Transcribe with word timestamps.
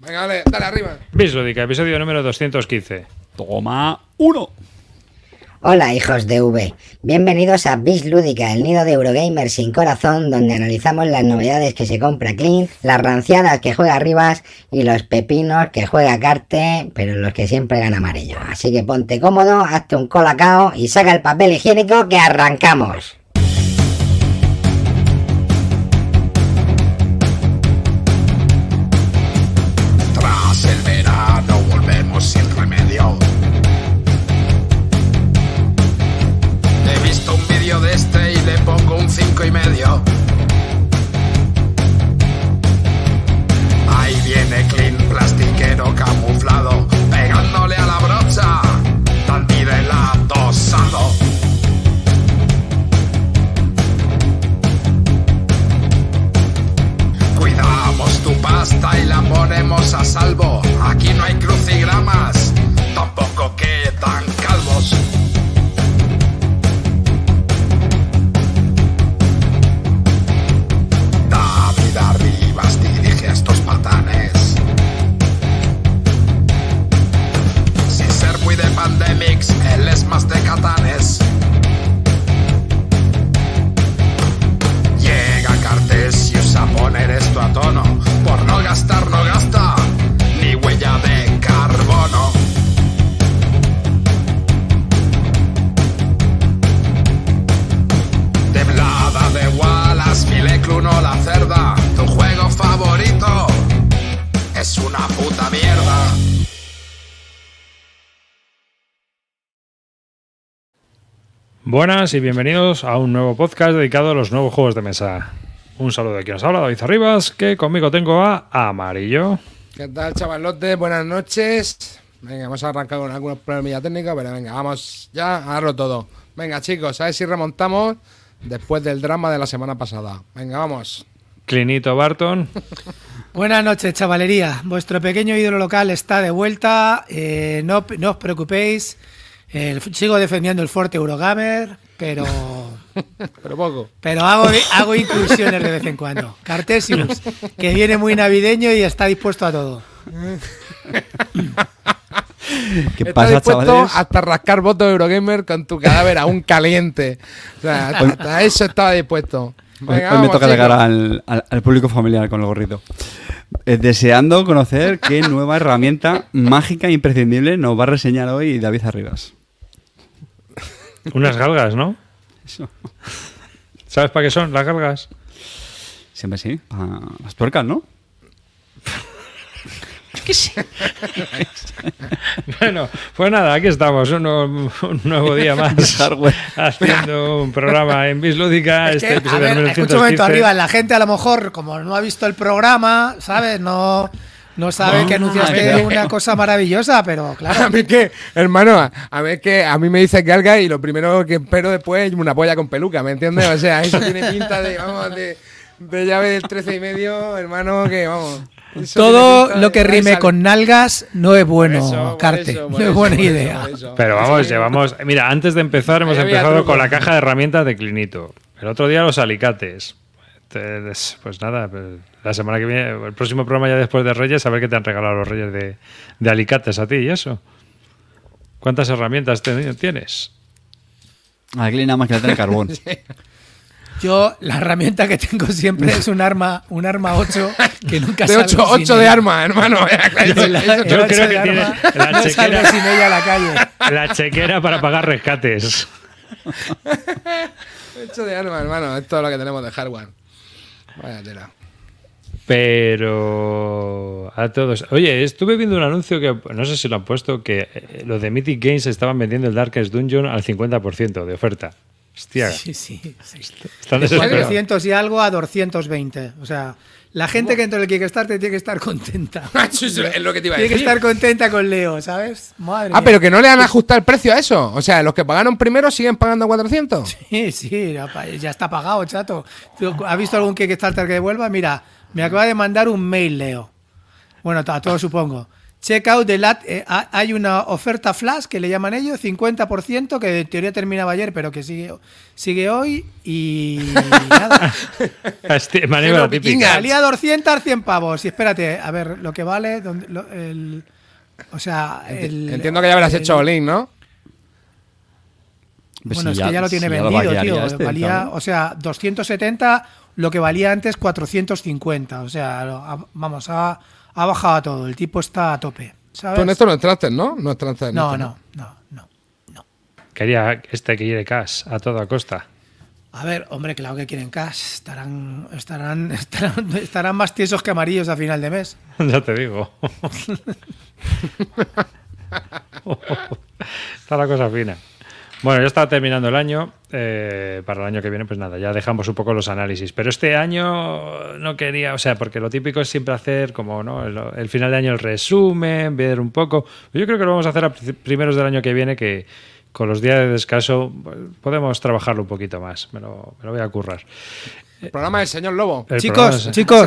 Venga, 0.00 0.20
dale, 0.20 0.42
dale 0.48 0.64
arriba. 0.64 0.96
Bislúdica, 1.10 1.64
episodio 1.64 1.98
número 1.98 2.22
215. 2.22 3.04
Toma 3.36 4.00
uno. 4.18 4.50
Hola 5.60 5.92
hijos 5.92 6.28
de 6.28 6.40
V, 6.40 6.72
bienvenidos 7.02 7.66
a 7.66 7.74
Bis 7.74 8.04
Lúdica, 8.04 8.52
el 8.52 8.62
nido 8.62 8.84
de 8.84 8.92
Eurogamer 8.92 9.50
sin 9.50 9.72
corazón, 9.72 10.30
donde 10.30 10.54
analizamos 10.54 11.08
las 11.08 11.24
novedades 11.24 11.74
que 11.74 11.84
se 11.84 11.98
compra 11.98 12.36
Clean, 12.36 12.68
las 12.84 13.02
ranciadas 13.02 13.58
que 13.58 13.74
juega 13.74 13.98
Rivas 13.98 14.44
y 14.70 14.84
los 14.84 15.02
pepinos 15.02 15.70
que 15.72 15.84
juega 15.88 16.20
Carte, 16.20 16.92
pero 16.94 17.16
los 17.16 17.32
que 17.32 17.48
siempre 17.48 17.80
gana 17.80 17.96
amarillo. 17.96 18.36
Así 18.48 18.70
que 18.70 18.84
ponte 18.84 19.18
cómodo, 19.18 19.62
hazte 19.62 19.96
un 19.96 20.06
colacao 20.06 20.74
y 20.76 20.86
saca 20.86 21.12
el 21.12 21.22
papel 21.22 21.50
higiénico 21.50 22.08
que 22.08 22.18
arrancamos. 22.18 23.17
Buenas 111.70 112.14
y 112.14 112.20
bienvenidos 112.20 112.82
a 112.82 112.96
un 112.96 113.12
nuevo 113.12 113.36
podcast 113.36 113.72
dedicado 113.72 114.12
a 114.12 114.14
los 114.14 114.32
nuevos 114.32 114.54
juegos 114.54 114.74
de 114.74 114.80
mesa. 114.80 115.32
Un 115.76 115.92
saludo 115.92 116.14
de 116.14 116.24
quien 116.24 116.36
nos 116.36 116.44
habla, 116.44 116.60
David 116.60 116.78
Arribas, 116.80 117.30
que 117.30 117.58
conmigo 117.58 117.90
tengo 117.90 118.22
a 118.22 118.48
Amarillo. 118.50 119.38
¿Qué 119.76 119.86
tal, 119.86 120.14
chavalotes? 120.14 120.78
Buenas 120.78 121.04
noches. 121.04 122.00
Venga, 122.22 122.44
vamos 122.44 122.64
a 122.64 122.70
arrancar 122.70 122.98
con 122.98 123.12
algunos 123.12 123.40
problemillas 123.40 123.82
técnicos, 123.82 124.14
pero 124.16 124.32
venga, 124.32 124.54
vamos 124.54 125.10
ya 125.12 125.46
a 125.46 125.52
darlo 125.52 125.76
todo. 125.76 126.08
Venga, 126.36 126.62
chicos, 126.62 127.02
a 127.02 127.04
ver 127.04 127.12
si 127.12 127.26
remontamos 127.26 127.98
después 128.40 128.82
del 128.82 129.02
drama 129.02 129.30
de 129.30 129.36
la 129.36 129.46
semana 129.46 129.76
pasada. 129.76 130.22
Venga, 130.34 130.56
vamos. 130.56 131.04
Clinito 131.44 131.94
Barton. 131.94 132.48
Buenas 133.34 133.62
noches, 133.62 133.92
chavalería. 133.92 134.62
Vuestro 134.64 135.02
pequeño 135.02 135.36
ídolo 135.36 135.58
local 135.58 135.90
está 135.90 136.22
de 136.22 136.30
vuelta. 136.30 137.04
Eh, 137.10 137.60
no, 137.66 137.84
no 137.98 138.12
os 138.12 138.16
preocupéis. 138.16 138.96
Sigo 139.92 140.16
defendiendo 140.16 140.62
el 140.62 140.68
fuerte 140.68 140.96
Eurogamer, 140.98 141.76
pero 141.96 142.24
Pero 143.42 143.56
poco. 143.56 143.88
pero 144.00 144.22
hago, 144.24 144.48
hago 144.74 144.94
inclusiones 144.94 145.62
de 145.62 145.70
vez 145.70 145.84
en 145.86 145.96
cuando. 145.96 146.36
Cartesius, 146.42 147.20
que 147.56 147.72
viene 147.72 147.96
muy 147.96 148.14
navideño 148.16 148.72
y 148.72 148.82
está 148.82 149.06
dispuesto 149.06 149.46
a 149.46 149.52
todo. 149.52 149.82
¿Qué 152.96 153.04
Está 153.04 153.14
pasa, 153.14 153.30
dispuesto 153.34 153.64
chavales? 153.66 153.92
hasta 153.94 154.20
rascar 154.20 154.60
votos 154.62 154.86
de 154.86 154.92
Eurogamer 154.92 155.44
con 155.44 155.66
tu 155.66 155.78
cadáver 155.78 156.18
aún 156.18 156.40
caliente. 156.42 157.18
O 157.58 157.60
sea, 157.62 157.88
hasta, 157.90 158.06
hasta 158.08 158.42
eso 158.42 158.64
estaba 158.64 158.92
dispuesto. 158.92 159.54
Venga, 159.80 159.94
hoy 159.94 160.00
me 160.00 160.26
vamos, 160.26 160.30
toca 160.32 160.46
llegar 160.48 160.72
al, 160.72 161.22
al- 161.26 161.44
al 161.48 161.62
público 161.62 161.88
familiar 161.88 162.28
con 162.28 162.40
el 162.40 162.46
gorrito. 162.46 162.82
Eh, 163.64 163.76
deseando 163.76 164.44
conocer 164.44 164.98
qué 164.98 165.20
nueva 165.22 165.56
herramienta 165.56 166.26
mágica 166.32 166.88
e 166.88 166.92
imprescindible 166.92 167.56
nos 167.58 167.78
va 167.78 167.84
a 167.84 167.86
reseñar 167.86 168.28
hoy 168.28 168.58
David 168.58 168.84
Arribas. 168.86 169.34
Unas 171.14 171.36
galgas, 171.36 171.74
¿no? 171.74 171.96
Eso. 172.46 172.68
¿Sabes 173.86 174.10
para 174.10 174.26
qué 174.26 174.30
son 174.30 174.52
las 174.52 174.64
galgas? 174.66 175.08
Siempre 176.12 176.38
sí. 176.38 176.60
Ah, 176.70 177.00
las 177.22 177.34
tuercas, 177.34 177.64
¿no? 177.64 177.82
Bueno, 182.60 182.88
pues 183.16 183.30
nada, 183.30 183.54
aquí 183.54 183.66
estamos, 183.68 184.10
un, 184.10 184.22
nuevo- 184.22 184.70
un 184.82 185.00
nuevo 185.04 185.34
día 185.34 185.54
más 185.56 185.96
Hardware. 185.96 186.34
haciendo 186.56 187.42
un 187.42 187.52
programa 187.52 188.08
en 188.08 188.20
Bislúdica. 188.20 188.90
Es 188.90 188.96
Este 188.96 189.08
que, 189.08 189.14
a 189.14 189.16
episodio 189.18 189.40
ver, 189.40 189.58
escucha 189.58 189.94
un 189.94 190.00
momento 190.00 190.22
215. 190.22 190.22
arriba. 190.22 190.54
La 190.54 190.68
gente 190.68 190.94
a 190.94 190.98
lo 190.98 191.06
mejor, 191.06 191.52
como 191.52 191.78
no 191.80 191.94
ha 191.94 192.00
visto 192.00 192.26
el 192.26 192.34
programa, 192.34 193.16
¿sabes? 193.20 193.60
No, 193.60 194.10
no 194.58 194.70
sabe 194.70 195.06
que 195.06 195.14
anunciaste 195.14 195.62
claro. 195.62 195.86
una 195.86 196.06
cosa 196.08 196.36
maravillosa, 196.36 197.02
pero 197.02 197.28
A 197.32 197.34
claro. 197.36 197.70
mí 197.70 197.84
que, 197.84 198.10
hermano, 198.34 198.78
a- 198.78 198.92
a 199.10 199.22
mí 199.22 199.38
que 199.38 199.64
a 199.64 199.78
mí 199.78 199.88
me 199.88 200.00
dice 200.00 200.20
galga 200.22 200.58
y 200.60 200.68
lo 200.68 200.80
primero 200.80 201.24
que 201.24 201.36
espero 201.36 201.70
después 201.70 202.08
es 202.12 202.18
una 202.18 202.34
polla 202.34 202.54
con 202.54 202.68
peluca, 202.68 203.02
¿me 203.02 203.12
entiendes? 203.12 203.46
O 203.48 203.56
sea, 203.58 203.80
eso 203.82 203.98
tiene 204.00 204.30
pinta 204.30 204.60
de, 204.60 204.76
vamos, 204.76 205.14
de, 205.14 205.38
de 205.78 206.06
llave 206.06 206.28
del 206.30 206.42
13 206.42 206.74
y 206.76 206.80
medio, 206.80 207.38
hermano, 207.38 207.88
que 207.88 208.06
vamos. 208.06 208.42
eso 208.74 209.00
Todo 209.00 209.56
lo 209.56 209.72
que 209.72 209.84
rime 209.84 210.12
sal- 210.12 210.18
con 210.20 210.42
nalgas 210.42 211.06
no 211.14 211.34
es 211.36 211.46
bueno, 211.46 211.78
eso, 211.78 212.18
Carte. 212.18 212.50
eso, 212.52 212.68
no 212.68 212.76
es 212.78 212.82
eso, 212.84 212.92
buena 212.94 213.16
por 213.16 213.24
eso, 213.24 213.32
idea. 213.34 213.60
por 213.62 213.70
eso. 213.70 213.94
Pero 213.96 214.16
vamos, 214.16 214.48
llevamos. 214.48 214.96
Mira, 215.04 215.28
antes 215.30 215.54
de 215.54 215.60
empezar, 215.62 216.02
hemos 216.02 216.18
empezado 216.18 216.64
con 216.64 216.78
la 216.78 216.88
caja 216.88 217.12
de 217.12 217.18
herramientas 217.18 217.64
de 217.64 217.76
Clinito. 217.76 218.34
El 218.60 218.66
otro 218.68 218.88
día 218.88 219.02
los 219.02 219.18
alicates. 219.18 219.94
Entonces, 220.50 221.16
Pues 221.22 221.40
nada, 221.40 221.68
pues 221.68 221.84
la 222.24 222.34
semana 222.34 222.58
que 222.58 222.64
viene, 222.66 222.90
el 223.06 223.12
próximo 223.12 223.44
programa 223.44 223.68
ya 223.68 223.76
después 223.76 224.04
de 224.04 224.12
Reyes, 224.14 224.44
a 224.46 224.50
ver 224.50 224.60
qué 224.60 224.68
te 224.68 224.76
han 224.76 224.84
regalado 224.84 225.14
los 225.14 225.28
Reyes 225.28 225.52
de, 225.52 225.76
de 226.18 226.30
alicates 226.30 226.78
a 226.78 226.86
ti 226.86 226.96
y 226.96 227.08
eso. 227.10 227.40
¿Cuántas 228.60 228.88
herramientas 228.88 229.40
te- 229.42 229.74
tienes? 229.74 230.32
Aquí 231.58 231.86
nada 231.86 231.96
más 231.96 232.08
que 232.08 232.14
la 232.14 232.20
tiene 232.20 232.36
carbón. 232.36 232.68
Yo, 234.02 234.36
la 234.40 234.58
herramienta 234.58 235.08
que 235.08 235.18
tengo 235.18 235.46
siempre 235.48 235.90
es 235.90 236.06
un 236.06 236.20
arma, 236.20 236.62
un 236.68 236.86
arma 236.86 237.14
8 237.16 237.50
que 237.88 237.98
nunca 237.98 238.26
De 238.26 238.34
salgo 238.34 238.62
8, 238.64 238.74
sin 238.76 238.82
8 238.84 238.96
de 238.96 239.08
arma, 239.08 239.44
hermano. 239.44 239.78
La- 240.48 240.76
Yo 240.76 240.82
ocho 240.82 240.84
creo 240.84 241.06
que 241.08 241.14
tiene 241.14 241.54
la 241.54 241.74
no 242.12 242.22
chequera. 242.22 242.30
salgo 242.30 242.70
sin 242.70 242.80
ella 242.86 243.06
a 243.06 243.08
la 243.08 243.24
calle. 243.24 243.54
La 243.92 244.12
chequera 244.12 244.60
para 244.60 244.80
pagar 244.80 245.04
rescates. 245.06 245.88
8 248.08 248.24
de 248.24 248.36
arma, 248.36 248.60
hermano. 248.60 248.96
Es 248.96 249.08
todo 249.08 249.22
lo 249.22 249.30
que 249.30 249.38
tenemos 249.38 249.64
de 249.64 249.70
hardware. 249.72 250.08
Vaya 251.02 251.22
tela. 251.22 251.50
Pero 252.48 254.32
a 254.36 254.48
todos. 254.52 254.84
Oye, 254.90 255.22
estuve 255.24 255.56
viendo 255.56 255.76
un 255.76 255.82
anuncio 255.82 256.20
que 256.20 256.34
no 256.54 256.64
sé 256.64 256.76
si 256.76 256.88
lo 256.88 256.96
han 256.96 257.04
puesto 257.04 257.42
que 257.42 257.68
eh, 257.74 258.02
los 258.06 258.20
de 258.22 258.30
Mythic 258.30 258.62
Games 258.64 258.86
estaban 258.86 259.18
vendiendo 259.18 259.48
el 259.48 259.54
Darkest 259.54 259.92
Dungeon 259.92 260.26
al 260.26 260.42
50% 260.42 261.24
de 261.24 261.34
oferta. 261.34 261.70
Hostia, 262.16 262.50
Sí, 262.50 262.74
sí, 262.74 263.00
sí. 263.00 263.14
están 263.80 264.00
De 264.00 264.04
desesperados. 264.08 264.46
400 264.46 264.86
y 264.86 264.92
algo 264.92 265.20
a 265.20 265.30
220. 265.30 266.32
O 266.40 266.46
sea, 266.46 266.74
la 267.12 267.28
gente 267.28 267.54
que 267.54 267.62
entra 267.62 267.78
en 267.78 267.84
el 267.84 267.88
Kickstarter 267.88 268.38
tiene 268.40 268.50
que 268.50 268.56
estar 268.56 268.80
contenta. 268.80 269.48
Es 269.72 270.20
lo 270.20 270.32
que 270.32 270.40
te 270.40 270.48
iba 270.48 270.56
a 270.56 270.58
Tiene 270.58 270.68
que 270.68 270.74
decir. 270.74 270.88
estar 270.88 271.00
contenta 271.00 271.48
con 271.50 271.70
Leo, 271.70 272.02
¿sabes? 272.02 272.54
Madre 272.58 272.90
Ah, 272.92 272.98
mía. 273.00 273.04
pero 273.04 273.20
que 273.20 273.30
no 273.30 273.40
le 273.40 273.48
han 273.48 273.60
ajustado 273.60 273.98
el 273.98 274.04
precio 274.04 274.32
a 274.34 274.38
eso. 274.38 274.72
O 274.74 274.82
sea, 274.82 275.02
los 275.04 275.14
que 275.14 275.24
pagaron 275.24 275.56
primero 275.56 275.90
siguen 275.92 276.16
pagando 276.16 276.46
400. 276.48 277.16
Sí, 277.30 277.52
sí, 277.52 277.92
ya 278.40 278.50
está 278.50 278.68
pagado, 278.68 279.04
chato. 279.04 279.44
¿Tú 279.78 279.94
¿Has 280.04 280.18
visto 280.18 280.36
algún 280.36 280.56
Kickstarter 280.56 281.06
que 281.06 281.12
devuelva? 281.14 281.48
Mira, 281.48 281.82
me 282.14 282.22
acaba 282.22 282.44
de 282.46 282.54
mandar 282.54 282.88
un 282.88 283.00
mail, 283.00 283.38
Leo. 283.38 283.70
Bueno, 284.42 284.60
a 284.66 284.80
todos 284.80 285.00
supongo. 285.00 285.48
Check 285.80 286.08
out 286.08 286.26
the 286.26 286.38
lat. 286.38 286.60
eh, 286.66 286.84
ha- 286.88 287.08
hay 287.12 287.32
una 287.32 287.60
oferta 287.62 288.12
flash 288.12 288.46
que 288.46 288.58
le 288.58 288.68
llaman 288.68 288.94
ellos, 288.94 289.20
50%, 289.20 290.18
que 290.18 290.40
en 290.40 290.46
teoría 290.48 290.72
terminaba 290.72 291.12
ayer, 291.12 291.32
pero 291.32 291.52
que 291.52 291.62
sigue, 291.62 291.94
sigue 292.34 292.68
hoy. 292.68 293.04
Y 293.22 293.78
nada. 294.28 294.74
Esti- 295.44 295.86
maniobra 295.86 296.28
típica. 296.28 296.74
Valía 296.74 297.00
200, 297.00 297.62
100 297.62 297.82
pavos. 297.82 298.24
Y 298.24 298.28
espérate, 298.28 298.80
a 298.80 298.90
ver, 298.90 299.18
lo 299.18 299.32
que 299.32 299.44
vale. 299.44 299.80
donde- 299.80 300.08
lo- 300.08 300.28
el, 300.32 300.82
o 301.52 301.58
sea, 301.60 302.02
el, 302.08 302.48
Entiendo 302.50 302.80
que 302.80 302.88
ya 302.88 302.94
habrás 302.94 303.14
el- 303.14 303.20
hecho 303.20 303.36
Olin, 303.36 303.64
¿no? 303.64 303.88
Pues 306.02 306.16
Bueno, 306.16 306.34
si 306.34 306.40
es 306.40 306.46
que 306.46 306.52
ya 306.52 306.60
lo 306.60 306.68
tiene 306.68 306.86
si 306.88 306.94
ya 306.94 307.02
vendido, 307.02 307.40
tío. 307.42 307.66
este, 307.66 307.84
valía, 307.84 308.28
o 308.32 308.40
sea, 308.40 308.74
270, 308.78 309.86
lo 310.18 310.30
que 310.32 310.40
valía 310.40 310.72
antes 310.72 310.96
450. 310.96 312.22
O 312.22 312.28
sea, 312.28 312.98
vamos, 313.14 313.48
ha, 313.48 313.78
ha 314.14 314.26
bajado 314.26 314.54
a 314.56 314.62
todo. 314.62 314.88
El 314.88 314.96
tipo 314.96 315.20
está 315.20 315.52
a 315.52 315.60
tope. 315.60 315.94
¿sabes? 316.12 316.36
Tú 316.36 316.42
en 316.42 316.50
esto 316.50 316.66
no 316.66 316.72
entraste, 316.72 317.08
¿no? 317.08 317.36
No 317.38 317.52
entraste 317.52 317.86
en 317.86 317.94
no, 317.94 318.14
esto, 318.14 318.36
no, 318.54 318.76
no, 318.90 319.08
no. 319.54 319.64
Quería 320.12 320.60
este 320.72 320.96
que 320.96 321.06
lleve 321.06 321.24
cash 321.24 321.62
a 321.68 321.78
toda 321.78 322.06
costa. 322.06 322.46
A 323.12 323.24
ver, 323.24 323.46
hombre, 323.50 323.76
claro 323.76 323.94
que 323.94 324.08
quieren 324.08 324.28
cash. 324.28 324.74
Estarán, 324.74 325.48
estarán, 325.52 326.10
estarán, 326.20 326.76
estarán 326.76 327.14
más 327.14 327.32
tiesos 327.32 327.62
que 327.62 327.70
amarillos 327.70 328.08
a 328.08 328.16
final 328.16 328.40
de 328.40 328.50
mes. 328.50 328.76
ya 328.98 329.20
te 329.20 329.34
digo. 329.34 329.70
Está 334.00 334.16
la 334.16 334.26
cosa 334.26 334.50
fina. 334.50 334.76
Bueno, 335.42 335.60
ya 335.60 335.66
está 335.68 335.88
terminando 335.88 336.28
el 336.28 336.34
año. 336.36 336.72
eh, 336.90 337.62
para 337.66 337.82
el 337.82 337.86
año 337.86 338.02
que 338.02 338.08
viene, 338.10 338.24
pues 338.24 338.38
nada, 338.38 338.58
ya 338.58 338.72
dejamos 338.72 339.06
un 339.08 339.14
poco 339.14 339.34
los 339.34 339.48
análisis. 339.48 339.92
Pero 339.92 340.08
este 340.10 340.34
año 340.36 341.34
no 341.38 341.56
quería, 341.56 341.94
o 341.94 341.98
sea, 341.98 342.14
porque 342.16 342.40
lo 342.40 342.48
típico 342.50 342.80
es 342.80 342.88
siempre 342.88 343.14
hacer 343.14 343.52
como, 343.52 343.82
¿no? 343.82 344.04
El, 344.06 344.18
el 344.36 344.48
final 344.48 344.70
de 344.70 344.78
año 344.78 344.92
el 344.92 344.98
resumen, 344.98 345.96
ver 345.96 346.18
un 346.18 346.30
poco. 346.30 346.64
Yo 346.94 347.04
creo 347.06 347.18
que 347.18 347.24
lo 347.24 347.32
vamos 347.32 347.46
a 347.46 347.50
hacer 347.50 347.64
a 347.64 347.72
pri- 347.72 347.92
primeros 347.92 348.36
del 348.36 348.46
año 348.46 348.62
que 348.62 348.72
viene, 348.72 348.96
que 348.96 349.26
con 349.70 349.88
los 349.88 350.00
días 350.00 350.16
de 350.18 350.28
descanso 350.28 350.90
pues, 351.04 351.16
podemos 351.40 351.78
trabajarlo 351.80 352.22
un 352.22 352.28
poquito 352.28 352.58
más. 352.60 352.88
Me 352.92 353.00
lo, 353.00 353.34
me 353.38 353.44
lo 353.46 353.52
voy 353.52 353.60
a 353.60 353.68
currar. 353.68 354.00
El 354.80 354.90
programa 354.90 355.18
del 355.18 355.28
señor 355.28 355.52
Lobo. 355.54 355.86
El 355.90 356.00
Chicos, 356.00 356.46
es- 356.46 356.52
chicos. 356.52 356.86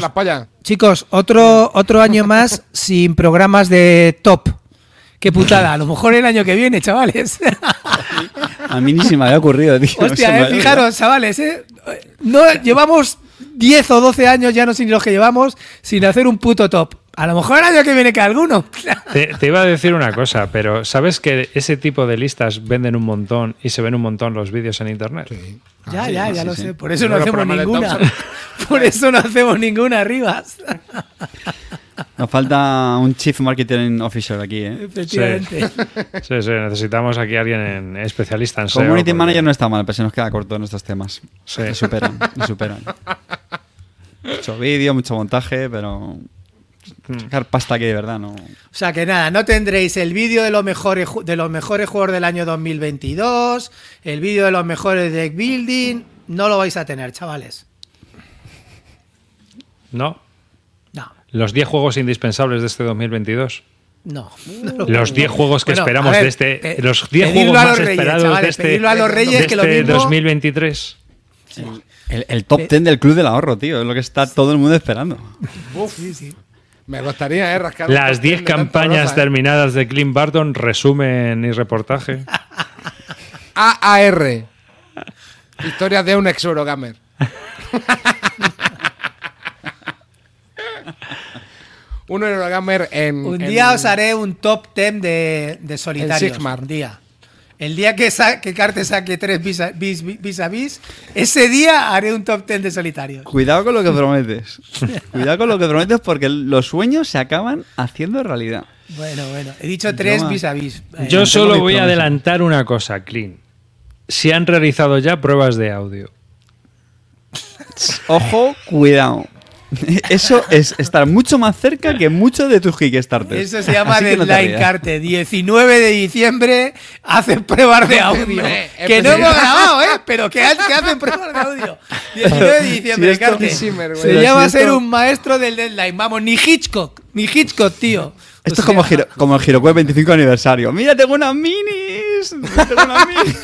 Chicos, 0.63 1.05
otro, 1.11 1.69
otro 1.73 2.01
año 2.01 2.25
más 2.25 2.63
sin 2.71 3.15
programas 3.15 3.69
de 3.69 4.17
top. 4.23 4.49
Qué 5.21 5.31
putada. 5.31 5.73
A 5.73 5.77
lo 5.77 5.85
mejor 5.85 6.15
el 6.15 6.25
año 6.25 6.43
que 6.43 6.55
viene, 6.55 6.81
chavales. 6.81 7.39
A 8.67 8.81
mí 8.81 8.91
ni 8.91 9.05
se 9.05 9.15
me 9.15 9.25
había 9.25 9.37
ocurrido, 9.37 9.79
tío. 9.79 9.91
Hostia, 9.99 10.47
eh, 10.47 10.55
fijaros, 10.55 10.97
chavales, 10.97 11.37
eh. 11.37 11.63
No, 12.21 12.41
llevamos 12.63 13.19
10 13.53 13.91
o 13.91 14.01
12 14.01 14.27
años, 14.27 14.53
ya 14.55 14.65
no 14.65 14.73
sé 14.73 14.83
ni 14.83 14.89
los 14.89 15.03
que 15.03 15.11
llevamos, 15.11 15.55
sin 15.83 16.03
hacer 16.05 16.25
un 16.25 16.39
puto 16.39 16.71
top. 16.71 16.95
A 17.15 17.27
lo 17.27 17.35
mejor 17.35 17.59
el 17.59 17.65
año 17.65 17.83
que 17.83 17.93
viene 17.93 18.11
que 18.11 18.19
alguno. 18.19 18.65
Te, 19.13 19.27
te 19.27 19.45
iba 19.45 19.61
a 19.61 19.65
decir 19.65 19.93
una 19.93 20.11
cosa, 20.11 20.49
pero 20.51 20.85
¿sabes 20.85 21.19
que 21.19 21.51
ese 21.53 21.77
tipo 21.77 22.07
de 22.07 22.17
listas 22.17 22.65
venden 22.65 22.95
un 22.95 23.03
montón 23.03 23.55
y 23.61 23.69
se 23.69 23.83
ven 23.83 23.93
un 23.93 24.01
montón 24.01 24.33
los 24.33 24.49
vídeos 24.49 24.81
en 24.81 24.87
internet? 24.87 25.31
Ya, 25.91 26.09
ya, 26.09 26.31
ya 26.31 26.41
sí, 26.41 26.47
lo 26.47 26.55
sí. 26.55 26.61
sé. 26.63 26.73
Por 26.73 26.91
eso 26.91 27.07
no 27.07 27.17
hacemos 27.17 27.45
ninguna. 27.45 27.99
Por 28.67 28.81
eso 28.83 29.11
no 29.11 29.19
hacemos 29.19 29.59
ninguna 29.59 29.99
arriba. 29.99 30.43
Nos 32.17 32.29
falta 32.29 32.97
un 32.99 33.15
Chief 33.15 33.39
Marketing 33.41 33.99
Officer 34.01 34.39
aquí, 34.39 34.59
¿eh? 34.59 34.85
Efectivamente. 34.85 35.67
Sí, 36.21 36.41
sí, 36.41 36.49
necesitamos 36.51 37.17
aquí 37.17 37.35
a 37.35 37.41
alguien 37.41 37.59
en- 37.59 37.97
especialista 37.97 38.61
en 38.61 38.69
SEO. 38.69 38.81
Community 38.83 39.11
porque- 39.11 39.13
Manager 39.17 39.43
no 39.43 39.51
está 39.51 39.67
mal, 39.69 39.85
pero 39.85 39.93
se 39.93 40.03
nos 40.03 40.13
queda 40.13 40.29
corto 40.31 40.55
en 40.55 40.63
estos 40.63 40.83
temas. 40.83 41.21
Sí. 41.45 41.61
Se 41.63 41.75
superan, 41.75 42.17
se 42.39 42.47
superan. 42.47 42.79
Mucho 44.23 44.57
vídeo, 44.59 44.93
mucho 44.93 45.15
montaje, 45.15 45.69
pero 45.69 46.17
sacar 47.21 47.45
pasta 47.45 47.75
aquí 47.75 47.85
de 47.85 47.93
verdad, 47.93 48.19
no. 48.19 48.29
O 48.33 48.37
sea 48.71 48.93
que 48.93 49.05
nada, 49.05 49.31
no 49.31 49.43
tendréis 49.45 49.97
el 49.97 50.13
vídeo 50.13 50.43
de 50.43 50.51
los 50.51 50.63
mejores 50.63 51.07
de 51.25 51.35
los 51.35 51.49
mejores 51.49 51.89
juegos 51.89 52.11
del 52.11 52.23
año 52.23 52.45
2022, 52.45 53.71
el 54.03 54.19
vídeo 54.21 54.45
de 54.45 54.51
los 54.51 54.65
mejores 54.65 55.11
deck 55.11 55.35
building, 55.35 56.03
no 56.27 56.47
lo 56.49 56.57
vais 56.57 56.77
a 56.77 56.85
tener, 56.85 57.11
chavales. 57.11 57.65
No, 59.91 60.20
los 61.31 61.53
10 61.53 61.67
juegos 61.67 61.97
indispensables 61.97 62.61
de 62.61 62.67
este 62.67 62.83
2022. 62.83 63.63
no. 64.03 64.31
Los 64.87 65.13
10 65.13 65.29
juegos 65.31 65.63
que 65.65 65.71
Bueno, 65.73 65.83
esperamos 65.83 66.11
ver, 66.11 66.23
de 66.23 66.29
este. 66.29 66.55
pe- 66.55 66.77
los 66.81 67.09
10 67.09 67.27
pedidlo 67.29 67.51
juegos 67.51 67.65
más 67.69 67.77
reyes, 67.77 67.91
esperados 67.91 68.23
chavales, 68.23 68.57
de 68.57 68.75
este, 68.75 68.87
a 68.87 68.95
los 68.95 69.11
reyes 69.11 69.39
de 69.41 69.47
que 69.47 69.55
lo 69.55 69.63
este 69.63 69.81
mismo- 69.83 69.93
2023. 69.93 70.97
El, 72.09 72.25
el 72.27 72.45
top 72.45 72.61
10 72.67 72.83
del 72.83 72.99
Club 72.99 73.15
del 73.15 73.27
Ahorro, 73.27 73.57
tío, 73.57 73.79
es 73.81 73.85
lo 73.85 73.93
que 73.93 73.99
está 73.99 74.25
todo 74.27 74.51
el 74.51 74.57
mundo 74.57 74.75
esperando. 74.75 75.17
Sí, 75.89 76.13
sí. 76.13 76.33
Me 76.87 77.01
gustaría, 77.01 77.53
¿eh? 77.53 77.59
Rascar 77.59 77.89
Las 77.89 78.17
top 78.17 78.21
10 78.23 78.35
ten 78.37 78.45
de 78.45 78.51
tanta 78.51 78.63
campañas 78.63 79.03
rosa, 79.03 79.13
¿eh? 79.13 79.15
terminadas 79.15 79.73
de 79.73 79.87
Clint 79.87 80.13
Barton, 80.13 80.53
resumen 80.53 81.45
y 81.45 81.51
reportaje. 81.51 82.25
AAR. 83.55 84.45
Historias 85.63 86.05
de 86.05 86.15
un 86.15 86.27
ex 86.27 86.43
Eurogamer. 86.43 86.95
un 92.13 92.23
Eurogamer 92.23 92.89
en. 92.91 93.25
Un 93.25 93.41
en- 93.41 93.49
día 93.49 93.71
os 93.73 93.85
haré 93.85 94.13
un 94.15 94.35
top 94.35 94.67
10 94.75 95.01
de, 95.01 95.57
de 95.61 95.77
solitarios. 95.77 96.33
Sigmar. 96.33 96.61
Un 96.61 96.67
día. 96.67 96.97
El 97.57 97.75
día 97.75 97.95
que, 97.95 98.09
sa 98.09 98.41
que 98.41 98.55
Carte 98.55 98.83
saque 98.85 99.19
tres 99.19 99.41
vis 99.43 99.59
a 99.59 99.69
vis, 99.71 100.01
vis 100.03 100.39
a 100.39 100.47
vis, 100.49 100.81
ese 101.13 101.47
día 101.47 101.93
haré 101.93 102.11
un 102.11 102.23
top 102.23 102.47
10 102.47 102.63
de 102.63 102.71
solitarios. 102.71 103.23
Cuidado 103.23 103.63
con 103.63 103.75
lo 103.75 103.83
que 103.83 103.91
prometes. 103.91 104.59
Cuidado 105.11 105.37
con 105.37 105.47
lo 105.47 105.59
que 105.59 105.67
prometes 105.67 105.99
porque 105.99 106.27
los 106.27 106.65
sueños 106.67 107.07
se 107.07 107.19
acaban 107.19 107.63
haciendo 107.77 108.23
realidad. 108.23 108.65
Bueno, 108.97 109.29
bueno. 109.29 109.53
He 109.59 109.67
dicho 109.67 109.95
tres 109.95 110.27
vis 110.27 110.43
a 110.43 110.53
vis. 110.53 110.81
Eh, 110.97 111.03
Yo 111.03 111.19
tengo 111.19 111.25
solo 111.27 111.59
voy 111.59 111.77
a 111.77 111.83
adelantar 111.83 112.41
una 112.41 112.65
cosa, 112.65 113.03
Clint. 113.03 113.37
Si 114.07 114.31
han 114.31 114.47
realizado 114.47 114.97
ya 114.97 115.21
pruebas 115.21 115.55
de 115.55 115.71
audio. 115.71 116.11
Ojo, 118.07 118.55
cuidado. 118.65 119.25
Eso 120.09 120.43
es 120.49 120.75
estar 120.77 121.05
mucho 121.05 121.37
más 121.37 121.55
cerca 121.57 121.97
que 121.97 122.09
muchos 122.09 122.49
de 122.49 122.59
tus 122.59 122.77
Kickstarter. 122.77 123.37
Eso 123.37 123.63
se 123.63 123.71
llama 123.71 124.01
no 124.01 124.07
Deadline 124.07 124.47
rías. 124.49 124.59
Carte. 124.61 124.99
19 124.99 125.79
de 125.79 125.89
diciembre 125.91 126.73
hacen 127.03 127.43
pruebas 127.43 127.87
de 127.87 127.99
audio. 128.01 128.21
Hombre, 128.23 128.69
que 128.85 129.01
no 129.01 129.11
hemos 129.11 129.33
grabado, 129.33 129.81
¿eh? 129.81 130.01
Pero 130.05 130.29
que, 130.29 130.43
ha- 130.43 130.55
que 130.57 130.73
hacen 130.73 130.99
pruebas 130.99 131.33
de 131.33 131.39
audio. 131.39 131.77
19 132.15 132.61
de 132.61 132.69
diciembre, 132.71 133.13
Si 133.13 133.19
Carte. 133.19 133.49
Se 133.49 134.21
llama 134.21 134.45
si 134.45 134.51
ser 134.57 134.71
un 134.71 134.89
maestro 134.89 135.39
del 135.39 135.55
Deadline. 135.55 135.95
Vamos, 135.95 136.21
ni 136.21 136.33
Hitchcock. 136.33 136.99
Ni 137.13 137.23
Hitchcock, 137.23 137.73
tío. 137.77 138.13
Esto 138.43 138.61
O 138.61 138.63
es 138.63 138.65
como, 138.65 138.83
Giro- 138.83 139.07
como 139.17 139.35
el 139.35 139.41
Girocue 139.41 139.71
25 139.71 140.11
aniversario. 140.13 140.71
Mira, 140.71 140.95
tengo 140.95 141.13
unas 141.13 141.33
minis. 141.35 142.29
Tengo 142.67 142.83
unas 142.83 143.07
minis. 143.07 143.37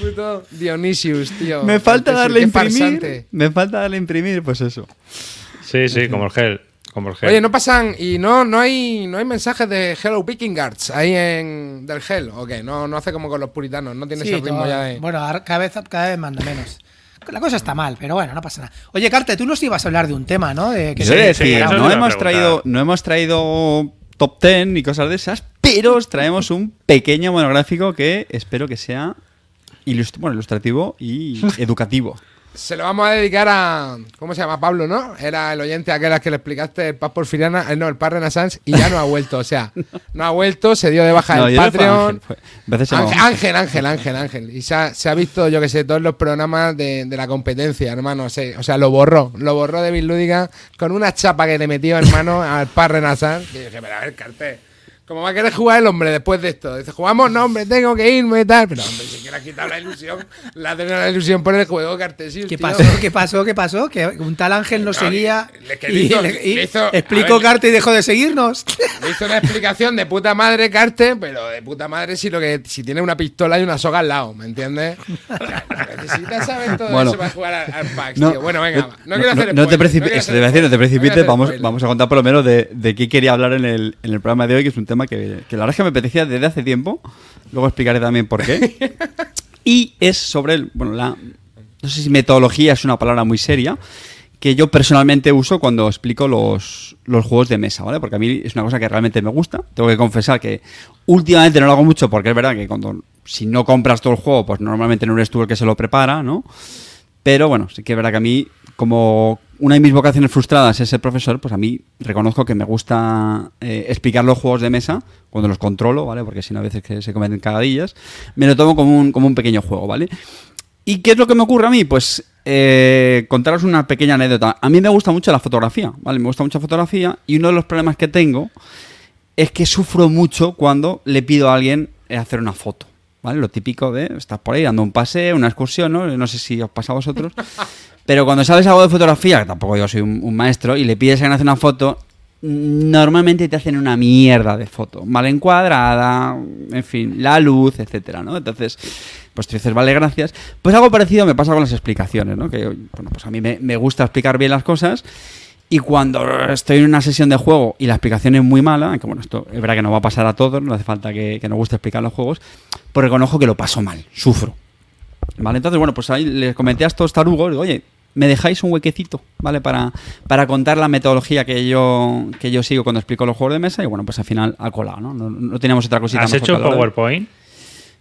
Puto 0.00 0.44
Dionisius, 0.50 1.30
tío. 1.32 1.62
Me 1.64 1.80
falta 1.80 2.12
darle 2.12 2.40
a 2.40 2.42
imprimir. 2.42 2.72
farsante. 2.72 3.26
Me 3.30 3.50
falta 3.50 3.80
darle 3.80 3.96
a 3.96 3.98
imprimir, 3.98 4.42
pues 4.42 4.60
eso. 4.60 4.86
Sí, 5.62 5.88
sí, 5.88 6.08
como 6.08 6.24
el 6.24 6.30
gel. 6.30 6.60
Como 6.92 7.10
el 7.10 7.16
gel. 7.16 7.28
Oye, 7.28 7.40
no 7.40 7.50
pasan 7.52 7.94
y 7.98 8.18
no 8.18 8.44
no 8.44 8.58
hay 8.58 9.06
no 9.06 9.18
hay 9.18 9.24
mensajes 9.24 9.68
de 9.68 9.96
Hello 10.02 10.24
Picking 10.26 10.54
Guards 10.54 10.90
ahí 10.90 11.14
en 11.14 11.86
del 11.86 12.00
Hell, 12.06 12.30
¿o 12.34 12.44
qué? 12.46 12.62
No, 12.64 12.88
no 12.88 12.96
hace 12.96 13.12
como 13.12 13.28
con 13.28 13.38
los 13.40 13.50
puritanos, 13.50 13.94
no 13.94 14.06
tiene 14.08 14.24
Sí, 14.24 14.30
ese 14.30 14.40
ritmo 14.40 14.58
todo- 14.60 14.68
ya 14.68 14.82
de. 14.82 14.98
Bueno, 14.98 15.20
cada 15.44 15.58
vez, 15.58 15.72
cada 15.88 16.08
vez 16.08 16.18
manda 16.18 16.44
menos. 16.44 16.78
La 17.28 17.38
cosa 17.38 17.56
está 17.58 17.74
mal, 17.74 17.96
pero 18.00 18.14
bueno, 18.14 18.34
no 18.34 18.40
pasa 18.40 18.62
nada. 18.62 18.72
Oye, 18.92 19.08
Carte, 19.10 19.36
tú 19.36 19.46
nos 19.46 19.62
ibas 19.62 19.84
a 19.84 19.88
hablar 19.88 20.08
de 20.08 20.14
un 20.14 20.24
tema, 20.24 20.52
¿no? 20.54 20.70
De 20.70 20.94
que 20.96 21.04
sí, 21.04 21.14
decir, 21.14 21.58
eso 21.58 21.68
te 21.70 21.76
no, 21.76 21.90
hemos 21.92 22.16
traído, 22.18 22.62
no 22.64 22.80
hemos 22.80 23.02
traído 23.04 23.92
top 24.16 24.42
10 24.42 24.66
ni 24.68 24.82
cosas 24.82 25.08
de 25.10 25.14
esas, 25.16 25.44
pero 25.60 25.94
os 25.96 26.08
traemos 26.08 26.50
un 26.50 26.72
pequeño 26.86 27.30
monográfico 27.32 27.92
que 27.92 28.26
espero 28.30 28.66
que 28.66 28.76
sea 28.78 29.14
ilust- 29.94 30.18
bueno, 30.18 30.34
ilustrativo 30.34 30.96
y 30.98 31.40
educativo. 31.58 32.16
Se 32.52 32.74
lo 32.76 32.82
vamos 32.82 33.06
a 33.06 33.12
dedicar 33.12 33.46
a. 33.48 33.96
¿Cómo 34.18 34.34
se 34.34 34.40
llama? 34.40 34.58
Pablo, 34.58 34.88
¿no? 34.88 35.16
Era 35.18 35.52
el 35.52 35.60
oyente 35.60 35.92
aquel 35.92 36.12
al 36.12 36.20
que 36.20 36.30
le 36.30 36.36
explicaste 36.36 36.88
el 36.88 36.96
Paz 36.96 37.12
Porfiriana. 37.12 37.64
eh, 37.70 37.76
no, 37.76 37.86
el 37.86 37.94
Paz 37.96 38.12
Renaissance 38.12 38.60
y 38.64 38.72
ya 38.76 38.88
no 38.88 38.98
ha 38.98 39.04
vuelto. 39.04 39.38
O 39.38 39.44
sea, 39.44 39.72
no 40.14 40.24
ha 40.24 40.30
vuelto, 40.30 40.74
se 40.74 40.90
dio 40.90 41.04
de 41.04 41.12
baja 41.12 41.36
No, 41.36 41.46
el 41.46 41.54
yo 41.54 41.62
no 41.62 41.70
fue 41.70 41.78
Patreon. 41.78 42.20
Ángel, 43.02 43.20
Ángel, 43.20 43.54
Ángel, 43.56 43.86
Ángel, 43.86 43.86
Ángel, 43.86 44.16
Ángel. 44.16 44.50
Y 44.56 44.62
se 44.62 44.74
ha, 44.74 44.92
se 44.94 45.08
ha 45.08 45.14
visto, 45.14 45.48
yo 45.48 45.60
que 45.60 45.68
sé, 45.68 45.84
todos 45.84 46.02
los 46.02 46.16
programas 46.16 46.76
de, 46.76 47.04
de 47.04 47.16
la 47.16 47.28
competencia, 47.28 47.92
hermano. 47.92 48.28
Se- 48.28 48.56
o 48.56 48.64
sea, 48.64 48.76
lo 48.78 48.90
borró. 48.90 49.30
Lo 49.36 49.54
borró 49.54 49.80
de 49.80 49.92
Bill 49.92 50.08
Lúdica 50.08 50.50
con 50.76 50.90
una 50.90 51.14
chapa 51.14 51.46
que 51.46 51.56
le 51.56 51.68
metió, 51.68 51.98
hermano, 51.98 52.42
al 52.42 52.66
Paz 52.66 52.90
Renaissance. 52.90 53.46
Y 53.56 53.62
dije, 53.62 53.78
pero 53.80 53.94
a 53.94 54.00
ver, 54.00 54.14
cartel. 54.16 54.58
Como 55.10 55.22
va 55.22 55.30
a 55.30 55.34
querer 55.34 55.52
jugar 55.52 55.80
el 55.80 55.88
hombre 55.88 56.12
después 56.12 56.40
de 56.40 56.50
esto. 56.50 56.76
Dice, 56.76 56.92
jugamos, 56.92 57.32
no, 57.32 57.46
hombre, 57.46 57.66
tengo 57.66 57.96
que 57.96 58.08
irme 58.08 58.42
y 58.42 58.44
tal. 58.44 58.68
Pero, 58.68 58.80
hombre, 58.84 59.04
si 59.04 59.16
quiere 59.18 59.42
quitar 59.42 59.68
la 59.68 59.80
ilusión, 59.80 60.24
la 60.54 60.76
tengo 60.76 60.90
la 60.92 61.10
ilusión 61.10 61.42
por 61.42 61.52
el 61.56 61.66
juego 61.66 61.98
cartesio. 61.98 62.46
¿Qué 62.46 62.56
tío. 62.56 62.68
pasó? 62.68 62.84
¿Qué 63.00 63.10
pasó? 63.10 63.44
¿Qué 63.44 63.52
pasó? 63.52 63.88
Que 63.88 64.06
un 64.06 64.36
tal 64.36 64.52
Ángel 64.52 64.84
nos 64.84 65.02
No, 65.02 65.08
seguía 65.08 65.50
le- 65.66 65.88
le 65.88 66.00
y, 66.00 66.06
hizo- 66.06 66.22
le- 66.22 66.46
y 66.46 66.54
le 66.54 66.62
hizo- 66.62 66.84
a 66.84 66.90
explicó 66.92 67.34
ver, 67.40 67.42
Carte 67.42 67.68
y 67.68 67.70
dejó 67.72 67.90
de 67.90 68.04
seguirnos. 68.04 68.64
Me 69.02 69.10
hizo 69.10 69.24
una 69.24 69.38
explicación 69.38 69.96
de 69.96 70.06
puta 70.06 70.32
madre, 70.36 70.70
Carte, 70.70 71.16
pero 71.16 71.48
de 71.48 71.60
puta 71.60 71.88
madre 71.88 72.16
si 72.16 72.30
lo 72.30 72.38
que 72.38 72.62
si 72.64 72.84
tiene 72.84 73.00
una 73.02 73.16
pistola 73.16 73.58
y 73.58 73.64
una 73.64 73.78
soga 73.78 73.98
al 73.98 74.06
lado, 74.06 74.32
¿me 74.34 74.44
entiendes? 74.44 74.96
Necesitas 76.02 76.46
saber 76.46 76.76
todo 76.76 76.88
Bueno. 76.90 77.10
eso 77.10 77.18
para 77.18 77.30
jugar 77.30 77.54
al, 77.54 77.72
al 77.74 77.86
PAX, 77.96 78.18
No, 78.20 78.30
tío. 78.30 78.40
Bueno, 78.42 78.62
venga, 78.62 78.80
no, 78.80 78.88
no, 79.06 79.16
quiero 79.16 79.32
hacer 79.32 79.46
no 79.48 79.66
te 79.66 79.74
spoiler, 79.74 79.78
precipites, 79.78 80.28
no 80.62 80.70
te 80.70 80.78
precipites, 80.78 81.26
vamos, 81.26 81.60
vamos 81.60 81.82
a 81.82 81.86
contar 81.88 82.08
por 82.08 82.16
lo 82.16 82.22
menos 82.22 82.44
de, 82.44 82.68
de 82.72 82.94
qué 82.94 83.08
quería 83.08 83.32
hablar 83.32 83.54
en 83.54 83.64
el, 83.64 83.96
en 84.04 84.12
el 84.14 84.20
programa 84.20 84.46
de 84.46 84.54
hoy, 84.54 84.62
que 84.62 84.68
es 84.68 84.76
un 84.76 84.86
tema 84.86 84.99
que, 85.06 85.40
que 85.48 85.56
la 85.56 85.62
verdad 85.64 85.70
es 85.70 85.76
que 85.76 85.82
me 85.82 85.88
apetecía 85.90 86.26
desde 86.26 86.46
hace 86.46 86.62
tiempo, 86.62 87.00
luego 87.52 87.66
explicaré 87.66 88.00
también 88.00 88.26
por 88.26 88.42
qué. 88.42 88.96
y 89.64 89.94
es 90.00 90.16
sobre, 90.16 90.54
el, 90.54 90.70
bueno, 90.74 90.92
la, 90.92 91.16
no 91.82 91.88
sé 91.88 92.02
si 92.02 92.10
metodología 92.10 92.72
es 92.72 92.84
una 92.84 92.98
palabra 92.98 93.24
muy 93.24 93.38
seria, 93.38 93.78
que 94.38 94.54
yo 94.54 94.70
personalmente 94.70 95.32
uso 95.32 95.58
cuando 95.58 95.86
explico 95.86 96.26
los, 96.26 96.96
los 97.04 97.26
juegos 97.26 97.48
de 97.48 97.58
mesa, 97.58 97.84
¿vale? 97.84 98.00
Porque 98.00 98.16
a 98.16 98.18
mí 98.18 98.40
es 98.42 98.54
una 98.54 98.64
cosa 98.64 98.80
que 98.80 98.88
realmente 98.88 99.20
me 99.20 99.30
gusta. 99.30 99.62
Tengo 99.74 99.88
que 99.88 99.98
confesar 99.98 100.40
que 100.40 100.62
últimamente 101.06 101.60
no 101.60 101.66
lo 101.66 101.72
hago 101.72 101.84
mucho 101.84 102.08
porque 102.08 102.30
es 102.30 102.34
verdad 102.34 102.54
que 102.54 102.66
cuando 102.66 103.04
si 103.24 103.44
no 103.44 103.66
compras 103.66 104.00
todo 104.00 104.14
el 104.14 104.18
juego, 104.18 104.46
pues 104.46 104.60
normalmente 104.60 105.04
no 105.04 105.12
eres 105.12 105.28
tú 105.28 105.42
el 105.42 105.48
que 105.48 105.56
se 105.56 105.66
lo 105.66 105.76
prepara, 105.76 106.22
¿no? 106.22 106.42
Pero 107.22 107.48
bueno, 107.48 107.68
sí 107.68 107.82
que 107.82 107.92
es 107.92 107.96
verdad 107.96 108.12
que 108.12 108.16
a 108.16 108.20
mí, 108.20 108.48
como 108.80 109.40
una 109.58 109.74
de 109.74 109.80
mis 109.82 109.92
vocaciones 109.92 110.30
frustradas 110.30 110.80
es 110.80 110.88
ser 110.88 111.00
profesor, 111.00 111.38
pues 111.38 111.52
a 111.52 111.58
mí 111.58 111.82
reconozco 111.98 112.46
que 112.46 112.54
me 112.54 112.64
gusta 112.64 113.50
eh, 113.60 113.84
explicar 113.90 114.24
los 114.24 114.38
juegos 114.38 114.62
de 114.62 114.70
mesa 114.70 115.02
cuando 115.28 115.48
los 115.48 115.58
controlo, 115.58 116.06
¿vale? 116.06 116.24
Porque 116.24 116.40
si 116.40 116.54
no 116.54 116.60
a 116.60 116.62
veces 116.62 116.82
que 116.82 117.02
se 117.02 117.12
cometen 117.12 117.40
cagadillas. 117.40 117.94
Me 118.36 118.46
lo 118.46 118.56
tomo 118.56 118.74
como 118.74 118.98
un, 118.98 119.12
como 119.12 119.26
un 119.26 119.34
pequeño 119.34 119.60
juego, 119.60 119.86
¿vale? 119.86 120.08
¿Y 120.86 121.00
qué 121.00 121.10
es 121.10 121.18
lo 121.18 121.26
que 121.26 121.34
me 121.34 121.42
ocurre 121.42 121.66
a 121.66 121.70
mí? 121.70 121.84
Pues 121.84 122.24
eh, 122.46 123.26
contaros 123.28 123.62
una 123.62 123.86
pequeña 123.86 124.14
anécdota. 124.14 124.56
A 124.58 124.70
mí 124.70 124.80
me 124.80 124.88
gusta 124.88 125.12
mucho 125.12 125.30
la 125.30 125.40
fotografía, 125.40 125.92
¿vale? 125.98 126.18
Me 126.18 126.24
gusta 126.24 126.42
mucho 126.42 126.56
la 126.56 126.62
fotografía 126.62 127.18
y 127.26 127.36
uno 127.36 127.48
de 127.48 127.54
los 127.54 127.66
problemas 127.66 127.98
que 127.98 128.08
tengo 128.08 128.48
es 129.36 129.52
que 129.52 129.66
sufro 129.66 130.08
mucho 130.08 130.52
cuando 130.52 131.02
le 131.04 131.20
pido 131.20 131.50
a 131.50 131.54
alguien 131.54 131.90
hacer 132.08 132.40
una 132.40 132.54
foto. 132.54 132.86
¿Vale? 133.22 133.38
Lo 133.38 133.48
típico 133.48 133.92
de 133.92 134.12
estás 134.16 134.38
por 134.38 134.54
ahí 134.54 134.62
dando 134.62 134.82
un 134.82 134.92
paseo, 134.92 135.36
una 135.36 135.46
excursión, 135.48 135.92
¿no? 135.92 136.06
No 136.06 136.26
sé 136.26 136.38
si 136.38 136.60
os 136.60 136.70
pasa 136.70 136.92
a 136.92 136.96
vosotros. 136.96 137.32
Pero 138.06 138.24
cuando 138.24 138.44
sabes 138.44 138.66
algo 138.66 138.82
de 138.82 138.88
fotografía, 138.88 139.40
que 139.40 139.46
tampoco 139.46 139.76
yo 139.76 139.86
soy 139.86 140.00
un, 140.00 140.20
un 140.22 140.34
maestro, 140.34 140.76
y 140.76 140.84
le 140.84 140.96
pides 140.96 141.20
a 141.20 141.24
alguien 141.24 141.32
hacer 141.34 141.44
una 141.44 141.56
foto, 141.56 141.98
normalmente 142.42 143.48
te 143.48 143.56
hacen 143.56 143.76
una 143.76 143.96
mierda 143.96 144.56
de 144.56 144.66
foto. 144.66 145.04
Mal 145.04 145.26
encuadrada, 145.26 146.36
en 146.72 146.84
fin, 146.84 147.22
la 147.22 147.38
luz, 147.38 147.78
etcétera, 147.78 148.22
¿no? 148.22 148.36
Entonces, 148.36 148.78
pues 149.34 149.46
tú 149.46 149.56
dices, 149.56 149.74
vale, 149.74 149.92
gracias. 149.92 150.34
Pues 150.62 150.74
algo 150.74 150.90
parecido 150.90 151.26
me 151.26 151.34
pasa 151.34 151.52
con 151.52 151.60
las 151.60 151.72
explicaciones, 151.72 152.36
¿no? 152.36 152.50
Que, 152.50 152.64
bueno, 152.66 153.10
pues 153.10 153.26
a 153.26 153.30
mí 153.30 153.40
me, 153.40 153.58
me 153.60 153.76
gusta 153.76 154.04
explicar 154.04 154.38
bien 154.38 154.50
las 154.50 154.62
cosas. 154.62 155.04
Y 155.72 155.78
cuando 155.78 156.28
estoy 156.48 156.78
en 156.78 156.86
una 156.86 157.00
sesión 157.00 157.28
de 157.28 157.36
juego 157.36 157.76
y 157.78 157.86
la 157.86 157.94
explicación 157.94 158.34
es 158.34 158.42
muy 158.42 158.60
mala, 158.60 158.98
que 158.98 159.06
bueno, 159.06 159.22
esto 159.22 159.46
es 159.52 159.60
verdad 159.60 159.76
que 159.76 159.82
no 159.82 159.92
va 159.92 159.98
a 159.98 160.02
pasar 160.02 160.26
a 160.26 160.34
todos, 160.34 160.60
no 160.60 160.74
hace 160.74 160.82
falta 160.82 161.12
que, 161.12 161.38
que 161.40 161.48
nos 161.48 161.56
guste 161.56 161.76
explicar 161.76 162.02
los 162.02 162.12
juegos, 162.12 162.40
pues 162.92 163.04
reconozco 163.04 163.38
que 163.38 163.46
lo 163.46 163.54
paso 163.54 163.80
mal, 163.80 164.04
sufro. 164.12 164.52
¿Vale? 165.38 165.58
Entonces, 165.58 165.78
bueno, 165.78 165.94
pues 165.94 166.10
ahí 166.10 166.24
les 166.24 166.56
comenté 166.56 166.82
a 166.82 166.88
estos 166.88 167.12
tarugos, 167.12 167.50
digo, 167.52 167.62
oye, 167.62 167.84
¿me 168.14 168.26
dejáis 168.26 168.64
un 168.64 168.72
huequecito, 168.72 169.22
¿vale? 169.38 169.60
Para, 169.60 169.92
para 170.26 170.48
contar 170.48 170.76
la 170.76 170.88
metodología 170.88 171.44
que 171.44 171.68
yo, 171.68 172.24
que 172.40 172.50
yo 172.50 172.64
sigo 172.64 172.82
cuando 172.82 172.98
explico 172.98 173.24
los 173.24 173.36
juegos 173.36 173.54
de 173.54 173.60
mesa 173.60 173.84
y 173.84 173.86
bueno, 173.86 174.04
pues 174.04 174.18
al 174.18 174.24
final 174.24 174.56
ha 174.58 174.72
colado, 174.72 175.00
¿no? 175.00 175.14
No, 175.14 175.30
no 175.30 175.58
teníamos 175.60 175.86
otra 175.86 176.00
cosita 176.00 176.24
¿Has 176.24 176.32
mejor 176.32 176.50
hecho 176.50 176.56
un. 176.56 176.62
PowerPoint? 176.62 177.28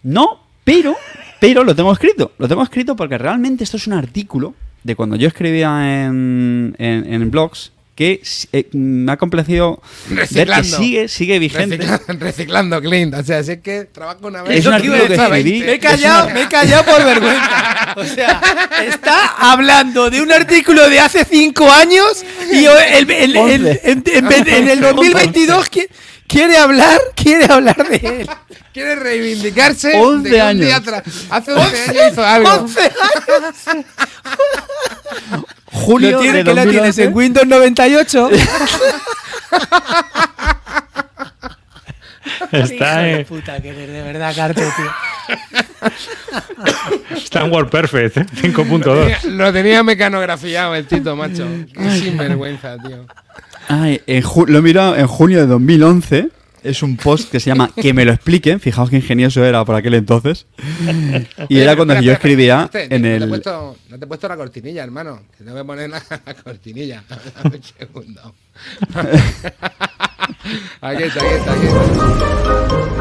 No, 0.03 0.39
pero, 0.63 0.95
pero 1.39 1.63
lo 1.63 1.75
tengo 1.75 1.91
escrito. 1.91 2.31
Lo 2.39 2.47
tengo 2.47 2.63
escrito 2.63 2.95
porque 2.95 3.19
realmente 3.19 3.63
esto 3.63 3.77
es 3.77 3.85
un 3.85 3.93
artículo 3.93 4.55
de 4.83 4.95
cuando 4.95 5.15
yo 5.15 5.27
escribía 5.27 6.05
en, 6.05 6.75
en, 6.77 7.13
en 7.13 7.31
blogs 7.31 7.71
que 7.99 8.21
eh, 8.53 8.69
me 8.71 9.11
ha 9.11 9.17
complacido 9.17 9.81
ver 10.07 10.19
que 10.29 10.33
Reciclando. 10.45 10.77
sigue, 10.77 11.07
sigue 11.09 11.37
vigente. 11.37 11.75
Reciclando, 11.75 12.25
reciclando, 12.25 12.81
Clint. 12.81 13.13
O 13.13 13.23
sea, 13.25 13.43
si 13.43 13.51
es 13.51 13.57
que 13.59 13.83
trabajo 13.91 14.25
una 14.27 14.41
vez. 14.41 14.59
Es 14.59 14.65
un 14.65 14.73
artículo 14.73 15.05
que 15.05 15.15
escribí. 15.15 15.59
Me 15.59 15.73
he 15.73 15.79
callado, 15.79 16.29
me 16.29 16.43
he 16.43 16.47
callado 16.47 16.85
por 16.85 17.03
vergüenza. 17.03 17.93
O 17.97 18.05
sea, 18.05 18.41
está 18.87 19.35
hablando 19.51 20.09
de 20.09 20.21
un 20.21 20.31
artículo 20.31 20.89
de 20.89 20.97
hace 21.01 21.25
cinco 21.25 21.69
años 21.69 22.23
y 22.53 22.63
el- 22.63 23.11
el- 23.11 23.35
el- 23.35 23.67
en, 23.83 24.01
en- 24.05 24.47
en 24.47 24.69
el 24.69 24.79
2022 24.79 25.69
qui- 25.69 25.89
quiere 26.25 26.55
hablar, 26.57 27.01
quiere 27.15 27.51
hablar 27.51 27.85
de 27.89 27.97
él. 28.21 28.29
Quiere 28.73 28.95
reivindicarse. 28.95 29.91
Once 29.97 30.29
de 30.29 30.35
que 30.37 30.41
un 30.41 30.47
años. 30.47 30.65
día 30.67 30.75
atrás- 30.77 31.03
hace 31.31 31.51
11 31.51 31.81
años 31.89 32.03
hizo 32.13 32.23
algo. 32.25 32.49
11 32.49 32.79
años. 32.79 33.85
Julio 35.79 36.11
Lo 36.11 36.19
tiene, 36.19 36.37
de 36.39 36.43
que 36.43 36.53
lo 36.53 36.61
tienes 36.63 36.95
2011. 36.95 37.03
en 37.03 37.13
Windows 37.15 37.47
98. 37.47 38.29
Está 42.51 43.07
en, 43.09 43.25
puta 43.25 43.61
que 43.61 43.69
eres, 43.69 43.89
de 43.89 44.01
verdad, 44.01 44.35
Carte, 44.35 44.61
tío. 44.61 44.91
está 47.15 47.45
en 47.45 47.51
WordPerfect, 47.51 48.17
¿eh? 48.17 48.25
5.2. 48.41 49.23
Lo 49.25 49.53
tenía 49.53 49.83
mecanografiado 49.83 50.75
el 50.75 50.87
Tito, 50.87 51.15
macho. 51.15 51.47
Qué 51.73 51.91
sinvergüenza, 51.91 52.77
tío. 52.77 53.05
Ay, 53.67 54.01
en 54.07 54.23
lo 54.47 54.59
he 54.59 54.61
mirado 54.61 54.95
en 54.95 55.05
junio 55.07 55.39
de 55.39 55.47
2011. 55.47 56.29
Es 56.63 56.83
un 56.83 56.97
post 56.97 57.31
que 57.31 57.39
se 57.39 57.49
llama 57.49 57.71
Que 57.75 57.93
me 57.93 58.05
lo 58.05 58.11
expliquen. 58.11 58.59
Fijaos 58.59 58.89
qué 58.89 58.97
ingenioso 58.97 59.43
era 59.45 59.63
por 59.65 59.75
aquel 59.75 59.93
entonces. 59.93 60.45
Y 61.47 61.59
era 61.59 61.75
cuando 61.75 61.93
Espera, 61.93 62.01
yo 62.01 62.11
escribía 62.13 62.63
espera, 62.65 62.95
en 62.95 63.01
no 63.01 63.07
Te 63.07 63.13
he 63.13 63.15
el. 63.17 63.29
puesto, 63.29 63.77
no 63.89 63.97
te 63.99 64.05
he 64.05 64.07
puesto 64.07 64.27
la 64.27 64.35
cortinilla, 64.37 64.83
hermano. 64.83 65.21
Que 65.37 65.43
tengo 65.43 65.57
que 65.57 65.63
poner 65.63 65.89
la, 65.89 66.03
la 66.25 66.33
cortinilla. 66.43 67.03
Dame 67.43 67.55
un 67.57 67.63
segundo. 67.63 68.35
aquí 70.81 71.03
está, 71.03 71.19
aquí 71.21 71.33
está, 71.35 71.53
aquí 71.53 71.65
está. 71.65 72.99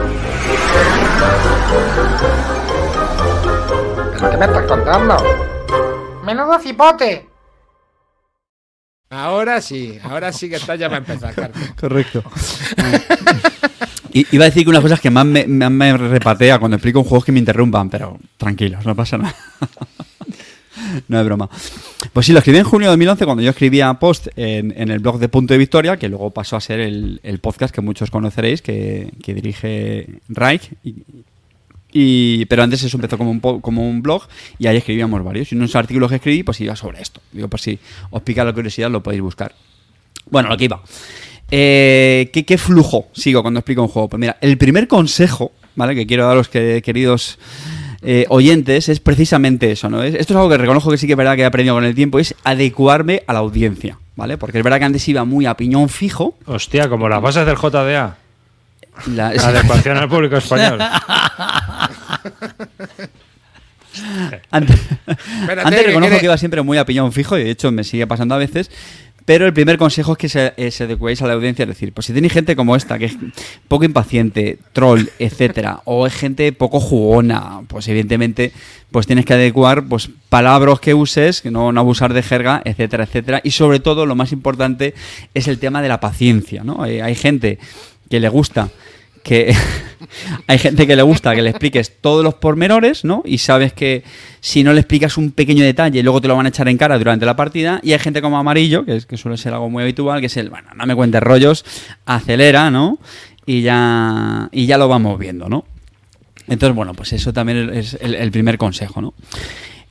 ¿Pero 4.18 4.30
qué 4.30 4.36
me 4.36 4.44
estás 4.46 4.66
contando? 4.66 5.16
Menudo 6.24 6.58
cipote. 6.60 7.28
Ahora 9.10 9.60
sí, 9.62 9.98
ahora 10.02 10.32
sí 10.32 10.48
que 10.50 10.56
está 10.56 10.76
ya 10.76 10.88
para 10.88 10.98
empezar, 10.98 11.34
Carlos. 11.34 11.58
Correcto. 11.80 12.22
I- 14.12 14.26
iba 14.32 14.44
a 14.44 14.48
decir 14.48 14.64
que 14.64 14.70
una 14.70 14.82
cosa 14.82 14.96
que 14.98 15.10
más 15.10 15.24
me, 15.26 15.46
más 15.46 15.70
me 15.70 15.96
repatea 15.96 16.58
cuando 16.58 16.76
explico 16.76 16.98
un 17.00 17.04
juego 17.04 17.18
es 17.20 17.24
que 17.24 17.32
me 17.32 17.38
interrumpan, 17.38 17.88
pero 17.90 18.18
tranquilos, 18.36 18.84
no 18.84 18.94
pasa 18.94 19.18
nada. 19.18 19.34
no 21.08 21.18
es 21.20 21.24
broma. 21.24 21.48
Pues 22.12 22.26
sí, 22.26 22.32
lo 22.32 22.38
escribí 22.38 22.58
en 22.58 22.64
junio 22.64 22.88
de 22.88 22.92
2011 22.92 23.24
cuando 23.24 23.42
yo 23.42 23.50
escribía 23.50 23.92
post 23.94 24.28
en, 24.36 24.72
en 24.76 24.90
el 24.90 24.98
blog 24.98 25.18
de 25.18 25.28
Punto 25.28 25.54
de 25.54 25.58
Victoria, 25.58 25.96
que 25.96 26.08
luego 26.08 26.30
pasó 26.30 26.56
a 26.56 26.60
ser 26.60 26.80
el, 26.80 27.20
el 27.22 27.38
podcast 27.38 27.74
que 27.74 27.80
muchos 27.80 28.10
conoceréis, 28.10 28.62
que, 28.62 29.12
que 29.22 29.34
dirige 29.34 30.20
Reich. 30.28 30.70
Y, 30.84 30.96
pero 31.90 32.62
antes 32.62 32.82
eso 32.84 32.96
empezó 32.96 33.16
como 33.18 33.30
un, 33.30 33.40
como 33.40 33.88
un 33.88 34.02
blog 34.02 34.22
y 34.58 34.66
ahí 34.66 34.76
escribíamos 34.76 35.22
varios. 35.24 35.52
Y 35.52 35.56
unos 35.56 35.74
artículos 35.74 36.10
que 36.10 36.16
escribí, 36.16 36.42
pues 36.42 36.60
iba 36.60 36.76
sobre 36.76 37.00
esto. 37.02 37.20
Digo, 37.32 37.48
por 37.48 37.60
si 37.60 37.78
os 38.10 38.22
pica 38.22 38.44
la 38.44 38.52
curiosidad, 38.52 38.90
lo 38.90 39.02
podéis 39.02 39.22
buscar. 39.22 39.54
Bueno, 40.30 40.48
lo 40.50 40.56
que 40.56 40.64
iba. 40.64 40.82
Eh, 41.50 42.30
¿qué, 42.32 42.58
flujo 42.58 43.08
sigo 43.12 43.40
cuando 43.42 43.60
explico 43.60 43.82
un 43.82 43.88
juego? 43.88 44.08
Pues 44.10 44.20
mira, 44.20 44.36
el 44.40 44.58
primer 44.58 44.86
consejo, 44.86 45.52
¿vale? 45.76 45.94
Que 45.94 46.06
quiero 46.06 46.26
daros, 46.26 46.48
que, 46.48 46.82
queridos 46.84 47.38
eh, 48.02 48.26
oyentes, 48.28 48.90
es 48.90 49.00
precisamente 49.00 49.72
eso, 49.72 49.88
¿no? 49.88 50.02
Es- 50.02 50.14
esto 50.14 50.34
es 50.34 50.36
algo 50.36 50.50
que 50.50 50.58
reconozco 50.58 50.90
que 50.90 50.98
sí 50.98 51.06
que 51.06 51.14
es 51.14 51.16
verdad 51.16 51.36
que 51.36 51.42
he 51.42 51.46
aprendido 51.46 51.74
con 51.74 51.84
el 51.84 51.94
tiempo, 51.94 52.18
es 52.18 52.34
adecuarme 52.44 53.22
a 53.26 53.32
la 53.32 53.38
audiencia, 53.38 53.98
¿vale? 54.14 54.36
Porque 54.36 54.58
es 54.58 54.64
verdad 54.64 54.78
que 54.78 54.84
antes 54.84 55.08
iba 55.08 55.24
muy 55.24 55.46
a 55.46 55.56
piñón 55.56 55.88
fijo. 55.88 56.34
Hostia, 56.44 56.88
como 56.90 57.08
las 57.08 57.22
bases 57.22 57.46
del 57.46 57.56
JDA. 57.56 58.18
La, 59.06 59.28
Adecuación 59.28 59.96
al 59.96 60.08
público 60.08 60.36
español. 60.36 60.78
Antes, 64.50 64.78
antes 65.06 65.80
que 65.80 65.86
reconozco 65.88 66.18
que 66.18 66.24
iba 66.24 66.38
siempre 66.38 66.62
muy 66.62 66.78
a 66.78 66.84
piñón 66.84 67.12
fijo 67.12 67.36
y 67.36 67.42
de 67.42 67.50
hecho 67.50 67.72
me 67.72 67.82
sigue 67.82 68.06
pasando 68.06 68.34
a 68.34 68.38
veces. 68.38 68.70
Pero 69.28 69.44
el 69.44 69.52
primer 69.52 69.76
consejo 69.76 70.12
es 70.12 70.18
que 70.18 70.28
se, 70.30 70.54
eh, 70.56 70.70
se 70.70 70.84
adecuéis 70.84 71.20
a 71.20 71.26
la 71.26 71.34
audiencia, 71.34 71.64
es 71.64 71.68
decir, 71.68 71.92
pues 71.92 72.06
si 72.06 72.14
tenéis 72.14 72.32
gente 72.32 72.56
como 72.56 72.74
esta, 72.74 72.98
que 72.98 73.04
es 73.04 73.16
poco 73.68 73.84
impaciente, 73.84 74.58
troll, 74.72 75.02
etcétera, 75.18 75.82
o 75.84 76.06
es 76.06 76.14
gente 76.14 76.50
poco 76.52 76.80
jugona, 76.80 77.60
pues 77.66 77.86
evidentemente 77.88 78.52
pues 78.90 79.06
tienes 79.06 79.26
que 79.26 79.34
adecuar 79.34 79.84
pues 79.84 80.08
palabras 80.30 80.80
que 80.80 80.94
uses, 80.94 81.42
que 81.42 81.50
no, 81.50 81.72
no 81.72 81.80
abusar 81.80 82.14
de 82.14 82.22
jerga, 82.22 82.62
etcétera, 82.64 83.04
etcétera. 83.04 83.42
Y 83.44 83.50
sobre 83.50 83.80
todo, 83.80 84.06
lo 84.06 84.14
más 84.14 84.32
importante 84.32 84.94
es 85.34 85.46
el 85.46 85.58
tema 85.58 85.82
de 85.82 85.88
la 85.88 86.00
paciencia, 86.00 86.64
¿no? 86.64 86.82
Hay, 86.82 87.00
hay 87.00 87.14
gente 87.14 87.58
que 88.08 88.20
le 88.20 88.28
gusta 88.28 88.68
que 89.22 89.54
hay 90.46 90.58
gente 90.58 90.86
que 90.86 90.96
le 90.96 91.02
gusta 91.02 91.34
que 91.34 91.42
le 91.42 91.50
expliques 91.50 91.92
todos 92.00 92.24
los 92.24 92.34
pormenores, 92.34 93.04
¿no? 93.04 93.22
Y 93.24 93.38
sabes 93.38 93.72
que 93.72 94.04
si 94.40 94.64
no 94.64 94.72
le 94.72 94.80
explicas 94.80 95.18
un 95.18 95.32
pequeño 95.32 95.64
detalle, 95.64 96.02
luego 96.02 96.20
te 96.20 96.28
lo 96.28 96.36
van 96.36 96.46
a 96.46 96.48
echar 96.48 96.68
en 96.68 96.78
cara 96.78 96.98
durante 96.98 97.26
la 97.26 97.36
partida. 97.36 97.80
Y 97.82 97.92
hay 97.92 97.98
gente 97.98 98.22
como 98.22 98.38
amarillo, 98.38 98.84
que, 98.84 98.96
es, 98.96 99.06
que 99.06 99.16
suele 99.16 99.36
ser 99.36 99.52
algo 99.52 99.68
muy 99.68 99.82
habitual, 99.82 100.20
que 100.20 100.26
es 100.26 100.36
el, 100.36 100.50
bueno, 100.50 100.68
no 100.74 100.86
me 100.86 100.94
cuentes 100.94 101.22
rollos, 101.22 101.64
acelera, 102.06 102.70
¿no? 102.70 102.98
y 103.48 103.62
ya, 103.62 104.50
y 104.52 104.66
ya 104.66 104.76
lo 104.76 104.88
vamos 104.88 105.18
viendo, 105.18 105.48
¿no? 105.48 105.64
Entonces, 106.48 106.76
bueno, 106.76 106.92
pues 106.92 107.14
eso 107.14 107.32
también 107.32 107.70
es 107.72 107.96
el, 107.98 108.14
el 108.14 108.30
primer 108.30 108.58
consejo, 108.58 109.00
¿no? 109.00 109.14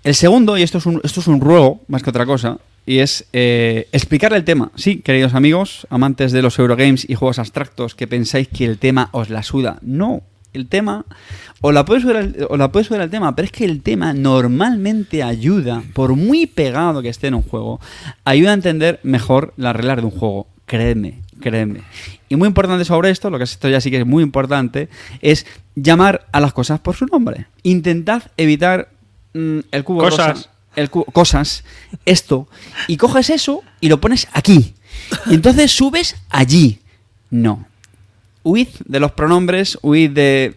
El 0.04 0.14
segundo, 0.14 0.60
y 0.60 0.62
esto 0.62 0.78
es 0.78 0.86
un, 0.86 1.02
esto 1.04 1.22
es 1.22 1.28
un 1.28 1.42
ruego 1.42 1.82
más 1.88 2.04
que 2.04 2.12
otra 2.12 2.28
cosa, 2.28 2.60
y 2.88 3.00
es 3.00 3.26
eh, 3.34 3.90
explicarle 3.92 4.38
el 4.38 4.46
tema. 4.46 4.72
Sí, 4.76 5.02
queridos 5.02 5.36
amigos, 5.36 5.86
amantes 5.90 6.32
de 6.32 6.42
los 6.42 6.58
Eurogames 6.58 7.08
y 7.08 7.16
juegos 7.16 7.38
abstractos, 7.38 7.94
que 7.94 8.08
pensáis 8.08 8.48
que 8.48 8.66
el 8.66 8.80
tema 8.80 9.10
os 9.12 9.30
la 9.30 9.44
suda. 9.44 9.78
No, 9.82 10.24
el 10.54 10.68
tema, 10.70 11.06
o 11.60 11.74
la 11.74 11.84
puede 11.84 12.00
sudar 12.00 12.16
el, 12.16 12.48
o 12.50 12.56
la 12.56 12.72
puede 12.72 12.86
sudar 12.86 13.02
el 13.02 13.10
tema, 13.10 13.36
pero 13.36 13.46
es 13.46 13.52
que 13.52 13.66
el 13.66 13.82
tema 13.84 14.14
normalmente 14.14 15.22
ayuda, 15.22 15.84
por 15.94 16.16
muy 16.16 16.48
pegado 16.48 17.02
que 17.02 17.10
esté 17.10 17.28
en 17.28 17.34
un 17.34 17.42
juego, 17.42 17.82
ayuda 18.24 18.52
a 18.52 18.54
entender 18.54 19.02
mejor 19.04 19.54
las 19.58 19.76
reglas 19.76 19.98
de 19.98 20.04
un 20.04 20.12
juego. 20.12 20.48
Créeme, 20.66 21.22
créeme. 21.42 21.82
Y 22.30 22.38
muy 22.38 22.48
importante 22.48 22.86
sobre 22.86 23.10
esto, 23.10 23.30
lo 23.30 23.38
que 23.38 23.44
es 23.44 23.52
esto 23.52 23.68
ya 23.68 23.82
sí 23.82 23.92
que 23.92 24.00
es 24.00 24.06
muy 24.06 24.24
importante, 24.24 24.88
es 25.22 25.46
llamar 25.76 26.26
a 26.32 26.40
las 26.40 26.54
cosas 26.54 26.80
por 26.80 26.96
su 26.96 27.06
nombre. 27.06 27.48
Intentad 27.64 28.24
evitar 28.38 28.90
mm, 29.34 29.60
el 29.72 29.84
cubo 29.84 30.00
Cosas. 30.00 30.30
rosa, 30.30 30.50
el 30.78 30.90
cosas, 30.90 31.64
esto, 32.06 32.48
y 32.88 32.96
coges 32.98 33.30
eso 33.30 33.64
y 33.82 33.90
lo 33.90 34.00
pones 34.00 34.28
aquí. 34.32 34.76
Y 35.26 35.34
entonces 35.34 35.72
subes 35.72 36.16
allí. 36.30 36.80
No. 37.30 37.68
Huid 38.44 38.70
de 38.86 39.00
los 39.00 39.12
pronombres, 39.12 39.78
huid 39.82 40.12
de 40.12 40.56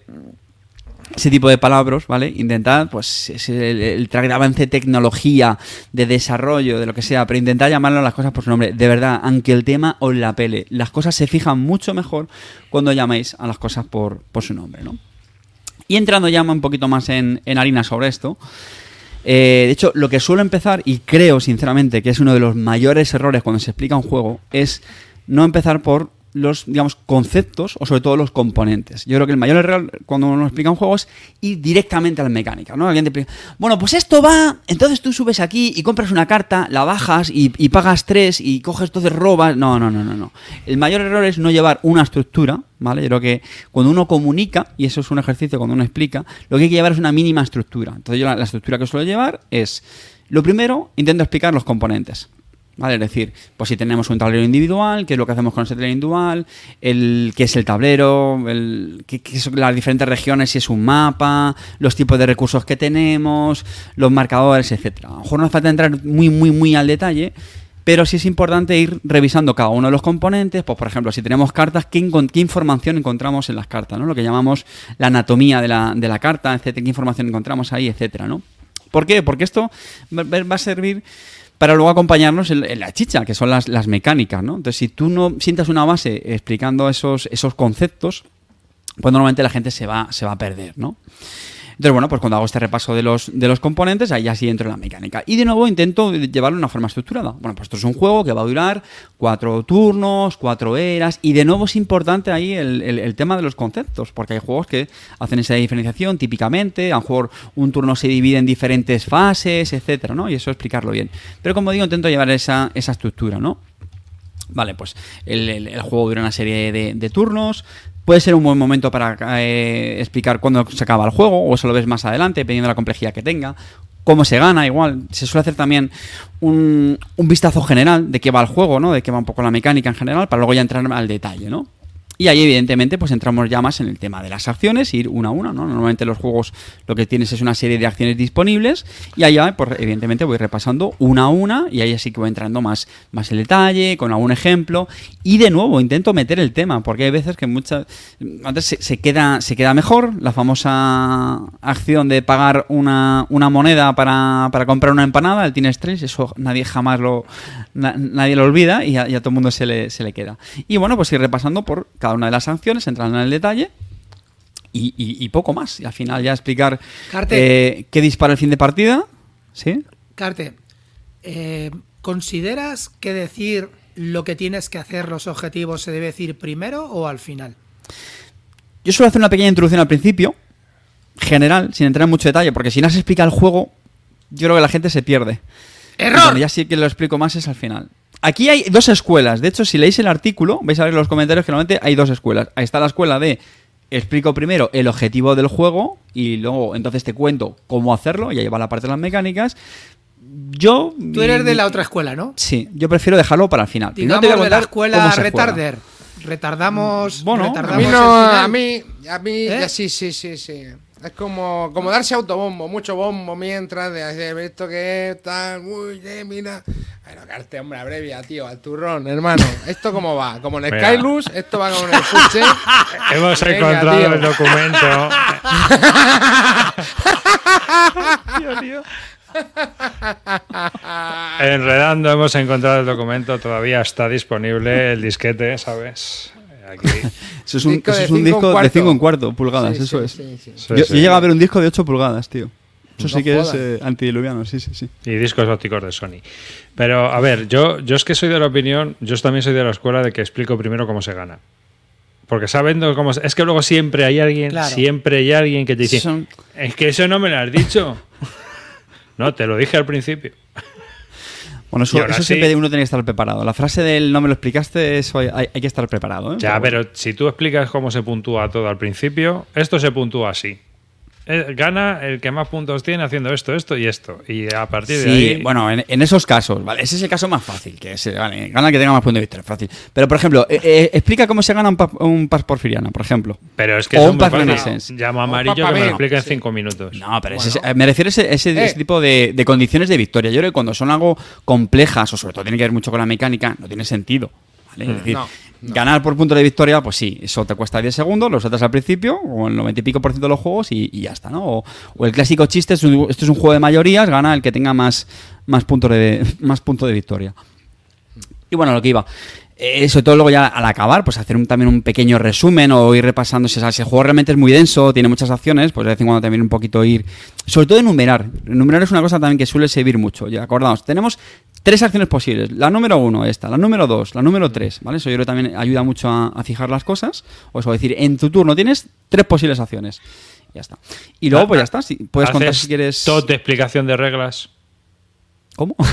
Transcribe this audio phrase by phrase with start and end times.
[1.16, 2.32] ese tipo de palabras, ¿vale?
[2.36, 5.58] Intentad, pues, el, el de avance de tecnología,
[5.92, 8.72] de desarrollo, de lo que sea, pero intentad llamarlo a las cosas por su nombre.
[8.72, 12.28] De verdad, aunque el tema os la pele, las cosas se fijan mucho mejor
[12.68, 14.98] cuando llamáis a las cosas por, por su nombre, ¿no?
[15.88, 18.38] Y entrando ya un poquito más en harina sobre esto,
[19.24, 22.56] eh, de hecho, lo que suelo empezar, y creo sinceramente que es uno de los
[22.56, 24.82] mayores errores cuando se explica un juego, es
[25.26, 29.04] no empezar por los, digamos, conceptos o sobre todo los componentes.
[29.04, 31.08] Yo creo que el mayor error cuando uno explica un juego es
[31.40, 32.86] ir directamente a la mecánica, ¿no?
[32.86, 36.68] Alguien te explica, bueno, pues esto va, entonces tú subes aquí y compras una carta,
[36.70, 39.56] la bajas y, pagas tres y coges, entonces robas.
[39.56, 40.32] No, no, no, no, no.
[40.66, 43.02] El mayor error es no llevar una estructura, ¿vale?
[43.02, 46.56] Yo creo que cuando uno comunica, y eso es un ejercicio cuando uno explica, lo
[46.56, 47.92] que hay que llevar es una mínima estructura.
[47.96, 49.82] Entonces yo la, la estructura que suelo llevar es,
[50.28, 52.28] lo primero, intento explicar los componentes.
[52.80, 52.94] ¿Vale?
[52.94, 55.74] Es decir, pues si tenemos un tablero individual, qué es lo que hacemos con ese
[55.74, 56.46] tablero individual,
[56.80, 61.54] el, qué es el tablero, el, qué, son las diferentes regiones, si es un mapa,
[61.78, 65.10] los tipos de recursos que tenemos, los marcadores, etcétera.
[65.10, 67.34] A lo mejor no falta entrar muy, muy, muy al detalle,
[67.84, 70.64] pero sí es importante ir revisando cada uno de los componentes.
[70.64, 73.98] Pues, por ejemplo, si tenemos cartas, ¿qué, qué información encontramos en las cartas?
[73.98, 74.06] ¿no?
[74.06, 74.64] Lo que llamamos
[74.96, 78.40] la anatomía de la, de la carta, etcétera, qué información encontramos ahí, etcétera, ¿no?
[78.90, 79.22] ¿Por qué?
[79.22, 79.70] Porque esto
[80.10, 81.04] va a servir
[81.60, 84.56] para luego acompañarnos en, la chicha, que son las, las mecánicas, ¿no?
[84.56, 88.24] Entonces, si tú no sientas una base explicando esos, esos conceptos,
[88.98, 90.96] pues normalmente la gente se va, se va a perder, ¿no?
[91.80, 94.50] Entonces, bueno, pues cuando hago este repaso de los, de los componentes, ahí ya sí
[94.50, 95.22] entro en la mecánica.
[95.24, 97.30] Y de nuevo intento llevarlo de una forma estructurada.
[97.40, 98.82] Bueno, pues esto es un juego que va a durar
[99.16, 101.18] cuatro turnos, cuatro eras.
[101.22, 104.66] Y de nuevo es importante ahí el, el- tema de los conceptos, porque hay juegos
[104.66, 106.92] que hacen esa diferenciación típicamente.
[106.92, 110.28] A lo mejor un turno se divide en diferentes fases, etcétera, ¿no?
[110.28, 111.08] Y eso explicarlo bien.
[111.40, 113.56] Pero como digo, intento llevar esa, esa estructura, ¿no?
[114.50, 117.64] Vale, pues el, el- juego dura una serie de turnos.
[118.10, 121.68] Puede ser un buen momento para eh, explicar cuándo se acaba el juego, o eso
[121.68, 123.54] lo ves más adelante, dependiendo de la complejidad que tenga.
[124.02, 125.02] Cómo se gana, igual.
[125.12, 125.92] Se suele hacer también
[126.40, 128.90] un, un vistazo general de qué va el juego, ¿no?
[128.90, 131.48] De qué va un poco la mecánica en general, para luego ya entrar al detalle,
[131.48, 131.68] ¿no?
[132.20, 135.30] Y ahí, evidentemente, pues entramos ya más en el tema de las acciones, ir una
[135.30, 135.66] a una, ¿no?
[135.66, 136.52] Normalmente los juegos
[136.86, 138.84] lo que tienes es una serie de acciones disponibles
[139.16, 142.60] y allá, pues evidentemente voy repasando una a una y ahí sí que voy entrando
[142.60, 144.86] más, más en detalle, con algún ejemplo.
[145.22, 147.86] Y de nuevo, intento meter el tema, porque hay veces que muchas...
[148.44, 154.50] Antes se, queda, se queda mejor la famosa acción de pagar una, una moneda para,
[154.52, 157.24] para comprar una empanada, el Tienes 3, eso nadie jamás lo...
[157.72, 160.12] na- nadie lo olvida y a, y a todo el mundo se le, se le
[160.12, 160.36] queda.
[160.68, 163.70] Y bueno, pues ir repasando por cada una de las sanciones, entrando en el detalle
[164.72, 165.80] y, y- y poco más.
[165.80, 166.78] Y al final ya explicar
[167.10, 167.78] Carte.
[167.80, 169.04] eh, qué dispara el fin de partida.
[169.52, 169.84] ¿Sí?
[170.14, 170.54] Carte,
[171.22, 171.70] eh,
[172.02, 177.06] ¿consideras que decir lo que tienes que hacer, los objetivos, se debe decir primero o
[177.08, 177.56] al final?
[178.84, 180.34] Yo suelo hacer una pequeña introducción al principio,
[181.18, 183.72] general, sin entrar en mucho detalle, porque si no se explica el juego,
[184.30, 185.40] yo creo que la gente se pierde.
[185.98, 186.38] Y ¡Error!
[186.38, 187.90] ya sí que lo explico más es al final.
[188.22, 189.40] Aquí hay dos escuelas.
[189.40, 191.94] De hecho, si leéis el artículo, vais a ver en los comentarios que normalmente hay
[191.94, 192.48] dos escuelas.
[192.54, 193.38] Ahí está la escuela de
[193.90, 198.46] explico primero el objetivo del juego y luego entonces te cuento cómo hacerlo y ahí
[198.48, 199.56] va la parte de las mecánicas.
[200.50, 200.94] Yo...
[201.12, 202.34] Tú eres de la otra escuela, ¿no?
[202.36, 203.94] Sí, yo prefiero dejarlo para el final.
[203.94, 205.22] Digamos te voy a de la contar escuela juega.
[205.22, 205.78] retarder.
[206.22, 209.58] Retardamos, Bueno, a A retardamos mí no, a mí, a mí, ¿Eh?
[209.60, 210.64] ya sí, sí, sí, sí.
[211.02, 216.00] Es como, como darse autobombo, mucho bombo mientras de hacer esto que es tal, uy,
[216.04, 216.62] eh, mira.
[217.04, 219.42] Bueno, Carte, hombre, abrevia, tío, al turrón, hermano.
[219.66, 220.40] ¿Esto cómo va?
[220.42, 220.88] Como en Venga.
[220.90, 222.42] Skylus, esto va como en el Fuche.
[223.14, 224.14] Hemos Venga, encontrado tío.
[224.14, 225.08] el documento.
[231.40, 236.32] Enredando hemos encontrado el documento, todavía está disponible el disquete, ¿sabes?
[236.70, 236.88] Aquí.
[237.46, 238.70] Eso es un, Disco eso de es un cinco disco de cuarto.
[238.72, 240.12] 5 en cuarto pulgadas, Sí, eso sí, es.
[240.12, 240.52] sí, sí.
[240.56, 240.88] Sí, yo, sí.
[240.90, 242.48] yo llegué a ver un disco de 8 pulgadas, tío.
[242.98, 243.48] Eso sí que jodas.
[243.48, 244.88] es eh, antidiluviano, sí, sí, sí.
[245.06, 246.20] Y discos ópticos de Sony.
[246.74, 249.64] Pero, a ver, yo, yo es que soy de la opinión, yo también soy de
[249.64, 251.38] la escuela de que explico primero cómo se gana.
[252.26, 253.10] Porque sabiendo cómo...
[253.10, 254.68] Es que luego siempre hay alguien, Claro.
[254.74, 257.96] siempre hay alguien que te dice, Son- es que eso no me lo has dicho.
[259.16, 260.32] no, te lo dije al principio.
[261.70, 262.24] Bueno, eso, eso sí.
[262.24, 263.44] siempre uno tiene que estar preparado.
[263.44, 266.32] La frase del no me lo explicaste, eso hay, hay- hay que estar preparado.
[266.34, 266.36] ¿eh?
[266.38, 266.62] Ya, bueno.
[266.80, 270.58] pero si tú explicas cómo se puntúa todo al principio, esto se puntúa así.
[271.32, 274.18] Eh, Gana el que más puntos tiene haciendo esto, esto y esto.
[274.26, 275.42] Y a partir de Sí, ahí.
[275.42, 276.82] bueno, en, en esos casos, ¿vale?
[276.82, 279.20] Ese es el caso más fácil, que es, vale, gana el que tenga más puntos
[279.20, 279.70] de es fácil.
[279.92, 283.02] Pero, por ejemplo, eh, eh, explica cómo se gana un, pa- un pas porfiriana, por
[283.02, 283.38] ejemplo.
[283.56, 284.32] Pero es que o un pas.
[284.90, 286.28] Llamo a amarillo que me lo explique en Sí.
[286.30, 286.96] cinco minutos.
[286.98, 287.68] No, pero ese- Bueno.
[287.70, 288.64] eh, me refiero a ese, ese- Eh.
[288.64, 290.30] ese tipo de, de condiciones de victoria.
[290.30, 292.98] Yo creo que cuando son algo complejas, o sobre todo tiene que ver mucho con
[292.98, 294.30] la mecánica, no tiene sentido.
[294.72, 294.90] ¿vale?
[294.90, 295.28] Es decir, No,
[295.62, 298.70] ganar por punto de victoria, pues sí, eso te cuesta 10 segundos, lo saltas al
[298.70, 301.64] principio, o el 90 y pico por ciento de los juegos, y, ya está, ¿no?
[301.96, 305.06] O, el clásico chiste, esto es un juego de mayorías, gana el que tenga más,
[305.46, 307.34] más puntos de, más puntos de victoria.
[308.50, 309.06] Y bueno, lo que iba.
[309.62, 312.94] Eh, sobre todo luego ya al acabar, pues hacer un- también un pequeño resumen o
[312.94, 313.46] ir repasando.
[313.46, 316.22] Si, el juego realmente es muy denso, tiene muchas acciones, pues de vez en cuando
[316.22, 317.04] también un poquito ir.
[317.44, 318.26] Sobre todo enumerar.
[318.46, 320.28] Enumerar es una cosa también que suele servir mucho.
[320.28, 321.18] Ya acordamos, tenemos
[321.62, 322.50] tres acciones posibles.
[322.52, 323.50] La número uno, esta.
[323.50, 324.78] La número dos, la número tres.
[324.80, 324.96] ¿Vale?
[324.96, 327.22] Eso yo creo que también ayuda mucho a, a fijar las cosas.
[327.52, 330.00] O eso, decir, en tu turno tienes tres posibles acciones.
[330.54, 330.78] Ya está.
[331.20, 331.82] Y luego, pues ya está.
[331.82, 333.04] Si, puedes contar si quieres.
[333.04, 334.48] Todo de explicación de reglas.
[335.60, 335.76] ¿Cómo?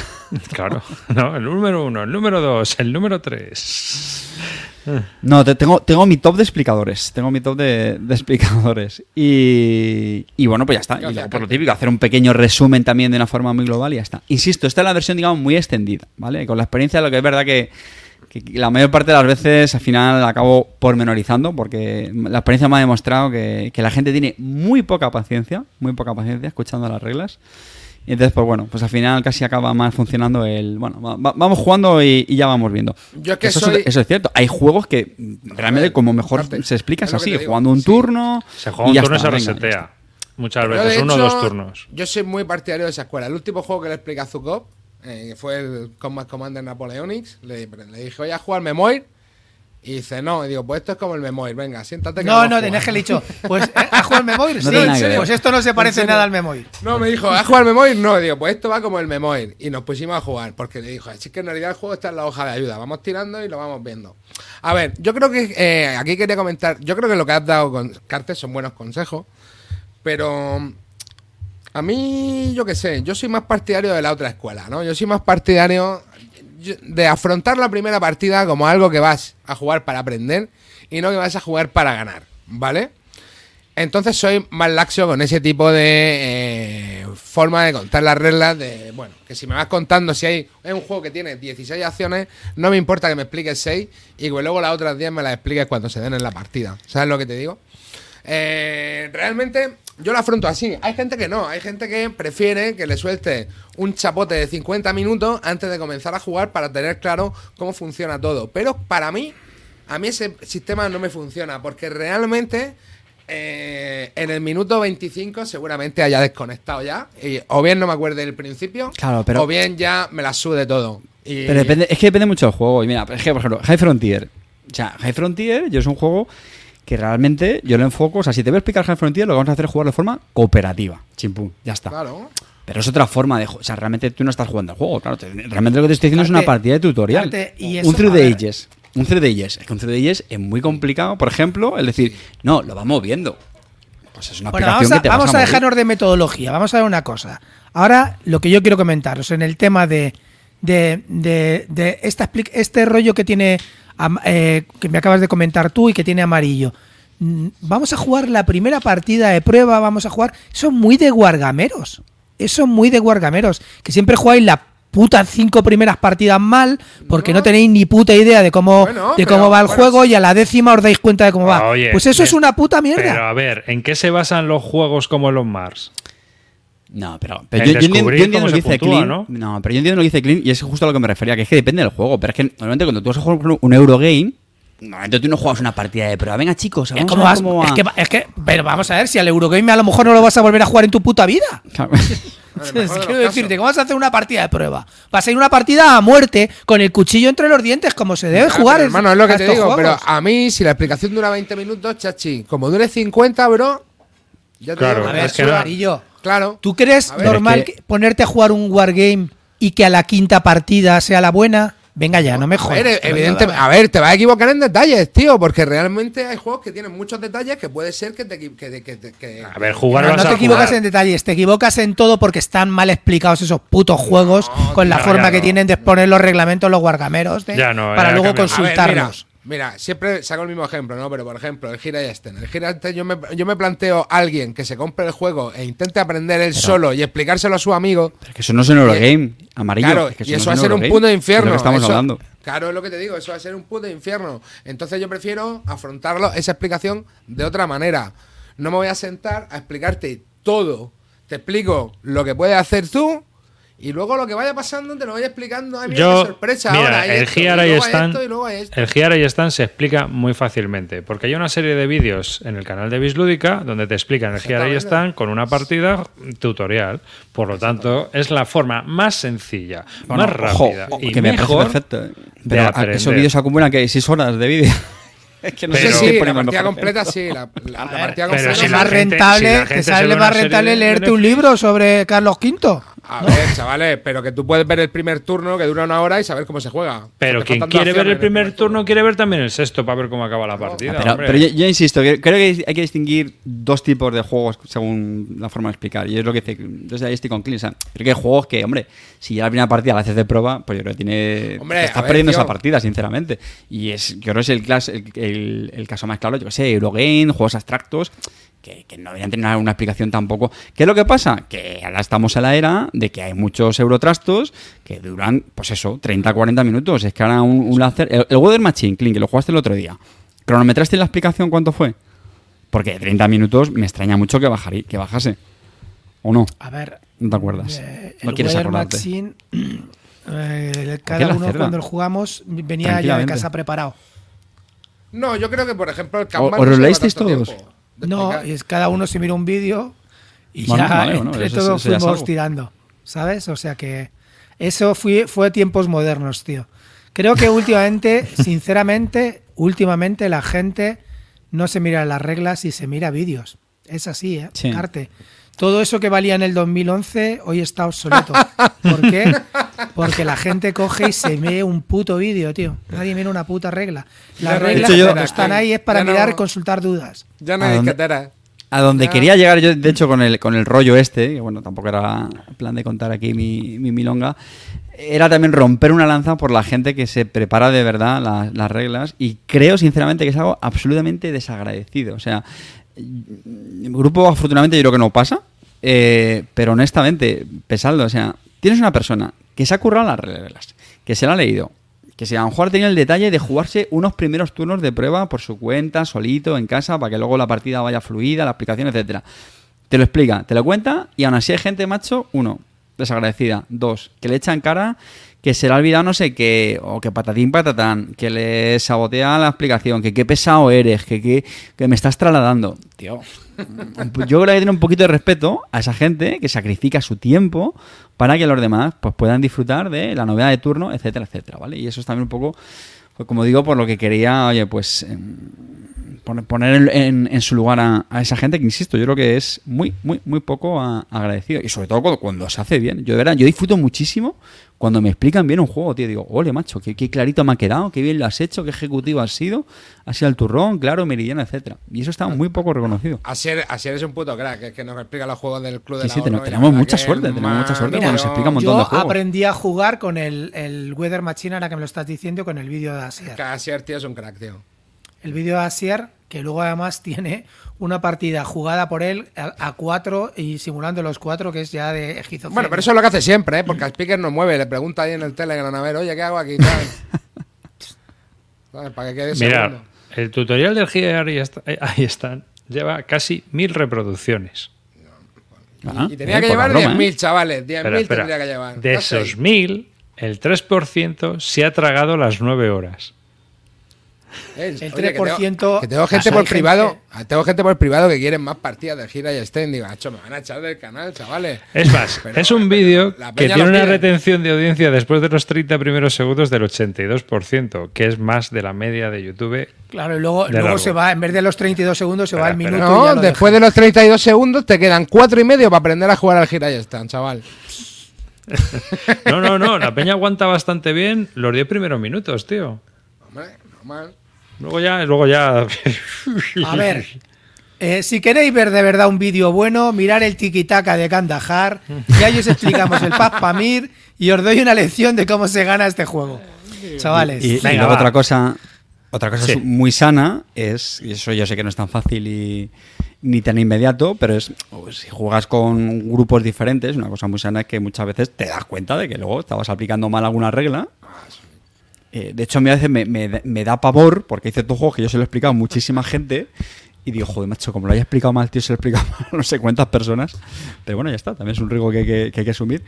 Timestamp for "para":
79.86-80.00, 81.72-81.94, 106.52-106.72, 108.78-109.12, 227.96-228.10, 289.86-289.96, 365.80-366.00, 396.98-397.12, 418.18-418.38, 468.72-469.10, 505.70-505.80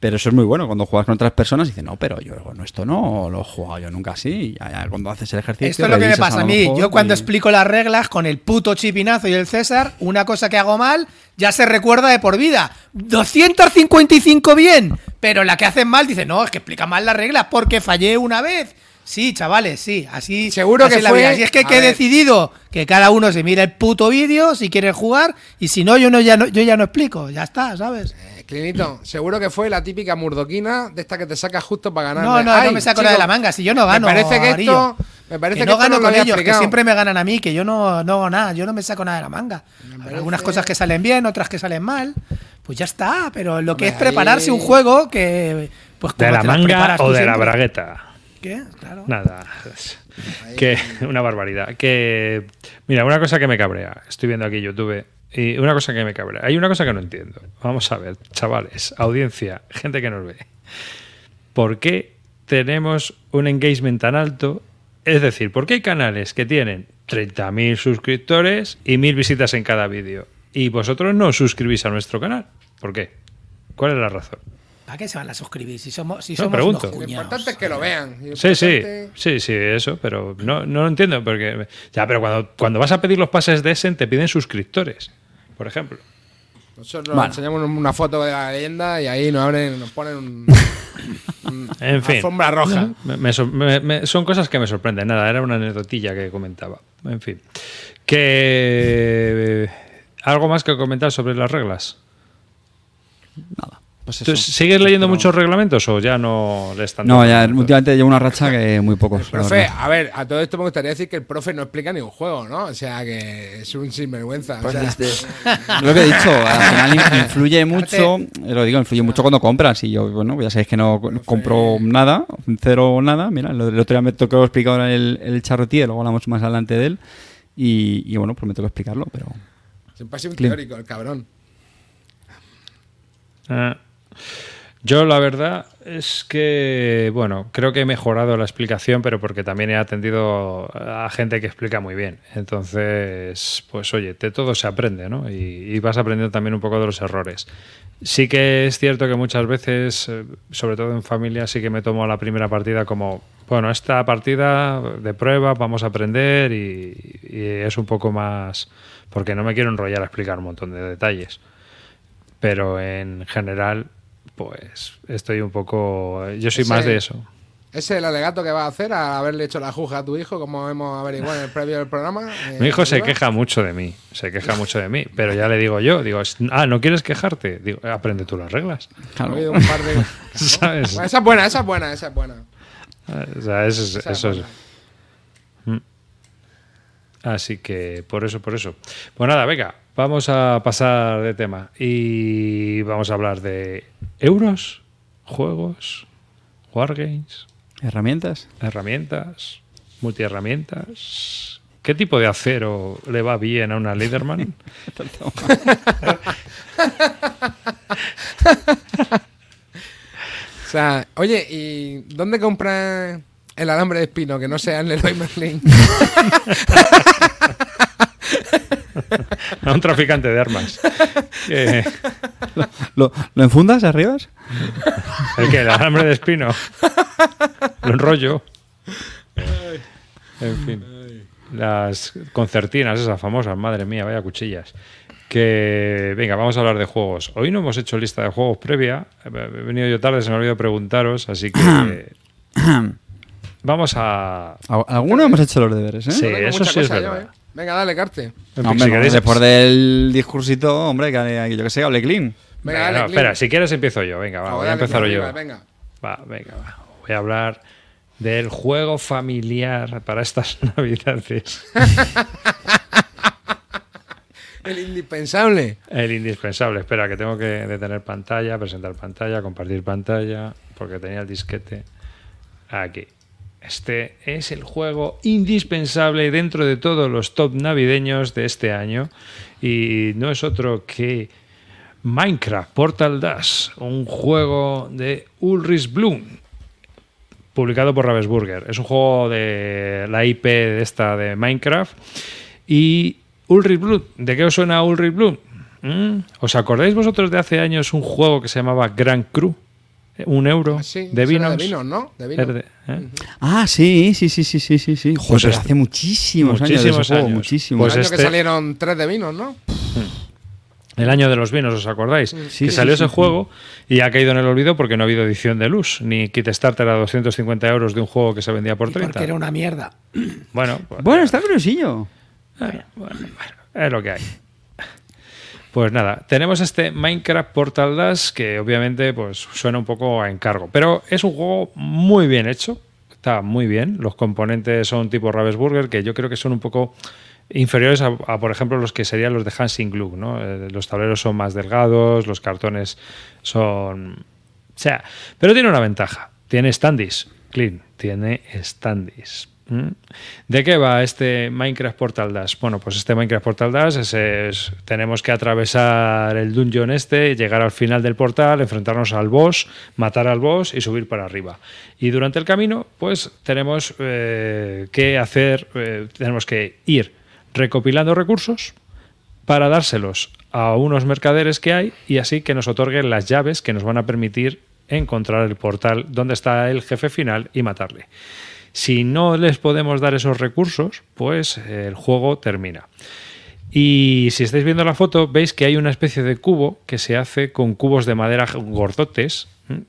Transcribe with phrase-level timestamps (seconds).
[0.00, 2.62] Pero eso es muy bueno cuando juegas con otras personas dices, no, pero yo no,
[2.62, 4.30] esto no lo he jugado yo nunca así.
[4.30, 5.70] Y ya, ya cuando haces el ejercicio.
[5.70, 6.70] Esto es lo que me pasa a mí.
[6.78, 10.48] Yo cuando y- explico las reglas con el puto chipinazo y el César, una cosa
[10.48, 12.70] que hago mal ya se recuerda de por vida.
[12.92, 17.46] 255 bien, pero la que hacen mal dice, no, es que explica mal las reglas
[17.50, 18.74] porque fallé una vez.
[19.04, 20.50] Sí, chavales, sí, así.
[20.50, 21.32] Seguro así que es la fue- vida.
[21.32, 21.82] Es que, he ver.
[21.82, 25.96] decidido que cada uno se mire el puto vídeo si quiere jugar y si no,
[25.96, 27.30] yo no ya no, yo ya no explico.
[27.30, 28.14] Ya está, ¿sabes?
[28.48, 32.24] Clinito, seguro que fue la típica murdoquina de esta que te sacas justo para ganar.
[32.24, 33.52] No, no, no me saco nada de la manga.
[33.52, 34.96] Si yo no gano, Me parece que esto.
[35.28, 36.58] Me parece que que, no gano con ellos, que explicado.
[36.60, 39.04] siempre me ganan a mí, que yo no, no hago nada, yo no me saco
[39.04, 39.64] nada de la manga.
[40.06, 42.14] Hay algunas cosas que salen bien, otras que salen mal,
[42.62, 46.30] pues ya está, pero lo que Hombre, es prepararse ahí- un juego que pues ¿De
[46.32, 48.04] la manga o de la bragueta?
[48.40, 48.62] ¿Qué?
[48.80, 49.04] Claro.
[49.06, 49.44] Nada.
[50.56, 51.76] Que una barbaridad.
[51.76, 52.46] Que
[52.86, 54.00] mira, una cosa que me cabrea.
[54.08, 56.42] Estoy viendo aquí YouTube y una cosa que me cabrea.
[56.44, 57.40] Hay una cosa que no entiendo.
[57.62, 60.36] Vamos a ver, chavales, audiencia, gente que nos ve.
[61.52, 62.14] ¿Por qué
[62.46, 64.62] tenemos un engagement tan alto?
[65.04, 69.86] Es decir, ¿por qué hay canales que tienen 30.000 suscriptores y 1.000 visitas en cada
[69.86, 70.26] vídeo?
[70.52, 72.46] Y vosotros no os suscribís a nuestro canal.
[72.80, 73.10] ¿Por qué?
[73.74, 74.40] ¿Cuál es la razón?
[74.88, 76.88] ¿Para qué se van a suscribir si somos, si No, somos pregunto.
[76.88, 78.16] unos Lo importante es que lo vean.
[78.34, 78.80] Sí, sí,
[79.14, 82.98] sí, sí, eso, pero no, no lo entiendo porque ya, pero cuando, cuando vas a
[82.98, 85.10] pedir los pases de Essen te piden suscriptores,
[85.58, 85.98] por ejemplo.
[86.78, 87.28] Nosotros Bueno.
[87.30, 90.46] enseñamos una foto de la leyenda y ahí nos abren, nos ponen un,
[91.44, 92.16] un- En fin.
[92.16, 92.88] alfombra roja.
[93.04, 95.08] Me- me sor- me- me- son cosas que me sorprenden.
[95.08, 96.80] Nada, era una anecdotilla que comentaba.
[97.04, 97.42] En fin.
[98.06, 99.68] Que
[100.22, 101.98] algo más que comentar sobre las reglas.
[103.36, 103.82] Nada.
[104.08, 104.52] Pues ¿Tú eso.
[104.52, 108.18] ¿Sigues leyendo Pero- muchos reglamentos o ya no le están No, ya últimamente llevo una
[108.18, 109.20] racha que muy pocos.
[109.26, 111.92] la Profe, a ver, a todo esto me gustaría decir que el profe no explica
[111.92, 112.64] ningún juego, ¿no?
[112.64, 114.60] O sea, que es un sinvergüenza.
[114.62, 115.10] Pues o sea, este-
[115.82, 119.84] lo que he dicho, al final in- influye mucho, lo digo, influye mucho cuando compras.
[119.84, 122.24] Y yo, bueno, ya sabéis que no co- compro nada,
[122.62, 123.30] cero nada.
[123.30, 126.78] Mira, lo- el otro día me tocó explicar el, el charrotí, luego hablamos más adelante
[126.78, 126.98] de él.
[127.56, 129.26] Y, y bueno, pues me tocó explicarlo, pero.
[129.94, 130.52] siempre ha sido un Clean.
[130.52, 131.26] teórico, el cabrón.
[133.50, 133.76] Ah.
[134.84, 139.70] Yo la verdad es que, bueno, creo que he mejorado la explicación, pero porque también
[139.70, 142.18] he atendido a gente que explica muy bien.
[142.36, 145.28] Entonces, pues oye, de todo se aprende, ¿no?
[145.28, 147.48] Y, vas aprendiendo también un poco de los errores.
[148.02, 151.82] Sí que es cierto que muchas veces, eh, sobre todo en familia, sí que me
[151.82, 157.76] tomo la primera partida como, bueno, esta partida de prueba, vamos a aprender y es
[157.78, 158.70] un poco más,
[159.10, 161.40] porque no me quiero enrollar a explicar un montón de detalles
[162.40, 163.86] pero en general
[164.38, 167.22] pues estoy un poco yo soy Ese- más de eso
[167.70, 170.16] ¿Ese es el alegato que vas a hacer a haberle hecho la juja a tu
[170.16, 172.32] hijo, como hemos averiguado en el previo del programa?
[172.48, 175.48] Eh, mi hijo se queja mucho de mí se queja mucho de mí pero ya
[175.48, 179.32] le digo yo digo ah no quieres quejarte digo aprende tú las reglas Ha Claro.
[179.34, 180.02] habido un par de-
[180.34, 182.34] sabes Bueno, esa es buena, esa es buena, esa es buena.
[183.36, 184.48] o sea, eso es, Esa es eso es- buena.
[185.66, 185.82] Mm.
[187.24, 188.74] así que por eso por eso
[189.14, 193.84] pues nada venga vamos a pasar de tema y vamos a hablar de
[194.20, 194.82] euros
[195.24, 196.06] juegos
[196.72, 197.46] wargames
[197.80, 198.48] ¿Herramientas?
[198.60, 199.60] herramientas,
[200.00, 201.60] multiherramientas.
[201.82, 204.54] ¿Qué tipo de acero le va bien a una Leaderman?
[210.66, 213.18] O sea, oye, ¿y dónde compras
[213.56, 215.62] el alambre de espino que no sea en Leroy Merlin?
[219.64, 220.80] a un traficante de armas.
[221.50, 221.82] Eh,
[222.96, 224.16] ¿Lo, ¿Lo enfundas arriba?
[225.38, 226.48] ¿El que ¿El alambre de espino?
[227.82, 228.42] Lo enrollo.
[230.40, 230.84] En fin.
[231.52, 234.74] Las concertinas, esas famosas, madre mía, vaya cuchillas.
[235.28, 237.32] Que, venga, vamos a hablar de juegos.
[237.34, 239.06] Hoy no hemos hecho lista de juegos previa.
[239.24, 242.12] He venido yo tarde, se me ha olvidado preguntaros, así que
[243.62, 244.52] vamos a...
[244.68, 246.12] Al- Algunos hemos hecho los deberes, ¿eh?
[246.12, 247.22] Sí, eso sí es cosa verdad.
[247.22, 247.26] ¿eh?
[247.58, 248.32] Venga, dale, Carte.
[248.54, 252.22] No, hombre, queréis- después del discursito, hombre, que, yo que sé, hable clean.
[252.22, 253.16] Venga, Venga, dale, no, Clint.
[253.18, 254.20] espera, si quieres empiezo yo.
[254.20, 255.20] Venga, va, No, voy a empezar yo.
[255.20, 255.62] venga, Venga.
[256.04, 256.78] Va, venga, va.
[257.00, 257.60] Voy a hablar
[258.20, 261.66] del juego familiar para estas navidades.
[264.64, 265.78] El indispensable.
[265.88, 266.80] El indispensable.
[266.80, 271.84] Espera, que tengo que detener pantalla, presentar pantalla, compartir pantalla, porque tenía el disquete
[272.68, 273.06] aquí.
[273.68, 279.10] Este es el juego indispensable dentro de todos los top navideños de este año
[279.60, 281.28] y no es otro que
[282.02, 286.22] Minecraft Portal Dash, un juego de Ulrich Bloom,
[287.52, 288.64] publicado por Ravensburger.
[288.70, 291.92] Es un juego de la IP de esta de Minecraft.
[292.66, 293.16] Y
[293.48, 295.36] Ulrich Bloom, ¿de qué os suena Ulrich Bloom?
[295.82, 296.20] ¿Mm?
[296.40, 299.54] ¿Os acordáis vosotros de hace años un juego que se llamaba Grand Cru?
[300.18, 301.56] Eh, Un euro Ah, Sí, de vinos.
[301.56, 302.12] De vinos, ¿no?
[302.18, 302.46] De vinos.
[302.46, 303.08] Verde, ¿eh?
[303.40, 304.96] Ah, sí, sí, sí, sí, sí, sí.
[304.96, 305.14] sí.
[305.16, 306.68] Joder, Pues este- hace muchísimos, años.
[306.68, 307.36] de muchísimos ese juego, años.
[307.36, 307.84] Muchísimos.
[307.84, 309.56] Pues El año este- que salieron tres de vinos, ¿no?
[310.96, 312.30] El año de los vinos, ¿os acordáis?
[312.30, 313.14] Sí, que sí, salió sí, ese sí.
[313.14, 313.48] juego
[313.88, 316.88] y ha caído en el olvido porque no ha habido edición de luz, ni Kickstarter
[316.88, 319.12] a 250 euros de un juego que se vendía por Y 30.
[319.12, 319.92] porque era una mierda.
[320.52, 322.08] Bueno, pues, Bueno, está curiosillo.
[322.58, 323.14] Bueno, bueno,
[323.74, 324.20] es lo que hay.
[325.72, 330.70] Pues nada, tenemos este Minecraft Portal Dash que obviamente pues suena un poco a encargo,
[330.72, 335.90] pero es un juego muy bien hecho, está muy bien, los componentes son tipo Ravensburger
[335.90, 336.94] que yo creo que son un poco
[337.50, 340.42] inferiores a, por ejemplo los que serían los de Hansing Glue, ¿no?
[340.42, 342.96] Eh, los tableros son más delgados, los cartones
[343.42, 344.24] son
[344.78, 345.02] o sea,
[345.38, 349.48] pero tiene una ventaja, tiene standis, clean, tiene standis.
[349.68, 349.88] ¿Mm?
[350.48, 352.54] ¿De qué va este Minecraft Portal Dash?
[352.58, 357.70] Bueno, pues este Minecraft Portal Dash es, tenemos que atravesar el dungeon este, llegar al
[357.70, 361.58] final del portal, enfrentarnos al boss, matar al boss y subir para arriba.
[361.98, 367.12] Y durante el camino, pues tenemos eh, que hacer, eh, tenemos que ir
[367.52, 368.74] recopilando recursos
[369.44, 373.74] para dárselos a unos mercaderes que hay y así que nos otorguen las llaves que
[373.74, 378.06] nos van a permitir encontrar el portal donde está el jefe final y matarle.
[378.72, 382.88] Si no les podemos dar esos recursos, pues el juego termina.
[383.70, 387.16] Y si estáis viendo la foto, veis que hay una especie de cubo que se
[387.16, 389.48] hace con cubos de madera gordotes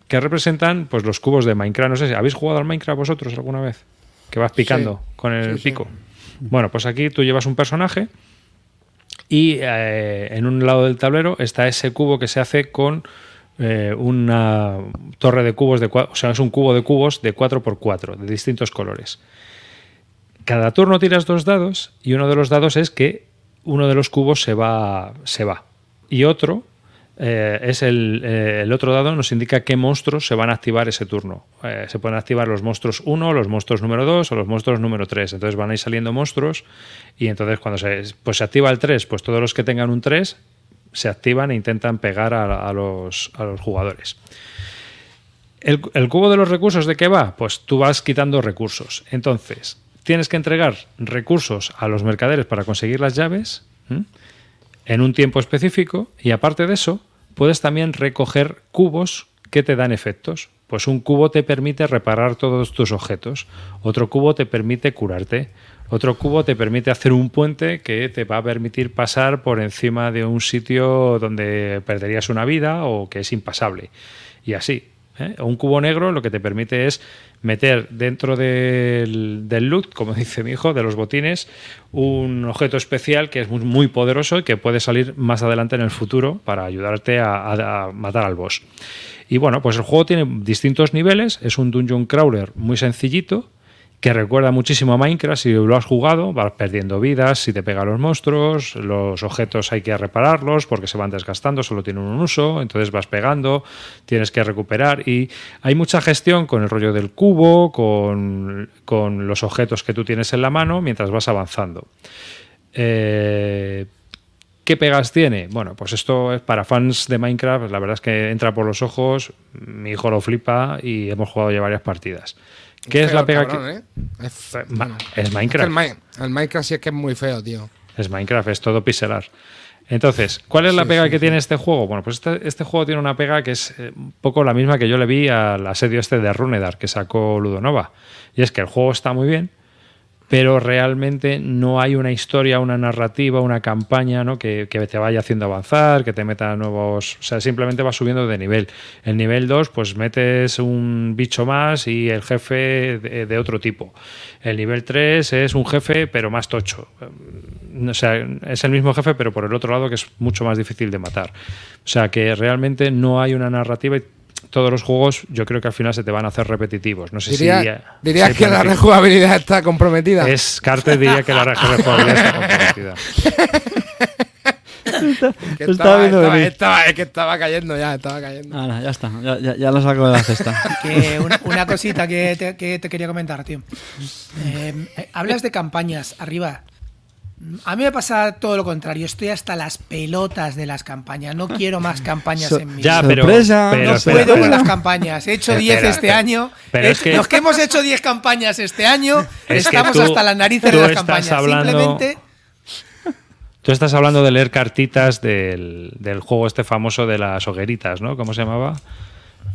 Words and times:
que 0.10 0.20
representan 0.20 0.88
pues 0.88 1.06
los 1.06 1.22
cubos 1.22 1.46
de 1.46 1.56
Minecraft. 1.56 1.90
No 1.90 1.96
sé 1.96 2.10
si 2.10 2.14
habéis 2.14 2.34
jugado 2.34 2.60
al 2.60 2.66
Minecraft 2.66 2.98
vosotros 2.98 3.34
alguna 3.36 3.62
vez, 3.62 3.86
que 4.30 4.40
vas 4.40 4.52
picando 4.52 5.00
Sí. 5.06 5.12
con 5.16 5.34
el 5.34 5.54
Sí, 5.54 5.58
sí. 5.64 5.70
pico. 5.70 5.88
Bueno, 6.42 6.70
pues 6.70 6.86
aquí 6.86 7.10
tú 7.10 7.24
llevas 7.24 7.46
un 7.46 7.56
personaje 7.56 8.08
y 9.30 9.58
eh, 9.62 10.28
en 10.36 10.46
un 10.46 10.66
lado 10.66 10.86
del 10.86 10.98
tablero 10.98 11.38
está 11.40 11.68
ese 11.68 11.92
cubo 11.94 12.20
que 12.20 12.28
se 12.28 12.40
hace 12.42 12.72
con 12.72 13.04
eh, 13.60 13.94
una 13.98 14.78
torre 15.18 15.44
de 15.44 15.52
cubos, 15.52 15.82
de 15.82 15.90
o 15.92 16.16
sea, 16.16 16.32
es 16.32 16.40
un 16.40 16.50
cubo 16.50 16.74
de 16.74 16.82
cubos 16.82 17.22
de 17.22 17.36
4x4, 17.36 18.16
de 18.16 18.26
distintos 18.26 18.72
colores. 18.72 19.20
Cada 20.46 20.72
turno 20.72 20.98
tiras 20.98 21.26
dos 21.26 21.44
dados 21.44 21.94
y 22.02 22.14
uno 22.14 22.30
de 22.30 22.36
los 22.36 22.48
dados 22.48 22.78
es 22.78 22.90
que 22.90 23.28
uno 23.66 23.90
de 23.90 23.96
los 23.96 24.10
cubos 24.10 24.42
se 24.42 24.54
va, 24.54 25.14
se 25.26 25.44
va. 25.44 25.66
Y 26.10 26.24
otro 26.24 26.64
eh, 27.18 27.60
es 27.62 27.84
el, 27.84 28.22
eh, 28.24 28.62
el 28.64 28.72
otro 28.72 28.94
dado 28.94 29.14
nos 29.14 29.34
indica 29.34 29.66
qué 29.66 29.76
monstruos 29.76 30.26
se 30.26 30.36
van 30.36 30.50
a 30.50 30.54
activar 30.54 30.88
ese 30.88 31.06
turno. 31.06 31.46
Se 31.90 32.00
pueden 32.00 32.18
activar 32.18 32.48
los 32.48 32.64
monstruos 32.64 33.02
1, 33.04 33.34
los 33.34 33.50
monstruos 33.50 33.82
número 33.82 34.06
2 34.06 34.32
o 34.32 34.36
los 34.36 34.48
monstruos 34.48 34.80
número 34.80 35.06
3. 35.06 35.34
Entonces 35.34 35.58
van 35.58 35.72
a 35.72 35.74
ir 35.74 35.80
saliendo 35.80 36.14
monstruos 36.14 36.64
y 37.18 37.28
entonces 37.28 37.60
cuando 37.60 37.78
se, 37.78 38.04
pues 38.24 38.38
se 38.38 38.46
activa 38.46 38.70
el 38.70 38.80
3, 38.80 39.06
pues 39.06 39.22
todos 39.22 39.42
los 39.42 39.54
que 39.54 39.66
tengan 39.66 39.90
un 39.90 40.00
3 40.00 40.38
se 40.94 41.10
activan 41.10 41.52
e 41.52 41.56
intentan 41.56 42.00
pegar 42.00 42.34
a, 42.34 42.74
los, 42.74 43.32
a 43.36 43.44
los 43.44 43.62
jugadores. 43.62 44.18
El, 45.62 45.80
cubo 46.10 46.30
de 46.30 46.38
los 46.38 46.50
recursos 46.50 46.86
de 46.86 46.96
qué 46.96 47.08
va? 47.08 47.36
Pues 47.36 47.62
tú 47.62 47.80
vas 47.80 48.02
quitando 48.02 48.42
recursos. 48.42 49.04
Entonces, 49.12 49.78
tienes 50.04 50.30
que 50.30 50.38
entregar 50.38 50.76
recursos 50.98 51.74
a 51.78 51.88
los 51.88 52.04
mercaderes 52.04 52.46
para 52.46 52.64
conseguir 52.64 53.00
las 53.00 53.16
llaves 53.16 53.66
en 54.86 55.02
un 55.02 55.14
tiempo 55.14 55.40
específico 55.40 56.12
y 56.20 56.32
aparte 56.32 56.66
de 56.66 56.74
eso, 56.74 57.02
puedes 57.36 57.62
también 57.62 57.94
recoger 57.94 58.62
cubos 58.72 59.28
que 59.50 59.64
te 59.64 59.76
dan 59.76 59.92
efectos. 59.92 60.50
Pues 60.68 60.88
un 60.88 61.00
cubo 61.00 61.32
te 61.32 61.44
permite 61.44 61.88
reparar 61.88 62.36
todos 62.36 62.74
tus 62.74 62.92
objetos, 62.92 63.48
otro 63.82 64.10
cubo 64.10 64.36
te 64.36 64.46
permite 64.46 64.94
curarte, 64.94 65.50
otro 65.90 66.18
cubo 66.18 66.44
te 66.44 66.56
permite 66.56 66.92
hacer 66.92 67.12
un 67.14 67.30
puente 67.30 67.80
que 67.80 68.10
te 68.10 68.24
va 68.24 68.38
a 68.38 68.44
permitir 68.44 68.94
pasar 68.94 69.42
por 69.42 69.60
encima 69.60 70.12
de 70.12 70.26
un 70.26 70.42
sitio 70.42 71.18
donde 71.20 71.82
perderías 71.86 72.30
una 72.30 72.46
vida 72.46 72.86
o 72.86 73.10
que 73.10 73.20
es 73.20 73.32
impasable. 73.34 73.90
Y 74.46 74.54
así. 74.54 74.84
¿eh? 75.20 75.36
Un 75.40 75.56
cubo 75.56 75.82
negro 75.82 76.12
lo 76.12 76.22
que 76.22 76.30
te 76.30 76.40
permite 76.40 76.86
es 76.88 77.02
meter 77.42 77.88
dentro 77.90 78.36
del, 78.36 79.48
loot, 79.50 79.94
como 79.94 80.14
dice 80.16 80.44
mi 80.44 80.52
hijo, 80.52 80.74
de 80.74 80.84
los 80.84 80.96
botines, 80.96 81.48
un 81.92 82.46
objeto 82.46 82.78
especial 82.78 83.30
que 83.30 83.42
es 83.42 83.50
muy, 83.50 83.88
poderoso 83.88 84.40
y 84.40 84.44
que 84.44 84.58
puede 84.58 84.80
salir 84.80 85.14
más 85.18 85.44
adelante 85.44 85.76
en 85.76 85.82
el 85.82 85.90
futuro 85.92 86.40
para 86.46 86.66
ayudarte 86.66 87.20
a- 87.20 87.86
a 87.88 87.92
matar 87.92 88.26
al 88.26 88.36
boss. 88.36 88.62
Y 89.28 89.38
bueno, 89.38 89.62
pues 89.62 89.76
el 89.78 89.84
juego 89.84 90.06
tiene 90.06 90.26
distintos 90.42 90.94
niveles, 90.94 91.40
es 91.42 91.58
un 91.58 91.72
dungeon 91.72 92.06
crawler 92.06 92.52
muy 92.56 92.78
sencillito, 92.78 93.50
que 94.00 94.14
recuerda 94.14 94.52
muchísimo 94.52 94.94
a 94.94 94.98
Minecraft 94.98 95.42
si 95.42 95.52
lo 95.52 95.76
has 95.76 95.86
jugado, 95.86 96.32
vas 96.32 96.54
perdiendo 96.54 97.02
vidas, 97.02 97.40
si 97.40 97.52
te 97.52 97.64
pegan 97.64 97.88
los 97.88 98.00
monstruos, 98.00 98.76
los 98.76 99.24
objetos 99.24 99.74
hay 99.74 99.82
que 99.82 99.98
repararlos 99.98 100.68
porque 100.68 100.88
se 100.88 100.98
van 100.98 101.10
desgastando, 101.10 101.64
solo 101.64 101.84
tienen 101.84 102.04
un 102.04 102.22
uso, 102.22 102.62
entonces 102.62 102.92
vas 102.92 103.08
pegando, 103.08 103.64
tienes 104.06 104.32
que 104.32 104.44
recuperar 104.44 105.08
y 105.08 105.30
hay 105.62 105.76
mucha 105.76 106.00
gestión 106.00 106.46
con 106.46 106.64
el 106.64 106.70
rollo 106.70 106.94
del 106.94 107.12
cubo, 107.12 107.74
con, 107.74 108.70
con 108.86 109.28
los 109.28 109.44
objetos 109.44 109.84
que 109.84 109.94
tú 109.94 110.06
tienes 110.06 110.32
en 110.32 110.42
la 110.42 110.50
mano 110.50 110.82
mientras 110.82 111.12
vas 111.12 111.28
avanzando. 111.28 111.88
Eh, 112.74 113.86
¿Qué 114.64 114.78
pegas 114.78 115.12
tiene? 115.12 115.48
Bueno, 115.50 115.76
pues 115.76 115.94
esto 115.94 116.32
es 116.32 116.42
para 116.42 116.64
fans 116.64 117.08
de 117.08 117.18
Minecraft, 117.18 117.72
la 117.72 117.80
verdad 117.80 117.96
es 117.96 118.02
que 118.02 118.30
entra 118.30 118.54
por 118.54 118.66
los 118.66 118.84
ojos, 118.84 119.34
mi 119.52 119.90
hijo 119.90 120.12
lo 120.12 120.22
flipa 120.22 120.78
y 120.82 121.10
hemos 121.10 121.28
jugado 121.30 121.52
ya 121.52 121.60
varias 121.60 121.82
partidas. 121.82 122.38
¿Qué 122.88 123.04
es 123.04 123.14
la 123.14 123.26
pega 123.26 123.48
cabrón, 123.48 123.84
que...? 123.98 124.26
¿eh? 124.26 124.28
Es, 124.28 124.58
Ma- 124.70 124.98
es 125.16 125.34
Minecraft. 125.34 125.68
El, 125.68 125.76
Mi- 125.76 126.24
el 126.24 126.30
Minecraft 126.30 126.68
sí 126.68 126.74
es 126.76 126.80
que 126.80 126.90
es 126.90 126.96
muy 126.96 127.16
feo, 127.16 127.44
tío. 127.44 127.70
Es 127.98 128.10
Minecraft, 128.10 128.48
es 128.50 128.62
todo 128.62 128.84
pixelar. 128.84 129.26
Entonces, 129.90 130.40
¿cuál 130.48 130.68
es 130.68 130.76
la 130.76 130.84
Sí, 130.84 130.90
pega 130.90 131.04
sí, 131.06 131.10
que 131.10 131.18
sí. 131.18 131.22
tiene 131.22 131.38
este 131.38 131.56
juego? 131.56 131.88
Bueno, 131.88 132.04
pues 132.04 132.18
este, 132.18 132.48
este 132.48 132.64
juego 132.64 132.86
tiene 132.86 133.00
una 133.02 133.18
pega 133.18 133.42
que 133.44 133.52
es 133.52 133.74
eh, 133.80 133.92
un 133.96 134.12
poco 134.22 134.44
la 134.44 134.54
misma 134.54 134.78
que 134.78 134.88
yo 134.88 134.98
le 134.98 135.08
vi 135.08 135.28
al 135.30 135.66
asedio 135.66 136.00
este 136.00 136.20
de 136.20 136.32
Runedar 136.32 136.78
que 136.78 136.88
sacó 136.88 137.40
Ludonova. 137.40 137.92
Y 138.36 138.44
es 138.44 138.52
que 138.52 138.62
el 138.62 138.68
juego 138.68 138.92
está 138.92 139.14
muy 139.14 139.28
bien, 139.28 139.50
pero 140.30 140.60
realmente 140.60 141.40
no 141.40 141.82
hay 141.82 141.96
una 141.96 142.12
historia, 142.12 142.60
una 142.60 142.78
narrativa, 142.78 143.42
una 143.42 143.62
campaña 143.62 144.24
¿no? 144.24 144.38
que, 144.38 144.68
que 144.70 144.86
te 144.88 144.98
vaya 144.98 145.20
haciendo 145.20 145.46
avanzar, 145.46 146.04
que 146.04 146.14
te 146.14 146.24
meta 146.24 146.56
nuevos... 146.56 147.18
O 147.20 147.24
sea, 147.24 147.42
simplemente 147.42 147.82
vas 147.82 147.96
subiendo 147.96 148.28
de 148.28 148.38
nivel. 148.38 148.68
El 149.04 149.18
nivel 149.18 149.48
2, 149.48 149.70
pues 149.70 149.98
metes 149.98 150.60
un 150.60 151.16
bicho 151.16 151.46
más 151.46 151.88
y 151.88 152.10
el 152.10 152.22
jefe 152.22 153.00
de, 153.00 153.38
otro 153.40 153.60
tipo. 153.60 153.94
El 154.42 154.58
nivel 154.58 154.84
3 154.84 155.34
es 155.34 155.56
un 155.56 155.66
jefe, 155.66 156.08
pero 156.08 156.30
más 156.30 156.48
tocho 156.48 156.88
o 157.88 157.94
sea, 157.94 158.28
es 158.48 158.64
el 158.64 158.72
mismo 158.72 158.94
jefe, 158.94 159.16
pero 159.16 159.32
por 159.32 159.46
el 159.46 159.54
otro 159.54 159.72
lado 159.72 159.90
que 159.90 159.96
es 159.96 160.08
mucho 160.20 160.44
más 160.44 160.58
difícil 160.58 160.92
de 160.92 161.00
matar. 161.00 161.32
O 161.32 161.88
sea, 161.88 162.10
que 162.10 162.36
realmente 162.36 162.92
no 162.92 163.22
hay 163.22 163.34
una 163.34 163.50
narrativa 163.50 163.98
todos 164.50 164.72
los 164.72 164.82
juegos 164.84 165.22
yo 165.30 165.46
creo 165.46 165.62
que 165.62 165.68
al 165.68 165.74
final 165.74 165.94
se 165.94 166.04
te 166.04 166.12
van 166.12 166.26
a 166.26 166.30
hacer 166.30 166.48
repetitivos. 166.48 167.14
No 167.14 167.20
sé 167.20 167.32
Diría- 167.32 167.62
si... 167.62 167.70
dirías 168.02 168.30
si 168.30 168.36
que 168.36 168.48
la 168.48 168.64
rejugabilidad 168.64 169.36
está 169.36 169.62
comprometida. 169.62 170.28
Es 170.28 170.60
Carter 170.62 170.98
diría 170.98 171.24
que 171.24 171.34
la 171.34 171.44
rejugabilidad 171.46 172.16
está 172.26 172.34
comprometida. 172.40 172.94
Que 175.58 175.66
estaba 175.66 175.72
estaba, 175.72 175.98
viendo 176.00 176.34
estaba- 176.36 176.86
es 176.86 176.94
que 176.94 177.02
estaba 177.04 177.38
cayendo 177.40 177.78
ya, 177.78 177.96
estaba 177.96 178.20
cayendo. 178.20 178.58
Ahora, 178.58 178.82
ya 178.82 178.90
está, 178.90 179.12
ya, 179.22 179.40
ya- 179.40 179.56
ya 179.56 179.72
lo 179.72 179.82
saco 179.82 180.08
de 180.08 180.14
la 180.14 180.24
cesta. 180.24 180.80
Que 180.82 181.20
una, 181.20 181.40
una 181.46 181.66
cosita 181.66 182.08
que 182.08 182.36
te, 182.38 182.58
que 182.58 182.80
te 182.80 182.90
quería 182.90 183.08
comentar, 183.08 183.44
tío. 183.44 183.62
Eh, 184.46 184.88
eh, 184.98 185.10
hablas 185.14 185.42
de 185.42 185.52
campañas 185.52 186.16
arriba. 186.20 186.62
A 187.64 187.76
mí 187.78 187.84
me 187.84 187.92
pasa 187.94 188.34
todo 188.34 188.58
lo 188.58 188.66
contrario. 188.66 189.06
Estoy 189.06 189.30
hasta 189.30 189.56
las 189.56 189.78
pelotas 189.78 190.56
de 190.58 190.66
las 190.66 190.84
campañas. 190.84 191.36
No 191.36 191.48
quiero 191.48 191.80
más 191.80 192.02
campañas 192.12 192.50
So- 192.50 192.60
en 192.60 192.76
mi 192.76 192.82
Ya, 192.82 193.02
vida. 193.02 193.08
pero, 193.08 193.24
Sorpresa. 193.24 193.70
pero 193.72 193.94
no 193.94 194.00
puedo 194.00 194.40
con 194.40 194.50
las 194.52 194.64
campañas. 194.64 195.26
He 195.28 195.34
hecho 195.34 195.54
Espera, 195.54 195.80
10 195.80 195.84
este 195.96 196.12
año. 196.12 196.52
Pero 196.72 196.88
es 196.90 197.00
que- 197.00 197.16
Los 197.16 197.28
que 197.30 197.38
hemos 197.38 197.58
hecho 197.58 197.82
10 197.82 198.02
campañas 198.02 198.60
este 198.60 198.86
año, 198.86 199.26
Es 199.48 199.66
estamos 199.66 199.94
tú- 199.94 200.02
hasta 200.02 200.22
las 200.24 200.36
narices 200.36 200.72
de 200.72 200.82
las 200.82 200.92
campañas. 200.92 201.32
hablando- 201.32 201.70
Simplemente. 201.72 202.18
Tú 203.62 203.72
estás 203.74 203.94
hablando 203.94 204.24
de 204.24 204.32
leer 204.32 204.52
cartitas 204.52 205.22
del, 205.22 205.92
del 206.00 206.22
juego 206.22 206.48
este 206.48 206.64
famoso 206.64 207.06
de 207.08 207.18
las 207.20 207.48
hogueritas, 207.48 208.02
¿no? 208.02 208.16
¿Cómo 208.18 208.34
se 208.34 208.42
llamaba? 208.42 208.74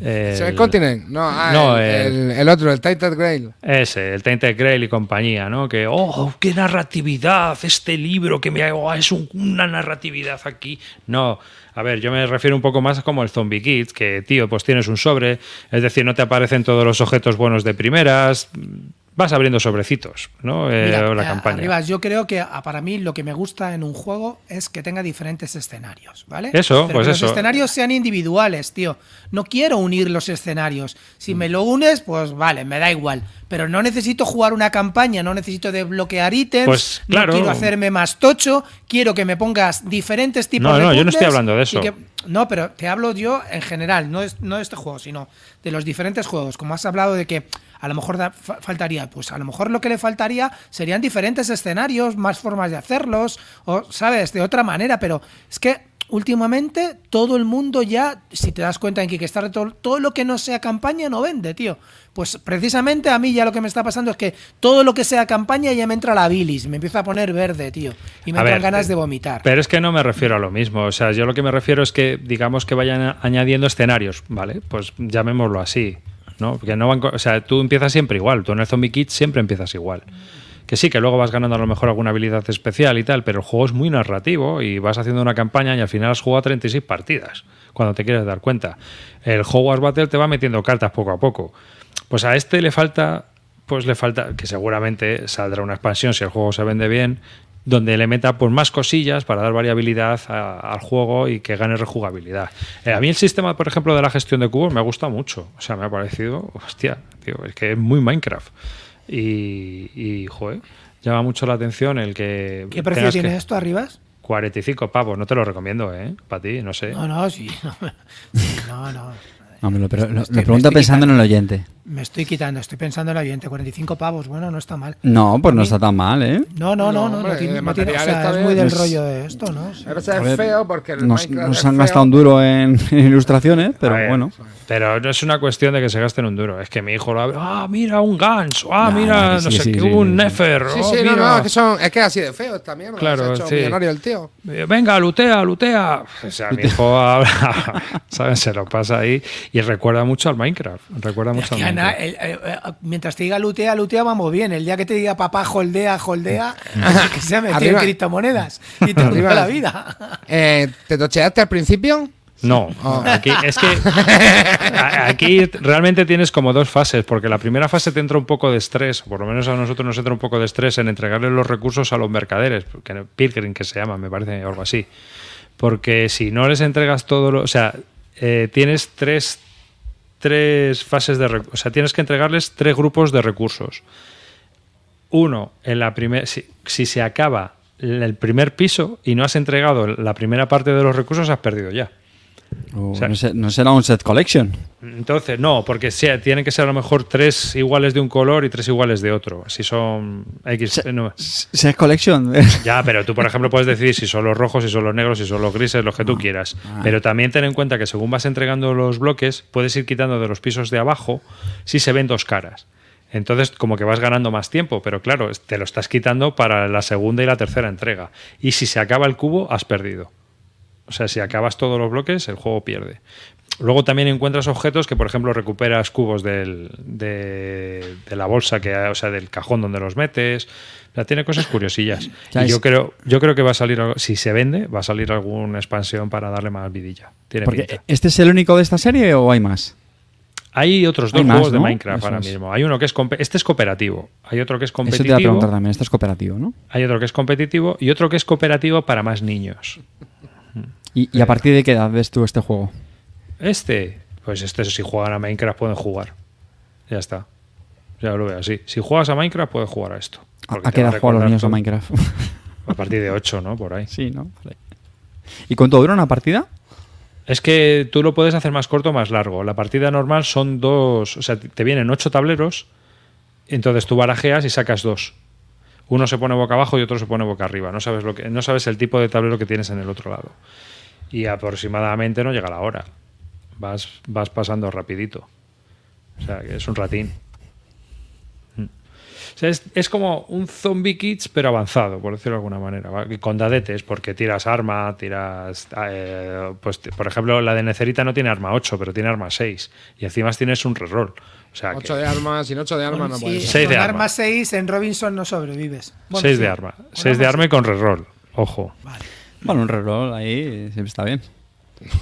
El- 0.01 0.37
¿Se 0.37 0.43
ve 0.43 0.49
el 0.51 0.55
Continent? 0.57 1.07
No, 1.09 1.21
ah, 1.23 1.51
No, 1.53 1.79
el, 1.79 1.85
el- 1.85 2.13
el- 2.13 2.31
el 2.33 2.49
otro, 2.49 2.71
el 2.73 2.81
Titan 2.81 3.17
Grail. 3.17 3.51
Ese, 3.63 4.15
el 4.15 4.23
Tainted 4.23 4.57
Grail 4.59 4.83
y 4.85 4.89
compañía, 4.89 5.49
¿no? 5.49 5.69
Que, 5.69 5.87
oh, 5.89 6.35
qué 6.39 6.53
narratividad, 6.53 7.57
este 7.63 7.97
libro 7.97 8.41
que 8.41 8.51
me 8.51 8.63
ha 8.63 8.75
oh, 8.75 8.93
es 8.93 9.11
un- 9.13 9.29
una 9.35 9.67
narratividad 9.67 10.41
aquí. 10.45 10.79
No, 11.07 11.39
a 11.75 11.83
ver, 11.83 12.01
yo 12.01 12.11
me 12.13 12.27
refiero 12.27 12.55
un 12.57 12.63
poco 12.63 12.81
más 12.81 13.03
como 13.03 13.23
el 13.23 13.29
Zombie 13.31 13.63
Kit, 13.63 13.93
que, 13.93 14.23
tío, 14.27 14.49
pues 14.49 14.65
tienes 14.65 14.89
un 14.89 14.97
sobre, 14.97 15.39
es 15.71 15.83
decir, 15.83 16.05
no 16.05 16.15
te 16.15 16.23
aparecen 16.23 16.65
todos 16.65 16.85
los 16.85 17.01
objetos 17.01 17.37
buenos 17.37 17.65
de 17.65 17.75
primeras, 17.75 18.49
vas 19.17 19.33
abriendo 19.33 19.61
sobrecitos, 19.61 20.31
¿no? 20.43 20.71
Eh, 20.73 20.87
Mira, 20.87 21.15
la 21.15 21.23
eh, 21.23 21.27
campaña. 21.27 21.57
Arribas, 21.59 21.87
yo 21.87 22.01
creo 22.01 22.27
que 22.27 22.41
ah, 22.41 22.63
para 22.65 22.81
mí 22.81 22.99
lo 22.99 23.15
que 23.15 23.23
me 23.23 23.33
gusta 23.33 23.73
en 23.75 23.85
un 23.85 23.95
juego 23.95 24.41
es 24.49 24.69
que 24.69 24.83
tenga 24.83 25.03
diferentes 25.03 25.55
escenarios, 25.55 26.25
¿vale? 26.27 26.51
Eso, 26.53 26.87
Pero 26.89 26.99
pues 26.99 27.07
que 27.07 27.13
eso. 27.13 27.27
Los 27.27 27.33
escenarios 27.33 27.71
sean 27.71 27.91
individuales, 27.91 28.73
tío. 28.73 28.97
No 29.31 29.45
quiero 29.45 29.79
unir 29.79 30.11
los 30.11 30.29
escenarios. 30.29 30.97
Si 31.19 31.35
me 31.35 31.49
lo 31.49 31.63
unes, 31.63 32.01
pues 32.01 32.33
vale, 32.33 32.65
me 32.65 32.79
da 32.79 32.91
igual. 32.91 33.23
Pero 33.49 33.69
no 33.69 33.83
necesito 33.83 34.25
jugar 34.25 34.53
una 34.53 34.71
campaña, 34.71 35.23
no 35.23 35.33
necesito 35.33 35.71
desbloquear 35.71 36.35
ítems, 36.35 36.67
Pues, 36.67 37.03
claro. 37.09 37.33
no 37.33 37.39
quiero 37.39 37.51
hacerme 37.51 37.91
más 37.91 38.19
tocho, 38.19 38.65
quiero 38.89 39.15
que 39.15 39.25
me 39.25 39.37
pongas 39.37 39.89
diferentes 39.89 40.49
tipos 40.49 40.71
No, 40.73 40.77
de 40.77 40.83
no, 40.83 40.95
yo 40.95 41.05
no 41.05 41.11
estoy 41.11 41.27
hablando 41.27 41.57
de 41.57 41.63
eso. 41.63 41.81
que- 41.81 41.95
no, 42.27 42.49
pero 42.49 42.71
te 42.71 42.89
hablo 42.89 43.13
yo 43.13 43.43
en 43.51 43.61
general, 43.61 44.11
no, 44.11 44.23
es, 44.23 44.41
no 44.41 44.57
de 44.57 44.63
este 44.63 44.77
juego, 44.77 44.99
sino 44.99 45.29
de 45.63 45.71
los 45.71 45.85
diferentes 45.85 46.27
juegos. 46.27 46.57
Como 46.57 46.73
has 46.75 46.87
hablado 46.87 47.15
de 47.15 47.27
que 47.27 47.47
a 47.81 47.89
lo 47.89 47.95
mejor 47.95 48.17
da- 48.17 48.31
fa- 48.31 48.59
faltaría, 48.61 49.09
pues 49.11 49.33
a 49.33 49.39
lo 49.39 49.45
mejor 49.45 49.71
lo 49.71 49.81
que 49.81 49.89
le 49.89 49.99
faltaría 49.99 50.51
serían 50.71 51.01
diferentes 51.01 51.51
escenarios, 51.51 52.17
más 52.17 52.39
formas 52.39 52.71
de 52.71 52.77
hacerlos, 52.77 53.39
o, 53.65 53.83
¿sabes? 53.91 54.33
De 54.33 54.41
otra 54.41 54.63
manera, 54.63 54.99
pero 54.99 55.21
es 55.51 55.59
que 55.59 55.93
últimamente 56.09 56.97
todo 57.11 57.37
el 57.37 57.45
mundo 57.45 57.83
ya, 57.83 58.23
si 58.31 58.53
te 58.53 58.63
das 58.63 58.79
cuenta 58.79 59.03
en 59.03 59.09
Kickstarter, 59.09 59.51
todo, 59.51 59.71
todo 59.73 59.99
lo 60.01 60.13
que 60.15 60.25
no 60.25 60.39
sea 60.39 60.61
campaña 60.61 61.09
no 61.09 61.21
vende, 61.23 61.55
tío. 61.55 61.79
Pues 62.13 62.39
precisamente 62.39 63.11
a 63.11 63.19
mí 63.19 63.33
ya 63.33 63.45
lo 63.45 63.53
que 63.53 63.61
me 63.61 63.67
está 63.69 63.83
pasando 63.83 64.11
es 64.13 64.17
que 64.17 64.35
todo 64.61 64.85
lo 64.85 64.95
que 64.95 65.03
sea 65.03 65.27
campaña 65.27 65.73
ya 65.73 65.87
me 65.87 65.95
entra 65.95 66.15
la 66.15 66.29
bilis, 66.29 66.67
me 66.69 66.77
empieza 66.77 67.01
a 67.01 67.05
poner 67.05 67.33
verde, 67.33 67.73
tío. 67.73 67.93
Y 68.25 68.33
me 68.33 68.39
A 68.39 68.43
entran 68.43 68.63
ver, 68.63 68.63
ganas 68.63 68.87
eh, 68.87 68.91
de 68.91 68.95
vomitar. 68.95 69.41
Pero 69.43 69.61
es 69.61 69.67
que 69.67 69.81
no 69.81 69.91
me 69.93 70.03
refiero 70.03 70.37
a 70.37 70.39
lo 70.39 70.51
mismo. 70.51 70.85
O 70.85 70.93
sea, 70.93 71.11
yo 71.13 71.27
lo 71.27 71.35
que 71.35 71.43
me 71.43 71.51
refiero 71.51 71.83
es 71.83 71.91
que, 71.91 72.17
digamos, 72.23 72.65
que 72.67 72.75
vayan 72.77 73.17
añadiendo 73.23 73.67
escenarios, 73.67 74.23
¿vale? 74.29 74.61
Pues 74.69 74.93
llamémoslo 74.99 75.59
así, 75.61 75.97
¿no? 76.39 76.59
Porque 76.59 76.77
no 76.77 76.89
van, 76.89 77.01
o 77.05 77.19
sea, 77.19 77.41
tú 77.43 77.61
empiezas 77.61 77.93
siempre 77.93 78.17
igual. 78.17 78.45
Tú 78.45 78.53
en 78.53 78.61
el 78.61 78.67
Zombie 78.67 78.91
Kit 78.91 79.11
siempre 79.11 79.41
empiezas 79.41 79.75
igual. 79.75 80.03
Que 80.67 80.77
sí, 80.77 80.89
que 80.89 81.01
luego 81.01 81.19
vas 81.19 81.31
ganando 81.31 81.57
a 81.57 81.59
lo 81.59 81.67
mejor 81.67 81.91
alguna 81.91 82.11
habilidad 82.11 82.45
especial 82.49 82.99
y 82.99 83.05
tal, 83.05 83.23
pero 83.23 83.41
el 83.41 83.45
juego 83.45 83.67
es 83.67 83.73
muy 83.73 83.91
narrativo 83.91 84.63
y 84.63 84.79
vas 84.79 84.97
haciendo 84.97 85.21
una 85.21 85.35
campaña 85.35 85.77
y 85.77 85.81
al 85.81 85.89
final 85.89 86.11
has 86.11 86.21
jugado 86.21 86.43
36 86.43 86.83
partidas, 86.83 87.45
cuando 87.75 87.95
te 87.95 88.05
quieres 88.05 88.25
dar 88.25 88.41
cuenta. 88.41 88.79
El 89.23 89.43
Hogwarts 89.43 89.83
Battle 89.83 90.07
te 90.07 90.17
va 90.17 90.27
metiendo 90.27 90.63
cartas 90.63 90.91
poco 90.93 91.11
a 91.11 91.19
poco. 91.19 91.53
Pues 92.09 92.25
a 92.25 92.35
este 92.35 92.63
le 92.63 92.71
falta, 92.71 93.27
pues 93.67 93.85
le 93.85 93.95
falta, 93.95 94.35
que 94.37 94.47
seguramente 94.47 95.29
saldrá 95.29 95.63
una 95.63 95.75
expansión 95.75 96.15
si 96.15 96.25
el 96.25 96.31
juego 96.31 96.53
se 96.53 96.65
vende 96.65 96.89
bien, 96.89 97.21
donde 97.65 97.97
le 97.97 98.07
meta 98.07 98.37
pues 98.37 98.53
más 98.53 98.71
cosillas 98.71 99.25
para 99.25 99.43
dar 99.43 99.53
variabilidad 99.53 100.21
a- 100.29 100.61
al 100.73 100.81
juego 100.81 101.29
y 101.29 101.41
que 101.41 101.57
gane 101.57 101.77
rejugabilidad. 101.77 102.51
Eh, 102.85 102.93
a 102.93 103.01
mí 103.01 103.09
el 103.09 103.15
sistema, 103.15 103.57
por 103.57 103.69
ejemplo, 103.69 103.95
de 103.97 104.03
la 104.03 104.11
gestión 104.11 104.41
de 104.41 104.49
cubos 104.49 104.73
me 104.73 104.81
ha 104.81 104.83
gustado 104.83 105.11
mucho. 105.11 105.49
O 105.57 105.61
sea, 105.61 105.75
me 105.77 105.85
ha 105.87 105.91
parecido, 105.91 106.51
hostia, 106.55 106.99
tío, 107.25 107.37
es 107.47 107.55
que 107.55 107.73
es 107.73 107.79
muy 107.79 108.01
Minecraft. 108.01 108.53
Y, 109.09 109.91
y 109.95 110.27
joder, 110.27 110.61
llama 111.03 111.23
mucho 111.23 111.47
la 111.47 111.55
atención 111.55 111.99
el 111.99 112.15
que... 112.15 112.67
¿Qué 112.71 112.83
precio 112.83 113.11
tiene 113.11 113.31
que- 113.31 113.37
esto, 113.37 113.55
Arribas? 113.55 114.01
45 114.23 114.91
pavos, 114.91 115.19
no 115.19 115.27
te 115.27 115.35
lo 115.35 115.45
recomiendo, 115.45 115.95
¿eh? 115.95 116.15
Para 116.29 116.41
ti, 116.41 116.63
no 116.63 116.73
sé. 116.73 116.93
No, 116.93 117.07
no, 117.07 117.29
sí. 117.29 117.49
No, 118.69 118.91
no, 118.93 119.13
no. 119.65 119.71
Me 119.71 119.79
lo, 119.79 119.89
pero, 119.89 120.09
lo- 120.09 120.23
Estoy- 120.23 120.37
lo 120.37 120.43
pregunto 120.43 120.71
pensando 120.71 121.05
en 121.07 121.13
el 121.13 121.21
oyente. 121.21 121.65
Me 121.87 122.01
estoy 122.01 122.25
quitando, 122.25 122.61
estoy 122.61 122.79
pensando 122.79 123.13
en 123.13 123.19
el 123.19 123.25
oyente. 123.25 123.47
45 123.49 123.97
pavos, 123.97 124.27
bueno, 124.27 124.51
no 124.51 124.57
está 124.57 124.77
mal. 124.79 124.97
No, 125.03 125.39
pues 125.43 125.55
no 125.55 125.63
está 125.63 125.79
tan 125.79 125.95
mal, 125.95 126.23
¿eh? 126.23 126.43
No, 126.57 126.75
no, 126.75 126.91
no, 126.91 127.09
No, 127.11 127.17
hombre, 127.19 127.33
no 127.35 127.39
tiene, 127.39 127.61
no 127.61 127.75
tiene- 127.75 127.93
o 127.93 127.99
sea, 128.01 128.31
es 128.31 128.43
muy 128.43 128.55
del 128.55 128.69
Es- 128.69 128.79
rollo 128.79 129.03
de 129.03 129.27
esto, 129.27 129.53
¿no? 129.53 129.75
Sí. 129.75 129.85
Es 129.95 130.37
feo 130.37 130.67
porque 130.67 130.93
el 130.93 131.07
Nos, 131.07 131.27
han 131.27 131.35
feo. 131.35 131.73
gastado 131.77 132.03
un 132.05 132.11
duro 132.11 132.43
en, 132.43 132.79
en 132.91 132.99
ilustraciones, 132.99 133.73
pero 133.79 133.97
ver, 133.97 134.09
bueno. 134.09 134.31
Pero 134.67 134.99
no 134.99 135.11
es 135.11 135.23
una 135.23 135.39
cuestión 135.39 135.75
de 135.75 135.83
que 135.83 135.91
se 135.91 136.01
gasten 136.01 136.25
un 136.25 136.37
duro. 136.37 136.59
Es 136.59 136.71
que 136.71 136.81
mi 136.81 136.95
hijo 136.95 137.13
lo 137.13 137.21
abre. 137.21 137.37
Ah, 137.39 137.67
mira, 137.69 138.01
un 138.01 138.17
Gans. 138.17 138.65
Ah, 138.73 138.89
No, 138.91 138.99
mira, 138.99 139.35
no 139.35 139.41
sí, 139.43 139.53
sé 139.59 139.63
sí, 139.65 139.73
qué, 139.73 139.81
sí, 139.81 139.87
un 139.87 140.09
sí. 140.09 140.15
Nefer. 140.15 140.65
Sí, 140.73 140.81
oh, 140.83 140.91
sí, 140.91 140.97
no, 141.05 141.11
mira. 141.13 141.17
no, 141.17 141.37
es 141.37 141.43
que, 141.43 141.49
son, 141.51 141.81
es 141.83 141.91
que 141.91 141.99
es 141.99 142.05
así 142.07 142.21
de 142.21 142.33
feo 142.33 142.57
esta 142.57 142.75
mierda. 142.75 142.97
Claro, 142.99 143.35
hecho 143.35 143.47
sí. 143.47 143.57
millonario 143.57 143.91
el 143.91 144.01
tío. 144.01 144.31
Eh, 144.49 144.65
Venga, 144.67 144.99
lutea, 144.99 145.45
lutea. 145.45 146.03
O 146.27 146.31
sea, 146.31 146.51
mi 146.53 146.63
hijo 146.67 146.99
habla, 146.99 147.83
¿sabes? 148.09 148.41
Se 148.41 148.55
lo 148.55 148.65
pasa 148.65 149.01
ahí 149.01 149.23
y 149.55 149.61
recuerda 149.61 150.03
mucho 150.05 150.29
al 150.29 150.37
Minecraft. 150.37 150.83
Recuerda 151.01 151.33
mucho 151.33 151.55
al 151.55 151.61
Minecraft. 151.63 152.01
el- 152.01 152.17
eh, 152.21 152.39
mientras 152.83 153.15
te 153.15 153.23
diga 153.23 153.39
lutea, 153.39 153.75
lutea, 153.77 154.03
vamos 154.03 154.33
bien. 154.33 154.53
El 154.53 154.65
día 154.65 154.77
que 154.77 154.85
te 154.85 154.95
diga 154.95 155.17
papá, 155.17 155.49
holdea, 155.49 155.97
holdea, 156.05 156.57
que 157.15 157.21
se 157.21 157.37
ha 157.37 157.41
metido 157.41 157.71
en 157.71 157.77
criptomonedas 157.79 158.61
y 158.81 158.93
te 158.93 159.01
Arriba. 159.03 159.33
la 159.33 159.47
vida. 159.47 159.97
Eh, 160.29 160.69
¿Te 160.89 160.99
tocheaste 160.99 161.41
al 161.41 161.49
principio? 161.49 162.09
No, 162.43 162.69
Oh. 162.83 163.03
aquí 163.07 163.31
es 163.45 163.57
que 163.57 163.67
aquí 165.07 165.45
realmente 165.61 166.05
tienes 166.05 166.31
como 166.33 166.53
dos 166.53 166.69
fases, 166.69 167.05
porque 167.05 167.29
la 167.29 167.39
primera 167.39 167.69
fase 167.69 167.93
te 167.93 168.01
entra 168.01 168.19
un 168.19 168.25
poco 168.27 168.51
de 168.51 168.59
estrés, 168.59 169.03
por 169.03 169.21
lo 169.21 169.27
menos 169.27 169.49
a 169.49 169.55
nosotros 169.55 169.87
nos 169.87 169.97
entra 169.99 170.13
un 170.13 170.19
poco 170.19 170.39
de 170.39 170.45
estrés 170.47 170.79
en 170.79 170.89
entregarle 170.89 171.31
los 171.31 171.47
recursos 171.47 171.93
a 171.93 171.97
los 171.97 172.11
mercaderes, 172.11 172.65
que 172.83 173.05
Pilgrim 173.17 173.55
que 173.55 173.65
se 173.65 173.79
llama, 173.79 173.97
me 173.97 174.11
parece, 174.11 174.45
o 174.45 174.49
algo 174.49 174.63
así. 174.63 174.87
Porque 175.57 176.09
si 176.09 176.31
no 176.33 176.49
les 176.49 176.61
entregas 176.61 177.07
todo 177.07 177.31
lo, 177.31 177.43
o 177.43 177.47
sea, 177.47 177.75
eh, 178.27 178.49
tienes 178.49 178.89
tres 178.89 179.39
tres 180.19 180.83
fases 180.83 181.19
de, 181.19 181.27
o 181.27 181.57
sea, 181.59 181.71
tienes 181.71 181.93
que 181.93 182.01
entregarles 182.01 182.53
tres 182.53 182.75
grupos 182.75 183.13
de 183.13 183.21
recursos. 183.21 183.83
Uno, 185.11 185.53
en 185.63 185.79
la 185.79 185.95
primera, 185.95 186.25
si, 186.25 186.47
si 186.65 186.87
se 186.87 187.03
acaba 187.03 187.57
el 187.79 188.15
primer 188.15 188.57
piso 188.57 188.99
y 189.05 189.15
no 189.15 189.25
has 189.25 189.37
entregado 189.37 189.87
la 189.87 190.15
primera 190.15 190.49
parte 190.49 190.73
de 190.73 190.83
los 190.83 190.97
recursos, 190.97 191.29
has 191.29 191.41
perdido 191.41 191.71
ya. 191.71 191.91
O 192.75 192.91
O 192.91 192.95
sea- 192.95 193.09
no, 193.09 193.15
sé- 193.15 193.35
no 193.35 193.51
será 193.51 193.71
un 193.73 193.83
set 193.83 194.03
collection. 194.03 194.53
Entonces, 194.83 195.39
no, 195.39 195.65
porque 195.65 195.91
sea, 195.91 196.21
tienen 196.21 196.45
que 196.45 196.51
ser 196.51 196.65
a 196.65 196.67
lo 196.67 196.73
mejor 196.75 197.05
tres 197.05 197.55
iguales 197.57 197.95
de 197.95 198.01
un 198.01 198.09
color 198.09 198.45
y 198.45 198.51
tres 198.51 198.69
iguales 198.69 199.01
de 199.01 199.13
otro. 199.13 199.45
Si 199.47 199.63
son 199.63 200.25
X. 200.45 200.73
Se- 200.73 200.93
no. 200.93 201.13
Set 201.17 201.77
collection. 201.77 202.33
Ya, 202.65 202.83
pero 202.83 203.05
tú, 203.05 203.15
por 203.15 203.25
ejemplo, 203.27 203.49
puedes 203.51 203.67
decidir 203.67 203.95
si 203.95 204.07
son 204.07 204.25
los 204.25 204.37
rojos, 204.37 204.65
si 204.65 204.71
son 204.71 204.85
los 204.85 204.95
negros, 204.95 205.19
si 205.19 205.27
son 205.27 205.41
los 205.41 205.55
grises, 205.55 205.85
los 205.85 205.97
que 205.97 206.05
tú 206.05 206.17
quieras. 206.19 206.57
Pero 206.83 207.01
también 207.01 207.31
ten 207.31 207.45
en 207.45 207.55
cuenta 207.55 207.79
que 207.79 207.87
según 207.87 208.11
vas 208.11 208.25
entregando 208.27 208.75
los 208.75 208.99
bloques, 208.99 209.45
puedes 209.51 209.75
ir 209.77 209.87
quitando 209.87 210.21
de 210.21 210.29
los 210.29 210.41
pisos 210.41 210.71
de 210.71 210.79
abajo 210.79 211.21
si 211.65 211.79
se 211.79 211.93
ven 211.93 212.07
dos 212.07 212.25
caras. 212.25 212.67
Entonces, 213.13 213.53
como 213.53 213.77
que 213.77 213.85
vas 213.85 214.01
ganando 214.01 214.33
más 214.33 214.51
tiempo, 214.51 214.83
pero 214.83 215.01
claro, 215.01 215.31
te 215.47 215.57
lo 215.57 215.63
estás 215.65 215.87
quitando 215.89 216.35
para 216.35 216.67
la 216.67 216.83
segunda 216.83 217.23
y 217.23 217.27
la 217.27 217.37
tercera 217.37 217.69
entrega. 217.69 218.11
Y 218.41 218.53
si 218.53 218.67
se 218.67 218.81
acaba 218.81 219.07
el 219.07 219.17
cubo, 219.17 219.53
has 219.53 219.65
perdido. 219.65 220.11
O 220.87 220.93
sea, 220.93 221.09
si 221.09 221.21
acabas 221.21 221.57
todos 221.57 221.79
los 221.79 221.91
bloques, 221.91 222.29
el 222.29 222.37
juego 222.37 222.63
pierde. 222.65 223.01
Luego 223.61 223.85
también 223.85 224.09
encuentras 224.09 224.49
objetos 224.49 224.87
que, 224.87 224.97
por 224.97 225.07
ejemplo, 225.07 225.33
recuperas 225.33 225.91
cubos 225.91 226.23
del- 226.23 226.71
de, 226.79 227.95
de 228.09 228.17
la 228.17 228.27
bolsa, 228.27 228.61
que, 228.61 228.75
o 228.75 228.95
sea, 228.95 229.11
del 229.11 229.31
cajón 229.31 229.61
donde 229.61 229.79
los 229.81 229.97
metes. 229.97 230.47
O 230.93 230.95
sea, 230.95 231.05
tiene 231.05 231.25
cosas 231.25 231.47
curiosillas. 231.47 232.11
Y 232.35 232.47
yo 232.49 232.61
creo, 232.61 232.95
yo 233.05 233.21
creo 233.21 233.35
que 233.35 233.43
va 233.43 233.53
a 233.53 233.55
salir, 233.55 233.81
si 233.97 234.17
se 234.17 234.33
vende, 234.33 234.67
va 234.67 234.81
a 234.81 234.83
salir 234.83 235.11
alguna 235.13 235.59
expansión 235.59 236.11
para 236.11 236.31
darle 236.31 236.51
más 236.51 236.71
vidilla. 236.73 237.13
Tiene 237.29 237.45
Porque 237.47 237.63
pinta. 237.65 237.83
¿Este 237.87 238.09
es 238.09 238.19
el 238.19 238.29
único 238.29 238.57
de 238.57 238.63
esta 238.63 238.79
serie 238.79 239.15
o 239.15 239.31
hay 239.31 239.41
más? 239.41 239.77
Hay 240.57 240.87
otros 240.87 241.13
Hay 241.15 241.19
dos 241.21 241.27
más, 241.27 241.35
juegos 241.39 241.53
de. 241.53 241.59
Minecraft 241.59 241.99
Eso 241.99 242.07
ahora 242.07 242.19
es. 242.21 242.27
mismo. 242.27 242.53
Hay 242.53 242.63
uno 242.63 242.79
que 242.79 242.85
es 242.85 242.95
este 243.19 243.37
es 243.39 243.43
cooperativo, 243.45 244.09
hay 244.23 244.39
otro 244.41 244.59
que 244.61 244.65
es 244.67 244.71
Eso 244.71 244.77
te 244.77 244.83
iba 244.83 244.89
a 244.89 244.99
competitivo, 244.99 245.17
preguntar 245.19 245.51
también. 245.51 245.71
Esto 245.73 245.83
es 245.83 245.91
cooperativo, 245.91 246.39
¿no? 246.39 246.55
hay 246.69 246.85
otro 246.85 246.99
que 247.01 247.05
es 247.07 247.13
competitivo 247.13 247.77
y 247.81 247.91
otro 247.91 248.09
que 248.09 248.17
es 248.17 248.25
cooperativo 248.25 248.83
para 248.83 249.03
más 249.03 249.21
niños. 249.23 249.81
¿Y, 250.95 251.09
y 251.13 251.21
a 251.21 251.27
partir 251.27 251.55
de 251.55 251.65
qué 251.65 251.73
edad 251.73 251.91
ves 251.91 252.11
tú 252.11 252.25
este 252.25 252.41
juego? 252.41 252.71
Este, 253.39 254.01
pues 254.25 254.43
este 254.43 254.65
si 254.65 254.83
juegan 254.83 255.13
a 255.13 255.19
Minecraft 255.19 255.59
pueden 255.59 255.77
jugar. 255.77 256.15
Ya 256.89 256.99
está. 256.99 257.27
Ya 258.01 258.13
lo 258.15 258.27
veo 258.27 258.39
así. 258.39 258.61
Si 258.67 258.81
juegas 258.81 259.09
a 259.09 259.15
Minecraft 259.15 259.53
puedes 259.53 259.71
jugar 259.71 259.93
a 259.93 259.99
esto. 259.99 260.21
¿A, 260.49 260.71
qué 260.73 260.83
edad 260.83 260.99
juegan 261.01 261.21
los 261.21 261.25
niños 261.25 261.45
a. 261.45 261.49
Minecraft? 261.49 261.91
A 262.67 262.73
partir 262.73 263.03
de 263.03 263.11
8, 263.11 263.43
¿no? 263.43 263.57
Por 263.57 263.75
ahí. 263.75 263.87
sí, 263.87 264.11
¿no? 264.11 264.31
Vale. 264.43 264.57
¿Y 265.51 265.55
cuánto 265.55 265.79
dura 265.79 265.93
una 265.93 266.07
partida? 266.07 266.47
Es 267.27 267.41
que 267.41 267.89
tú 267.91 268.03
lo 268.03 268.15
puedes 268.15 268.35
hacer 268.35 268.53
más 268.53 268.69
corto 268.69 268.91
o 268.91 268.93
más 268.93 269.11
largo. 269.11 269.45
La 269.45 269.55
partida 269.55 269.91
normal 269.91 270.25
son 270.25 270.61
dos, 270.61 271.17
o 271.17 271.23
sea, 271.23 271.39
te 271.39 271.65
vienen 271.65 271.91
ocho 271.91 272.11
tableros, 272.11 272.67
entonces 273.49 273.87
tú 273.87 273.97
barajeas 273.97 274.45
y 274.45 274.51
sacas 274.51 274.83
dos. 274.83 275.15
Uno 275.89 276.07
se 276.07 276.19
pone 276.19 276.35
boca 276.35 276.55
abajo 276.55 276.79
y 276.79 276.83
otro 276.83 276.99
se 276.99 277.07
pone 277.07 277.25
boca 277.25 277.45
arriba. 277.45 277.73
No 277.73 277.81
sabes 277.81 278.05
lo 278.05 278.15
que, 278.15 278.29
no 278.29 278.43
sabes 278.43 278.67
el 278.67 278.79
tipo 278.79 278.99
de 279.01 279.09
tablero 279.09 279.39
que 279.39 279.47
tienes 279.47 279.71
en 279.71 279.79
el 279.79 279.89
otro 279.89 280.11
lado. 280.11 280.31
Y 281.15 281.27
aproximadamente 281.27 282.25
no 282.25 282.33
llega 282.33 282.49
la 282.49 282.59
hora. 282.61 282.85
Vas, 283.59 284.01
vas 284.09 284.31
pasando 284.31 284.69
rapidito. 284.71 285.29
O 286.19 286.23
sea, 286.23 286.41
que 286.41 286.57
es 286.57 286.67
un 286.67 286.75
ratín. 286.75 287.13
Mm. 288.57 288.65
O 288.65 289.39
sea, 289.39 289.49
es, 289.49 289.63
es 289.77 289.89
como 289.89 290.23
un 290.29 290.49
zombie 290.49 290.99
kits, 290.99 291.29
pero 291.29 291.51
avanzado, 291.51 292.01
por 292.01 292.15
decirlo 292.15 292.33
de 292.33 292.39
alguna 292.39 292.59
manera. 292.59 292.91
¿va? 292.91 293.07
Con 293.21 293.39
dadetes, 293.39 293.85
porque 293.85 294.13
tiras 294.15 294.49
arma, 294.49 294.97
tiras. 294.97 295.69
eh, 295.89 296.53
pues, 296.61 296.79
por 296.79 297.07
ejemplo, 297.07 297.41
la 297.41 297.55
de 297.55 297.63
Necerita 297.63 298.03
no 298.03 298.13
tiene 298.13 298.31
arma 298.31 298.53
8, 298.53 298.77
pero 298.77 298.93
tiene 298.93 299.09
arma 299.09 299.31
6. 299.31 299.71
Y 299.99 300.05
encima 300.07 300.33
tienes 300.33 300.65
un 300.65 300.75
reroll. 300.75 301.11
O 301.11 301.57
sea, 301.57 301.71
que 301.73 301.77
8 301.79 301.97
de 301.97 302.07
armas, 302.07 302.47
sin 302.49 302.59
8 302.59 302.77
de 302.77 302.85
armas 302.87 303.11
no 303.11 303.17
Sí, 303.19 303.25
puede 303.25 303.41
ser. 303.41 303.49
Seis 303.51 303.69
de 303.69 303.75
con 303.77 303.85
arma. 303.85 303.95
arma 303.95 304.09
6 304.09 304.53
en 304.55 304.67
Robinson 304.67 305.15
no 305.15 305.25
sobrevives. 305.25 305.95
Bueno, 306.09 306.23
6 306.23 306.37
sí, 306.37 306.43
de 306.43 306.49
arma. 306.49 306.73
con 306.73 306.87
6 306.93 307.19
de 307.19 307.25
arma 307.27 307.29
arma 307.35 307.45
y 307.45 307.49
con 307.49 307.63
reroll. 307.63 308.07
Ojo. 308.35 308.75
Bueno, 309.45 309.63
un 309.63 309.69
reroll 309.69 310.13
ahí 310.15 310.71
siempre 310.73 310.85
está 310.89 311.05
bien. 311.05 311.21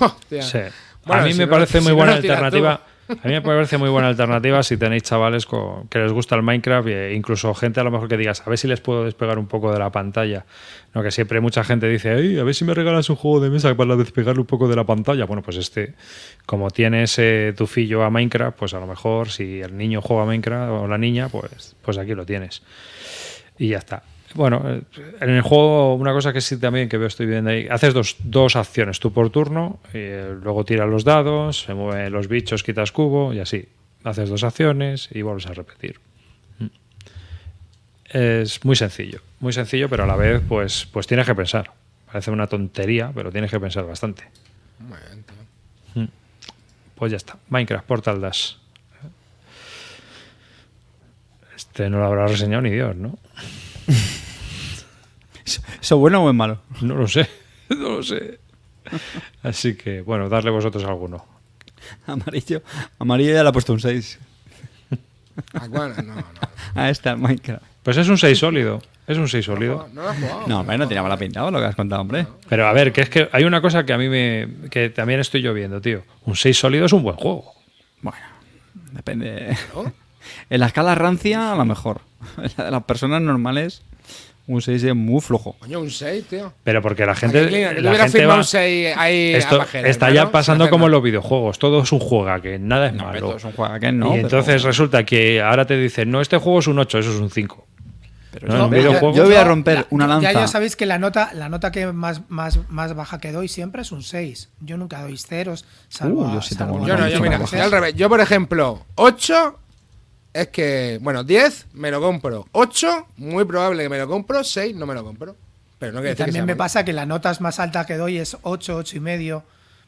Hostia. 0.00 0.42
Sí. 0.42 0.58
Bueno, 1.04 1.22
a 1.22 1.26
mí 1.26 1.32
si 1.32 1.38
me 1.40 1.46
no- 1.46 1.50
parece 1.52 1.78
si 1.78 1.84
muy 1.84 1.92
buena 1.92 2.12
alternativa. 2.14 2.80
A 3.08 3.26
mí 3.28 3.34
me 3.34 3.42
parece 3.42 3.76
muy 3.78 3.90
buena 3.90 4.08
alternativa 4.08 4.62
si 4.62 4.76
tenéis 4.76 5.02
chavales 5.02 5.44
con- 5.44 5.88
que 5.88 5.98
les 5.98 6.12
gusta 6.12 6.36
el 6.36 6.42
Minecraft 6.42 6.86
e 6.88 7.14
incluso 7.14 7.52
gente 7.52 7.80
a 7.80 7.84
lo 7.84 7.90
mejor 7.90 8.08
que 8.08 8.16
digas, 8.16 8.42
a 8.46 8.48
ver 8.48 8.56
si 8.58 8.68
les 8.68 8.80
puedo 8.80 9.04
despegar 9.04 9.38
un 9.38 9.48
poco 9.48 9.70
de 9.72 9.78
la 9.78 9.90
pantalla. 9.90 10.46
No, 10.94 11.02
que 11.02 11.10
siempre 11.10 11.40
mucha 11.40 11.62
gente 11.64 11.88
dice, 11.88 12.14
"Ey, 12.14 12.38
a 12.38 12.44
ver 12.44 12.54
si 12.54 12.64
me 12.64 12.72
regalas 12.72 13.10
un 13.10 13.16
juego 13.16 13.40
de 13.40 13.50
mesa 13.50 13.74
para 13.74 13.96
despegarle 13.96 14.40
un 14.40 14.46
poco 14.46 14.68
de 14.68 14.76
la 14.76 14.84
pantalla. 14.84 15.24
Bueno, 15.26 15.42
pues 15.42 15.56
este, 15.58 15.94
como 16.46 16.70
tiene 16.70 17.02
ese 17.02 17.52
tufillo 17.56 18.02
a 18.04 18.08
Minecraft, 18.10 18.56
pues 18.56 18.72
a 18.72 18.78
lo 18.80 18.86
mejor 18.86 19.28
si 19.30 19.60
el 19.60 19.76
niño 19.76 20.00
juega 20.00 20.22
a 20.22 20.26
Minecraft 20.26 20.70
o 20.84 20.86
la 20.86 20.96
niña, 20.96 21.28
pues, 21.28 21.74
pues 21.82 21.98
aquí 21.98 22.14
lo 22.14 22.24
tienes. 22.24 22.62
Y 23.58 23.68
ya 23.68 23.78
está. 23.78 24.04
Bueno, 24.34 24.62
eh, 24.66 24.82
en 25.20 25.30
el 25.30 25.42
juego 25.42 25.94
una 25.94 26.12
cosa 26.12 26.32
que 26.32 26.40
sí 26.40 26.58
también 26.58 26.88
que 26.88 26.98
veo 26.98 27.08
estoy 27.08 27.26
viendo 27.26 27.50
ahí, 27.50 27.66
haces 27.70 27.94
dos, 27.94 28.16
dos 28.22 28.56
acciones, 28.56 29.00
tú 29.00 29.12
por 29.12 29.30
turno, 29.30 29.80
eh, 29.92 30.34
luego 30.42 30.64
tiras 30.64 30.88
los 30.88 31.04
dados, 31.04 31.62
se 31.62 31.74
mueven 31.74 32.12
los 32.12 32.28
bichos, 32.28 32.62
quitas 32.62 32.92
cubo 32.92 33.32
y 33.32 33.40
así. 33.40 33.68
Haces 34.04 34.28
dos 34.28 34.42
acciones 34.42 35.08
y 35.12 35.22
vuelves 35.22 35.46
a 35.46 35.54
repetir. 35.54 36.00
Mm. 36.58 36.66
Es 38.10 38.64
muy 38.64 38.76
sencillo, 38.76 39.20
muy 39.40 39.52
sencillo, 39.52 39.88
pero 39.88 40.04
a 40.04 40.06
la 40.06 40.16
vez 40.16 40.42
pues, 40.48 40.88
pues 40.90 41.06
tienes 41.06 41.26
que 41.26 41.34
pensar. 41.34 41.70
Parece 42.06 42.30
una 42.30 42.46
tontería, 42.46 43.10
pero 43.14 43.30
tienes 43.30 43.50
que 43.50 43.60
pensar 43.60 43.86
bastante. 43.86 44.24
Muy 44.78 44.98
bien, 45.08 45.22
tío. 45.24 45.42
Pues 47.02 47.10
ya 47.10 47.16
está. 47.16 47.36
Minecraft 47.48 47.84
Portal 47.84 48.20
Dash. 48.20 48.52
Este 51.56 51.90
no 51.90 51.98
lo 51.98 52.06
habrá 52.06 52.28
reseñado 52.28 52.62
ni 52.62 52.70
Dios, 52.70 52.94
¿no? 52.94 53.18
¿Eso- 55.44 55.62
¿Eso 55.80 55.96
bueno 55.98 56.24
o 56.24 56.28
es 56.30 56.34
malo? 56.34 56.58
No 56.80 56.94
lo 56.94 57.08
sé, 57.08 57.28
no 57.70 57.96
lo 57.96 58.02
sé. 58.02 58.38
Así 59.42 59.74
que, 59.76 60.00
bueno, 60.02 60.28
darle 60.28 60.50
vosotros 60.50 60.84
alguno. 60.84 61.24
Amarillo. 62.06 62.62
Amarillo 62.98 63.32
ya 63.32 63.42
le 63.42 63.48
ha 63.48 63.52
puesto 63.52 63.72
un 63.72 63.80
6. 63.80 64.18
¿A 65.54 65.68
cuál? 65.68 65.94
No, 66.06 66.14
no. 66.14 66.24
A 66.74 66.90
esta 66.90 67.16
Minecraft. 67.16 67.62
Pues 67.82 67.96
es 67.96 68.08
un 68.08 68.18
6 68.18 68.38
sólido. 68.38 68.82
Es 69.06 69.18
un 69.18 69.28
6 69.28 69.44
sólido. 69.44 69.88
No 69.92 70.02
lo 70.02 70.08
has 70.10 70.18
jugado. 70.18 70.44
No, 70.46 70.60
hombre, 70.60 70.78
no 70.78 70.86
tenía 70.86 71.02
mala 71.02 71.16
pinta 71.16 71.48
lo 71.50 71.58
que 71.58 71.64
has 71.66 71.74
contado, 71.74 72.02
hombre. 72.02 72.26
Pero 72.48 72.66
a 72.68 72.72
ver, 72.72 72.92
que 72.92 73.00
es 73.00 73.08
que 73.10 73.28
hay 73.32 73.44
una 73.44 73.60
cosa 73.60 73.84
que 73.84 73.92
a 73.92 73.98
mí 73.98 74.08
me. 74.08 74.48
que 74.70 74.90
también 74.90 75.20
estoy 75.20 75.42
yo 75.42 75.52
viendo, 75.54 75.80
tío. 75.80 76.02
Un 76.24 76.36
6 76.36 76.56
sólido 76.56 76.86
es 76.86 76.92
un 76.92 77.02
buen 77.02 77.16
juego. 77.16 77.52
Bueno, 78.00 78.18
depende. 78.92 79.56
En 80.50 80.60
la 80.60 80.66
escala 80.66 80.94
rancia, 80.94 81.52
a 81.52 81.56
lo 81.56 81.64
mejor. 81.64 82.00
En 82.36 82.50
la 82.56 82.64
de 82.66 82.70
las 82.70 82.84
personas 82.84 83.20
normales, 83.22 83.82
un 84.54 84.62
6 84.62 84.82
es 84.84 84.94
muy 84.94 85.20
flojo. 85.20 85.56
Coño, 85.58 85.80
un 85.80 85.90
6, 85.90 86.24
tío. 86.28 86.52
Pero 86.64 86.80
porque 86.82 87.04
la 87.06 87.12
¿A 87.12 87.14
gente. 87.14 87.48
Que 87.48 87.80
la 87.82 87.94
gente 87.94 88.10
firmado 88.18 88.30
va- 88.30 88.36
un 88.38 88.44
6 88.44 88.94
ahí 88.96 89.34
esto 89.34 89.56
a 89.56 89.58
pajera, 89.60 89.88
está 89.88 90.08
hermano, 90.08 90.26
ya 90.26 90.32
pasando 90.32 90.70
como 90.70 90.86
en 90.86 90.92
los 90.92 91.02
videojuegos. 91.02 91.58
Todo 91.58 91.82
es 91.82 91.92
un 91.92 91.98
juega, 92.00 92.40
que 92.40 92.58
nada 92.58 92.86
es 92.88 92.94
No, 92.94 93.04
malo. 93.04 93.20
todo 93.20 93.36
es 93.36 93.44
un 93.44 93.52
juego 93.52 93.78
que 93.80 93.92
no. 93.92 94.06
y 94.06 94.10
pero- 94.10 94.22
entonces 94.22 94.62
resulta 94.62 95.04
que 95.04 95.40
ahora 95.42 95.64
te 95.66 95.76
dicen, 95.76 96.10
no, 96.10 96.20
este 96.20 96.38
juego 96.38 96.58
es 96.60 96.66
un 96.66 96.78
8, 96.78 96.98
eso 96.98 97.10
es 97.10 97.16
un 97.20 97.30
5. 97.30 97.66
pero 98.32 98.48
No, 98.48 98.56
yo- 98.56 98.64
en 98.64 98.70
videojuegos- 98.70 99.14
Yo 99.16 99.24
voy 99.24 99.34
a 99.34 99.44
romper 99.44 99.74
La- 99.80 99.86
una 99.90 100.06
lanza. 100.06 100.32
Ya, 100.32 100.40
ya 100.40 100.46
sabéis 100.46 100.74
que 100.74 100.86
la 100.86 100.98
nota, 100.98 101.30
la 101.34 101.50
nota 101.50 101.70
que 101.70 101.92
más, 101.92 102.22
más, 102.30 102.60
más 102.70 102.94
baja 102.94 103.18
que 103.20 103.30
doy 103.30 103.46
siempre 103.46 103.82
es 103.82 103.92
un 103.92 104.02
6. 104.02 104.48
Yo 104.60 104.78
nunca 104.78 105.02
doy 105.02 105.18
ceros, 105.18 105.66
salvo. 105.90 106.22
Uh, 106.22 106.34
yo 106.36 106.40
sí 106.40 106.54
salvo 106.54 106.78
Yo 106.86 106.96
no, 106.96 107.06
yo 107.08 107.20
mira, 107.20 107.38
yo 107.44 107.62
al 107.62 107.70
revés. 107.70 107.94
Yo, 107.94 108.08
por 108.08 108.20
ejemplo, 108.22 108.86
8 108.94 109.58
es 110.32 110.48
que, 110.48 110.98
bueno, 111.02 111.24
10 111.24 111.66
me 111.74 111.90
lo 111.90 112.00
compro. 112.00 112.46
8, 112.52 113.08
muy 113.18 113.44
probable 113.44 113.82
que 113.84 113.88
me 113.88 113.98
lo 113.98 114.08
compro. 114.08 114.42
6 114.44 114.74
no 114.76 114.86
me 114.86 114.94
lo 114.94 115.04
compro. 115.04 115.36
Pero 115.78 115.92
no 115.92 115.98
quiere 115.98 116.10
Y 116.10 116.12
decir 116.12 116.16
que 116.26 116.30
también 116.30 116.44
sea 116.46 116.54
me 116.54 116.56
pasa 116.56 116.84
que 116.84 116.92
la 116.92 117.06
nota 117.06 117.32
más 117.40 117.58
alta 117.58 117.84
que 117.84 117.96
doy 117.96 118.18
es 118.18 118.36
8, 118.42 118.76
8 118.76 118.96
y 118.96 119.00
medio. 119.00 119.44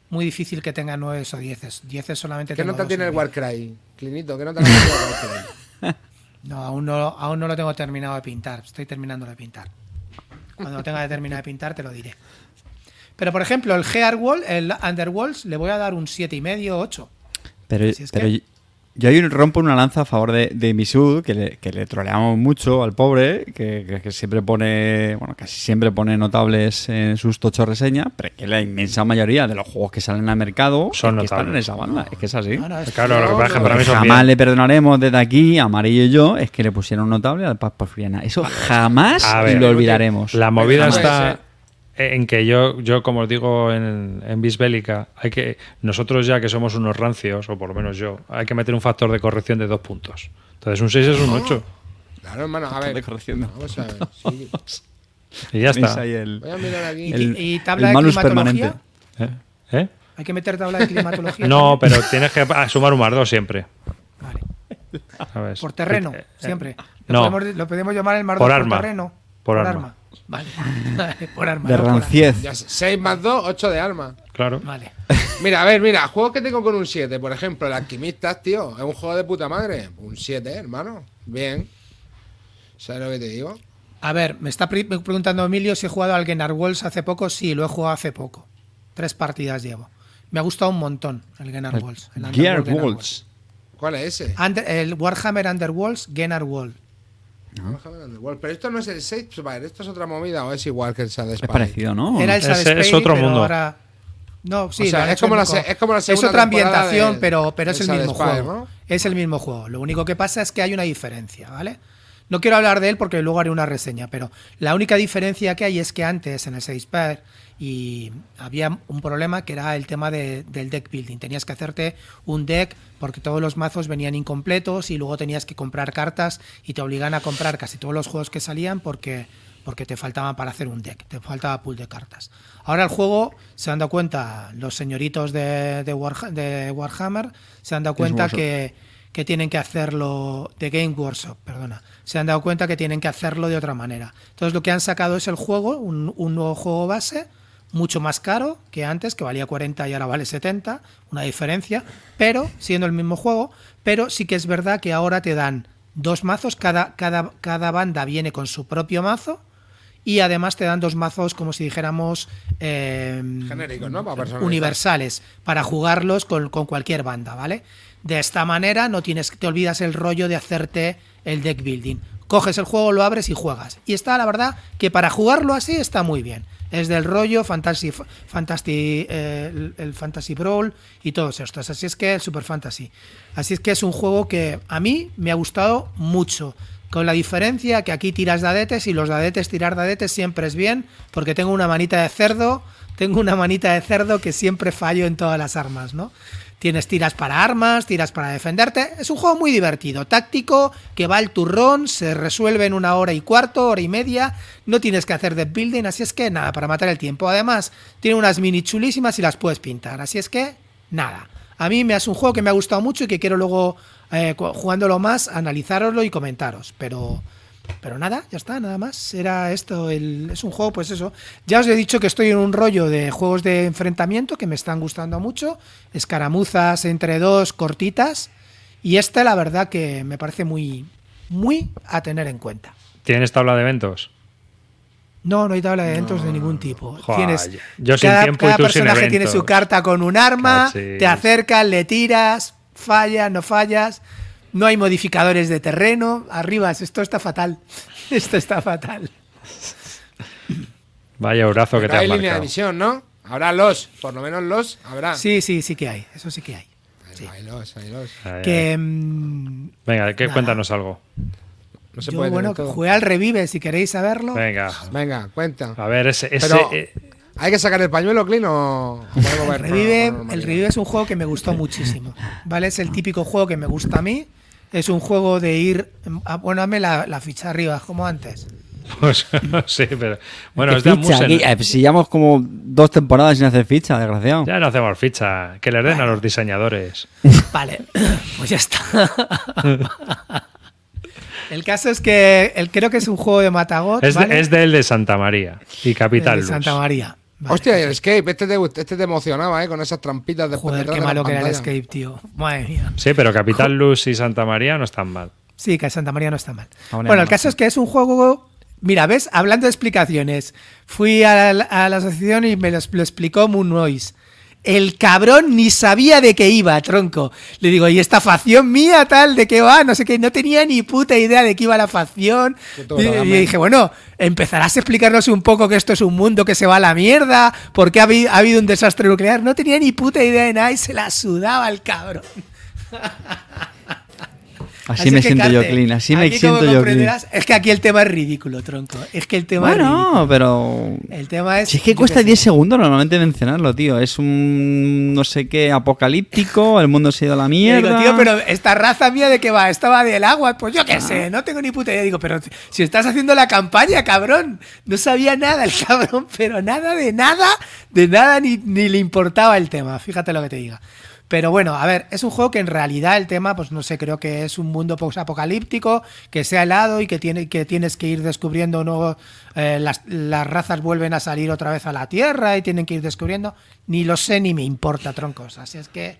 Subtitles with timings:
[0.09, 1.81] Muy difícil que tenga 9 o 10.
[1.83, 3.15] 10 solamente ¿Qué tengo nota tiene el.
[3.15, 3.75] Warcry?
[3.97, 5.95] Clinito, ¿qué nota tiene el Warcry?
[6.43, 8.61] No aún, no, aún no lo tengo terminado de pintar.
[8.63, 9.67] Estoy terminando de pintar.
[10.55, 12.13] Cuando lo tenga de terminar de pintar te lo diré.
[13.15, 16.77] Pero por ejemplo, el Gearwall, el Underworlds, le voy a dar un 7,5 y medio,
[16.77, 17.09] 8.
[17.67, 18.43] Pero, Si es pero que-
[18.95, 22.37] yo- ahí rompo una lanza a favor de, de Misud, que le, que le troleamos
[22.37, 27.39] mucho al pobre, que, que- que siempre pone, bueno, casi siempre pone notables en sus
[27.39, 31.15] tochos reseñas, pero que la inmensa mayoría de los juegos que salen al mercado Son
[31.15, 31.65] es que están en notables.
[31.65, 32.05] esa banda.
[32.11, 32.51] Es que es así.
[32.53, 34.27] Es- Claro, lo que pasa es que para mí son jamás bien.
[34.27, 38.19] le perdonaremos desde aquí, Amarillo y yo, es que le pusieron notable al Paz Porfiriana.
[38.21, 39.23] Eso jamás
[39.59, 40.33] lo olvidaremos.
[40.33, 41.39] La movida está
[41.97, 46.49] en que yo, yo como os digo en, en Bisbélica, hay que nosotros ya que
[46.49, 49.59] somos unos rancios, o por lo menos yo, hay que meter un factor de corrección
[49.59, 50.29] de dos puntos.
[50.55, 51.63] Entonces un 6 es un 8.
[52.21, 52.93] Claro, hermano, a ver.
[52.95, 53.47] de corrección, no.
[53.55, 53.97] Vamos a ver.
[54.65, 54.81] sí.
[55.53, 56.01] Y ya está.
[56.01, 57.13] ahí el, Voy a mirar aquí.
[57.13, 58.73] el- y tabla el de permanente.
[59.19, 59.29] ¿Eh?
[59.71, 59.87] ¿Eh?
[60.17, 61.47] Hay que meter tabla de climatología.
[61.47, 61.99] No, también.
[61.99, 63.65] pero tienes que ah, sumar un más dos siempre.
[64.21, 64.39] Vale.
[65.33, 65.59] ¿sabes?
[65.59, 66.75] Por terreno, Eh, eh, siempre.
[67.07, 67.25] no.
[67.25, 68.77] Lo, podemos, lo podemos llamar el mar Por por arma.
[68.81, 69.11] terreno.
[69.43, 69.93] Por arma.
[70.27, 70.45] Vale,
[71.35, 71.69] por arma.
[71.69, 72.35] De no ranciez.
[72.67, 74.15] 6 más 2, 8 de arma.
[74.33, 74.59] Claro.
[74.63, 74.91] Vale.
[75.41, 77.19] Mira, a ver, mira, juegos que tengo con un 7.
[77.19, 78.75] Por ejemplo, el Alquimistas, tío.
[78.77, 79.89] Es un juego de puta madre.
[79.97, 81.03] Un 7, hermano.
[81.25, 81.69] Bien.
[82.77, 83.57] ¿Sabes lo que te digo?
[84.01, 87.29] A ver, me está pre- preguntando Emilio si he jugado al Genar Walls hace poco.
[87.29, 88.47] Sí, lo he jugado hace poco.
[88.93, 89.89] Tres partidas llevo.
[90.31, 92.09] Me ha gustado un montón el Genar Walls.
[92.15, 93.25] el Genar Walls.
[93.77, 94.35] ¿Cuál es ese?
[94.39, 96.43] Under- el Warhammer Underworlds Genar
[98.41, 101.09] Pero esto no es el Shadespire, esto es otra movida o es igual que el
[101.09, 101.45] Shadespire.
[101.45, 102.19] Es parecido, ¿no?
[102.19, 102.43] Era el
[102.79, 103.41] es otro pero mundo.
[103.41, 103.77] ahora
[104.43, 107.17] No, sí, O sea, es como la es como la Es segunda otra temporada ambientación,
[107.19, 108.53] pero, pero es el mismo Spire, juego.
[108.53, 108.67] ¿no?
[108.87, 109.69] Es el mismo juego.
[109.69, 111.79] Lo único que pasa es que hay una diferencia, ¿vale?
[112.29, 115.65] No quiero hablar de él porque luego haré una reseña, pero la única diferencia que
[115.65, 117.19] hay es que antes en el 6 Spire
[117.59, 121.19] y había un problema que era el tema de- del deck building.
[121.19, 121.95] Tenías que hacerte
[122.25, 126.73] un deck porque todos los mazos venían incompletos y luego tenías que comprar cartas y
[126.73, 129.27] te obligan a comprar casi todos los juegos que salían porque
[129.63, 132.29] porque te faltaba para hacer un deck, te faltaba pool de cartas.
[132.65, 137.31] Ahora el juego se han dado cuenta, los señoritos de, de, Warha- de Warhammer
[137.63, 138.75] se han dado cuenta que,
[139.15, 143.07] que tienen que hacerlo, de Game Workshop, perdona, se han dado cuenta que tienen que
[143.07, 144.13] hacerlo de otra manera.
[144.31, 147.29] Entonces lo que han sacado es el juego, un, un nuevo juego base,
[147.71, 151.85] mucho más caro que antes, que valía 40 y ahora vale 70, una diferencia,
[152.17, 153.51] pero siendo el mismo juego,
[153.83, 158.03] pero sí que es verdad que ahora te dan dos mazos, cada, cada, cada banda
[158.03, 159.39] viene con su propio mazo
[160.03, 164.03] y además te dan dos mazos como si dijéramos eh, Genéricos, ¿no?
[164.03, 167.63] Para universales para jugarlos con, con cualquier banda, ¿vale?
[168.05, 171.97] De esta manera no tienes, te olvidas el rollo de hacerte el deck building.
[172.27, 173.79] Coges el juego, lo abres y juegas.
[173.87, 176.45] Y está, la verdad, que para jugarlo así está muy bien.
[176.69, 181.67] Es del rollo Fantasy, Fantasy eh, el, Fantasy Brawl y todos estos.
[181.71, 182.91] Así es que el Super Fantasy.
[183.33, 186.55] Así es que es un juego que a mí me ha gustado mucho.
[186.91, 190.85] Con la diferencia que aquí tiras dadetes y los dadetes, tirar dadetes siempre es bien,
[191.09, 192.61] porque tengo una manita de cerdo,
[192.97, 196.11] tengo una manita de cerdo que siempre fallo en todas las armas, ¿no?
[196.65, 198.93] Tienes tiras para armas, tiras para defenderte.
[198.97, 203.13] Es un juego muy divertido, táctico, que va al turrón, se resuelve en una hora
[203.13, 204.33] y cuarto, hora y media.
[204.65, 207.29] No tienes que hacer deck building, así es que nada, para matar el tiempo.
[207.29, 210.55] Además, tiene unas mini chulísimas y las puedes pintar, así es que
[210.89, 211.29] nada.
[211.59, 213.75] A mí me es un juego que me ha gustado mucho y que quiero luego,
[214.11, 216.73] eh, jugándolo más, analizároslo y comentaros.
[216.79, 217.21] Pero,
[217.81, 219.13] pero nada, ya está, nada más.
[219.13, 221.13] Era esto, el, es un juego, pues eso.
[221.45, 224.55] Ya os he dicho que estoy en un rollo de juegos de enfrentamiento que me
[224.55, 225.57] están gustando mucho.
[225.93, 228.29] Escaramuzas entre dos, cortitas.
[228.81, 230.85] Y este, la verdad, que me parece muy,
[231.29, 232.73] muy a tener en cuenta.
[233.03, 234.11] ¿Tienes tabla de eventos?
[235.23, 236.97] No, no hay tabla de eventos de ningún tipo.
[237.01, 237.49] Joder, Tienes
[237.79, 240.69] yo sin cada, tiempo y cada tú sin personaje tiene su carta con un arma,
[240.71, 240.99] Cachis.
[240.99, 244.03] te acercas, le tiras, fallas, no fallas.
[244.55, 246.25] No hay modificadores de terreno.
[246.31, 247.59] Arriba, esto está fatal.
[248.09, 249.09] Esto está fatal.
[251.19, 252.41] Vaya brazo que Pero te has hay línea de marcado.
[252.43, 253.03] misión, ¿no?
[253.25, 255.15] Habrá los, por lo menos los, habrá.
[255.15, 256.05] Sí, sí, sí que hay.
[256.15, 256.67] Eso sí que hay.
[257.19, 258.09] Hay, hay los, hay los.
[258.23, 258.41] Ay, ay.
[258.43, 261.01] Que mm, Venga, que cuéntanos algo.
[261.93, 262.71] No se yo, puede bueno, todo.
[262.71, 264.35] jugué al revive si queréis saberlo.
[264.35, 264.71] Venga.
[264.89, 265.73] Venga, cuenta.
[265.75, 266.33] A ver, ese.
[266.33, 266.93] ese Pero, eh,
[267.35, 271.17] ¿hay que sacar el pañuelo, Clean, o El revive, el revive es un juego que
[271.17, 272.13] me gustó muchísimo.
[272.45, 272.67] ¿Vale?
[272.67, 274.25] Es el típico juego que me gusta a mí.
[274.75, 275.89] Es un juego de ir.
[276.25, 278.45] A, bueno, dame la, la ficha arriba, como antes.
[278.99, 279.25] pues,
[279.67, 280.19] sí, pero.
[280.53, 280.91] Bueno, ¿Qué es de.
[281.15, 284.45] Aquí, eh, si llevamos como dos temporadas sin hacer ficha, desgraciado.
[284.45, 285.59] Ya no hacemos ficha.
[285.61, 287.07] Que les den a los diseñadores.
[287.53, 287.83] Vale,
[288.37, 288.81] pues ya está.
[291.49, 294.03] El caso es que el, creo que es un juego de Matagot.
[294.03, 296.49] Es, es del de Santa María y Capital de Luz.
[296.49, 297.15] Santa María.
[297.45, 297.53] Vale.
[297.53, 299.67] Hostia, el escape, este te, este te emocionaba, ¿eh?
[299.67, 302.19] Con esas trampitas de Joder, qué malo que era el escape, tío.
[302.35, 302.91] Madre mía.
[302.95, 305.31] Sí, pero Capital Luz y Santa María no están mal.
[305.55, 306.67] Sí, que Santa María no está mal.
[306.91, 307.21] Bueno, no.
[307.21, 308.49] el caso es que es un juego.
[308.81, 309.29] Mira, ¿ves?
[309.31, 310.53] Hablando de explicaciones,
[310.85, 314.15] fui a la, a la asociación y me lo, lo explicó Moon Noise.
[314.65, 317.31] El cabrón ni sabía de qué iba, tronco.
[317.59, 319.35] Le digo, ¿y esta facción mía tal?
[319.35, 319.83] ¿De qué va?
[319.83, 320.17] No sé qué.
[320.17, 322.57] No tenía ni puta idea de qué iba la facción.
[322.99, 326.55] Y, y dije, bueno, empezarás a explicarnos un poco que esto es un mundo que
[326.55, 329.43] se va a la mierda, porque ha, habi- ha habido un desastre nuclear.
[329.43, 332.23] No tenía ni puta idea de nada y se la sudaba el cabrón.
[334.87, 337.17] Así, me que, siento yo clean, así me siento yo clean.
[337.31, 338.99] Es que aquí el tema es ridículo, tronco.
[339.13, 339.77] Es que el tema es.
[339.77, 340.97] Bueno, pero...
[341.09, 341.69] El tema es.
[341.69, 342.43] Si es que cuesta qué 10 sé.
[342.45, 343.99] segundos normalmente mencionarlo, tío.
[343.99, 347.99] Es un no sé qué apocalíptico, el mundo se ha ido a la mierda.
[347.99, 351.01] Digo, tío, pero esta raza mía de qué va, estaba del agua, pues yo qué
[351.01, 352.03] sé, no tengo ni puta idea.
[352.03, 356.95] Digo, pero si estás haciendo la campaña, cabrón, no sabía nada el cabrón, pero nada
[356.95, 357.47] de nada,
[357.89, 360.81] de nada ni, ni le importaba el tema, fíjate lo que te diga.
[361.27, 363.97] Pero bueno, a ver, es un juego que en realidad el tema, pues no sé,
[363.97, 368.07] creo que es un mundo post-apocalíptico, que sea helado y que, tiene, que tienes que
[368.07, 369.17] ir descubriendo nuevos.
[369.55, 372.93] eh, las, las razas vuelven a salir otra vez a la Tierra y tienen que
[372.93, 373.55] ir descubriendo.
[373.87, 375.57] Ni lo sé ni me importa, troncos.
[375.57, 376.17] Así es que.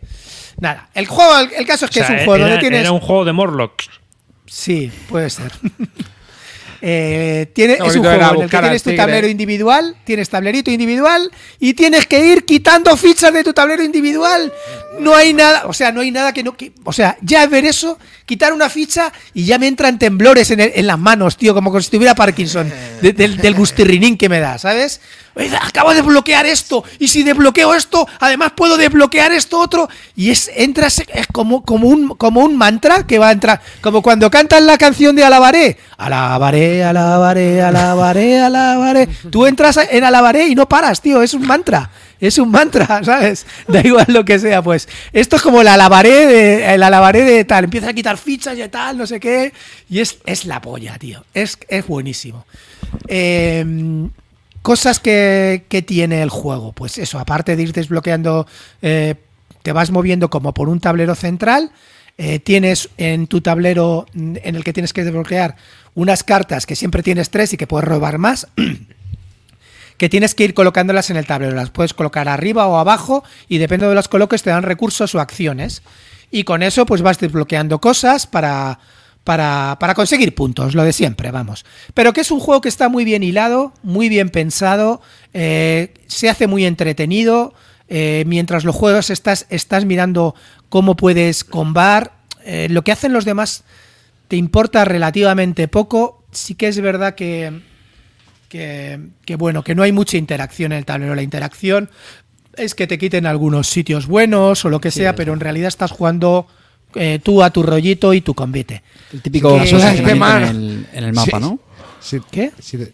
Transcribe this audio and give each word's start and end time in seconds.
Nada, 0.59 0.89
el 0.95 1.05
juego, 1.05 1.37
el, 1.39 1.53
el 1.53 1.65
caso 1.67 1.85
es 1.85 1.91
que 1.91 2.01
O 2.01 2.05
sea, 2.05 2.15
es 2.15 2.21
un 2.21 2.25
juego 2.25 2.35
era, 2.37 2.47
donde 2.47 2.61
tienes. 2.61 2.79
era 2.81 2.91
un 2.91 2.99
juego 2.99 3.25
de 3.25 3.33
Morlocks. 3.33 3.89
Sí, 4.47 4.91
puede 5.07 5.29
ser. 5.29 5.51
Eh, 6.87 7.47
tiene, 7.53 7.73
es 7.73 7.95
un 7.95 8.03
juego 8.03 8.35
en 8.35 8.41
el 8.43 8.49
que 8.49 8.57
tienes 8.59 8.83
tu 8.83 8.95
tablero 8.95 9.27
individual, 9.27 9.95
tienes 10.03 10.29
tablerito 10.29 10.69
individual 10.69 11.31
y 11.59 11.73
tienes 11.73 12.05
que 12.05 12.19
ir 12.19 12.45
quitando 12.45 12.95
fichas 12.95 13.33
de 13.33 13.43
tu 13.43 13.53
tablero 13.53 13.83
individual. 13.83 14.53
No 14.99 15.15
hay 15.15 15.33
nada, 15.33 15.63
o 15.67 15.73
sea, 15.73 15.91
no 15.91 16.01
hay 16.01 16.11
nada 16.11 16.33
que 16.33 16.43
no. 16.43 16.55
que- 16.55 16.71
o 16.83 16.93
sea, 16.93 17.17
ya 17.21 17.45
ver 17.47 17.65
eso, 17.65 17.97
quitar 18.25 18.53
una 18.53 18.69
ficha 18.69 19.11
y 19.33 19.45
ya 19.45 19.57
me 19.59 19.67
entran 19.67 19.99
temblores 19.99 20.51
en, 20.51 20.59
el- 20.59 20.71
en 20.75 20.87
las 20.87 20.97
manos, 20.99 21.37
tío, 21.37 21.53
como 21.53 21.79
si 21.81 21.89
tuviera 21.91 22.15
Parkinson, 22.15 22.71
de- 23.01 23.13
del, 23.13 23.37
del 23.37 23.53
gustirrinín 23.55 24.17
que 24.17 24.29
me 24.29 24.39
da, 24.39 24.57
¿sabes? 24.57 25.01
Acabo 25.61 25.93
de 25.93 26.01
bloquear 26.01 26.45
esto, 26.45 26.83
y 26.97 27.09
si 27.09 27.21
desbloqueo 27.23 27.73
esto, 27.75 28.07
además 28.21 28.53
puedo 28.55 28.77
desbloquear 28.77 29.33
esto 29.33 29.59
otro, 29.59 29.89
y 30.15 30.29
es 30.31 30.49
entras 30.55 30.99
es 31.13 31.27
como, 31.27 31.61
como, 31.63 31.89
un, 31.89 32.09
como 32.15 32.39
un 32.41 32.55
mantra 32.57 33.05
que 33.05 33.19
va 33.19 33.27
a 33.29 33.31
entrar, 33.33 33.61
como 33.81 34.01
cuando 34.01 34.31
cantan 34.31 34.65
la 34.65 34.77
canción 34.77 35.13
de 35.13 35.25
Alabaré, 35.25 35.77
Alabaré, 35.97 36.83
Alabaré, 36.85 37.61
Alabaré, 37.61 38.39
Alabaré. 38.39 39.07
Tú 39.29 39.45
entras 39.45 39.77
en 39.89 40.03
Alabaré 40.05 40.47
y 40.47 40.55
no 40.55 40.69
paras, 40.69 41.01
tío, 41.01 41.21
es 41.21 41.33
un 41.33 41.45
mantra. 41.45 41.89
Es 42.19 42.37
un 42.37 42.51
mantra, 42.51 43.01
¿sabes? 43.03 43.45
Da 43.67 43.81
igual 43.81 44.05
lo 44.09 44.23
que 44.25 44.39
sea, 44.39 44.61
pues. 44.61 44.87
Esto 45.13 45.35
es 45.35 45.41
como 45.41 45.61
el 45.61 45.67
alabaré 45.67 46.25
de, 46.27 46.73
el 46.73 46.83
alabaré 46.83 47.23
de 47.23 47.43
tal. 47.45 47.65
Empieza 47.65 47.89
a 47.89 47.93
quitar 47.93 48.17
fichas 48.17 48.57
y 48.57 48.67
tal, 48.69 48.97
no 48.97 49.05
sé 49.07 49.19
qué. 49.19 49.53
Y 49.89 49.99
es, 49.99 50.17
es 50.25 50.45
la 50.45 50.61
polla, 50.61 50.97
tío. 50.97 51.25
Es, 51.33 51.57
es 51.67 51.85
buenísimo. 51.87 52.45
Eh, 53.07 54.07
cosas 54.61 54.99
que, 54.99 55.65
que 55.69 55.81
tiene 55.81 56.21
el 56.21 56.29
juego. 56.29 56.71
Pues 56.73 56.97
eso, 56.97 57.19
aparte 57.19 57.55
de 57.55 57.63
ir 57.63 57.73
desbloqueando, 57.73 58.47
eh, 58.81 59.15
te 59.61 59.71
vas 59.71 59.91
moviendo 59.91 60.29
como 60.29 60.53
por 60.53 60.69
un 60.69 60.79
tablero 60.79 61.15
central. 61.15 61.71
eh, 62.17 62.39
tienes 62.39 62.89
en 62.97 63.27
tu 63.27 63.41
tablero 63.41 64.05
en 64.13 64.39
el 64.55 64.63
que 64.63 64.71
tienes 64.73 64.93
que 64.93 65.03
desbloquear 65.03 65.55
unas 65.95 66.23
cartas 66.23 66.65
que 66.65 66.75
siempre 66.75 67.03
tienes 67.03 67.29
tres 67.29 67.51
y 67.53 67.57
que 67.57 67.67
puedes 67.67 67.87
robar 67.87 68.17
más. 68.17 68.47
que 69.97 70.09
tienes 70.09 70.35
que 70.35 70.43
ir 70.43 70.53
colocándolas 70.53 71.09
en 71.09 71.17
el 71.17 71.25
tablero. 71.25 71.55
Las 71.55 71.69
puedes 71.69 71.93
colocar 71.93 72.27
arriba 72.27 72.67
o 72.67 72.77
abajo 72.77 73.23
y 73.47 73.57
depende 73.57 73.87
de 73.87 73.95
los 73.95 74.07
coloques 74.07 74.43
te 74.43 74.49
dan 74.49 74.63
recursos 74.63 75.15
o 75.15 75.19
acciones. 75.19 75.81
Y 76.31 76.43
con 76.43 76.63
eso 76.63 76.85
pues 76.85 77.01
vas 77.01 77.19
desbloqueando 77.19 77.79
cosas 77.79 78.27
para, 78.27 78.79
para, 79.23 79.77
para 79.79 79.93
conseguir 79.93 80.35
puntos, 80.35 80.75
lo 80.75 80.83
de 80.83 80.91
siempre, 80.91 81.31
vamos. 81.31 81.65
Pero 81.93 82.13
que 82.13 82.21
es 82.21 82.31
un 82.31 82.39
juego 82.39 82.61
que 82.61 82.69
está 82.69 82.89
muy 82.89 83.05
bien 83.05 83.23
hilado, 83.23 83.73
muy 83.83 84.09
bien 84.09 84.29
pensado, 84.29 85.01
eh, 85.33 85.93
se 86.07 86.29
hace 86.29 86.47
muy 86.47 86.65
entretenido. 86.65 87.53
eh, 87.87 88.23
mientras 88.25 88.63
lo 88.63 88.73
juegas 88.73 89.11
estás, 89.11 89.45
estás 89.49 89.85
mirando 89.85 90.33
cómo 90.69 90.95
puedes 90.95 91.43
combar. 91.43 92.13
eh, 92.43 92.67
lo 92.69 92.83
que 92.83 92.91
hacen 92.91 93.13
los 93.13 93.25
demás 93.25 93.63
te 94.27 94.35
importa 94.35 94.85
relativamente 94.85 95.67
poco. 95.67 96.23
Sí 96.31 96.55
que 96.55 96.67
es 96.67 96.79
verdad 96.81 97.15
que, 97.15 97.61
que, 98.55 98.99
que, 99.25 99.35
bueno, 99.35 99.63
que 99.63 99.75
no 99.75 99.83
hay 99.83 99.91
mucha 99.91 100.17
interacción 100.17 100.71
en 100.71 100.79
el 100.79 100.85
tablero. 100.85 101.15
La 101.15 101.21
interacción 101.21 101.89
es 102.57 102.73
que 102.75 102.87
te 102.87 102.97
quiten 102.97 103.25
algunos 103.25 103.67
sitios 103.67 104.07
buenos 104.07 104.63
o 104.65 104.69
lo 104.69 104.79
que 104.79 104.91
sea, 104.91 105.15
pero 105.15 105.33
en 105.33 105.39
realidad 105.39 105.67
estás 105.67 105.91
jugando 105.91 106.47
eh, 106.95 107.19
tú 107.21 107.43
a 107.43 107.49
tu 107.49 107.63
rollito 107.63 108.13
y 108.13 108.21
tu 108.21 108.33
convite. 108.33 108.81
El 109.11 109.21
típico 109.21 109.53
Que- 109.53 109.59
posicionamiento 109.59 110.11
en 110.37 110.43
el, 110.55 110.87
en 110.93 111.03
el 111.03 111.13
mapa, 111.13 111.37
Sí. 111.37 111.41
¿no? 111.43 111.59
Sí, 111.99 112.17
¿Qué? 112.31 112.51
de- 112.77 112.93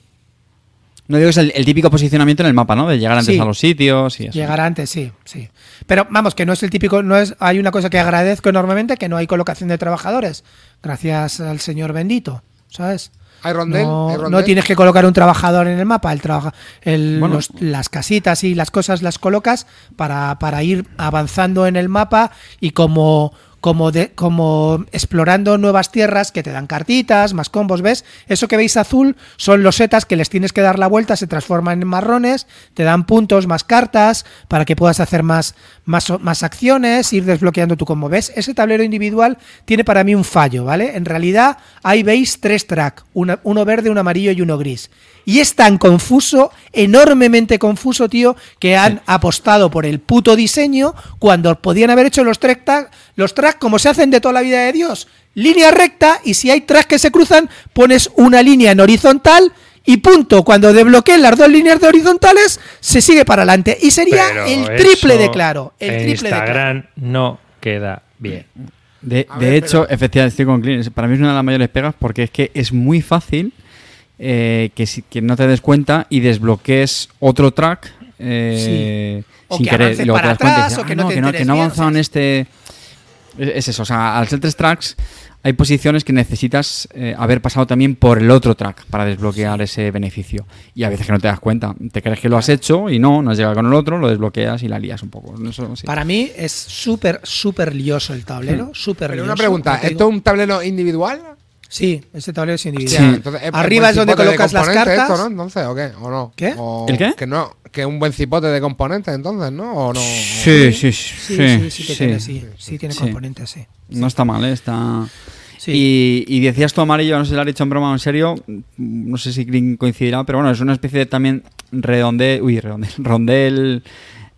No 1.07 1.17
digo 1.17 1.27
que 1.27 1.31
es 1.31 1.37
el, 1.37 1.51
el 1.55 1.65
típico 1.65 1.91
posicionamiento 1.91 2.41
en 2.43 2.47
el 2.47 2.53
mapa, 2.53 2.75
¿no? 2.75 2.87
De 2.87 2.97
llegar 2.97 3.17
antes 3.17 3.39
a 3.39 3.45
los 3.45 3.59
sitios 3.59 4.19
y 4.19 4.23
eso. 4.27 4.33
Llegar 4.33 4.59
antes, 4.61 4.89
sí, 4.89 5.11
sí. 5.25 5.49
Pero 5.85 6.07
vamos, 6.09 6.33
que 6.33 6.45
no 6.45 6.53
es 6.53 6.63
el 6.63 6.69
típico, 6.69 7.03
no 7.03 7.17
es, 7.17 7.35
hay 7.39 7.59
una 7.59 7.69
cosa 7.71 7.89
que 7.89 7.99
agradezco 7.99 8.49
enormemente, 8.49 8.97
que 8.97 9.09
no 9.09 9.17
hay 9.17 9.27
colocación 9.27 9.67
de 9.69 9.77
trabajadores, 9.77 10.43
gracias 10.81 11.39
al 11.41 11.59
señor 11.59 11.91
bendito, 11.93 12.41
¿sabes? 12.69 13.11
¿Hay 13.43 13.53
rondel? 13.53 13.83
No, 13.83 14.09
¿Hay 14.09 14.15
rondel? 14.17 14.31
no 14.31 14.43
tienes 14.43 14.65
que 14.65 14.75
colocar 14.75 15.05
un 15.05 15.13
trabajador 15.13 15.67
en 15.67 15.79
el 15.79 15.85
mapa, 15.85 16.11
el 16.13 16.21
trabaja, 16.21 16.53
el- 16.81 17.19
Bueno. 17.19 17.35
los- 17.35 17.49
las 17.59 17.89
casitas 17.89 18.43
y 18.43 18.53
las 18.55 18.71
cosas 18.71 19.01
las 19.01 19.17
colocas 19.19 19.67
para, 19.95 20.37
para 20.39 20.61
ir 20.63 20.85
avanzando 20.97 21.65
en 21.67 21.75
el 21.75 21.89
mapa 21.89 22.31
y 22.59 22.71
como, 22.71 23.33
como, 23.61 23.91
de, 23.91 24.11
como 24.11 24.85
explorando 24.91 25.57
nuevas 25.57 25.91
tierras 25.91 26.31
que 26.31 26.41
te 26.43 26.51
dan 26.51 26.67
cartitas, 26.67 27.33
más 27.33 27.49
combos, 27.49 27.81
¿ves? 27.81 28.03
Eso 28.27 28.47
que 28.47 28.57
veis 28.57 28.75
azul 28.75 29.15
son 29.37 29.61
los 29.63 29.75
setas 29.75 30.05
que 30.05 30.15
les 30.15 30.29
tienes 30.29 30.51
que 30.51 30.61
dar 30.61 30.79
la 30.79 30.87
vuelta, 30.87 31.15
se 31.15 31.27
transforman 31.27 31.81
en 31.81 31.87
marrones, 31.87 32.47
te 32.73 32.83
dan 32.83 33.05
puntos, 33.05 33.45
más 33.47 33.63
cartas, 33.63 34.25
para 34.47 34.65
que 34.65 34.75
puedas 34.75 34.99
hacer 34.99 35.21
más, 35.23 35.53
más, 35.85 36.43
acciones, 36.43 37.13
ir 37.13 37.23
desbloqueando 37.25 37.77
tu 37.77 37.85
combo. 37.85 38.09
¿Ves? 38.09 38.31
Ese 38.35 38.53
tablero 38.53 38.83
individual 38.83 39.37
tiene 39.65 39.83
para 39.83 40.03
mí 40.03 40.15
un 40.15 40.23
fallo, 40.23 40.65
¿vale? 40.65 40.95
En 40.95 41.05
realidad 41.05 41.57
ahí 41.83 42.01
veis 42.03 42.39
tres 42.41 42.65
tracks, 42.65 43.03
una- 43.13 43.39
uno 43.43 43.63
verde, 43.63 43.89
uno 43.91 43.99
amarillo 44.01 44.31
y 44.31 44.41
uno 44.41 44.57
gris. 44.57 44.89
Y 45.25 45.39
es 45.39 45.55
tan 45.55 45.77
confuso, 45.77 46.51
enormemente 46.73 47.59
confuso, 47.59 48.09
tío, 48.09 48.35
que 48.59 48.75
han 48.75 49.01
apostado 49.05 49.69
por 49.69 49.85
el 49.85 49.99
puto 49.99 50.35
diseño 50.35 50.93
cuando 51.19 51.53
podían 51.61 51.89
haber 51.91 52.07
hecho 52.07 52.23
los 52.23 52.39
tres 52.39 52.57
tag- 52.65 52.89
los 53.15 53.33
tracks 53.33 53.57
como 53.59 53.77
se 53.79 53.89
hacen 53.89 54.09
de 54.11 54.19
toda 54.21 54.33
la 54.33 54.41
vida 54.41 54.65
de 54.65 54.73
Dios. 54.73 55.07
Línea 55.33 55.71
recta 55.71 56.19
y 56.25 56.33
si 56.33 56.49
hay 56.49 56.61
tracks 56.61 56.87
que 56.87 56.99
se 56.99 57.11
cruzan, 57.11 57.49
pones 57.73 58.09
una 58.15 58.41
línea 58.41 58.71
en 58.71 58.79
horizontal 58.79 59.53
y 59.85 59.97
punto. 59.97 60.43
Cuando 60.43 60.73
desbloqueen 60.73 61.21
las 61.21 61.37
dos 61.37 61.49
líneas 61.49 61.79
de 61.79 61.87
horizontales, 61.87 62.59
se 62.79 62.99
sigue 63.01 63.23
para 63.23 63.43
adelante. 63.43 63.77
Y 63.81 63.91
sería 63.91 64.23
Pero 64.29 64.45
el 64.45 64.75
triple 64.75 65.17
de 65.17 65.31
claro. 65.31 65.73
El 65.79 65.89
en 65.91 65.97
triple 66.03 66.29
de 66.29 66.35
claro. 66.35 66.45
Instagram 66.45 66.85
no 66.97 67.39
queda 67.61 68.01
bien. 68.19 68.45
De, 69.01 69.25
A 69.29 69.39
de 69.39 69.45
ver, 69.45 69.63
hecho, 69.63 69.83
pero- 69.83 69.93
efectivamente, 69.95 70.33
estoy 70.33 70.45
con 70.45 70.61
Clean. 70.61 70.83
Para 70.93 71.07
mí 71.07 71.13
es 71.13 71.19
una 71.19 71.29
de 71.29 71.35
las 71.35 71.43
mayores 71.43 71.69
pegas 71.69 71.95
porque 71.97 72.23
es 72.23 72.29
que 72.31 72.51
es 72.53 72.71
muy 72.73 73.01
fácil 73.01 73.53
eh, 74.23 74.69
que, 74.75 74.85
si- 74.85 75.01
que 75.01 75.19
no 75.21 75.35
te 75.35 75.47
des 75.47 75.61
cuenta 75.61 76.05
y 76.09 76.19
desbloquees 76.19 77.09
otro 77.19 77.51
track 77.51 77.91
eh, 78.19 79.23
O 79.47 79.57
sin 79.57 79.65
que 79.65 79.71
querer. 79.71 79.99
y 79.99 80.05
luego 80.05 80.17
te 80.17 80.21
para 80.21 80.27
das 80.29 80.37
cuenta 80.37 80.57
y 80.59 80.61
atrás, 80.61 80.69
dices, 80.69 80.83
o 80.83 80.85
que 80.87 80.93
"Ah, 80.93 80.95
no 80.95 81.07
que 81.09 81.21
no, 81.21 81.31
que 81.31 81.45
no 81.45 81.53
bien", 81.53 81.63
avanzado 81.65 81.89
en 81.89 81.97
este. 81.97 82.39
Es 83.37 83.47
es 83.55 83.67
eso, 83.69 83.81
o 83.83 83.85
sea, 83.85 84.17
al 84.19 84.27
ser 84.27 84.39
tres 84.39 84.55
tracks 84.55 84.95
hay 85.43 85.53
posiciones 85.53 86.03
que 86.03 86.13
necesitas 86.13 86.87
eh, 86.93 87.15
haber 87.17 87.41
pasado 87.41 87.65
también 87.65 87.95
por 87.95 88.19
el 88.19 88.29
otro 88.29 88.53
track 88.53 88.85
para 88.91 89.05
desbloquear 89.05 89.59
ese 89.63 89.89
beneficio. 89.89 90.45
Y 90.75 90.83
a 90.83 90.89
veces 90.89 91.07
que 91.07 91.13
no 91.13 91.19
te 91.19 91.27
das 91.29 91.39
cuenta. 91.39 91.73
Te 91.91 92.03
crees 92.03 92.19
que 92.19 92.29
lo 92.29 92.37
has 92.37 92.47
hecho 92.49 92.91
y 92.91 92.99
no, 92.99 93.23
no 93.23 93.31
has 93.31 93.37
llegado 93.37 93.55
con 93.55 93.65
el 93.65 93.73
otro, 93.73 93.97
lo 93.97 94.07
desbloqueas 94.09 94.61
y 94.61 94.67
la 94.67 94.77
lías 94.77 95.01
un 95.01 95.09
poco. 95.09 95.33
Eso 95.49 95.75
sí. 95.75 95.87
Para 95.87 96.05
mí 96.05 96.29
es 96.35 96.51
súper, 96.51 97.21
súper 97.23 97.73
lioso 97.73 98.13
el 98.13 98.23
tablero. 98.23 98.69
Súper 98.75 99.09
Pero 99.09 99.23
lioso. 99.23 99.25
una 99.31 99.35
pregunta, 99.35 99.77
¿esto 99.77 100.03
es 100.07 100.13
un 100.13 100.21
tablero 100.21 100.61
individual? 100.61 101.19
Sí, 101.73 102.03
ese 102.13 102.33
tablero 102.33 102.55
es 102.55 102.65
individual. 102.65 102.97
Sí. 103.11 103.15
Entonces, 103.15 103.41
¿es- 103.43 103.49
Arriba 103.53 103.83
buen 103.85 103.89
es 103.91 103.95
donde 103.95 104.15
colocas 104.15 104.51
las 104.51 104.65
componentes 104.65 104.95
cartas. 104.97 105.09
Esto, 105.09 105.21
¿no? 105.23 105.31
Entonces, 105.31 105.65
¿o 105.67 105.73
qué? 105.75 105.91
¿O 106.01 106.09
no? 106.11 106.33
¿Qué? 106.35 106.53
O 106.57 106.85
¿El 106.89 106.97
qué? 106.97 107.13
Que 107.15 107.25
no, 107.25 107.55
que 107.71 107.85
un 107.85 107.97
buen 107.97 108.11
cipote 108.11 108.47
de 108.47 108.59
componentes, 108.59 109.15
entonces, 109.15 109.53
¿no? 109.53 109.71
¿O 109.73 109.93
no? 109.93 109.99
Sí, 110.01 110.73
sí, 110.73 110.91
sí. 110.91 110.91
Sí, 110.91 111.37
sí, 111.37 111.71
sí, 111.71 111.83
que 111.87 111.95
tiene, 111.95 112.19
sí, 112.19 112.45
sí 112.57 112.77
tiene 112.77 112.93
Sí. 112.93 112.99
componentes, 112.99 113.49
sí. 113.49 113.65
No 113.87 114.07
está 114.07 114.25
mal, 114.25 114.43
¿eh? 114.43 114.51
está. 114.51 115.07
Sí. 115.57 115.71
Y, 115.73 116.25
y 116.27 116.39
decías 116.41 116.73
tú 116.73 116.81
amarillo, 116.81 117.17
no 117.17 117.23
sé 117.23 117.29
si 117.29 117.35
lo 117.35 117.41
has 117.41 117.47
dicho 117.47 117.63
en 117.63 117.69
broma 117.69 117.91
o 117.91 117.93
en 117.93 117.99
serio, 117.99 118.35
no 118.77 119.17
sé 119.17 119.31
si 119.31 119.45
coincidirá, 119.77 120.25
pero 120.25 120.39
bueno, 120.39 120.51
es 120.51 120.59
una 120.59 120.73
especie 120.73 120.99
de 120.99 121.05
también 121.05 121.43
redondel, 121.71 122.41
uy, 122.41 122.59
redondel, 122.59 122.91
rondel 122.97 123.83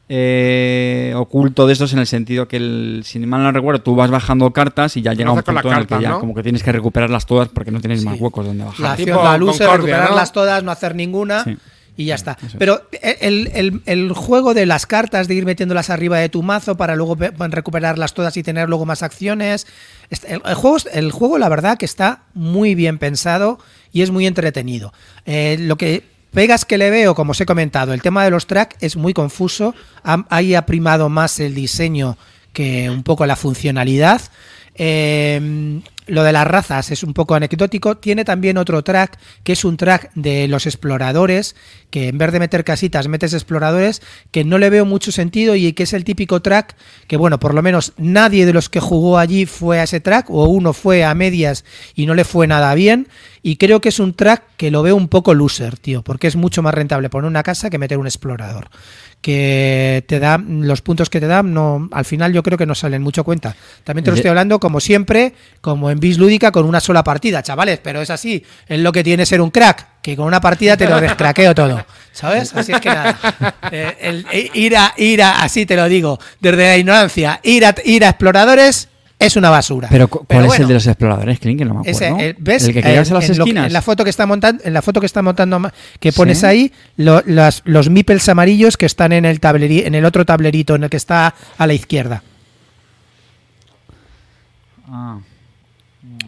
eh, 0.10 1.14
oculto 1.16 1.66
de 1.66 1.74
estos 1.74 1.94
en 1.94 2.00
el 2.00 2.08
sentido 2.08 2.48
que, 2.48 2.58
el, 2.58 3.02
si 3.06 3.20
mal 3.20 3.42
no 3.44 3.52
recuerdo, 3.52 3.82
tú 3.82 3.96
vas 3.96 4.12
bajando 4.12 4.52
cartas 4.52 4.98
y 4.98 5.02
ya 5.02 5.14
llega 5.14 5.32
un 5.32 5.42
punto 5.42 5.72
en 5.72 5.78
el 5.78 5.88
que 5.88 6.00
ya 6.02 6.10
¿no? 6.10 6.20
como 6.20 6.34
que 6.36 6.44
tienes 6.44 6.62
que 6.64 6.72
recuperarlas 6.72 7.26
todas 7.26 7.48
porque 7.50 7.72
no 7.72 7.80
tienes 7.80 8.02
Sí. 8.02 8.06
más 8.06 8.20
huecos 8.20 8.46
donde 8.46 8.64
bajar. 8.64 8.80
La 8.82 8.96
Tipo 8.96 9.12
acción, 9.14 9.26
la 9.32 9.38
luz 9.38 9.60
es 9.62 9.70
recuperarlas 9.70 10.30
¿no? 10.30 10.34
todas, 10.34 10.64
no 10.64 10.72
hacer 10.72 10.94
ninguna 10.96 11.44
Sí. 11.46 11.58
y 11.96 12.06
ya 12.06 12.16
está. 12.16 12.38
Es. 12.46 12.56
Pero 12.60 12.82
el, 13.22 13.50
el- 13.54 13.82
el 13.86 14.12
juego 14.12 14.54
de 14.54 14.66
las 14.66 14.86
cartas, 14.86 15.28
de 15.28 15.36
ir 15.36 15.46
metiéndolas 15.46 15.90
arriba 15.90 16.18
de 16.20 16.28
tu 16.30 16.44
mazo 16.44 16.76
para 16.76 16.96
luego 16.96 17.16
pe- 17.16 17.32
recuperarlas 17.38 18.14
todas 18.14 18.36
y 18.38 18.44
tener 18.44 18.68
luego 18.68 18.86
más 18.86 19.04
acciones. 19.04 19.68
est- 20.10 20.26
El, 20.26 20.42
el 20.46 20.56
juego, 20.56 20.78
es- 20.78 20.90
el 20.92 21.12
juego, 21.12 21.38
la 21.38 21.50
verdad, 21.50 21.78
que 21.78 21.86
está 21.86 22.24
muy 22.34 22.76
bien 22.76 22.98
pensado 22.98 23.58
y 23.92 24.02
es 24.02 24.12
muy 24.12 24.28
entretenido. 24.28 24.92
Eh, 25.26 25.56
lo 25.60 25.78
que 25.78 26.04
pegas 26.34 26.66
que 26.66 26.78
le 26.78 26.90
veo, 26.90 27.16
como 27.16 27.32
os 27.32 27.42
he 27.42 27.46
comentado, 27.46 27.94
el 27.94 28.02
tema 28.02 28.24
de 28.24 28.32
los 28.32 28.48
tracks 28.48 28.76
es 28.82 28.98
muy 28.98 29.14
confuso. 29.14 29.74
Ahí 30.04 30.56
ha 30.56 30.66
primado 30.66 31.08
más 31.10 31.40
el 31.40 31.56
diseño 31.56 32.18
que 32.52 32.90
un 32.90 33.04
poco 33.04 33.26
la 33.26 33.36
funcionalidad. 33.36 34.22
Eh, 34.76 35.82
lo 36.08 36.24
de 36.24 36.34
las 36.34 36.46
razas 36.46 36.92
es 36.92 37.04
un 37.04 37.14
poco 37.14 37.36
anecdótico. 37.36 37.98
Tiene 37.98 38.26
también 38.26 38.58
otro 38.58 38.84
track, 38.84 39.18
que 39.44 39.54
es 39.54 39.64
un 39.64 39.78
track 39.78 40.12
de 40.16 40.48
los 40.48 40.66
exploradores, 40.66 41.56
que 41.90 42.10
en 42.10 42.18
vez 42.18 42.32
de 42.32 42.40
meter 42.40 42.64
casitas, 42.64 43.08
metes 43.08 43.34
exploradores, 43.34 44.02
que 44.32 44.44
no 44.44 44.58
le 44.58 44.70
veo 44.70 44.86
mucho 44.86 45.12
sentido 45.12 45.56
y 45.56 45.72
que 45.74 45.84
es 45.84 45.94
el 45.94 46.04
típico 46.04 46.42
track 46.42 46.76
que, 47.08 47.18
bueno, 47.18 47.40
por 47.40 47.54
lo 47.54 47.62
menos 47.62 47.94
nadie 47.98 48.46
de 48.46 48.54
los 48.54 48.70
que 48.70 48.80
jugó 48.80 49.18
allí 49.18 49.46
fue 49.46 49.80
a 49.80 49.84
ese 49.84 50.02
track, 50.02 50.30
o 50.30 50.46
uno 50.46 50.74
fue 50.74 51.04
a 51.06 51.14
medias 51.14 51.64
y 51.96 52.06
no 52.06 52.16
le 52.16 52.26
fue 52.26 52.48
nada 52.48 52.74
bien. 52.76 53.08
Y 53.42 53.58
creo 53.58 53.82
que 53.82 53.90
es 53.90 54.00
un 54.00 54.14
track 54.14 54.44
que 54.58 54.72
lo 54.72 54.84
veo 54.84 54.96
un 54.96 55.08
poco 55.08 55.34
loser, 55.34 55.78
tío, 55.78 56.02
porque 56.02 56.28
es 56.28 56.36
mucho 56.36 56.62
más 56.62 56.74
rentable 56.74 57.10
poner 57.10 57.30
una 57.30 57.44
casa 57.44 57.70
que 57.70 57.78
meter 57.78 57.98
un 57.98 58.08
explorador 58.08 58.70
que 59.24 60.04
te 60.08 60.20
da 60.20 60.38
los 60.38 60.82
puntos 60.84 61.10
que 61.10 61.20
te 61.20 61.26
dan 61.28 61.52
no 61.54 61.90
al 61.92 62.06
final 62.06 62.32
yo 62.34 62.44
creo 62.44 62.58
que 62.58 62.66
no 62.68 62.76
salen 62.76 63.02
mucho 63.02 63.24
cuenta 63.24 63.56
también 63.84 64.04
te 64.04 64.12
lo 64.12 64.16
De- 64.16 64.20
estoy 64.20 64.30
hablando 64.30 64.60
como 64.60 64.80
siempre 64.80 65.34
como 65.62 65.90
en 65.90 66.00
bis 66.00 66.18
lúdica 66.20 66.52
con 66.52 66.66
una 66.66 66.80
sola 66.80 67.04
partida 67.04 67.42
chavales 67.42 67.80
pero 67.82 68.02
es 68.02 68.10
así 68.12 68.44
es 68.68 68.80
lo 68.80 68.92
que 68.92 69.04
tiene 69.04 69.26
ser 69.26 69.42
un 69.42 69.50
crack 69.50 70.02
que 70.04 70.16
con 70.18 70.28
una 70.28 70.42
partida 70.42 70.76
te 70.78 70.88
lo 70.88 71.00
descraqueo 71.02 71.56
todo 71.56 71.84
¿Sabes? 72.12 72.54
Así 72.54 72.72
es 72.74 72.80
que 72.80 72.90
nada. 72.90 73.18
Eh, 73.72 73.98
el- 74.02 74.26
eh, 74.32 74.52
ir, 74.54 74.78
a, 74.78 74.94
ir 74.98 75.24
a, 75.24 75.42
así 75.42 75.66
te 75.66 75.76
lo 75.76 75.88
digo, 75.90 76.20
desde 76.40 76.58
la 76.58 76.78
ignorancia, 76.78 77.40
ir 77.42 77.66
a, 77.66 77.74
ir 77.86 78.06
a 78.06 78.10
exploradores 78.10 78.88
es 79.26 79.36
una 79.36 79.50
basura. 79.50 79.88
Pero, 79.90 80.08
cu- 80.08 80.26
¿cuál 80.28 80.42
es 80.42 80.48
bueno, 80.48 80.62
el 80.64 80.68
de 80.68 80.74
los 80.76 80.88
exploradores, 80.88 81.40
Clint? 81.40 81.60
Que 81.60 81.66
no 81.66 81.74
me 81.76 81.80
acuerdo. 81.82 82.00
ese, 82.18 82.30
eh, 82.30 82.36
¿Ves? 82.38 82.64
El 82.66 82.74
que 82.74 82.80
Eh, 82.80 82.84
querías 82.84 83.08
en 83.10 83.14
las 83.16 83.30
en 83.30 83.38
lo 83.38 83.44
que- 83.46 83.50
esquinas. 83.52 83.68
en 83.68 83.74
la 83.74 83.82
foto 83.82 84.04
que 84.04 84.10
está 84.10 84.26
montando, 84.26 84.64
en 84.66 84.74
la 84.74 84.82
foto 84.82 85.00
que 85.00 85.06
está 85.06 85.22
montando, 85.22 85.72
que 86.00 86.12
pones 86.14 86.40
Sí. 86.40 86.46
ahí, 86.46 86.72
lo- 86.98 87.22
las- 87.26 87.62
los 87.66 87.90
meeples 87.90 88.28
amarillos 88.30 88.78
que 88.78 88.86
están 88.86 89.12
en 89.14 89.26
el 89.26 89.40
tableri- 89.42 89.86
en 89.86 89.96
el 89.96 90.06
otro 90.06 90.26
tablerito, 90.26 90.76
en 90.76 90.84
el 90.84 90.90
que 90.90 90.98
está 90.98 91.34
a 91.58 91.68
la 91.68 91.74
izquierda. 91.74 92.24
Ah. 94.88 95.20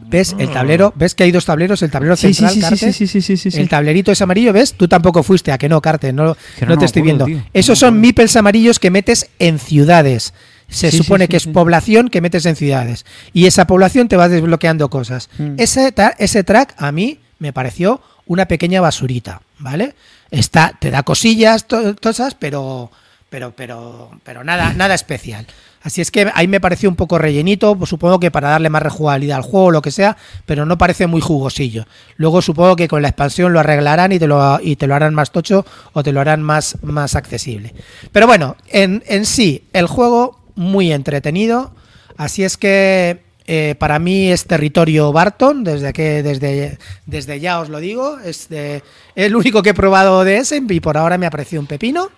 ¿Ves? 0.08 0.36
El 0.38 0.50
tablero, 0.52 0.94
¿ves 0.96 1.16
que 1.16 1.24
hay 1.24 1.32
dos 1.32 1.46
tableros? 1.46 1.82
El 1.82 1.90
tablero 1.92 2.16
central, 2.16 2.50
sí, 2.52 2.56
sí, 2.56 2.62
Carte, 2.62 2.94
sí. 2.94 3.50
El 3.60 3.68
tablerito 3.68 4.12
es 4.12 4.22
amarillo, 4.22 4.54
¿ves? 4.54 4.74
Tú 4.74 4.88
tampoco 4.88 5.24
fuiste, 5.24 5.52
a 5.52 5.58
que 5.58 5.68
no, 5.68 5.82
Carte, 5.82 6.14
no, 6.14 6.36
Que 6.58 6.66
no 6.66 6.74
no 6.74 6.78
te 6.78 6.86
estoy 6.86 7.02
acuerdo, 7.02 7.26
viendo. 7.26 7.44
tío. 7.44 7.50
Esos 7.54 7.82
No 7.82 7.88
son 7.88 8.00
meeples 8.00 8.36
amarillos 8.36 8.80
que 8.80 8.92
metes 8.92 9.30
en 9.40 9.60
ciudades. 9.60 10.34
Se 10.68 10.92
Sí, 10.92 10.98
supone 10.98 11.26
sí, 11.26 11.30
que 11.30 11.38
es 11.38 11.48
población 11.48 12.10
que 12.10 12.22
metes 12.22 12.46
en 12.46 12.56
ciudades. 12.56 13.06
Y 13.34 13.46
esa 13.46 13.66
población 13.68 14.08
te 14.08 14.18
va 14.18 14.28
desbloqueando 14.30 14.90
cosas. 14.90 15.30
Mm. 15.38 15.56
Ese, 15.58 15.94
ese 16.18 16.44
track 16.44 16.74
a 16.78 16.92
mí 16.92 17.20
me 17.40 17.54
pareció 17.54 18.02
una 18.26 18.48
pequeña 18.48 18.82
basurita, 18.82 19.42
¿vale? 19.60 19.96
Está, 20.32 20.74
te 20.80 20.90
da 20.92 21.04
cosillas, 21.04 21.66
to- 21.68 21.96
cosas, 22.02 22.34
pero, 22.36 22.92
pero, 23.30 23.56
pero, 23.56 24.10
pero 24.24 24.44
nada, 24.44 24.74
nada 24.74 24.96
especial. 24.96 25.46
Así 25.84 26.02
es 26.02 26.10
que 26.10 26.32
ahí 26.34 26.48
me 26.48 26.60
pareció 26.60 26.90
un 26.90 26.96
poco 26.96 27.20
rellenito, 27.20 27.76
pues 27.78 27.92
supongo 27.92 28.20
que 28.20 28.32
para 28.32 28.50
darle 28.50 28.72
más 28.72 28.82
rejugabilidad 28.82 29.38
al 29.38 29.44
juego 29.44 29.68
o 29.68 29.72
lo 29.72 29.84
que 29.84 29.92
sea, 29.92 30.18
pero 30.48 30.66
no 30.66 30.80
parece 30.80 31.06
muy 31.06 31.22
jugosillo. 31.22 31.86
Luego 32.18 32.42
supongo 32.42 32.76
que 32.76 32.88
con 32.88 33.04
la 33.04 33.10
expansión 33.10 33.54
lo 33.54 33.60
arreglarán 33.60 34.12
y 34.12 34.18
te 34.18 34.26
lo, 34.26 34.60
y 34.60 34.78
te 34.78 34.88
lo 34.88 34.96
harán 34.96 35.14
más 35.14 35.32
tocho 35.32 35.64
o 35.94 36.02
te 36.02 36.12
lo 36.12 36.22
harán 36.22 36.42
más, 36.42 36.78
más 36.82 37.14
accesible. 37.16 37.76
Pero 38.12 38.26
bueno, 38.26 38.58
en, 38.70 39.04
en 39.06 39.28
sí, 39.28 39.66
el 39.74 39.86
juego 39.86 40.44
muy 40.56 40.92
entretenido. 40.92 41.74
Así 42.18 42.44
es 42.44 42.58
que 42.58 43.22
eh, 43.48 43.76
para 43.78 44.00
mí 44.00 44.32
es 44.32 44.46
territorio 44.46 45.12
Barton, 45.12 45.64
desde 45.64 45.94
que 45.94 46.24
desde, 46.24 46.78
desde 47.06 47.40
ya 47.40 47.60
os 47.60 47.70
lo 47.70 47.80
digo. 47.80 48.20
Es 48.20 48.50
de- 48.50 48.82
el 49.16 49.36
único 49.36 49.62
que 49.62 49.70
he 49.72 49.74
probado 49.74 50.24
de 50.24 50.38
ese 50.38 50.62
y 50.68 50.80
por 50.80 50.98
ahora 50.98 51.18
me 51.18 51.26
ha 51.26 51.32
parecido 51.32 51.62
un 51.62 51.68
pepino. 51.68 52.10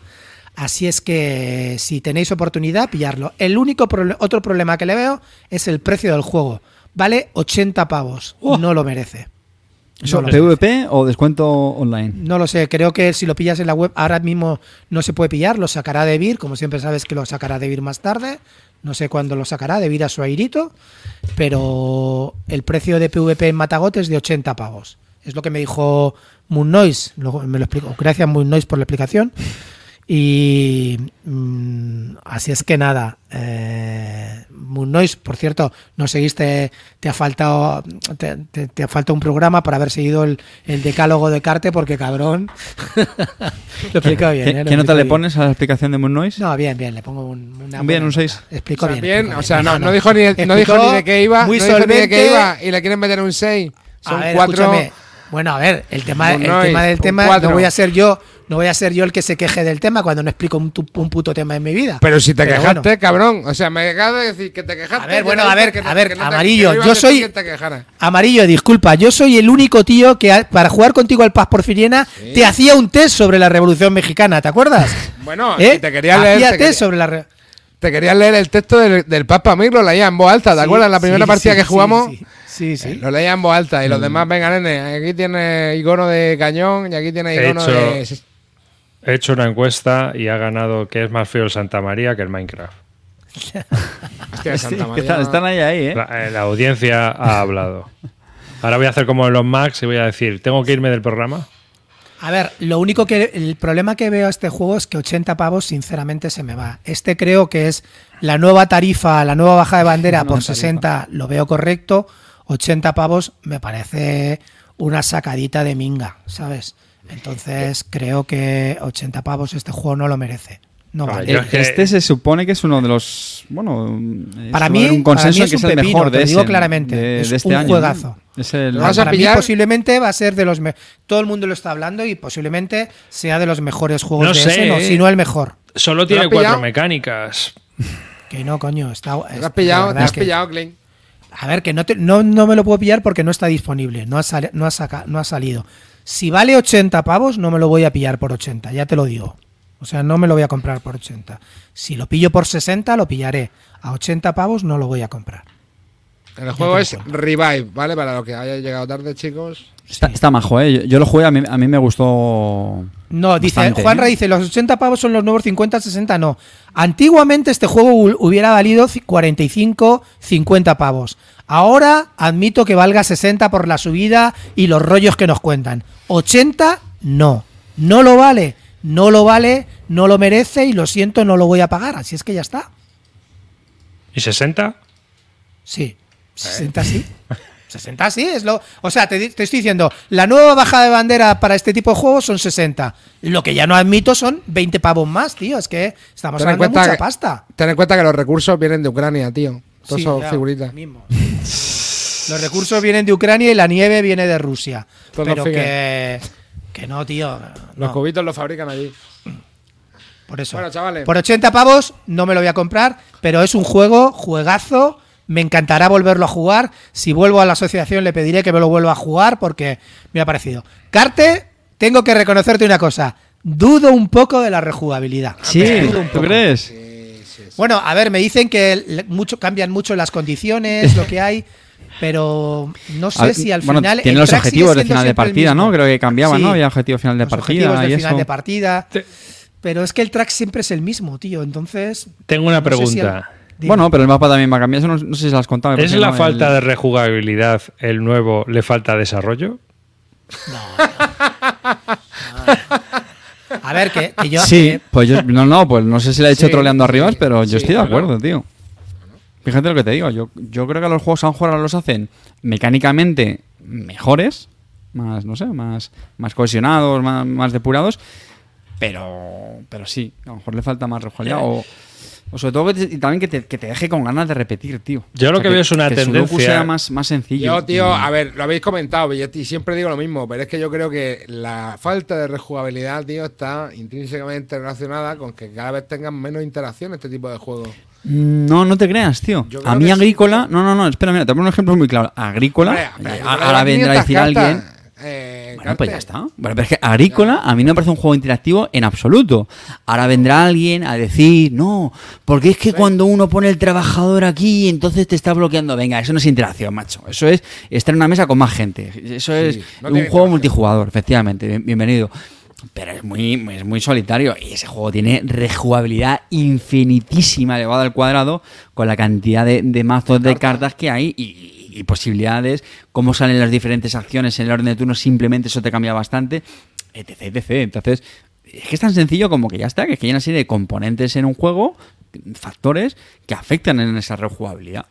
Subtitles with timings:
[0.56, 3.34] Así es que si tenéis oportunidad, pillarlo.
[3.38, 6.62] El único proble- otro problema que le veo es el precio del juego.
[6.96, 8.36] Vale 80 pavos.
[8.42, 9.28] No lo merece.
[10.02, 12.14] ¿Eso, No PvP o descuento online?
[12.16, 15.14] No lo sé, creo que si lo pillas en la web ahora mismo no se
[15.14, 18.00] puede pillar, lo sacará de Vir, como siempre sabes que lo sacará de Vir más
[18.00, 18.40] tarde,
[18.84, 20.72] no sé cuándo lo sacará, de Vir a su airito,
[21.36, 25.00] pero el precio de PvP en Matagot es de 80 pavos.
[25.24, 26.14] Es lo que me dijo
[26.48, 27.96] Moon Noise, luego me lo explico.
[27.98, 29.34] Gracias Moon Noise por la explicación.
[30.08, 37.14] Y mm, así es que nada, eh, Moon Noise, por cierto, no seguiste, te ha
[37.14, 37.84] faltado,
[38.18, 41.72] te, te- te ha faltado un programa para haber seguido el, el decálogo de Carte,
[41.72, 42.50] porque cabrón,
[42.96, 44.46] lo he explicado bien.
[44.46, 44.66] ¿Qué, ¿eh?
[44.68, 46.42] Qué nota le pones a la explicación de Moon Noise?
[46.42, 48.36] No, bien, bien, le pongo un, una Bien, buena un seis.
[48.36, 48.56] nota.
[48.56, 49.26] Explicó O sea, bien.
[49.28, 49.82] bien, o sea, no, bien.
[49.84, 52.28] no dijo ni, no dijo ni de qué iba, muy no dijo ni de qué
[52.28, 52.28] solvente.
[52.32, 53.72] iba y le quieren meter un 6.
[54.06, 54.54] A Son ver, cuatro.
[54.64, 54.92] escúchame.
[55.30, 57.50] Bueno, a ver, el tema, el tema del tema, cuatro.
[57.50, 58.18] no voy a ser yo,
[58.50, 60.72] no voy a ser yo el que se queje del tema cuando no explico un,
[60.96, 61.98] un puto tema en mi vida.
[62.02, 63.00] Pero si te Pero quejaste, bueno.
[63.00, 63.42] cabrón.
[63.46, 65.04] O sea, me acabas de decir que te quejaste.
[65.04, 66.78] A ver, bueno, no a ver, que no- a ver, que no te- amarillo, que
[66.78, 67.84] no yo soy- que.
[68.00, 72.46] Amarillo, disculpa, yo soy el único tío que para jugar contigo al Paz Porfiriana te
[72.46, 74.90] hacía un test sobre la Revolución Mexicana, ¿te acuerdas?
[75.28, 75.74] Bueno, ¿Eh?
[75.76, 76.36] y te quería leer.
[76.38, 77.26] Hacía Te test quería, sobre la re-
[77.80, 80.52] te quería leer el texto del, del Papa Mir, lo leía en voz alta.
[80.54, 80.90] ¿Te Sí, acuerdas?
[80.90, 82.10] La primera sí, partida sí, que sí, jugamos.
[82.12, 82.90] Sí, sí, sí.
[82.92, 86.38] eh, Lo leía en voz alta y los demás, venga, nene, aquí tiene icono de
[86.40, 88.08] cañón y aquí tiene icono hecho- de...
[89.08, 92.22] He hecho una encuesta y ha ganado que es más feo el Santa María que
[92.24, 92.74] el Minecraft.
[94.34, 95.02] Hostia, Santa Que María.
[95.04, 95.96] están, están ahí, ahí, ¿eh?
[95.96, 97.90] La, eh, la audiencia ha hablado.
[98.62, 101.02] Ahora voy a hacer como los Max y voy a decir, ¿tengo que irme del
[101.02, 101.48] programa?
[102.20, 105.38] A ver, lo único que el problema que veo a este juego es que 80
[105.38, 106.80] pavos sinceramente se me va.
[106.84, 107.86] Este creo que es
[108.20, 110.54] la nueva tarifa, la nueva baja de bandera por tarifa.
[110.54, 112.08] 60, lo veo correcto.
[112.48, 114.42] 80 pavos me parece
[114.78, 116.76] una sacadita de minga, ¿sabes?
[117.10, 120.60] Entonces creo que 80 pavos este juego no lo merece.
[120.94, 121.34] No Vale, vale.
[121.34, 123.46] yo El- es que- Este se supone que es uno de los.
[123.50, 124.00] Bueno,
[124.46, 126.18] es Para mí- un consenso para mí es que es un el pepino, mejor te
[126.18, 127.68] de lo digo ese, claramente, de, es de este un año.
[127.68, 128.18] juegazo.
[128.38, 129.36] Es el- Lo vas a Para mí pillar?
[129.36, 132.88] posiblemente va a ser de los me- todo el mundo lo está hablando y posiblemente
[133.10, 134.88] sea de los mejores juegos No de sé, ese, no, eh.
[134.88, 135.56] si no el mejor.
[135.76, 136.62] Solo lo tiene cuatro pillado?
[136.62, 137.54] mecánicas.
[138.30, 140.76] Que no, coño, está Te has pillado, te has es que- pillado, Klein.
[141.40, 144.06] A ver, que no, te- no, no me lo puedo pillar porque no está disponible,
[144.06, 145.66] no ha, sali- no, ha saca- no ha salido.
[146.08, 149.04] Si vale 80 pavos, no me lo voy a pillar por 80, ya te lo
[149.04, 149.36] digo.
[149.82, 151.38] O sea, no me lo voy a comprar por 80.
[151.74, 153.52] Si lo pillo por 60, lo pillaré.
[153.82, 155.44] A 80 pavos no lo voy a comprar.
[156.38, 157.94] El juego es lo Revive, ¿vale?
[157.98, 159.66] Para los que hayan llegado tarde, chicos.
[159.86, 160.72] Está, está majo, ¿eh?
[160.72, 162.86] Yo, yo lo jugué, a mí, a mí me gustó.
[163.10, 164.10] No, dice, bastante, Juanra ¿eh?
[164.10, 166.38] dice, los 80 pavos son los nuevos 50, 60, no.
[166.74, 171.18] Antiguamente este juego hu- hubiera valido ci- 45, 50 pavos.
[171.48, 175.84] Ahora admito que valga 60 por la subida y los rollos que nos cuentan.
[176.08, 177.46] 80, no.
[177.78, 181.62] No lo vale, no lo vale, no lo merece y lo siento, no lo voy
[181.62, 181.96] a pagar.
[181.96, 182.72] Así es que ya está.
[184.14, 184.76] ¿Y 60?
[185.64, 185.96] Sí.
[186.36, 187.06] 60 sí.
[187.68, 188.62] 60 sí, es lo.
[188.82, 192.26] O sea, te, estoy diciendo, la nueva bajada de bandera para este tipo de juegos
[192.26, 192.96] son 60.
[193.24, 195.58] Lo que ya no admito son 20 pavos más, tío.
[195.58, 197.46] Es que estamos Ten en hablando de mucha que- pasta.
[197.56, 199.62] Ten en cuenta que los recursos vienen de Ucrania, tío.
[199.86, 200.74] Todos Sí, son figuritas.
[200.74, 201.06] mismo.
[202.30, 204.86] Los recursos vienen de Ucrania y la nieve viene de Rusia.
[205.14, 206.20] Todos pero que.
[206.74, 207.40] Que no, tío.
[207.78, 208.92] Los cubitos los fabrican allí.
[210.28, 210.58] Por eso.
[210.58, 211.06] Bueno, chavales.
[211.06, 215.00] Por 80 pavos no me lo voy a comprar, pero es un juego, juegazo.
[215.28, 216.72] Me encantará volverlo a jugar.
[216.94, 219.78] Si vuelvo a la asociación le pediré que me lo vuelva a jugar porque
[220.14, 220.64] me ha parecido.
[220.90, 221.46] Carte,
[221.78, 223.16] tengo que reconocerte una cosa.
[223.44, 225.36] dudo un poco de la rejugabilidad.
[225.42, 226.62] Sí, Dudo un ¿tú crees?
[226.62, 227.54] Sí, sí, sí.
[227.58, 231.46] Bueno, a ver, me dicen que mucho, cambian mucho las condiciones, lo que hay,
[232.00, 234.02] pero no sé A ver, si al bueno, final.
[234.02, 235.72] tiene el los objetivos de final de partida, ¿no?
[235.72, 236.44] Creo que cambiaban, Sí.
[236.44, 236.50] ¿no?
[236.52, 238.18] Había objetivo final de Los partida objetivos del y final eso.
[238.18, 238.88] de partida.
[239.62, 241.42] Pero es que el track siempre es el mismo, tío.
[241.44, 242.08] Entonces.
[242.26, 243.30] Tengo una no sé si pregunta.
[243.60, 243.70] Dime.
[243.70, 244.80] Bueno, pero el mapa también va a cambiar.
[244.80, 245.76] Eso no, no sé si se las contaba.
[245.76, 246.14] ¿Es la ¿no?
[246.14, 249.58] falta El- de rejugabilidad el nuevo le falta desarrollo?
[253.64, 254.42] A ver, que, que yo.
[254.42, 256.84] Sí, que- pues yo, no, no, pues no sé si le ha hecho Sí, troleando
[256.84, 257.88] sí, arribas, pero yo sí, estoy de claro.
[257.88, 258.44] acuerdo, tío.
[259.44, 262.10] Fíjate lo que te digo, yo, yo creo que los juegos ahora los hacen
[262.42, 264.50] mecánicamente mejores,
[264.92, 267.98] más, no sé, más, más cohesionados, más, más depurados,
[268.78, 271.64] pero, pero sí, a lo mejor le falta más rejugabilidad o,
[272.32, 274.34] o sobre todo que te- y también que te, que te deje con ganas de
[274.34, 275.04] repetir, tío.
[275.14, 277.46] Yo lo que veo es una que tendencia- sea más, más sencillo.
[277.56, 280.60] Yo, tío, a ver, lo habéis comentado, y siempre digo lo mismo, pero es que
[280.60, 285.88] yo creo que la falta de rejugabilidad, tío, está intrínsecamente relacionada con que cada vez
[285.88, 287.70] tengan menos interacción este tipo de juegos.
[288.04, 289.46] No, no te creas, tío.
[289.66, 290.48] A mí que sí, Agrícola...
[290.50, 292.12] no, no, no, espera, mira, te pongo un ejemplo muy claro.
[292.16, 294.64] Agrícola, eh, ahora que vendrá a 500 decir alguien...
[295.02, 296.14] eh, Bueno, pues ya está.
[296.38, 299.48] Bueno, pero es que Agrícola a mí no me parece un juego interactivo en absoluto.
[299.86, 301.94] Ahora vendrá alguien a decir, no,
[302.26, 305.76] porque es que cuando uno pone el trabajador aquí, entonces te está bloqueando.
[305.76, 307.02] Venga, eso no es interacción, macho.
[307.08, 308.92] Eso es estar en una mesa con más gente.
[309.16, 311.48] Eso es no un juego multijugador, efectivamente.
[311.48, 312.10] Bien- Bienvenido.
[312.74, 318.42] Pero es muy, es muy solitario y ese juego tiene rejugabilidad infinitísima elevada al cuadrado
[318.74, 321.24] con la cantidad de, de mazos de cartas que hay y,
[321.78, 325.72] y posibilidades, cómo salen las diferentes acciones en el orden de turno, simplemente eso te
[325.72, 326.44] cambia bastante,
[326.94, 327.50] etc, etc.
[327.50, 328.04] Entonces,
[328.44, 330.40] es que es tan sencillo como que ya está, que es que hay una serie
[330.40, 331.76] de componentes en un juego,
[332.36, 334.86] factores que afectan en esa rejugabilidad.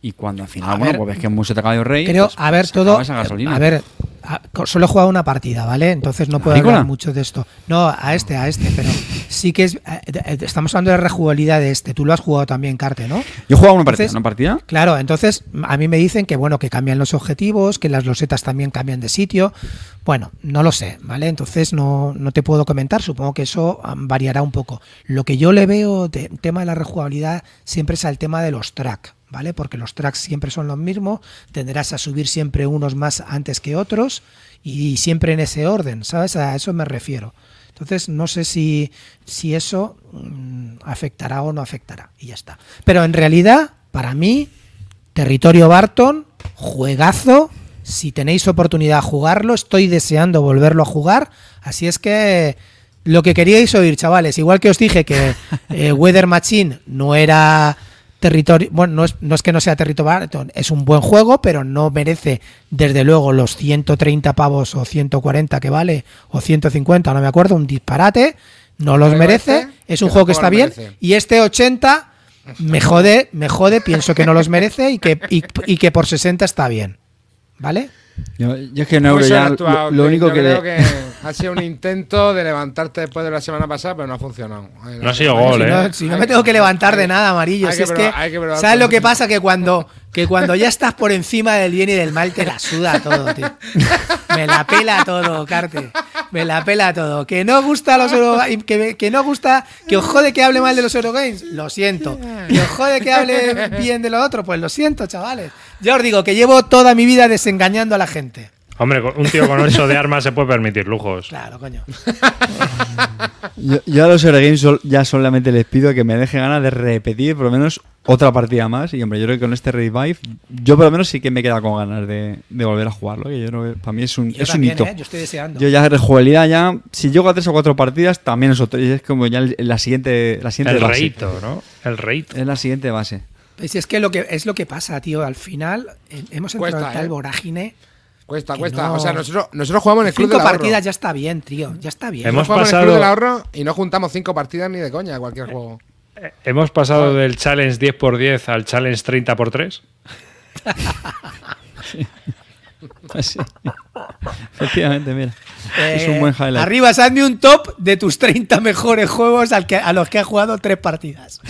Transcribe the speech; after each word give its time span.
Y 0.00 0.12
cuando 0.12 0.44
al 0.44 0.48
final, 0.48 0.70
A 0.70 0.76
bueno, 0.76 0.92
ver, 0.92 0.96
pues 0.98 1.08
ves 1.08 1.18
que 1.18 1.26
es 1.26 1.32
mucho 1.32 1.54
caballo 1.54 1.82
rey. 1.82 2.06
Creo, 2.06 2.26
pues, 2.26 2.36
a 2.38 2.50
ver, 2.50 2.68
todo. 2.70 2.98
A 2.98 3.58
ver, 3.58 3.82
solo 4.64 4.84
he 4.84 4.88
jugado 4.88 5.08
una 5.08 5.24
partida, 5.24 5.64
¿vale? 5.66 5.92
Entonces 5.92 6.28
no 6.28 6.40
puedo 6.40 6.56
hablar 6.56 6.84
mucho 6.84 7.12
de 7.12 7.20
esto. 7.20 7.46
No, 7.66 7.88
a 7.96 8.14
este, 8.14 8.36
a 8.36 8.48
este, 8.48 8.70
pero 8.74 8.88
sí 9.28 9.52
que 9.52 9.64
es. 9.64 9.74
eh, 9.76 9.80
eh, 10.06 10.38
Estamos 10.40 10.74
hablando 10.74 10.90
de 10.92 10.96
rejugabilidad 10.96 11.60
de 11.60 11.70
este. 11.70 11.94
Tú 11.94 12.04
lo 12.04 12.12
has 12.12 12.20
jugado 12.20 12.46
también, 12.46 12.76
Carte, 12.76 13.08
¿no? 13.08 13.16
Yo 13.48 13.56
he 13.56 13.58
jugado 13.58 13.74
una 13.74 13.84
partida, 13.84 14.04
Entonces- 14.04 14.14
una 14.14 14.22
partida 14.22 14.58
Claro, 14.66 14.98
entonces 14.98 15.44
a 15.64 15.76
mí 15.76 15.88
me 15.88 15.96
dicen 15.96 16.26
que 16.26 16.36
bueno, 16.36 16.58
que 16.58 16.70
cambian 16.70 16.98
los 16.98 17.14
objetivos, 17.14 17.78
que 17.78 17.88
las 17.88 18.04
losetas 18.06 18.42
también 18.42 18.70
cambian 18.70 19.00
de 19.00 19.08
sitio. 19.08 19.52
Bueno, 20.04 20.30
no 20.42 20.62
lo 20.62 20.72
sé, 20.72 20.98
¿vale? 21.02 21.28
Entonces 21.28 21.72
no, 21.72 22.14
no 22.16 22.32
te 22.32 22.42
puedo 22.42 22.64
comentar, 22.64 23.02
supongo 23.02 23.34
que 23.34 23.42
eso 23.42 23.80
variará 23.96 24.40
un 24.42 24.52
poco. 24.52 24.80
Lo 25.06 25.24
que 25.24 25.36
yo 25.36 25.52
le 25.52 25.66
veo 25.66 26.08
de 26.08 26.30
tema 26.40 26.60
de 26.60 26.66
la 26.66 26.74
rejugabilidad 26.74 27.42
siempre 27.64 27.94
es 27.94 28.04
al 28.06 28.16
tema 28.16 28.42
de 28.42 28.50
los 28.50 28.72
tracks, 28.74 29.12
¿vale? 29.30 29.54
Porque 29.54 29.78
los 29.78 29.94
tracks 29.94 30.18
siempre 30.18 30.50
son 30.50 30.68
los 30.68 30.78
mismos, 30.78 31.20
tendrás 31.52 31.92
a 31.92 31.98
subir 31.98 32.28
siempre 32.28 32.66
unos 32.66 32.94
más 32.94 33.22
antes 33.26 33.60
que 33.60 33.76
otros 33.76 34.22
y 34.62 34.96
siempre 34.96 35.32
en 35.32 35.40
ese 35.40 35.66
orden, 35.66 36.04
¿sabes? 36.04 36.36
A 36.36 36.54
eso 36.54 36.72
me 36.72 36.84
refiero. 36.84 37.34
Entonces 37.68 38.08
no 38.08 38.26
sé 38.26 38.44
si, 38.44 38.90
si 39.24 39.54
eso 39.54 39.96
mm, 40.12 40.78
afectará 40.84 41.42
o 41.42 41.52
no 41.52 41.60
afectará. 41.60 42.10
Y 42.18 42.28
ya 42.28 42.34
está. 42.34 42.58
Pero 42.84 43.04
en 43.04 43.12
realidad, 43.12 43.70
para 43.92 44.14
mí, 44.14 44.48
Territorio 45.12 45.68
Barton, 45.68 46.26
juegazo. 46.54 47.50
Si 47.82 48.12
tenéis 48.12 48.46
oportunidad 48.48 48.96
de 48.96 49.08
jugarlo, 49.08 49.54
estoy 49.54 49.86
deseando 49.86 50.42
volverlo 50.42 50.82
a 50.82 50.86
jugar. 50.86 51.30
Así 51.62 51.86
es 51.86 51.98
que 51.98 52.56
lo 53.04 53.22
que 53.22 53.32
queríais 53.32 53.74
oír, 53.74 53.96
chavales, 53.96 54.36
igual 54.38 54.60
que 54.60 54.70
os 54.70 54.78
dije 54.78 55.04
que 55.04 55.34
eh, 55.70 55.92
Weather 55.92 56.26
Machine 56.26 56.80
no 56.86 57.14
era 57.14 57.78
territorio, 58.18 58.68
bueno, 58.72 58.94
no 58.94 59.04
es, 59.04 59.16
no 59.20 59.34
es 59.34 59.42
que 59.42 59.52
no 59.52 59.60
sea 59.60 59.76
Territorio 59.76 60.28
es 60.54 60.70
un 60.70 60.84
buen 60.84 61.00
juego, 61.00 61.40
pero 61.40 61.64
no 61.64 61.90
merece 61.90 62.40
desde 62.70 63.04
luego 63.04 63.32
los 63.32 63.56
130 63.56 64.32
pavos 64.34 64.74
o 64.74 64.84
140 64.84 65.60
que 65.60 65.70
vale, 65.70 66.04
o 66.28 66.40
150, 66.40 67.14
no 67.14 67.20
me 67.20 67.26
acuerdo, 67.26 67.54
un 67.54 67.66
disparate, 67.66 68.36
no 68.78 68.96
los 68.96 69.14
merece, 69.16 69.68
es 69.86 70.02
un 70.02 70.08
juego 70.10 70.26
que 70.26 70.32
está 70.32 70.50
bien, 70.50 70.72
merece. 70.76 70.96
y 71.00 71.14
este 71.14 71.40
80 71.40 72.12
me 72.58 72.80
jode, 72.80 73.28
me 73.32 73.48
jode, 73.48 73.80
pienso 73.80 74.14
que 74.14 74.24
no 74.24 74.34
los 74.34 74.48
merece 74.48 74.90
y 74.90 74.98
que, 74.98 75.20
y, 75.30 75.44
y 75.66 75.76
que 75.76 75.92
por 75.92 76.06
60 76.06 76.44
está 76.44 76.68
bien. 76.68 76.98
¿Vale? 77.58 77.90
Yo, 78.38 78.56
yo 78.56 78.82
es 78.82 78.88
que 78.88 78.96
euro 78.96 79.20
ya 79.20 79.26
sobreactuado, 79.48 79.90
lo, 79.90 79.96
lo 79.96 80.04
único 80.08 80.28
yo 80.28 80.34
que, 80.34 80.40
creo 80.40 80.62
le- 80.62 80.76
que 80.76 80.84
ha 81.24 81.32
sido 81.32 81.52
un 81.52 81.62
intento 81.62 82.32
de 82.34 82.44
levantarte 82.44 83.00
después 83.02 83.24
de 83.24 83.30
la 83.32 83.40
semana 83.40 83.66
pasada, 83.66 83.96
pero 83.96 84.06
no 84.06 84.14
ha 84.14 84.18
funcionado. 84.18 84.68
No 85.00 85.10
ha 85.10 85.14
sido 85.14 85.34
gol, 85.34 85.56
si 85.60 85.62
¿eh? 85.62 85.70
no, 85.70 85.92
si 85.92 86.04
no 86.06 86.18
me 86.18 86.26
tengo 86.26 86.44
que 86.44 86.52
levantar 86.52 86.96
de 86.96 87.08
nada, 87.08 87.30
amarillo. 87.30 87.66
hay 87.68 87.72
Si 87.72 87.78
que 87.78 87.84
es 87.84 87.90
probar- 87.92 88.30
que, 88.54 88.60
¿sabes 88.60 88.78
lo 88.78 88.88
que 88.88 89.00
pasa? 89.00 89.26
Que 89.26 89.40
cuando, 89.40 89.88
que 90.12 90.26
cuando 90.26 90.54
ya 90.54 90.68
estás 90.68 90.94
por 90.94 91.12
encima 91.12 91.54
del 91.54 91.72
bien 91.72 91.88
y 91.88 91.92
del 91.92 92.12
mal, 92.12 92.32
te 92.32 92.44
la 92.44 92.58
suda 92.58 93.00
todo, 93.00 93.34
tío. 93.34 93.50
Me 94.34 94.46
la 94.46 94.66
pela 94.66 95.04
todo, 95.04 95.46
Carte. 95.46 95.90
Me 96.30 96.44
la 96.44 96.64
pela 96.64 96.92
todo. 96.92 97.26
Que 97.26 97.44
no 97.44 97.62
gusta 97.62 97.98
los 97.98 98.12
Euro, 98.12 98.38
que, 98.66 98.96
que 98.96 99.10
no 99.10 99.22
gusta, 99.22 99.66
que 99.86 99.96
os 99.96 100.04
jode 100.04 100.32
que 100.32 100.42
hable 100.42 100.60
mal 100.60 100.76
de 100.76 100.82
los 100.82 100.94
Eurogames, 100.94 101.42
lo 101.42 101.70
siento. 101.70 102.18
Que 102.48 102.60
os 102.60 102.68
jode 102.68 103.00
que 103.00 103.12
hable 103.12 103.68
bien 103.80 104.02
de 104.02 104.10
lo 104.10 104.22
otro, 104.22 104.44
pues 104.44 104.60
lo 104.60 104.68
siento, 104.68 105.06
chavales. 105.06 105.52
Yo 105.80 105.96
os 105.96 106.02
digo 106.02 106.24
que 106.24 106.34
llevo 106.34 106.64
toda 106.64 106.94
mi 106.94 107.06
vida 107.06 107.28
desengañando 107.28 107.94
a 107.94 107.98
la 107.98 108.06
gente. 108.06 108.50
Hombre, 108.78 109.02
un 109.02 109.26
tío 109.26 109.46
con 109.48 109.60
8 109.60 109.86
de 109.88 109.96
armas 109.96 110.22
se 110.24 110.32
puede 110.32 110.48
permitir 110.48 110.86
lujos. 110.86 111.28
Claro, 111.28 111.58
coño. 111.58 111.82
yo, 113.56 113.78
yo 113.86 114.04
a 114.04 114.08
los 114.08 114.24
Eurogames 114.24 114.64
ya 114.84 115.04
solamente 115.04 115.50
les 115.52 115.64
pido 115.64 115.92
que 115.94 116.04
me 116.04 116.16
deje 116.16 116.38
ganas 116.38 116.62
de 116.62 116.70
repetir 116.70 117.34
por 117.34 117.46
lo 117.46 117.50
menos 117.50 117.80
otra 118.06 118.32
partida 118.32 118.68
más. 118.68 118.94
Y 118.94 119.02
hombre, 119.02 119.18
yo 119.18 119.26
creo 119.26 119.36
que 119.36 119.40
con 119.40 119.52
este 119.52 119.72
Revive, 119.72 120.16
yo 120.48 120.76
por 120.76 120.84
lo 120.86 120.90
menos 120.90 121.08
sí 121.08 121.20
que 121.20 121.30
me 121.30 121.40
he 121.40 121.42
quedado 121.42 121.62
con 121.62 121.76
ganas 121.76 122.06
de, 122.06 122.38
de 122.48 122.64
volver 122.64 122.86
a 122.86 122.90
jugarlo. 122.90 123.24
Que 123.24 123.40
yo 123.40 123.46
creo 123.48 123.72
que 123.74 123.80
para 123.80 123.92
mí 123.92 124.02
es 124.04 124.16
un, 124.16 124.30
Yo 124.32 124.42
es 124.42 124.54
un 124.54 124.64
hito. 124.64 124.84
¿eh? 124.86 124.94
Yo 124.96 125.02
estoy 125.02 125.20
deseando. 125.20 125.58
Yo 125.60 125.68
ya 125.68 125.88
rejugabilidad 125.88 126.48
ya, 126.48 126.78
si 126.92 127.10
llego 127.10 127.28
a 127.28 127.34
tres 127.34 127.46
o 127.48 127.52
cuatro 127.52 127.74
partidas, 127.74 128.20
también 128.20 128.52
es 128.52 128.60
otro. 128.60 128.78
Y 128.80 128.90
es 128.92 129.02
como 129.02 129.26
ya 129.26 129.40
la 129.58 129.78
siguiente, 129.78 130.38
la 130.42 130.50
siguiente 130.50 130.78
El 130.78 130.88
base. 130.88 131.00
reito, 131.00 131.38
¿no? 131.42 131.62
El 131.84 131.98
reito. 131.98 132.36
Es 132.36 132.46
la 132.46 132.56
siguiente 132.56 132.90
base. 132.90 133.22
Pues 133.56 133.74
es 133.74 133.88
que 133.88 133.98
lo 133.98 134.12
que 134.12 134.24
es 134.30 134.46
lo 134.46 134.54
que 134.54 134.66
pasa, 134.66 135.00
tío. 135.00 135.22
Al 135.24 135.34
final 135.34 135.88
eh, 136.10 136.22
hemos 136.30 136.54
entrado 136.54 136.74
Cuesta, 136.74 136.88
en 136.92 136.96
tal 136.96 137.06
¿eh? 137.06 137.08
vorágine. 137.08 137.74
Cuesta, 138.28 138.52
que 138.52 138.58
cuesta. 138.60 138.88
no- 138.88 138.94
O 138.94 139.00
sea, 139.00 139.12
nosotros, 139.14 139.46
nosotros 139.52 139.82
jugamos 139.82 140.02
en 140.02 140.08
el 140.08 140.14
club 140.14 140.26
Cinco 140.28 140.36
del 140.38 140.46
ahorro. 140.46 140.58
partidas 140.58 140.84
ya 140.84 140.90
está 140.90 141.12
bien, 141.14 141.40
tío. 141.40 141.74
Ya 141.80 141.88
está 141.88 142.10
bien. 142.10 142.28
Hemos 142.28 142.46
Nosotros 142.46 142.68
jugamos 142.68 142.68
en 142.68 142.76
el 142.76 142.80
pasado- 142.80 142.84
club 142.84 142.94
del 142.94 143.04
ahorro 143.34 143.50
y 143.54 143.64
no 143.64 143.72
juntamos 143.74 144.12
cinco 144.12 144.34
partidas 144.34 144.70
ni 144.70 144.78
de 144.78 144.90
coña 144.90 145.16
a 145.16 145.18
cualquier 145.18 145.46
juego. 145.46 145.80
Eh, 146.16 146.32
Hemos 146.44 146.70
pasado 146.70 147.14
del 147.14 147.36
challenge 147.36 147.78
10x10 147.78 148.48
al 148.50 148.64
challenge 148.66 149.02
30x3. 149.02 149.80
Sí. 153.22 153.38
Efectivamente, 154.54 155.12
mira. 155.14 155.32
es 155.78 156.02
Eh, 156.02 156.10
un 156.10 156.20
buen 156.20 156.34
highlight. 156.34 156.56
Arriba, 156.58 156.90
hazme 156.90 157.24
un 157.24 157.38
top 157.38 157.74
de 157.78 157.96
tus 157.96 158.18
30 158.18 158.60
mejores 158.60 159.08
juegos 159.10 159.52
al 159.52 159.66
que, 159.66 159.76
a 159.76 159.92
los 159.92 160.08
que 160.08 160.18
has 160.18 160.26
jugado 160.26 160.58
tres 160.58 160.76
partidas. 160.76 161.40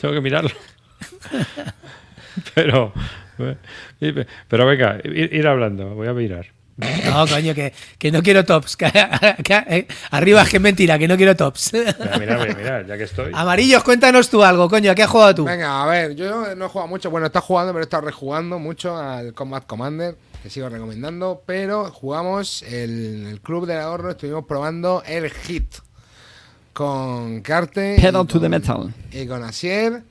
Tengo 0.00 0.12
que 0.14 0.20
mirarlo. 0.20 0.50
pero, 2.54 2.92
pero 4.48 4.66
venga, 4.66 4.98
ir, 5.04 5.32
ir 5.32 5.46
hablando. 5.46 5.94
Voy 5.94 6.08
a 6.08 6.12
mirar. 6.12 6.46
No, 7.04 7.26
coño, 7.26 7.54
que, 7.54 7.72
que 7.98 8.10
no 8.10 8.22
quiero 8.22 8.44
tops. 8.46 8.76
que- 8.76 8.90
que- 9.44 9.64
eh, 9.68 9.86
arriba, 10.10 10.44
que 10.46 10.56
es 10.56 10.62
mentira, 10.62 10.98
que 10.98 11.06
no 11.06 11.16
quiero 11.16 11.36
tops. 11.36 11.72
Mira, 11.74 11.94
mira, 12.18 12.38
mira, 12.56 12.86
ya 12.86 12.96
que 12.96 13.04
estoy. 13.04 13.30
Amarillos, 13.34 13.84
cuéntanos 13.84 14.30
tú 14.30 14.42
algo, 14.42 14.68
coño. 14.70 14.90
¿A 14.90 14.94
qué 14.94 15.02
has 15.02 15.10
jugado 15.10 15.34
tú? 15.34 15.44
Venga, 15.44 15.82
a 15.82 15.86
ver, 15.86 16.14
yo 16.16 16.54
no 16.56 16.64
he 16.64 16.68
jugado 16.68 16.88
mucho. 16.88 17.10
Bueno, 17.10 17.26
he 17.26 17.28
estado 17.28 17.44
jugando, 17.44 17.72
pero 17.72 17.82
he 17.82 17.84
estado 17.84 18.04
rejugando 18.06 18.58
mucho 18.58 18.96
al 18.96 19.34
Combat 19.34 19.66
Commander, 19.66 20.16
que 20.42 20.48
sigo 20.48 20.68
recomendando. 20.70 21.42
Pero 21.46 21.90
jugamos 21.92 22.62
el, 22.62 23.26
el 23.30 23.40
Club 23.42 23.66
del 23.66 23.78
Ahorro, 23.78 24.12
estuvimos 24.12 24.46
probando 24.46 25.02
el 25.06 25.30
Hit 25.30 25.74
con 26.72 27.42
Carte. 27.42 27.96
y 27.98 28.00
Pedal 28.00 28.26
to 28.26 28.32
con- 28.34 28.40
the 28.42 28.48
metal. 28.48 28.94
Y 29.12 29.26
con 29.26 29.42
Asier. 29.44 30.02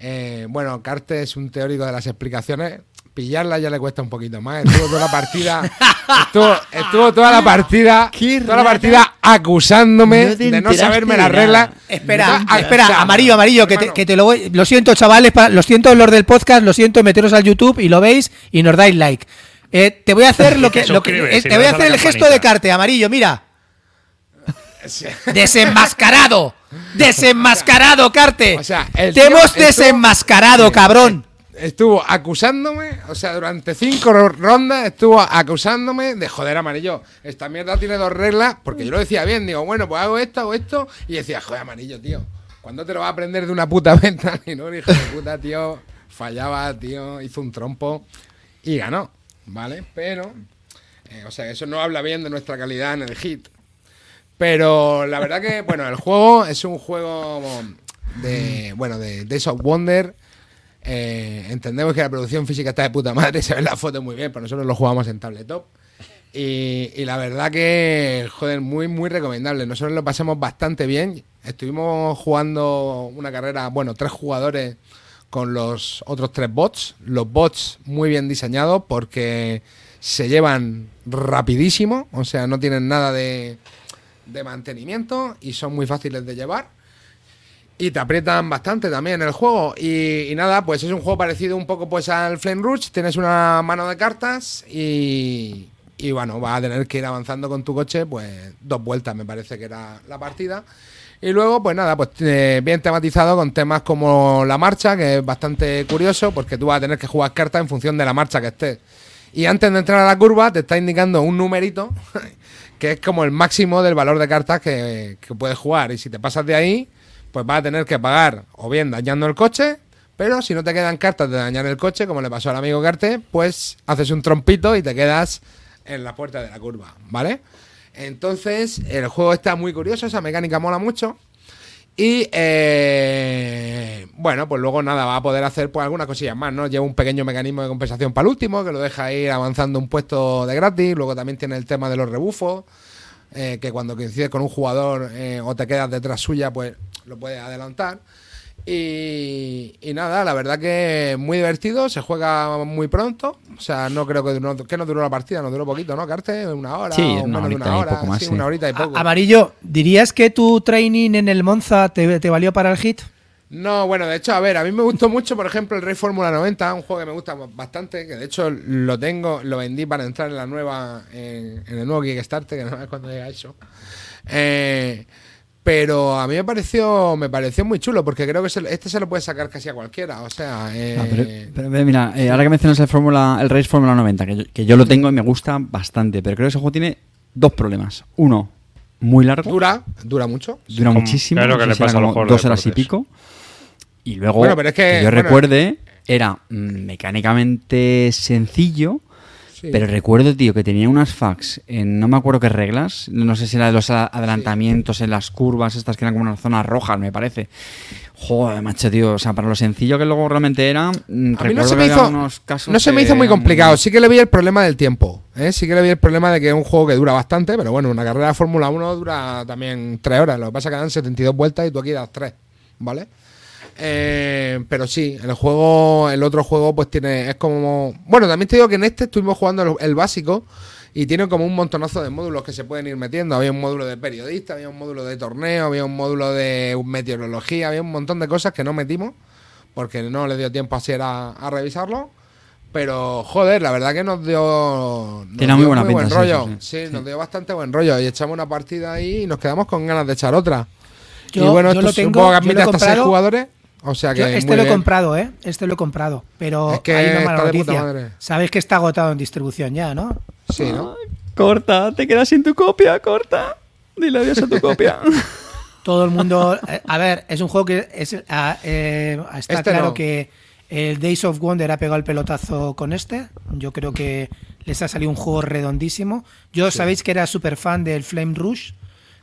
Eh, 0.00 0.46
bueno, 0.48 0.82
Carte 0.82 1.22
es 1.22 1.36
un 1.36 1.50
teórico 1.50 1.84
de 1.84 1.92
las 1.92 2.06
explicaciones. 2.06 2.80
Pillarla 3.12 3.58
ya 3.58 3.68
le 3.70 3.78
cuesta 3.78 4.00
un 4.02 4.08
poquito 4.08 4.40
más. 4.40 4.64
Estuvo 4.64 4.86
toda 4.86 5.00
la 5.00 5.10
partida. 5.10 5.62
Estuvo, 6.26 6.54
estuvo 6.72 7.12
toda 7.12 7.30
la 7.30 7.42
partida. 7.44 8.10
Toda 8.44 8.56
la 8.56 8.64
partida 8.64 9.14
acusándome 9.20 10.24
No 10.26 10.36
de 10.36 10.60
no 10.60 10.72
saberme 10.74 11.16
las 11.16 11.30
reglas. 11.30 11.70
Espera, 11.88 12.44
Ah, 12.48 12.60
espera, 12.60 12.84
o 12.84 12.86
sea, 12.88 13.00
amarillo, 13.02 13.34
amarillo, 13.34 13.66
que 13.66 13.74
te, 13.76 13.84
hermano, 13.84 13.94
que 13.94 14.06
te 14.06 14.16
lo 14.16 14.24
voy. 14.24 14.50
Lo 14.50 14.64
siento, 14.64 14.94
chavales, 14.94 15.30
pa- 15.32 15.48
lo 15.48 15.62
siento 15.62 15.94
los 15.94 16.10
del 16.10 16.24
podcast, 16.24 16.62
lo 16.64 16.72
siento, 16.72 17.02
meteros 17.04 17.32
al 17.32 17.44
YouTube 17.44 17.78
y 17.80 17.88
lo 17.88 18.00
veis 18.00 18.30
y 18.50 18.62
nos 18.62 18.76
dais 18.76 18.94
like. 18.96 19.26
Eh, 19.70 19.90
te 20.04 20.14
voy 20.14 20.24
a 20.24 20.30
hacer 20.30 20.58
lo 20.60 20.70
que, 20.72 20.80
lo 20.86 21.02
que- 21.02 21.10
Suscribes 21.18 21.44
eh, 21.44 21.48
te 21.48 21.56
voy 21.56 21.66
a 21.66 21.70
hacer 21.70 21.86
el 21.92 21.98
gesto 21.98 22.28
de 22.30 22.40
carte, 22.40 22.72
amarillo, 22.72 23.08
mira. 23.08 23.42
Desenmascarado. 25.32 26.54
Desenmascarado, 26.94 28.12
Carte. 28.12 28.56
O 28.58 28.64
sea, 28.64 28.88
el 28.94 29.14
te 29.14 29.20
tío 29.20 29.30
hemos 29.30 29.44
estuvo- 29.46 29.64
desenmascarado, 29.64 30.70
cabrón. 30.72 31.26
Estuvo 31.56 32.02
acusándome, 32.06 33.00
o 33.08 33.14
sea, 33.14 33.34
durante 33.34 33.74
cinco 33.74 34.12
ro- 34.14 34.28
rondas 34.30 34.86
estuvo 34.86 35.20
acusándome 35.20 36.14
de 36.14 36.26
joder 36.28 36.56
amarillo. 36.56 37.02
Esta 37.22 37.48
mierda 37.50 37.76
tiene 37.76 37.96
dos 37.96 38.10
reglas, 38.12 38.56
porque 38.62 38.84
yo 38.86 38.92
lo 38.92 38.98
decía 38.98 39.24
bien, 39.26 39.46
digo, 39.46 39.64
bueno, 39.66 39.86
pues 39.86 40.00
hago 40.00 40.16
esto, 40.18 40.40
hago 40.40 40.54
esto, 40.54 40.88
y 41.06 41.14
decía, 41.14 41.40
joder 41.42 41.60
amarillo, 41.60 42.00
tío, 42.00 42.24
¿cuándo 42.62 42.86
te 42.86 42.94
lo 42.94 43.00
vas 43.00 43.08
a 43.08 43.10
aprender 43.10 43.44
de 43.44 43.52
una 43.52 43.68
puta 43.68 43.94
venta? 44.02 44.40
Y 44.46 44.54
no, 44.54 44.72
hijo 44.74 44.90
de 44.90 44.98
puta, 45.12 45.36
tío, 45.36 45.78
fallaba, 46.08 46.72
tío, 46.78 47.20
hizo 47.20 47.42
un 47.42 47.52
trompo 47.52 48.06
y 48.62 48.78
ganó, 48.78 49.10
¿vale? 49.46 49.84
Pero, 49.94 50.32
eh, 51.10 51.24
o 51.26 51.30
sea, 51.30 51.50
eso 51.50 51.66
no 51.66 51.80
habla 51.80 52.00
bien 52.00 52.22
de 52.24 52.30
nuestra 52.30 52.56
calidad 52.56 52.94
en 52.94 53.02
el 53.02 53.16
hit. 53.16 53.48
Pero 54.40 55.04
la 55.04 55.20
verdad 55.20 55.42
que, 55.42 55.60
bueno, 55.60 55.86
el 55.86 55.96
juego 55.96 56.46
es 56.46 56.64
un 56.64 56.78
juego 56.78 57.42
de, 58.22 58.72
bueno, 58.74 58.98
de 58.98 59.26
Days 59.26 59.46
of 59.46 59.60
Wonder. 59.60 60.16
Eh, 60.80 61.46
entendemos 61.50 61.92
que 61.92 62.00
la 62.00 62.08
producción 62.08 62.46
física 62.46 62.70
está 62.70 62.84
de 62.84 62.88
puta 62.88 63.12
madre, 63.12 63.42
se 63.42 63.54
ven 63.54 63.64
las 63.64 63.78
fotos 63.78 64.02
muy 64.02 64.16
bien, 64.16 64.32
pero 64.32 64.40
nosotros 64.40 64.66
lo 64.66 64.74
jugamos 64.74 65.08
en 65.08 65.20
tabletop. 65.20 65.66
Y, 66.32 66.90
y 66.96 67.04
la 67.04 67.18
verdad 67.18 67.52
que, 67.52 68.30
joder, 68.32 68.62
muy, 68.62 68.88
muy 68.88 69.10
recomendable. 69.10 69.66
Nosotros 69.66 69.92
lo 69.92 70.04
pasamos 70.04 70.40
bastante 70.40 70.86
bien. 70.86 71.22
Estuvimos 71.44 72.16
jugando 72.16 73.12
una 73.14 73.30
carrera, 73.30 73.68
bueno, 73.68 73.92
tres 73.92 74.10
jugadores 74.10 74.78
con 75.28 75.52
los 75.52 76.02
otros 76.06 76.32
tres 76.32 76.50
bots. 76.50 76.94
Los 77.04 77.30
bots 77.30 77.78
muy 77.84 78.08
bien 78.08 78.26
diseñados 78.26 78.84
porque 78.88 79.60
se 80.00 80.30
llevan 80.30 80.88
rapidísimo, 81.04 82.08
o 82.12 82.24
sea, 82.24 82.46
no 82.46 82.58
tienen 82.58 82.88
nada 82.88 83.12
de, 83.12 83.58
de 84.32 84.44
mantenimiento 84.44 85.36
y 85.40 85.52
son 85.52 85.74
muy 85.74 85.86
fáciles 85.86 86.24
de 86.24 86.34
llevar. 86.34 86.68
Y 87.78 87.90
te 87.90 87.98
aprietan 87.98 88.50
bastante 88.50 88.90
también 88.90 89.22
el 89.22 89.32
juego. 89.32 89.74
Y, 89.76 90.32
nada, 90.36 90.64
pues 90.66 90.82
es 90.82 90.92
un 90.92 91.00
juego 91.00 91.16
parecido 91.16 91.56
un 91.56 91.66
poco 91.66 91.88
pues 91.88 92.10
al 92.10 92.38
Flame 92.38 92.62
Rouge. 92.62 92.90
Tienes 92.92 93.16
una 93.16 93.62
mano 93.62 93.88
de 93.88 93.96
cartas 93.96 94.64
y, 94.68 95.68
y 95.96 96.12
bueno, 96.12 96.38
vas 96.40 96.58
a 96.58 96.60
tener 96.60 96.86
que 96.86 96.98
ir 96.98 97.06
avanzando 97.06 97.48
con 97.48 97.64
tu 97.64 97.74
coche, 97.74 98.04
pues 98.04 98.52
dos 98.60 98.84
vueltas 98.84 99.16
me 99.16 99.24
parece 99.24 99.58
que 99.58 99.64
era 99.64 99.98
la 100.08 100.18
partida. 100.18 100.62
Y 101.22 101.32
luego, 101.32 101.62
pues 101.62 101.76
nada, 101.76 101.96
pues 101.96 102.10
eh, 102.20 102.60
bien 102.64 102.80
tematizado 102.80 103.36
con 103.36 103.52
temas 103.52 103.82
como 103.82 104.44
la 104.46 104.56
marcha, 104.56 104.96
que 104.96 105.18
es 105.18 105.24
bastante 105.24 105.84
curioso, 105.86 106.32
porque 106.32 106.56
tú 106.56 106.66
vas 106.66 106.78
a 106.78 106.80
tener 106.80 106.98
que 106.98 107.06
jugar 107.06 107.34
cartas 107.34 107.60
en 107.60 107.68
función 107.68 107.98
de 107.98 108.04
la 108.06 108.14
marcha 108.14 108.40
que 108.40 108.46
estés. 108.46 108.78
Y 109.32 109.44
antes 109.44 109.70
de 109.70 109.78
entrar 109.78 110.00
a 110.00 110.06
la 110.06 110.18
curva, 110.18 110.50
te 110.50 110.60
está 110.60 110.78
indicando 110.78 111.20
un 111.20 111.36
numerito, 111.36 111.90
que 112.80 112.92
es 112.92 113.00
como 113.00 113.22
el 113.22 113.30
máximo 113.30 113.82
del 113.82 113.94
valor 113.94 114.18
de 114.18 114.26
cartas 114.26 114.60
que, 114.60 115.18
que 115.20 115.34
puedes 115.36 115.56
jugar. 115.56 115.92
Y 115.92 115.98
si 115.98 116.10
te 116.10 116.18
pasas 116.18 116.44
de 116.44 116.56
ahí, 116.56 116.88
pues 117.30 117.46
vas 117.46 117.60
a 117.60 117.62
tener 117.62 117.84
que 117.84 117.98
pagar 117.98 118.46
o 118.52 118.68
bien 118.68 118.90
dañando 118.90 119.26
el 119.26 119.36
coche, 119.36 119.78
pero 120.16 120.42
si 120.42 120.54
no 120.54 120.64
te 120.64 120.74
quedan 120.74 120.96
cartas 120.96 121.30
de 121.30 121.36
dañar 121.36 121.66
el 121.66 121.76
coche, 121.76 122.06
como 122.06 122.20
le 122.20 122.28
pasó 122.28 122.50
al 122.50 122.56
amigo 122.56 122.82
Carte, 122.82 123.20
pues 123.30 123.78
haces 123.86 124.10
un 124.10 124.22
trompito 124.22 124.74
y 124.74 124.82
te 124.82 124.94
quedas 124.94 125.40
en 125.84 126.04
la 126.04 126.14
puerta 126.14 126.42
de 126.42 126.50
la 126.50 126.58
curva, 126.58 126.94
¿vale? 127.08 127.40
Entonces, 127.94 128.80
el 128.88 129.08
juego 129.08 129.32
está 129.32 129.56
muy 129.56 129.72
curioso, 129.72 130.06
esa 130.06 130.20
mecánica 130.20 130.58
mola 130.58 130.78
mucho. 130.78 131.18
Y 132.02 132.26
eh, 132.32 134.06
bueno, 134.14 134.48
pues 134.48 134.58
luego 134.62 134.82
nada, 134.82 135.04
va 135.04 135.16
a 135.16 135.22
poder 135.22 135.44
hacer 135.44 135.70
pues 135.70 135.84
algunas 135.84 136.06
cosillas 136.06 136.34
más, 136.34 136.50
¿no? 136.50 136.66
Lleva 136.66 136.82
un 136.82 136.94
pequeño 136.94 137.26
mecanismo 137.26 137.60
de 137.60 137.68
compensación 137.68 138.14
para 138.14 138.24
el 138.24 138.30
último, 138.30 138.64
que 138.64 138.72
lo 138.72 138.80
deja 138.80 139.12
ir 139.12 139.30
avanzando 139.30 139.78
un 139.78 139.86
puesto 139.86 140.46
de 140.46 140.54
gratis. 140.54 140.96
Luego 140.96 141.14
también 141.14 141.36
tiene 141.36 141.58
el 141.58 141.66
tema 141.66 141.90
de 141.90 141.96
los 141.98 142.08
rebufos, 142.08 142.64
eh, 143.32 143.58
que 143.60 143.70
cuando 143.70 143.96
coincides 143.96 144.30
con 144.30 144.40
un 144.40 144.48
jugador 144.48 145.10
eh, 145.12 145.42
o 145.44 145.54
te 145.54 145.66
quedas 145.66 145.90
detrás 145.90 146.22
suya, 146.22 146.50
pues 146.50 146.74
lo 147.04 147.18
puedes 147.18 147.38
adelantar. 147.38 148.00
Y, 148.66 149.74
y 149.80 149.94
nada, 149.94 150.24
la 150.24 150.32
verdad 150.34 150.58
que 150.58 151.16
muy 151.18 151.38
divertido, 151.38 151.88
se 151.88 152.00
juega 152.00 152.62
muy 152.64 152.88
pronto. 152.88 153.38
O 153.56 153.60
sea, 153.60 153.88
no 153.88 154.06
creo 154.06 154.22
que, 154.24 154.38
no, 154.40 154.56
que 154.56 154.76
no 154.76 154.86
duró 154.86 155.00
la 155.00 155.10
partida, 155.10 155.42
no 155.42 155.50
duró 155.50 155.66
poquito, 155.66 155.96
¿no? 155.96 156.06
Carte, 156.06 156.46
una 156.46 156.76
hora, 156.78 156.94
Sí, 156.94 157.02
o 157.02 157.24
una 157.24 157.40
menos 157.40 157.48
de 157.50 157.54
una 157.56 157.66
y 157.66 157.80
hora, 157.80 157.90
poco 157.94 158.06
más, 158.06 158.18
sí, 158.20 158.26
sí. 158.26 158.32
una 158.34 158.46
horita 158.46 158.68
y 158.68 158.72
poco. 158.72 158.96
A- 158.96 159.00
Amarillo, 159.00 159.52
¿dirías 159.60 160.12
que 160.12 160.30
tu 160.30 160.60
training 160.60 161.14
en 161.14 161.28
el 161.28 161.42
Monza 161.42 161.88
te, 161.88 162.20
te 162.20 162.30
valió 162.30 162.52
para 162.52 162.70
el 162.70 162.76
hit? 162.76 163.00
No, 163.48 163.88
bueno, 163.88 164.06
de 164.06 164.14
hecho, 164.16 164.32
a 164.32 164.38
ver, 164.38 164.56
a 164.56 164.62
mí 164.62 164.70
me 164.70 164.84
gustó 164.84 165.08
mucho, 165.08 165.34
por 165.34 165.44
ejemplo, 165.44 165.76
el 165.76 165.82
Rey 165.82 165.96
Fórmula 165.96 166.30
90, 166.30 166.72
un 166.72 166.82
juego 166.82 167.00
que 167.00 167.06
me 167.06 167.12
gusta 167.12 167.34
bastante, 167.34 168.06
que 168.06 168.14
de 168.14 168.26
hecho 168.26 168.48
lo 168.48 168.96
tengo, 168.96 169.40
lo 169.42 169.56
vendí 169.56 169.86
para 169.86 170.04
entrar 170.04 170.28
en 170.28 170.36
la 170.36 170.46
nueva, 170.46 171.02
en, 171.12 171.64
en 171.66 171.78
el 171.78 171.84
nuevo 171.86 172.00
Kickstarter, 172.02 172.58
que 172.60 172.64
no 172.70 172.80
sé 172.80 172.86
cuándo 172.86 173.08
llega 173.08 173.28
eso. 173.28 173.56
Eh, 174.28 175.04
pero 175.62 176.18
a 176.18 176.26
mí 176.26 176.34
me 176.34 176.44
pareció, 176.44 177.16
me 177.16 177.28
pareció 177.28 177.64
muy 177.64 177.78
chulo, 177.78 178.04
porque 178.04 178.26
creo 178.26 178.42
que 178.42 178.48
se- 178.50 178.72
este 178.72 178.88
se 178.88 178.98
lo 178.98 179.08
puede 179.08 179.20
sacar 179.20 179.48
casi 179.50 179.68
a 179.68 179.74
cualquiera, 179.74 180.22
o 180.22 180.30
sea, 180.30 180.70
eh, 180.74 180.96
Ah, 180.98 181.06
pero, 181.10 181.24
pero, 181.54 181.70
pero 181.70 181.84
mira, 181.84 182.12
eh, 182.16 182.30
ahora 182.30 182.44
que 182.44 182.48
mencionas 182.48 182.80
el, 182.80 182.88
Fórmula, 182.88 183.38
el 183.40 183.50
Race 183.50 183.68
Fórmula 183.68 183.94
90, 183.94 184.26
que 184.26 184.36
yo, 184.36 184.44
que 184.52 184.64
yo 184.66 184.76
lo 184.76 184.86
tengo 184.86 185.08
y 185.08 185.12
me 185.12 185.20
gusta 185.20 185.58
bastante, 185.60 186.22
pero 186.22 186.34
creo 186.36 186.46
que 186.46 186.48
ese 186.48 186.58
juego 186.58 186.72
tiene 186.72 186.98
dos 187.34 187.52
problemas. 187.52 188.04
Uno, 188.16 188.48
muy 189.00 189.24
largo, 189.24 189.50
dura, 189.50 189.82
dura, 190.04 190.26
mucho. 190.26 190.60
dura 190.68 190.90
Como- 190.90 191.00
muchísimo, 191.00 191.40
no 191.46 191.56
que 191.56 191.62
sé 191.64 191.68
le 191.68 191.74
si 191.74 191.82
pasa 191.82 191.98
a 191.98 192.00
los 192.00 192.14
dos 192.14 192.44
horas 192.44 192.66
y 192.66 192.72
pico. 192.72 193.06
Y 194.04 194.14
luego, 194.16 194.38
Bueno, 194.38 194.56
pero 194.56 194.70
es 194.70 194.74
que, 194.74 195.00
yo 195.02 195.10
bueno, 195.10 195.22
recuerde, 195.22 195.78
era 196.06 196.38
mm, 196.48 196.86
mecánicamente 196.86 198.10
sencillo, 198.12 199.00
Sí. 199.60 199.68
pero 199.70 199.86
recuerdo, 199.86 200.34
tío, 200.34 200.54
que 200.54 200.64
tenía 200.64 200.88
unas 200.88 201.12
fax 201.12 201.60
en 201.66 202.00
no 202.00 202.08
me 202.08 202.16
acuerdo 202.16 202.40
qué 202.40 202.48
reglas, 202.48 203.08
no 203.10 203.36
sé 203.36 203.46
si 203.46 203.56
era 203.56 203.66
de 203.66 203.72
los 203.72 203.90
adelantamientos 203.90 205.00
en 205.00 205.10
las 205.10 205.30
curvas, 205.30 205.76
estas 205.76 205.96
que 205.96 206.04
eran 206.04 206.14
como 206.14 206.22
unas 206.22 206.40
zonas 206.40 206.64
rojas, 206.64 206.98
me 206.98 207.12
parece. 207.12 207.48
Joder, 208.14 208.60
macho, 208.62 208.90
tío, 208.90 209.14
o 209.14 209.18
sea, 209.18 209.32
para 209.32 209.48
lo 209.48 209.54
sencillo 209.54 209.98
que 209.98 210.04
luego 210.04 210.28
realmente 210.28 210.68
era, 210.68 210.90
mm, 210.90 211.34
A 211.38 211.44
mí 211.44 211.54
no 211.54 211.64
se 211.64 211.70
que 211.70 211.76
me 211.76 211.86
hizo, 211.86 212.08
unos 212.08 212.40
casos 212.40 212.72
no 212.72 212.78
se 212.78 212.92
me 212.92 213.02
hizo 213.02 213.16
muy 213.16 213.28
complicado. 213.28 213.76
Sí 213.76 213.90
que 213.90 214.00
le 214.00 214.08
vi 214.08 214.18
el 214.18 214.28
problema 214.28 214.62
del 214.62 214.76
tiempo. 214.76 215.22
¿eh? 215.36 215.52
Sí 215.52 215.66
que 215.66 215.74
le 215.74 215.82
vi 215.82 215.88
el 215.88 215.96
problema 215.96 216.30
de 216.30 216.40
que 216.40 216.48
es 216.48 216.54
un 216.54 216.64
juego 216.64 216.86
que 216.86 216.94
dura 216.94 217.12
bastante, 217.12 217.56
pero 217.56 217.72
bueno, 217.72 217.90
una 217.90 218.04
carrera 218.04 218.28
de 218.28 218.34
Fórmula 218.34 218.68
1 218.68 218.96
dura 218.96 219.44
también 219.46 219.98
3 220.02 220.20
horas. 220.20 220.38
Lo 220.38 220.46
que 220.46 220.52
pasa 220.52 220.68
es 220.68 220.74
que 220.74 220.80
dan 220.80 220.90
72 220.90 221.34
vueltas 221.34 221.66
y 221.66 221.70
tú 221.70 221.78
aquí 221.78 221.92
das 221.92 222.10
3, 222.12 222.32
¿vale? 222.78 223.06
Eh, 223.82 224.64
pero 224.68 224.86
sí, 224.86 225.16
el 225.22 225.32
juego, 225.34 226.10
el 226.10 226.22
otro 226.22 226.44
juego, 226.44 226.74
pues 226.74 226.90
tiene, 226.90 227.30
es 227.30 227.34
como. 227.36 227.94
Bueno, 228.06 228.28
también 228.28 228.48
te 228.48 228.56
digo 228.56 228.68
que 228.68 228.74
en 228.76 228.84
este 228.84 229.04
estuvimos 229.04 229.38
jugando 229.38 229.62
el, 229.62 229.74
el 229.80 229.94
básico 229.94 230.44
y 230.92 231.06
tiene 231.06 231.28
como 231.28 231.44
un 231.46 231.54
montonazo 231.54 232.02
de 232.02 232.10
módulos 232.10 232.42
que 232.42 232.52
se 232.52 232.64
pueden 232.64 232.86
ir 232.86 232.96
metiendo. 232.96 233.34
Había 233.36 233.50
un 233.52 233.60
módulo 233.60 233.86
de 233.86 233.96
periodista, 233.96 234.54
había 234.54 234.68
un 234.68 234.78
módulo 234.78 235.04
de 235.04 235.16
torneo, 235.16 235.66
había 235.66 235.84
un 235.84 235.96
módulo 235.96 236.32
de 236.32 236.80
meteorología, 236.84 237.68
había 237.68 237.80
un 237.82 237.90
montón 237.92 238.18
de 238.20 238.28
cosas 238.28 238.52
que 238.52 238.64
no 238.64 238.72
metimos 238.72 239.12
porque 239.74 240.02
no 240.02 240.26
le 240.26 240.36
dio 240.36 240.50
tiempo 240.52 240.76
así 240.76 240.92
a, 240.92 241.30
a 241.30 241.50
revisarlo. 241.50 242.10
Pero, 242.72 243.24
joder, 243.24 243.62
la 243.62 243.72
verdad 243.72 243.92
que 243.92 244.04
nos 244.04 244.24
dio. 244.24 245.24
nos 245.26 245.36
Tiene 245.36 245.56
muy 245.56 245.64
buena 245.66 245.82
buen 245.82 246.06
pinta, 246.06 246.08
sí, 246.08 246.14
rollo. 246.32 246.44
sí, 246.44 246.56
Sí, 246.60 246.86
sí. 246.86 246.92
nos 246.92 247.04
dio 247.04 247.18
bastante 247.18 247.52
buen 247.52 247.72
rollo. 247.72 247.98
Y 247.98 248.06
echamos 248.06 248.32
una 248.34 248.48
partida 248.48 248.92
ahí 248.92 249.22
y 249.22 249.26
nos 249.26 249.38
quedamos 249.38 249.66
con 249.66 249.86
ganas 249.88 250.06
de 250.06 250.12
echar 250.12 250.34
otra. 250.36 250.68
Yo- 251.32 251.46
y 251.46 251.48
bueno, 251.48 251.72
yo 251.72 251.80
esto 251.80 251.82
lo 251.88 251.92
tengo- 251.92 252.10
supongo 252.10 252.30
que 252.30 252.36
admite 252.36 252.62
hasta 252.62 252.78
seis 252.78 252.98
jugadores. 253.00 253.46
O 253.82 253.94
sea 253.94 254.12
que. 254.14 254.20
Yo 254.20 254.26
este 254.26 254.46
muy 254.46 254.56
lo 254.56 254.62
he 254.62 254.64
bien. 254.66 254.74
comprado, 254.76 255.16
¿eh? 255.16 255.30
Este 255.42 255.66
lo 255.66 255.74
he 255.74 255.76
comprado. 255.76 256.24
Pero 256.38 256.74
Es 256.74 256.80
que 256.80 256.94
hay 256.94 257.10
una 257.16 257.20
mala 257.24 257.44
noticia. 257.44 258.12
Sabes 258.18 258.50
que 258.50 258.58
está 258.58 258.76
agotado 258.76 259.12
en 259.12 259.18
distribución 259.18 259.74
ya, 259.74 259.94
¿no? 259.94 260.16
Sí, 260.50 260.70
¿no? 260.72 260.94
Corta, 261.34 261.92
te 261.94 262.06
quedas 262.06 262.28
sin 262.28 262.42
tu 262.42 262.54
copia, 262.54 262.98
corta. 263.00 263.56
Dile 263.96 264.18
adiós 264.18 264.42
a 264.42 264.46
tu 264.46 264.60
copia. 264.60 264.98
Todo 265.82 266.04
el 266.04 266.10
mundo. 266.10 266.58
eh, 266.68 266.82
a 266.86 266.98
ver, 266.98 267.24
es 267.28 267.40
un 267.40 267.48
juego 267.48 267.64
que 267.64 267.88
es, 267.94 268.14
ah, 268.28 268.58
eh, 268.62 269.18
está 269.38 269.54
Este 269.54 269.70
claro 269.70 269.86
no. 269.86 269.94
que 269.94 270.28
el 270.68 271.00
Days 271.00 271.24
of 271.24 271.38
Wonder 271.38 271.70
ha 271.70 271.78
pegado 271.78 271.96
el 271.96 272.04
pelotazo 272.04 272.74
con 272.74 272.92
este. 272.92 273.28
Yo 273.52 273.72
creo 273.72 273.92
que 273.92 274.28
les 274.64 274.82
ha 274.82 274.88
salido 274.88 275.10
un 275.10 275.16
juego 275.16 275.40
redondísimo. 275.40 276.24
Yo 276.52 276.70
sabéis 276.70 277.02
que 277.02 277.10
era 277.12 277.26
súper 277.26 277.56
fan 277.56 277.82
del 277.84 278.04
Flame 278.04 278.34
Rush, 278.34 278.72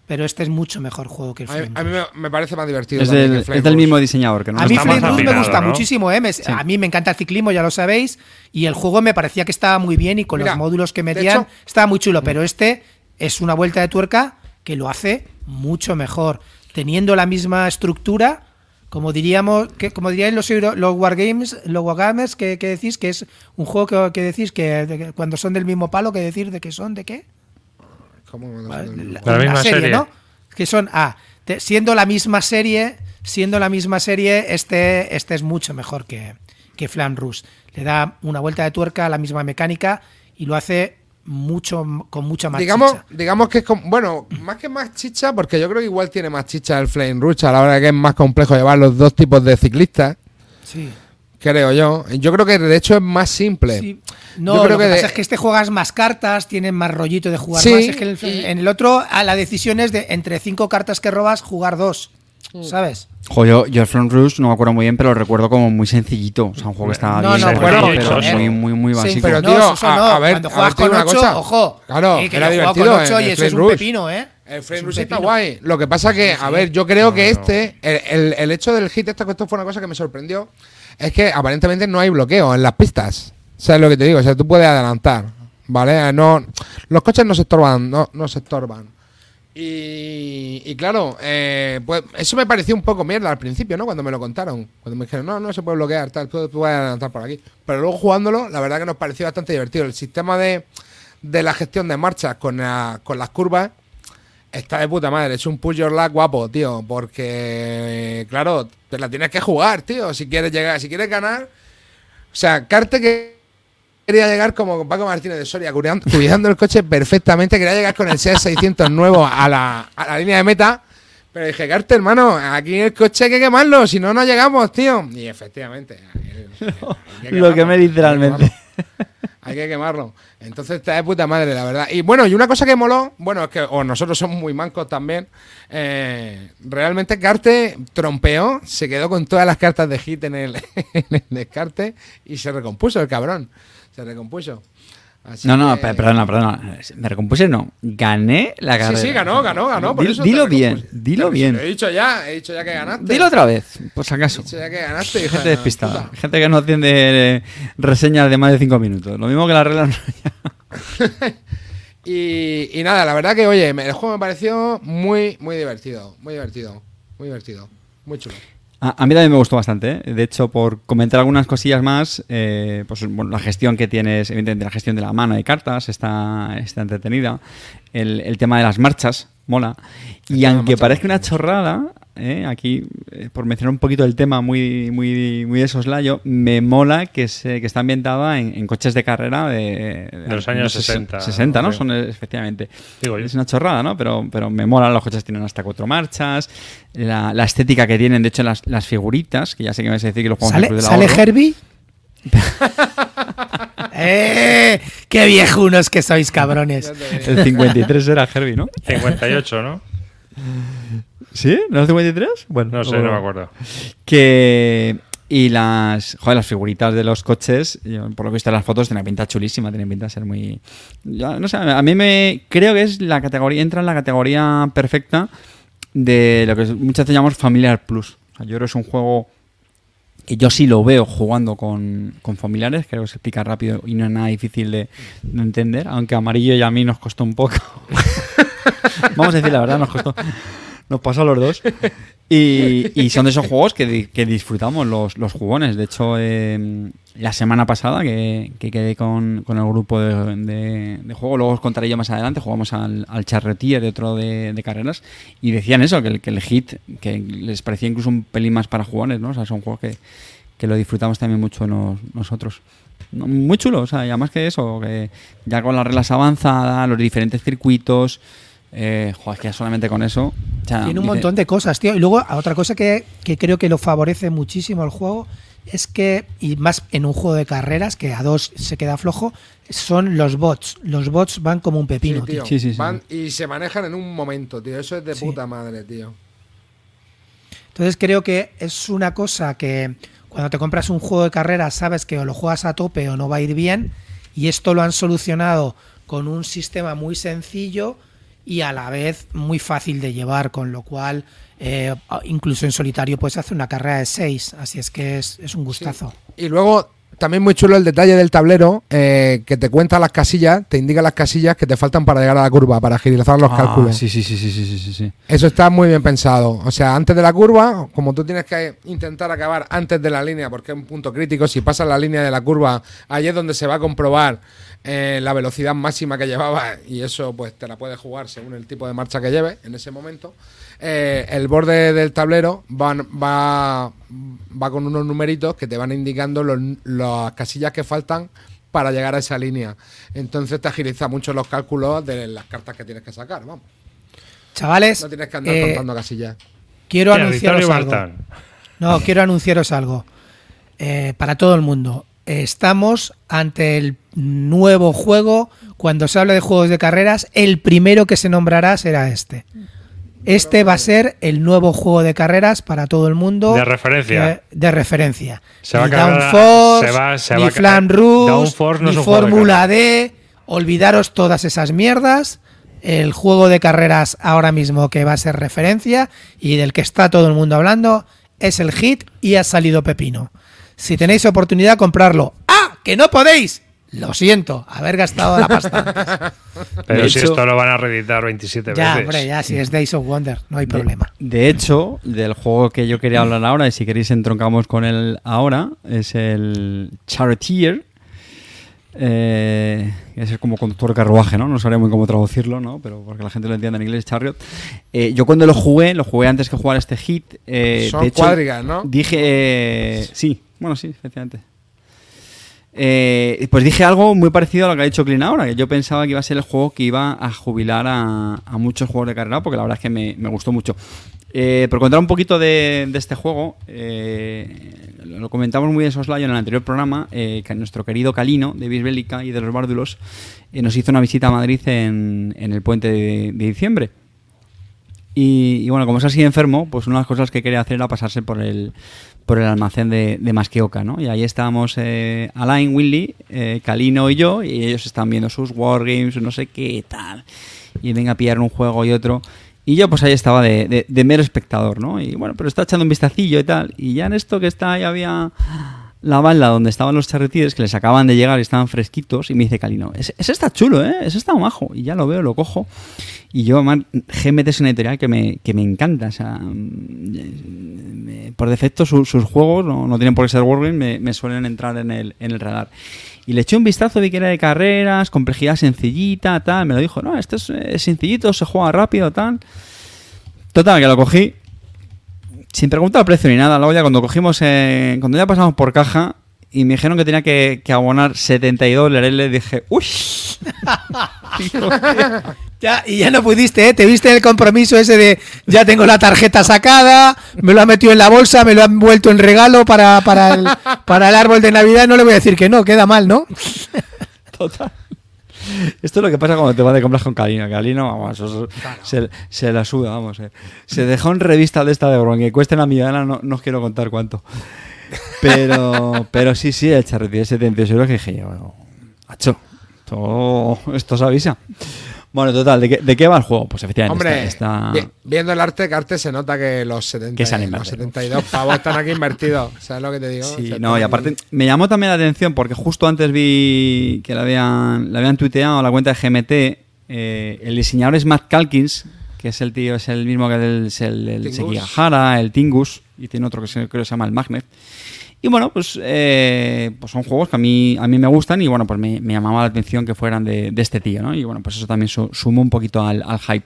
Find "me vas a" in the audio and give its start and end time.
199.89-200.07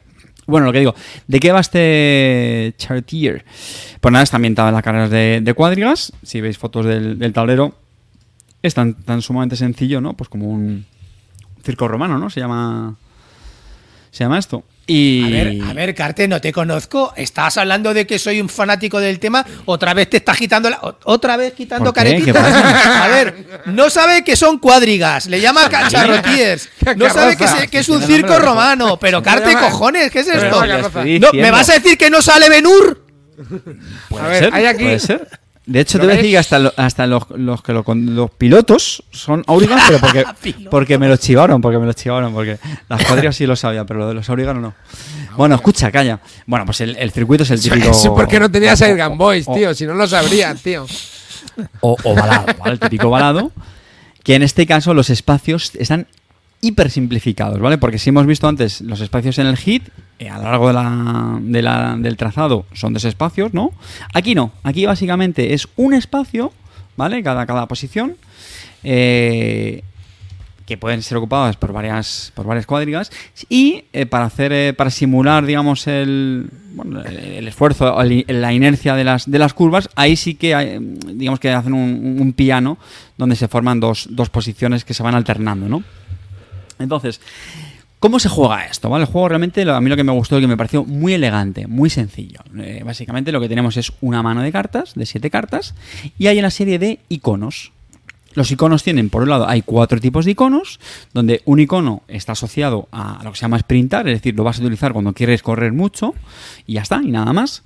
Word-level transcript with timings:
Bueno, 0.48 0.66
lo 0.66 0.74
que 0.74 0.80
digo, 0.80 0.94
¿de 1.28 1.40
qué 1.40 1.52
va 1.54 1.62
este 1.62 2.74
Chartier? 2.78 3.46
Pues 4.02 4.12
nada, 4.12 4.24
está 4.24 4.36
ambientado 4.36 4.68
en 4.68 4.74
las 4.76 4.84
carreras 4.84 5.10
de, 5.10 5.40
de 5.42 5.54
cuadrigas. 5.54 6.12
Si 6.24 6.42
veis 6.42 6.58
fotos 6.58 6.86
del, 6.86 7.18
del 7.18 7.32
tablero, 7.32 7.74
es 8.62 8.74
tan, 8.74 8.96
tan 8.96 9.22
sumamente 9.22 9.56
sencillo, 9.56 10.02
¿no? 10.02 10.14
Pues 10.14 10.30
como 10.30 10.50
un 10.50 10.86
circo 11.64 11.88
romano, 11.88 12.18
¿no? 12.18 12.30
Se 12.30 12.42
llama. 12.42 12.96
Se 14.12 14.24
llama 14.26 14.38
esto. 14.40 14.64
Y. 14.88 15.24
A 15.26 15.30
ver, 15.30 15.62
a 15.70 15.74
ver, 15.74 15.96
Carte, 15.96 16.28
no 16.28 16.42
te 16.42 16.52
conozco. 16.52 17.14
Estás 17.16 17.58
hablando 17.58 17.94
de 17.94 18.06
que 18.06 18.20
soy 18.20 18.42
un 18.42 18.50
fanático 18.50 19.00
del 19.00 19.20
tema. 19.20 19.46
Otra 19.66 19.94
vez 19.94 20.10
te 20.10 20.18
estás 20.18 20.38
quitando 20.38 20.70
la, 20.70 20.82
otra 21.06 21.38
vez 21.38 21.54
quitando 21.54 21.94
¿Por 21.94 22.04
qué? 22.04 22.22
¿Qué 22.24 22.34
caretitas. 22.34 22.86
A 23.02 23.08
ver, 23.08 23.62
no 23.68 23.90
sabe 23.90 24.24
que 24.24 24.36
son 24.36 24.58
cuadrigas. 24.60 25.28
Le 25.28 25.40
llama 25.40 25.70
cacharrotiers. 25.70 26.68
No 26.98 27.10
sabe 27.10 27.38
que, 27.38 27.48
se- 27.48 27.68
que 27.70 27.80
es 27.80 27.88
un 27.90 28.02
circo 28.02 28.38
romano. 28.38 28.98
Pero 29.00 29.24
Carte, 29.24 29.54
cojones, 29.54 30.12
¿qué 30.12 30.20
es 30.20 30.28
esto? 30.28 30.66
No, 30.66 31.32
¿Me 31.34 31.52
vas 31.52 31.70
a 31.70 31.74
decir 31.74 31.98
que 31.98 32.10
no 32.10 32.22
sale 32.22 32.50
Benur? 32.50 33.06
Puede 34.10 34.26
A 34.26 34.28
ver, 34.28 34.44
ser, 34.44 34.54
hay 34.54 34.66
aquí-. 34.66 34.98
De 35.66 35.80
hecho, 35.80 36.00
¿Lo 36.00 36.02
te 36.04 36.08
voy 36.08 36.14
a 36.14 36.18
decir 36.18 36.32
que 36.32 36.38
hasta, 36.40 36.58
lo- 36.60 36.74
hasta 36.76 37.06
los, 37.06 37.30
los 37.36 37.62
que 37.62 37.72
lo 37.72 37.84
los 37.88 38.32
pilotos 38.32 39.04
son 39.12 39.44
Aurigans, 39.48 39.84
pero 39.88 40.00
porque, 40.00 40.26
porque 40.72 40.98
me 40.98 41.08
los 41.08 41.20
chivaron, 41.20 41.62
porque 41.62 41.78
me 41.78 41.86
los 41.86 41.96
chivaron, 41.96 42.34
porque 42.34 42.58
las 42.90 43.06
cuadrigas 43.06 43.36
sí 43.36 43.46
lo 43.46 43.56
sabía, 43.56 43.86
pero 43.86 44.00
lo 44.02 44.08
de 44.08 44.16
los 44.16 44.28
Aurigans 44.30 44.60
no. 44.60 44.74
Bueno, 45.38 45.56
escucha, 45.56 45.92
calla. 45.92 46.20
Bueno, 46.48 46.66
pues 46.66 46.82
el, 46.82 46.96
el 46.98 47.12
circuito 47.12 47.44
es 47.44 47.52
el 47.52 47.62
típico... 47.62 47.94
Sí, 47.94 48.08
¿Por 48.10 48.28
qué 48.28 48.40
no 48.40 48.50
tenías 48.52 48.82
Air 48.82 48.98
Gun 49.08 49.18
Boys, 49.18 49.46
o- 49.48 49.54
tío? 49.54 49.74
Si 49.76 49.86
no 49.86 49.94
lo 49.94 50.08
sabrías, 50.08 50.60
tío. 50.62 50.86
o, 51.82 51.96
o 52.04 52.16
balado, 52.16 52.46
¿vale? 52.60 52.74
El 52.74 52.80
típico 52.80 53.10
balado. 53.10 53.52
Que 54.24 54.36
en 54.36 54.44
este 54.44 54.66
caso 54.68 54.94
los 54.94 55.10
espacios 55.10 55.72
están 55.76 56.08
hiper 56.62 56.90
simplificados, 56.92 57.60
¿vale? 57.60 57.78
Porque 57.78 57.98
si 57.98 58.10
hemos 58.10 58.26
visto 58.26 58.48
antes 58.48 58.82
los 58.82 59.02
espacios 59.02 59.38
en 59.40 59.48
el 59.48 59.58
hit, 59.58 59.90
eh, 60.20 60.30
a 60.30 60.38
lo 60.38 60.44
largo 60.44 60.68
de 60.68 60.74
la, 60.74 61.40
de 61.42 61.62
la- 61.62 61.96
del 61.98 62.18
trazado 62.18 62.66
son 62.74 62.94
dos 62.94 63.04
espacios, 63.06 63.54
¿no? 63.54 63.72
Aquí 64.14 64.36
no, 64.36 64.52
aquí 64.64 64.86
básicamente 64.86 65.54
es 65.54 65.68
un 65.76 65.94
espacio, 65.94 66.54
¿vale? 66.98 67.24
Cada, 67.24 67.46
cada 67.46 67.68
posición. 67.68 68.16
eh, 68.84 69.84
que 70.66 70.78
pueden 70.78 71.02
ser 71.02 71.18
ocupadas 71.18 71.58
por 71.58 71.74
varias 71.74 72.32
por 72.34 72.46
varias 72.46 72.66
cuadrigas 72.66 73.12
y 73.50 73.84
eh, 73.92 74.06
para 74.06 74.26
hacer 74.26 74.54
eh, 74.54 74.74
para 74.74 74.90
simular 74.90 75.46
digamos 75.46 75.86
el 75.88 76.50
bueno, 76.76 77.02
el, 77.02 77.46
esfuerzo 77.48 77.94
la 78.02 78.54
inercia 78.54 78.96
de 78.96 79.04
las 79.04 79.30
de 79.30 79.38
las 79.38 79.54
curvas 79.54 79.90
ahí 79.96 80.16
sí 80.16 80.36
que 80.36 80.56
hay, 80.56 80.78
digamos 81.14 81.42
que 81.42 81.52
hacen 81.52 81.74
un, 81.74 82.18
un 82.22 82.32
piano 82.34 82.78
donde 83.18 83.36
se 83.36 83.50
forman 83.50 83.82
dos, 83.82 84.08
dos 84.12 84.30
posiciones 84.30 84.86
que 84.86 84.94
se 84.94 85.04
van 85.04 85.16
alternando 85.16 85.68
no 85.68 85.84
entonces 86.84 87.22
¿Cómo 88.02 88.20
se 88.20 88.30
juega 88.30 88.66
esto? 88.66 88.90
¿vale? 88.90 89.04
El 89.04 89.12
juego 89.12 89.30
realmente 89.30 89.62
a 89.70 89.80
mí 89.80 89.88
lo 89.88 89.96
que 89.96 90.04
me 90.04 90.12
gustó 90.12 90.40
y 90.40 90.42
que 90.42 90.48
me 90.48 90.58
pareció 90.58 90.84
muy 90.84 91.14
elegante, 91.14 91.68
muy 91.68 91.92
sencillo. 91.92 92.40
Eh, 92.58 92.82
básicamente 92.84 93.32
lo 93.32 93.40
que 93.40 93.48
tenemos 93.48 93.78
es 93.78 93.94
una 94.02 94.24
mano 94.24 94.42
de 94.42 94.52
cartas, 94.52 94.96
de 94.96 95.06
siete 95.06 95.30
cartas, 95.30 95.76
y 96.18 96.26
hay 96.26 96.40
una 96.40 96.50
serie 96.50 96.80
de 96.80 96.98
iconos. 97.10 97.74
Los 98.34 98.50
iconos 98.50 98.82
tienen, 98.82 99.12
por 99.12 99.22
un 99.22 99.30
lado, 99.30 99.48
hay 99.48 99.62
cuatro 99.62 100.00
tipos 100.00 100.26
de 100.26 100.32
iconos, 100.32 100.80
donde 101.14 101.44
un 101.46 101.60
icono 101.60 102.02
está 102.08 102.32
asociado 102.32 102.88
a 102.92 103.20
lo 103.24 103.34
que 103.34 103.38
se 103.38 103.44
llama 103.44 103.60
sprintar, 103.60 104.08
es 104.08 104.16
decir, 104.16 104.34
lo 104.36 104.44
vas 104.44 104.58
a 104.58 104.62
utilizar 104.62 104.94
cuando 104.94 105.14
quieres 105.14 105.44
correr 105.44 105.72
mucho, 105.72 106.16
y 106.66 106.74
ya 106.74 106.82
está, 106.82 107.04
y 107.04 107.12
nada 107.12 107.34
más. 107.34 107.62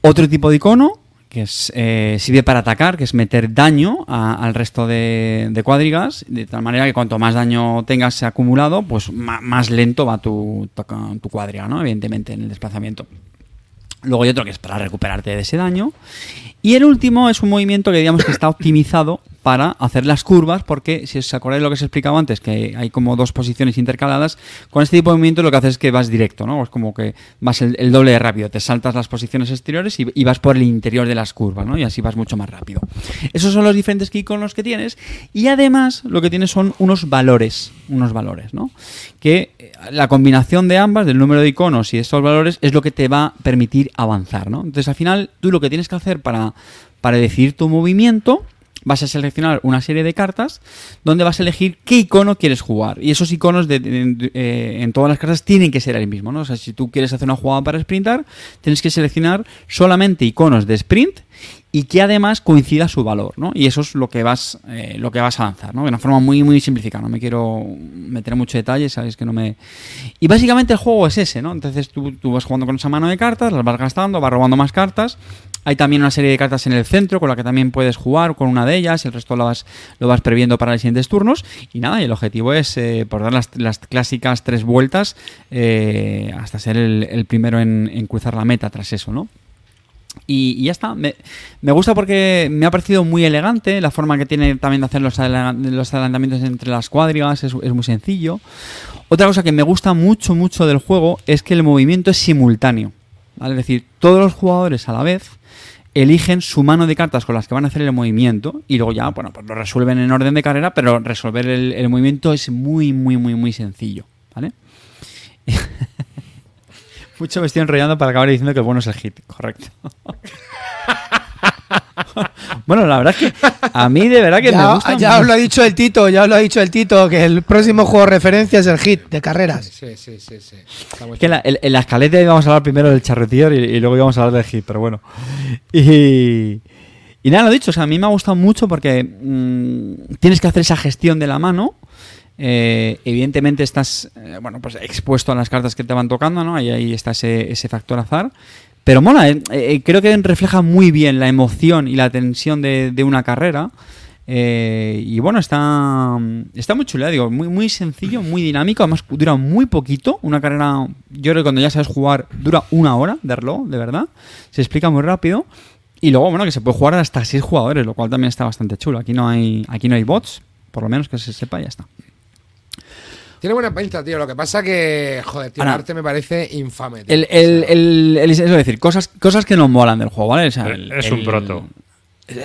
Otro 0.00 0.26
tipo 0.26 0.48
de 0.48 0.56
icono, 0.56 0.92
que 1.28 1.42
es, 1.42 1.72
eh, 1.74 2.16
sirve 2.18 2.42
para 2.42 2.60
atacar, 2.60 2.96
que 2.96 3.04
es 3.04 3.14
meter 3.14 3.52
daño 3.52 4.04
al 4.08 4.54
resto 4.54 4.86
de, 4.86 5.48
de 5.50 5.62
cuadrigas, 5.62 6.24
de 6.28 6.46
tal 6.46 6.62
manera 6.62 6.86
que 6.86 6.94
cuanto 6.94 7.18
más 7.18 7.34
daño 7.34 7.84
tengas 7.84 8.22
acumulado, 8.22 8.82
pues 8.82 9.12
más 9.12 9.70
lento 9.70 10.06
va 10.06 10.18
tu, 10.18 10.68
tu, 10.74 10.84
tu 11.20 11.28
cuadriga, 11.28 11.68
¿no? 11.68 11.80
Evidentemente, 11.80 12.32
en 12.32 12.42
el 12.42 12.48
desplazamiento. 12.48 13.06
Luego 14.02 14.22
hay 14.22 14.30
otro 14.30 14.44
que 14.44 14.50
es 14.50 14.58
para 14.58 14.78
recuperarte 14.78 15.30
de 15.30 15.40
ese 15.40 15.56
daño. 15.56 15.92
Y 16.62 16.74
el 16.74 16.84
último 16.84 17.28
es 17.28 17.42
un 17.42 17.50
movimiento 17.50 17.92
que 17.92 17.98
digamos 17.98 18.24
que 18.24 18.32
está 18.32 18.48
optimizado 18.48 19.20
para 19.48 19.70
hacer 19.78 20.04
las 20.04 20.24
curvas, 20.24 20.62
porque 20.62 21.06
si 21.06 21.20
os 21.20 21.32
acordáis 21.32 21.62
lo 21.62 21.70
que 21.70 21.72
os 21.80 21.80
explicaba 21.80 22.18
antes, 22.18 22.38
que 22.38 22.74
hay 22.76 22.90
como 22.90 23.16
dos 23.16 23.32
posiciones 23.32 23.78
intercaladas, 23.78 24.36
con 24.68 24.82
este 24.82 24.98
tipo 24.98 25.10
de 25.10 25.16
movimiento 25.16 25.42
lo 25.42 25.50
que 25.50 25.56
haces 25.56 25.70
es 25.70 25.78
que 25.78 25.90
vas 25.90 26.08
directo, 26.08 26.46
¿no? 26.46 26.62
Es 26.62 26.68
como 26.68 26.92
que 26.92 27.14
vas 27.40 27.62
el, 27.62 27.90
doble 27.90 28.10
de 28.10 28.18
rápido, 28.18 28.50
te 28.50 28.60
saltas 28.60 28.94
las 28.94 29.08
posiciones 29.08 29.50
exteriores 29.50 29.98
y, 30.00 30.24
vas 30.24 30.38
por 30.38 30.56
el 30.56 30.64
interior 30.64 31.08
de 31.08 31.14
las 31.14 31.32
curvas, 31.32 31.66
¿no? 31.66 31.78
Y 31.78 31.82
así 31.82 32.02
vas 32.02 32.14
mucho 32.14 32.36
más 32.36 32.50
rápido. 32.50 32.82
Esos 33.32 33.54
son 33.54 33.64
los 33.64 33.74
diferentes 33.74 34.14
iconos 34.14 34.52
que 34.52 34.62
tienes 34.62 34.98
y 35.32 35.46
además 35.46 36.02
lo 36.04 36.20
que 36.20 36.28
tienes 36.28 36.50
son 36.50 36.74
unos 36.78 37.08
valores, 37.08 37.72
unos 37.88 38.12
valores, 38.12 38.52
¿no? 38.52 38.70
Que 39.18 39.52
eh, 39.58 39.72
la 39.90 40.08
combinación 40.08 40.68
de 40.68 40.76
ambas, 40.76 41.06
del 41.06 41.16
número 41.16 41.40
de 41.40 41.48
iconos 41.48 41.94
y 41.94 41.96
estos 41.96 42.20
valores, 42.20 42.58
es 42.60 42.74
lo 42.74 42.82
que 42.82 42.90
te 42.90 43.08
va 43.08 43.24
a 43.24 43.34
permitir 43.42 43.92
avanzar, 43.96 44.50
¿no? 44.50 44.58
Entonces 44.58 44.88
al 44.88 44.94
final 44.94 45.30
tú 45.40 45.50
lo 45.50 45.58
que 45.58 45.70
tienes 45.70 45.88
que 45.88 45.96
hacer 45.96 46.20
para, 46.20 46.52
para 47.00 47.16
decidir 47.16 47.54
tu 47.54 47.70
movimiento 47.70 48.44
vas 48.88 49.02
a 49.04 49.06
seleccionar 49.06 49.60
una 49.62 49.80
serie 49.80 50.02
de 50.02 50.14
cartas 50.14 50.60
donde 51.04 51.22
vas 51.22 51.38
a 51.38 51.42
elegir 51.44 51.78
qué 51.84 51.98
icono 51.98 52.36
quieres 52.36 52.60
jugar. 52.60 52.98
Y 53.00 53.10
esos 53.12 53.30
iconos 53.30 53.68
de, 53.68 53.78
de- 53.78 54.14
de- 54.14 54.30
eh, 54.34 54.78
en 54.82 54.92
todas 54.92 55.08
las 55.10 55.18
cartas 55.18 55.44
tienen 55.44 55.70
que 55.70 55.80
ser 55.80 55.94
el 55.94 56.08
mismo, 56.08 56.32
¿no? 56.32 56.40
O 56.40 56.44
sea, 56.44 56.56
si 56.56 56.72
tú 56.72 56.90
quieres 56.90 57.12
hacer 57.12 57.26
una 57.26 57.36
jugada 57.36 57.62
para 57.62 57.78
sprintar, 57.80 58.24
tienes 58.60 58.82
que 58.82 58.90
seleccionar 58.90 59.46
solamente 59.68 60.24
iconos 60.24 60.66
de 60.66 60.74
sprint 60.74 61.20
y 61.70 61.82
que 61.82 62.00
además 62.00 62.40
coincida 62.40 62.88
su 62.88 63.04
valor, 63.04 63.34
¿no? 63.36 63.52
Y 63.54 63.66
eso 63.66 63.82
es 63.82 63.94
lo 63.94 64.08
que 64.08 64.22
vas, 64.22 64.58
eh, 64.68 64.96
lo 64.98 65.10
que 65.10 65.20
vas 65.20 65.38
a 65.38 65.42
avanzar, 65.44 65.74
¿no? 65.74 65.82
De 65.82 65.88
una 65.88 65.98
forma 65.98 66.18
muy, 66.18 66.42
muy 66.42 66.60
simplificada. 66.60 67.02
No 67.02 67.10
me 67.10 67.20
quiero 67.20 67.62
meter 67.94 68.32
en 68.32 68.38
mucho 68.38 68.56
detalle, 68.56 68.88
sabéis 68.88 69.16
que 69.18 69.26
no 69.26 69.34
me... 69.34 69.56
Y 70.18 70.26
básicamente 70.28 70.72
el 70.72 70.78
juego 70.78 71.06
es 71.06 71.18
ese, 71.18 71.42
¿no? 71.42 71.52
Entonces 71.52 71.90
tú, 71.90 72.12
tú 72.12 72.32
vas 72.32 72.44
jugando 72.44 72.64
con 72.64 72.76
esa 72.76 72.88
mano 72.88 73.06
de 73.06 73.18
cartas, 73.18 73.52
las 73.52 73.62
vas 73.62 73.78
gastando, 73.78 74.18
vas 74.18 74.32
robando 74.32 74.56
más 74.56 74.72
cartas. 74.72 75.18
Hay 75.64 75.76
también 75.76 76.02
una 76.02 76.10
serie 76.10 76.30
de 76.30 76.38
cartas 76.38 76.66
en 76.66 76.72
el 76.72 76.84
centro 76.84 77.20
con 77.20 77.28
la 77.28 77.36
que 77.36 77.44
también 77.44 77.70
puedes 77.70 77.96
jugar 77.96 78.36
con 78.36 78.48
una 78.48 78.64
de 78.64 78.76
ellas, 78.76 79.04
el 79.04 79.12
resto 79.12 79.36
lo 79.36 79.44
vas, 79.44 79.66
lo 79.98 80.08
vas 80.08 80.20
previendo 80.20 80.56
para 80.56 80.72
los 80.72 80.80
siguientes 80.80 81.08
turnos. 81.08 81.44
Y 81.72 81.80
nada, 81.80 82.00
y 82.00 82.04
el 82.04 82.12
objetivo 82.12 82.52
es, 82.52 82.76
eh, 82.76 83.06
por 83.08 83.22
dar 83.22 83.32
las, 83.32 83.50
las 83.54 83.78
clásicas 83.78 84.44
tres 84.44 84.64
vueltas, 84.64 85.16
eh, 85.50 86.32
hasta 86.38 86.58
ser 86.58 86.76
el, 86.76 87.24
primero 87.26 87.60
en, 87.60 88.06
cruzar 88.06 88.34
la 88.34 88.44
meta 88.44 88.70
tras 88.70 88.92
eso, 88.92 89.12
¿no? 89.12 89.28
Y, 90.26 90.64
ya 90.64 90.72
está. 90.72 90.94
Me, 90.94 91.14
me 91.60 91.72
gusta 91.72 91.94
porque 91.94 92.48
me 92.50 92.66
ha 92.66 92.70
parecido 92.70 93.04
muy 93.04 93.24
elegante. 93.24 93.80
La 93.80 93.90
forma 93.90 94.18
que 94.18 94.26
tiene 94.26 94.56
también 94.56 94.80
de 94.80 94.86
hacer 94.86 95.00
los, 95.00 95.18
los 95.18 95.94
adelantamientos 95.94 96.42
entre 96.42 96.70
las 96.70 96.88
cuadrigas 96.88 97.44
es, 97.44 97.54
muy 97.54 97.84
sencillo. 97.84 98.40
Otra 99.08 99.26
cosa 99.26 99.42
que 99.42 99.52
me 99.52 99.62
gusta 99.62 99.94
mucho, 99.94 100.34
mucho 100.34 100.66
del 100.66 100.78
juego 100.78 101.18
es 101.26 101.42
que 101.42 101.54
el 101.54 101.62
movimiento 101.62 102.10
es 102.10 102.16
simultáneo. 102.16 102.92
Es 103.40 103.54
decir, 103.54 103.84
todos 104.00 104.18
los 104.18 104.34
jugadores 104.34 104.88
a 104.88 104.92
la 104.92 105.02
vez 105.02 105.37
eligen 105.94 106.42
su 106.42 106.62
mano 106.62 106.86
de 106.86 106.94
cartas 106.96 107.24
con 107.24 107.34
las 107.34 107.48
que 107.48 107.54
van 107.54 107.64
a 107.64 107.68
hacer 107.68 107.82
el 107.82 107.92
movimiento 107.92 108.62
y 108.68 108.76
luego 108.76 108.92
ya, 108.92 109.08
bueno, 109.08 109.32
pues 109.32 109.46
lo 109.46 109.54
resuelven 109.54 109.98
en 109.98 110.12
orden 110.12 110.34
de 110.34 110.42
carrera, 110.42 110.74
pero 110.74 110.98
resolver 111.00 111.46
el, 111.46 111.88
movimiento 111.88 112.32
es 112.32 112.50
muy, 112.50 112.92
muy, 112.92 113.16
muy, 113.16 113.34
muy 113.34 113.52
sencillo. 113.52 114.04
¿Vale? 114.34 114.52
Mucho 117.18 117.40
me 117.40 117.46
estoy 117.48 117.62
enrollando 117.62 117.98
para 117.98 118.10
acabar 118.10 118.28
diciendo 118.28 118.52
que 118.52 118.60
el 118.60 118.64
bueno 118.64 118.78
es 118.78 118.86
el 118.86 118.94
hit, 118.94 119.20
correcto. 119.26 119.66
bueno, 122.66 122.86
la 122.86 122.98
verdad 122.98 123.14
es 123.18 123.32
que 123.32 123.48
a 123.72 123.88
mí 123.88 124.08
de 124.08 124.20
verdad 124.22 124.38
que 124.38 124.52
me 124.52 124.58
Ya, 124.58 124.74
gusta. 124.74 124.96
ya 124.96 125.18
os 125.20 125.26
lo 125.26 125.32
ha 125.32 125.36
dicho 125.36 125.64
el 125.64 125.74
Tito, 125.74 126.08
ya 126.08 126.22
os 126.22 126.28
lo 126.28 126.34
ha 126.34 126.38
dicho 126.38 126.60
el 126.60 126.70
Tito, 126.70 127.08
que 127.08 127.24
el 127.24 127.42
próximo 127.42 127.84
juego 127.84 128.06
de 128.06 128.10
referencia 128.12 128.58
es 128.60 128.66
el 128.66 128.78
hit 128.78 129.08
de 129.08 129.20
carreras. 129.20 129.66
Sí, 129.66 129.96
sí, 129.96 130.18
sí, 130.18 130.36
sí. 130.40 130.56
Es 131.12 131.18
que 131.18 131.26
en 131.26 131.30
la, 131.30 131.40
en- 131.44 131.58
en 131.60 131.72
la 131.72 131.80
escaleta 131.80 132.20
íbamos 132.20 132.46
a 132.46 132.50
hablar 132.50 132.62
primero 132.62 132.90
del 132.90 133.02
charretier 133.02 133.52
y, 133.52 133.56
y 133.76 133.80
luego 133.80 133.96
íbamos 133.96 134.16
a 134.18 134.22
hablar 134.24 134.42
del 134.42 134.50
hit, 134.50 134.64
pero 134.66 134.80
bueno. 134.80 135.00
Y, 135.72 136.60
y 137.22 137.30
nada, 137.30 137.44
lo 137.44 137.50
dicho, 137.50 137.70
o 137.70 137.74
sea, 137.74 137.82
a 137.84 137.86
mí 137.86 137.98
me 137.98 138.06
ha 138.06 138.10
gustado 138.10 138.34
mucho 138.36 138.68
porque 138.68 139.02
mm, 139.04 140.14
tienes 140.20 140.40
que 140.40 140.48
hacer 140.48 140.60
esa 140.60 140.76
gestión 140.76 141.18
de 141.18 141.26
la 141.26 141.38
mano. 141.38 141.74
Eh, 142.40 143.00
evidentemente 143.04 143.64
estás 143.64 144.12
eh, 144.14 144.38
bueno 144.40 144.60
pues 144.60 144.76
expuesto 144.76 145.32
a 145.32 145.34
las 145.34 145.48
cartas 145.50 145.74
que 145.74 145.82
te 145.82 145.92
van 145.92 146.06
tocando, 146.06 146.44
¿no? 146.44 146.54
Ahí, 146.54 146.70
ahí 146.70 146.94
está 146.94 147.10
ese, 147.10 147.50
ese 147.50 147.68
factor 147.68 147.98
azar. 147.98 148.30
Pero 148.88 149.02
mola, 149.02 149.28
eh, 149.28 149.42
eh, 149.50 149.82
creo 149.82 150.00
que 150.00 150.16
refleja 150.16 150.62
muy 150.62 150.90
bien 150.90 151.20
la 151.20 151.28
emoción 151.28 151.88
y 151.88 151.94
la 151.94 152.08
tensión 152.08 152.62
de, 152.62 153.04
una 153.04 153.22
carrera. 153.22 153.70
Eh, 154.26 155.04
y 155.04 155.20
bueno, 155.20 155.38
está, 155.38 156.18
está 156.54 156.74
muy 156.74 156.86
chula, 156.86 157.08
digo, 157.08 157.30
muy, 157.30 157.48
muy 157.48 157.68
sencillo, 157.68 158.22
muy 158.22 158.40
dinámico, 158.40 158.82
además 158.82 159.04
dura 159.06 159.36
muy 159.36 159.66
poquito. 159.66 160.18
Una 160.22 160.40
carrera, 160.40 160.86
yo 161.10 161.32
creo 161.32 161.34
que 161.34 161.42
cuando 161.42 161.60
ya 161.60 161.68
sabes 161.68 161.86
jugar, 161.86 162.28
dura 162.32 162.64
una 162.70 162.96
hora 162.96 163.18
de 163.22 163.36
reloj, 163.36 163.66
de 163.66 163.76
verdad. 163.76 164.08
Se 164.52 164.62
explica 164.62 164.88
muy 164.88 165.02
rápido. 165.02 165.44
Y 166.00 166.10
luego, 166.10 166.30
bueno, 166.30 166.46
que 166.46 166.50
se 166.50 166.62
puede 166.62 166.78
jugar 166.78 166.94
hasta 166.94 167.22
seis 167.26 167.42
jugadores, 167.42 167.84
lo 167.84 167.92
cual 167.92 168.08
también 168.08 168.30
está 168.30 168.46
bastante 168.46 168.78
chulo. 168.78 168.98
Aquí 168.98 169.12
no 169.12 169.28
hay, 169.28 169.66
aquí 169.68 169.90
no 169.90 169.96
hay 169.96 170.04
bots, 170.04 170.40
por 170.70 170.82
lo 170.82 170.88
menos 170.88 171.10
que 171.10 171.18
se 171.18 171.34
sepa 171.34 171.60
ya 171.60 171.68
está. 171.68 171.86
Tiene 173.40 173.54
buena 173.54 173.74
pinta, 173.74 174.02
tío. 174.04 174.18
Lo 174.18 174.26
que 174.26 174.34
pasa 174.36 174.62
que, 174.62 175.22
joder, 175.24 175.50
tío, 175.50 175.62
el 175.64 175.68
arte 175.70 175.94
me 175.94 176.02
parece 176.02 176.48
infame. 176.52 177.04
tío. 177.04 177.14
El, 177.14 177.26
el, 177.30 177.64
el, 177.68 178.16
el- 178.20 178.30
es 178.30 178.38
decir, 178.38 178.78
cosas, 178.78 179.08
cosas 179.20 179.44
que 179.44 179.56
no 179.56 179.68
molan 179.68 179.98
del 179.98 180.08
juego, 180.08 180.30
¿vale? 180.30 180.48
O 180.48 180.50
sea, 180.50 180.66
el- 180.66 180.90
Es 180.92 181.10
un 181.10 181.20
el- 181.20 181.24
proto. 181.24 181.64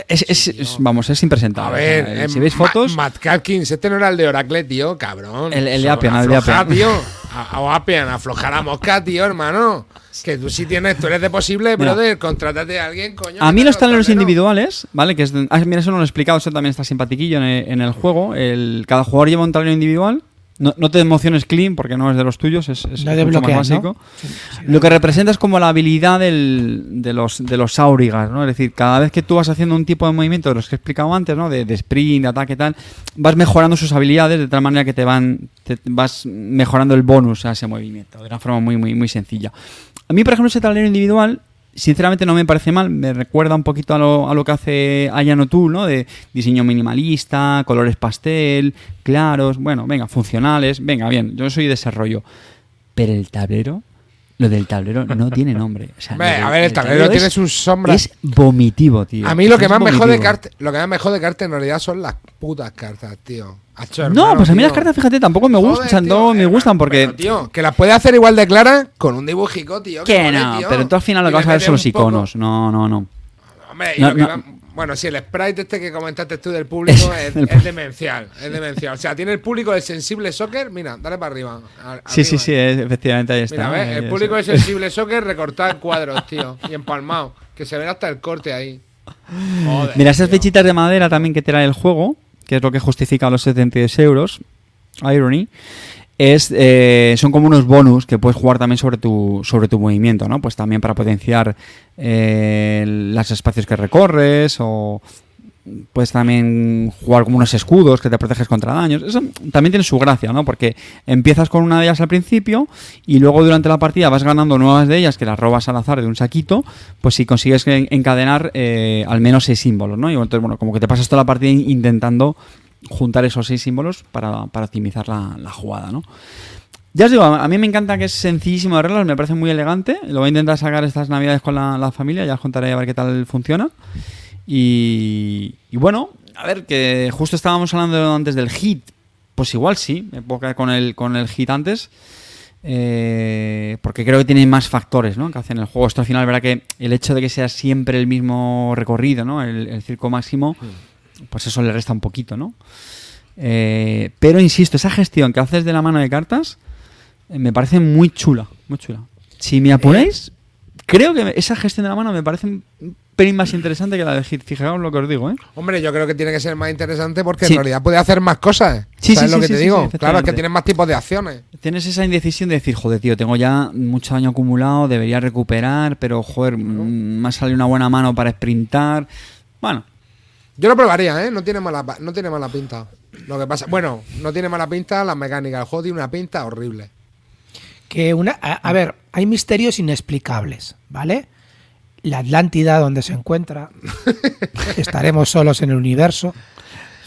Es, 0.07 0.23
es- 0.29 0.47
es- 0.47 0.77
vamos, 0.79 1.09
es 1.09 1.21
impresentable. 1.23 1.75
A 1.75 1.81
ver, 1.81 2.03
O 2.03 2.07
sea, 2.07 2.23
eh, 2.25 2.29
si 2.29 2.39
veis 2.39 2.55
Ma- 2.55 2.67
fotos, 2.67 2.95
Matt 2.95 3.17
Calkins, 3.17 3.69
este 3.69 3.89
no 3.89 3.97
era 3.97 4.07
el 4.07 4.15
de 4.15 4.27
Oracle, 4.29 4.63
tío, 4.63 4.97
cabrón. 4.97 5.51
El- 5.51 5.67
el 5.67 5.81
de 5.81 5.87
Eso, 5.87 5.91
Appian, 5.93 6.15
el 6.15 6.27
de 6.29 6.35
Appian. 6.37 6.67
tío. 6.69 6.87
A, 7.35 7.57
a 7.57 7.75
Appian, 7.75 8.07
aflojar 8.09 8.53
a 8.53 8.61
mosca, 8.61 9.03
tío, 9.03 9.25
hermano. 9.25 9.87
Que 10.23 10.37
tú 10.37 10.51
sí 10.51 10.67
tienes, 10.67 10.97
tú 10.99 11.07
eres 11.07 11.19
de 11.19 11.31
posible, 11.31 11.75
Mira. 11.75 11.93
brother. 11.93 12.19
Contrátate 12.19 12.79
a 12.79 12.85
alguien, 12.85 13.15
coño. 13.15 13.41
A 13.43 13.51
mí 13.51 13.63
los 13.63 13.75
tablero. 13.79 14.03
individuales, 14.07 14.87
¿vale? 14.93 15.15
Que 15.15 15.23
es 15.23 15.33
ah, 15.49 15.59
mira, 15.65 15.79
eso 15.81 15.89
no 15.89 15.97
lo 15.97 16.03
he 16.03 16.05
explicado, 16.05 16.37
eso 16.37 16.51
también 16.51 16.69
está 16.69 16.83
simpatiquillo 16.83 17.37
en 17.37 17.43
el, 17.43 17.67
en 17.71 17.81
el 17.81 17.91
juego. 17.91 18.35
El, 18.35 18.85
cada 18.87 19.03
jugador 19.03 19.29
lleva 19.29 19.43
un 19.43 19.51
tablero 19.51 19.73
individual. 19.73 20.21
No, 20.59 20.71
no 20.77 20.91
te 20.91 20.99
emociones 20.99 21.45
clean 21.45 21.75
porque 21.75 21.97
no 21.97 22.11
es 22.11 22.15
de 22.15 22.23
los 22.23 22.37
tuyos, 22.37 22.69
es, 22.69 22.85
es 22.85 23.03
mucho 23.25 23.41
más 23.41 23.47
básico. 23.57 23.95
¿no? 24.63 24.71
Lo 24.71 24.79
que 24.79 24.89
representa 24.89 25.31
es 25.31 25.39
como 25.39 25.59
la 25.59 25.69
habilidad 25.69 26.19
del- 26.19 27.01
de 27.01 27.11
los 27.11 27.43
de 27.43 27.57
los 27.57 27.79
aurigas, 27.79 28.29
¿no? 28.29 28.43
Es 28.43 28.47
decir, 28.55 28.71
cada 28.73 28.99
vez 28.99 29.11
que 29.11 29.23
tú 29.23 29.35
vas 29.35 29.49
haciendo 29.49 29.75
un 29.75 29.83
tipo 29.83 30.05
de 30.05 30.13
movimiento 30.13 30.49
de 30.49 30.55
los 30.55 30.69
que 30.69 30.75
he 30.75 30.77
explicado 30.77 31.13
antes, 31.15 31.35
¿no? 31.35 31.49
De, 31.49 31.65
de 31.65 31.73
sprint, 31.73 32.21
de 32.21 32.27
ataque 32.29 32.53
y 32.53 32.55
tal, 32.55 32.75
vas 33.15 33.35
mejorando 33.35 33.75
sus 33.75 33.91
habilidades 33.93 34.37
de 34.39 34.47
tal 34.47 34.61
manera 34.61 34.85
que 34.85 34.93
te 34.93 35.03
van 35.03 35.39
te 35.63 35.77
vas 35.85 36.25
mejorando 36.27 36.93
el 36.93 37.01
bonus 37.01 37.45
a 37.45 37.51
ese 37.53 37.65
movimiento 37.65 38.19
de 38.19 38.27
una 38.27 38.37
forma 38.39 38.59
muy 38.59 38.77
muy 38.77 38.93
muy 38.93 39.07
sencilla. 39.07 39.51
A 40.07 40.13
mí, 40.13 40.23
por 40.23 40.33
ejemplo, 40.33 40.49
ese 40.49 40.61
tablero 40.61 40.85
individual 40.85 41.39
sinceramente 41.75 42.25
no 42.25 42.33
me 42.33 42.45
parece 42.45 42.71
mal, 42.71 42.89
me 42.89 43.13
recuerda 43.13 43.55
un 43.55 43.63
poquito 43.63 43.93
a 43.93 43.97
lo, 43.97 44.29
a 44.29 44.33
lo 44.33 44.43
que 44.43 44.51
hace 44.51 45.09
Ayano 45.13 45.47
Tool, 45.47 45.71
¿no? 45.73 45.85
De 45.85 46.07
diseño 46.33 46.63
minimalista, 46.63 47.63
colores 47.65 47.95
pastel, 47.95 48.73
claros, 49.03 49.57
bueno, 49.57 49.85
venga, 49.87 50.07
funcionales, 50.07 50.83
venga, 50.85 51.09
bien, 51.09 51.35
yo 51.35 51.49
soy 51.49 51.67
de 51.67 51.73
ese 51.73 51.91
rollo. 51.91 52.23
Pero 52.95 53.13
el 53.13 53.29
tablero, 53.31 53.81
lo 54.37 54.49
del 54.49 54.67
tablero 54.67 55.05
no 55.05 55.31
tiene 55.31 55.53
nombre. 55.53 55.89
O 55.97 56.01
sea, 56.01 56.13
Hombre, 56.13 56.29
lo 56.29 56.35
del- 56.35 56.43
a 56.43 56.49
ver, 56.49 56.63
el 56.65 56.73
tablero 56.73 57.09
tiene 57.09 57.27
es- 57.27 57.33
sus 57.33 57.53
sombras. 57.53 57.95
Es 58.05 58.11
vomitivo, 58.21 59.05
tío. 59.05 59.27
A 59.27 59.33
mí 59.35 59.47
lo 59.47 59.57
que 59.57 59.65
Es 59.65 59.69
más 59.71 59.79
me 59.79 59.91
jode 59.91 60.19
lo 60.59 60.71
que 60.71 60.77
más 60.77 60.87
me 60.87 60.97
jode 60.99 61.19
Carte 61.19 61.45
en 61.45 61.51
realidad 61.51 61.79
son 61.79 62.01
las 62.01 62.15
putas 62.39 62.71
cartas, 62.71 63.17
tío. 63.23 63.57
No, 64.11 64.35
pues 64.35 64.49
a 64.49 64.53
mí 64.53 64.59
tío. 64.59 64.67
las 64.67 64.73
cartas, 64.73 64.95
fíjate, 64.95 65.19
tampoco 65.19 65.49
me 65.49 65.57
Joder, 65.59 65.77
gustan, 65.81 66.03
tío, 66.05 66.13
no 66.13 66.33
me 66.33 66.43
eh, 66.43 66.45
gustan 66.45 66.77
porque... 66.77 67.05
pero, 67.07 67.15
tío, 67.15 67.49
que 67.51 67.61
las 67.61 67.75
puede 67.75 67.91
hacer 67.91 68.13
igual 68.13 68.35
de 68.35 68.45
claras 68.45 68.87
con 68.97 69.15
un 69.15 69.25
dibujico, 69.25 69.81
tío. 69.81 70.03
Que 70.03 70.31
no, 70.31 70.59
tío. 70.59 70.69
pero 70.69 70.87
tú 70.87 70.95
al 70.95 71.01
final 71.01 71.23
lo 71.23 71.29
que 71.31 71.35
vas 71.35 71.47
a 71.47 71.51
ver 71.53 71.61
son 71.61 71.73
los 71.73 71.83
poco- 71.83 71.99
iconos. 72.01 72.35
No, 72.35 72.71
no, 72.71 72.87
no. 72.87 73.07
Hombre, 73.71 73.93
y 73.97 74.01
No, 74.01 74.09
lo 74.09 74.15
que 74.15 74.21
no. 74.21 74.27
va- 74.27 74.43
bueno, 74.75 74.95
si 74.95 75.05
el 75.05 75.17
sprite 75.17 75.61
este 75.63 75.79
que 75.79 75.91
comentaste 75.91 76.37
tú 76.39 76.49
del 76.51 76.65
público 76.65 77.11
es, 77.19 77.33
demencial, 77.63 78.27
es 78.41 78.51
demencial. 78.51 78.93
O 78.93 78.97
sea, 78.97 79.15
tiene 79.15 79.31
el 79.33 79.39
público 79.39 79.71
del 79.71 79.81
sensible 79.81 80.31
soccer, 80.31 80.69
mira, 80.71 80.97
dale 80.99 81.17
para 81.17 81.31
arriba. 81.31 81.59
a- 81.83 81.99
Sí, 82.07 82.23
sí, 82.23 82.35
arriba. 82.35 82.43
sí, 82.43 82.53
es- 82.53 82.77
efectivamente 82.85 83.33
ahí 83.33 83.41
está. 83.41 83.55
Mira, 83.55 83.69
¿ves? 83.71 83.87
ahí 83.89 83.95
El 84.03 84.09
público 84.09 84.35
del 84.35 84.45
sensible 84.45 84.89
soccer 84.91 85.23
recortado 85.23 85.71
en 85.71 85.77
cuadros, 85.77 86.25
tío, 86.27 86.57
y 86.69 86.73
empalmado, 86.75 87.33
que 87.55 87.65
se 87.65 87.77
ve 87.77 87.87
hasta 87.87 88.07
el 88.09 88.19
corte 88.19 88.53
ahí. 88.53 88.79
Joder, 89.65 89.91
Mira, 89.95 90.11
esas 90.11 90.29
tío. 90.29 90.37
fichitas 90.37 90.63
de 90.63 90.73
madera 90.73 91.09
también 91.09 91.33
que 91.33 91.41
trae 91.41 91.65
el 91.65 91.73
juego, 91.73 92.15
que 92.45 92.57
es 92.57 92.63
lo 92.63 92.71
que 92.71 92.79
justifica 92.79 93.29
los 93.29 93.41
72 93.43 93.99
euros, 93.99 94.41
Irony, 95.01 95.47
es, 96.17 96.53
eh, 96.55 97.15
son 97.17 97.31
como 97.31 97.47
unos 97.47 97.65
bonus 97.65 98.05
que 98.05 98.19
puedes 98.19 98.37
jugar 98.37 98.59
también 98.59 98.77
sobre 98.77 98.97
tu, 98.97 99.41
sobre 99.43 99.67
tu 99.67 99.79
movimiento, 99.79 100.27
¿no? 100.27 100.39
Pues 100.39 100.55
también 100.55 100.79
para 100.79 100.93
potenciar 100.93 101.55
eh, 101.97 102.83
los 102.87 103.31
espacios 103.31 103.65
que 103.65 103.75
recorres 103.75 104.57
o 104.59 105.01
puedes 105.93 106.11
también 106.11 106.91
jugar 107.05 107.23
como 107.23 107.37
unos 107.37 107.53
escudos 107.53 108.01
que 108.01 108.09
te 108.09 108.17
proteges 108.17 108.47
contra 108.47 108.73
daños. 108.73 109.01
Eso 109.03 109.21
también 109.51 109.71
tiene 109.71 109.83
su 109.83 109.97
gracia, 109.97 110.33
¿no? 110.33 110.43
Porque 110.43 110.75
empiezas 111.07 111.47
con 111.49 111.63
una 111.63 111.77
de 111.79 111.85
ellas 111.85 112.01
al 112.01 112.07
principio 112.09 112.67
y 113.05 113.19
luego 113.19 113.43
durante 113.43 113.69
la 113.69 113.79
partida 113.79 114.09
vas 114.09 114.23
ganando 114.23 114.57
nuevas 114.57 114.87
de 114.87 114.97
ellas 114.97 115.17
que 115.17 115.25
las 115.25 115.39
robas 115.39 115.69
al 115.69 115.77
azar 115.77 116.01
de 116.01 116.07
un 116.07 116.15
saquito, 116.15 116.65
pues 117.01 117.15
si 117.15 117.25
consigues 117.25 117.65
en- 117.67 117.87
encadenar 117.91 118.51
eh, 118.53 119.05
al 119.07 119.21
menos 119.21 119.45
seis 119.45 119.59
símbolos, 119.61 119.97
¿no? 119.97 120.09
Y 120.11 120.15
entonces, 120.15 120.41
bueno, 120.41 120.57
como 120.57 120.73
que 120.73 120.79
te 120.81 120.87
pasas 120.87 121.07
toda 121.07 121.21
la 121.21 121.25
partida 121.25 121.49
in- 121.49 121.69
intentando 121.69 122.35
juntar 122.89 123.23
esos 123.23 123.47
seis 123.47 123.61
símbolos 123.61 124.03
para, 124.11 124.47
para 124.47 124.65
optimizar 124.65 125.07
la, 125.07 125.49
jugada, 125.51 125.91
¿no? 125.91 126.03
Ya 126.95 127.05
os 127.05 127.11
digo, 127.11 127.23
a 127.23 127.43
a 127.43 127.47
mí 127.47 127.57
me 127.57 127.65
encanta 127.65 127.97
que 127.97 128.05
es 128.05 128.11
sencillísimo 128.11 128.75
de 128.75 128.81
reglas, 128.83 129.05
me 129.05 129.15
parece 129.15 129.33
muy 129.33 129.49
elegante. 129.49 129.97
Lo 130.05 130.19
voy 130.19 130.27
a 130.27 130.29
intentar 130.29 130.57
sacar 130.59 130.83
estas 130.83 131.09
navidades 131.09 131.41
con 131.41 131.55
la, 131.55 131.77
la 131.77 131.91
familia, 131.91 132.25
ya 132.25 132.35
os 132.35 132.39
contaré 132.39 132.71
a 132.71 132.75
ver 132.75 132.85
qué 132.85 132.93
tal 132.93 133.25
funciona. 133.25 133.69
Y, 134.45 135.55
y 135.71 135.77
bueno, 135.77 136.09
a 136.35 136.45
ver, 136.47 136.65
que 136.65 137.09
justo 137.11 137.35
estábamos 137.35 137.73
hablando 137.73 138.13
antes 138.13 138.35
del 138.35 138.49
hit. 138.49 138.83
Pues 139.35 139.53
igual 139.53 139.77
sí, 139.77 140.07
me 140.11 140.21
puedo 140.21 140.41
quedar 140.41 140.55
con 140.55 140.69
el, 140.69 140.93
con 140.95 141.15
el 141.15 141.27
hit 141.27 141.49
antes. 141.49 141.89
eh, 142.65 143.77
porque 143.81 144.05
creo 144.05 144.19
que 144.19 144.25
tiene 144.25 144.45
más 144.47 144.69
factores 144.69 145.17
¿no? 145.17 145.29
que 145.31 145.39
hacen 145.39 145.57
el 145.57 145.65
juego. 145.65 145.87
Esto 145.87 146.01
al 146.01 146.07
final, 146.07 146.25
verá 146.25 146.39
que 146.41 146.63
el 146.79 146.93
hecho 146.93 147.13
de 147.13 147.21
que 147.21 147.29
sea 147.29 147.49
siempre 147.49 147.99
el 147.99 148.07
mismo 148.07 148.73
recorrido, 148.75 149.25
¿no? 149.25 149.43
el, 149.43 149.67
el 149.67 149.81
circo 149.81 150.09
máximo, 150.09 150.55
pues 151.29 151.47
eso 151.47 151.61
le 151.61 151.71
resta 151.71 151.93
un 151.93 151.99
poquito, 151.99 152.37
¿no? 152.37 152.53
Eh, 153.35 154.11
pero 154.19 154.39
insisto, 154.39 154.77
esa 154.77 154.89
gestión 154.91 155.33
que 155.33 155.39
haces 155.39 155.65
de 155.65 155.73
la 155.73 155.81
mano 155.81 155.99
de 155.99 156.09
cartas 156.09 156.59
eh, 157.29 157.39
me 157.39 157.51
parece 157.51 157.79
muy 157.79 158.09
chula, 158.09 158.47
muy 158.67 158.77
chula. 158.77 159.01
Si 159.39 159.59
me 159.59 159.73
apuráis, 159.73 160.31
creo 160.85 161.13
que 161.13 161.33
esa 161.35 161.55
gestión 161.55 161.83
de 161.83 161.89
la 161.89 161.95
mano 161.95 162.11
me 162.13 162.23
parece 162.23 162.47
un 162.47 162.63
pelín 163.15 163.35
más 163.35 163.53
interesante 163.53 163.95
que 163.97 164.03
la 164.03 164.15
de 164.15 164.23
hit. 164.23 164.43
Fijaos 164.43 164.79
lo 164.79 164.91
que 164.91 164.97
os 164.97 165.07
digo, 165.07 165.29
¿eh? 165.29 165.35
Hombre, 165.55 165.81
yo 165.81 165.91
creo 165.93 166.07
que 166.07 166.15
tiene 166.15 166.31
que 166.31 166.39
ser 166.39 166.55
más 166.55 166.71
interesante 166.71 167.23
porque 167.23 167.45
Sí. 167.45 167.53
en 167.53 167.57
realidad 167.57 167.83
puede 167.83 167.97
hacer 167.97 168.19
más 168.21 168.39
cosas. 168.39 168.87
Sí, 168.99 169.13
¿Sabes 169.15 169.29
sí, 169.31 169.35
lo 169.37 169.41
sí, 169.43 169.47
que 169.47 169.53
te 169.53 169.59
digo? 169.59 169.89
claro, 169.99 170.17
es 170.19 170.23
que 170.23 170.33
tienes 170.33 170.51
más 170.51 170.63
tipos 170.63 170.87
de 170.87 170.95
acciones. 170.95 171.41
Tienes 171.59 171.85
esa 171.85 172.03
indecisión 172.05 172.49
de 172.49 172.55
decir, 172.55 172.73
joder, 172.75 172.99
tío, 172.99 173.15
tengo 173.15 173.35
ya 173.35 173.69
mucho 173.73 174.15
daño 174.15 174.31
acumulado, 174.31 174.87
debería 174.87 175.19
recuperar, 175.19 175.97
pero 175.97 176.23
joder, 176.23 176.57
mm, 176.57 177.21
me 177.21 177.27
ha 177.27 177.31
salido 177.31 177.55
una 177.55 177.65
buena 177.65 177.87
mano 177.89 178.15
para 178.15 178.31
sprintar. 178.31 179.07
Bueno, 179.61 179.85
Yo 180.55 180.69
lo 180.69 180.75
probaría, 180.75 181.25
¿eh? 181.25 181.31
No 181.31 181.43
tiene 181.43 181.59
mala, 181.59 181.83
no 181.99 182.13
tiene 182.13 182.29
mala 182.29 182.47
pinta. 182.47 182.85
Lo 183.27 183.39
que 183.39 183.47
pasa, 183.47 183.65
bueno, 183.69 184.03
no 184.21 184.31
tiene 184.31 184.49
mala 184.49 184.67
pinta 184.67 185.03
la 185.03 185.15
mecánica. 185.15 185.59
El 185.59 185.65
juego 185.65 185.81
tiene 185.83 185.97
una 185.97 186.11
pinta 186.11 186.45
horrible. 186.45 186.91
Que 187.93 188.15
una, 188.15 188.39
a, 188.41 188.53
a 188.53 188.73
ver, 188.73 188.95
hay 189.11 189.27
misterios 189.27 189.77
inexplicables, 189.77 190.77
¿vale? 190.89 191.27
La 192.01 192.17
Atlántida, 192.17 192.79
donde 192.79 193.03
se 193.03 193.13
encuentra, 193.13 193.69
estaremos 194.77 195.29
solos 195.29 195.61
en 195.61 195.69
el 195.69 195.75
universo. 195.75 196.33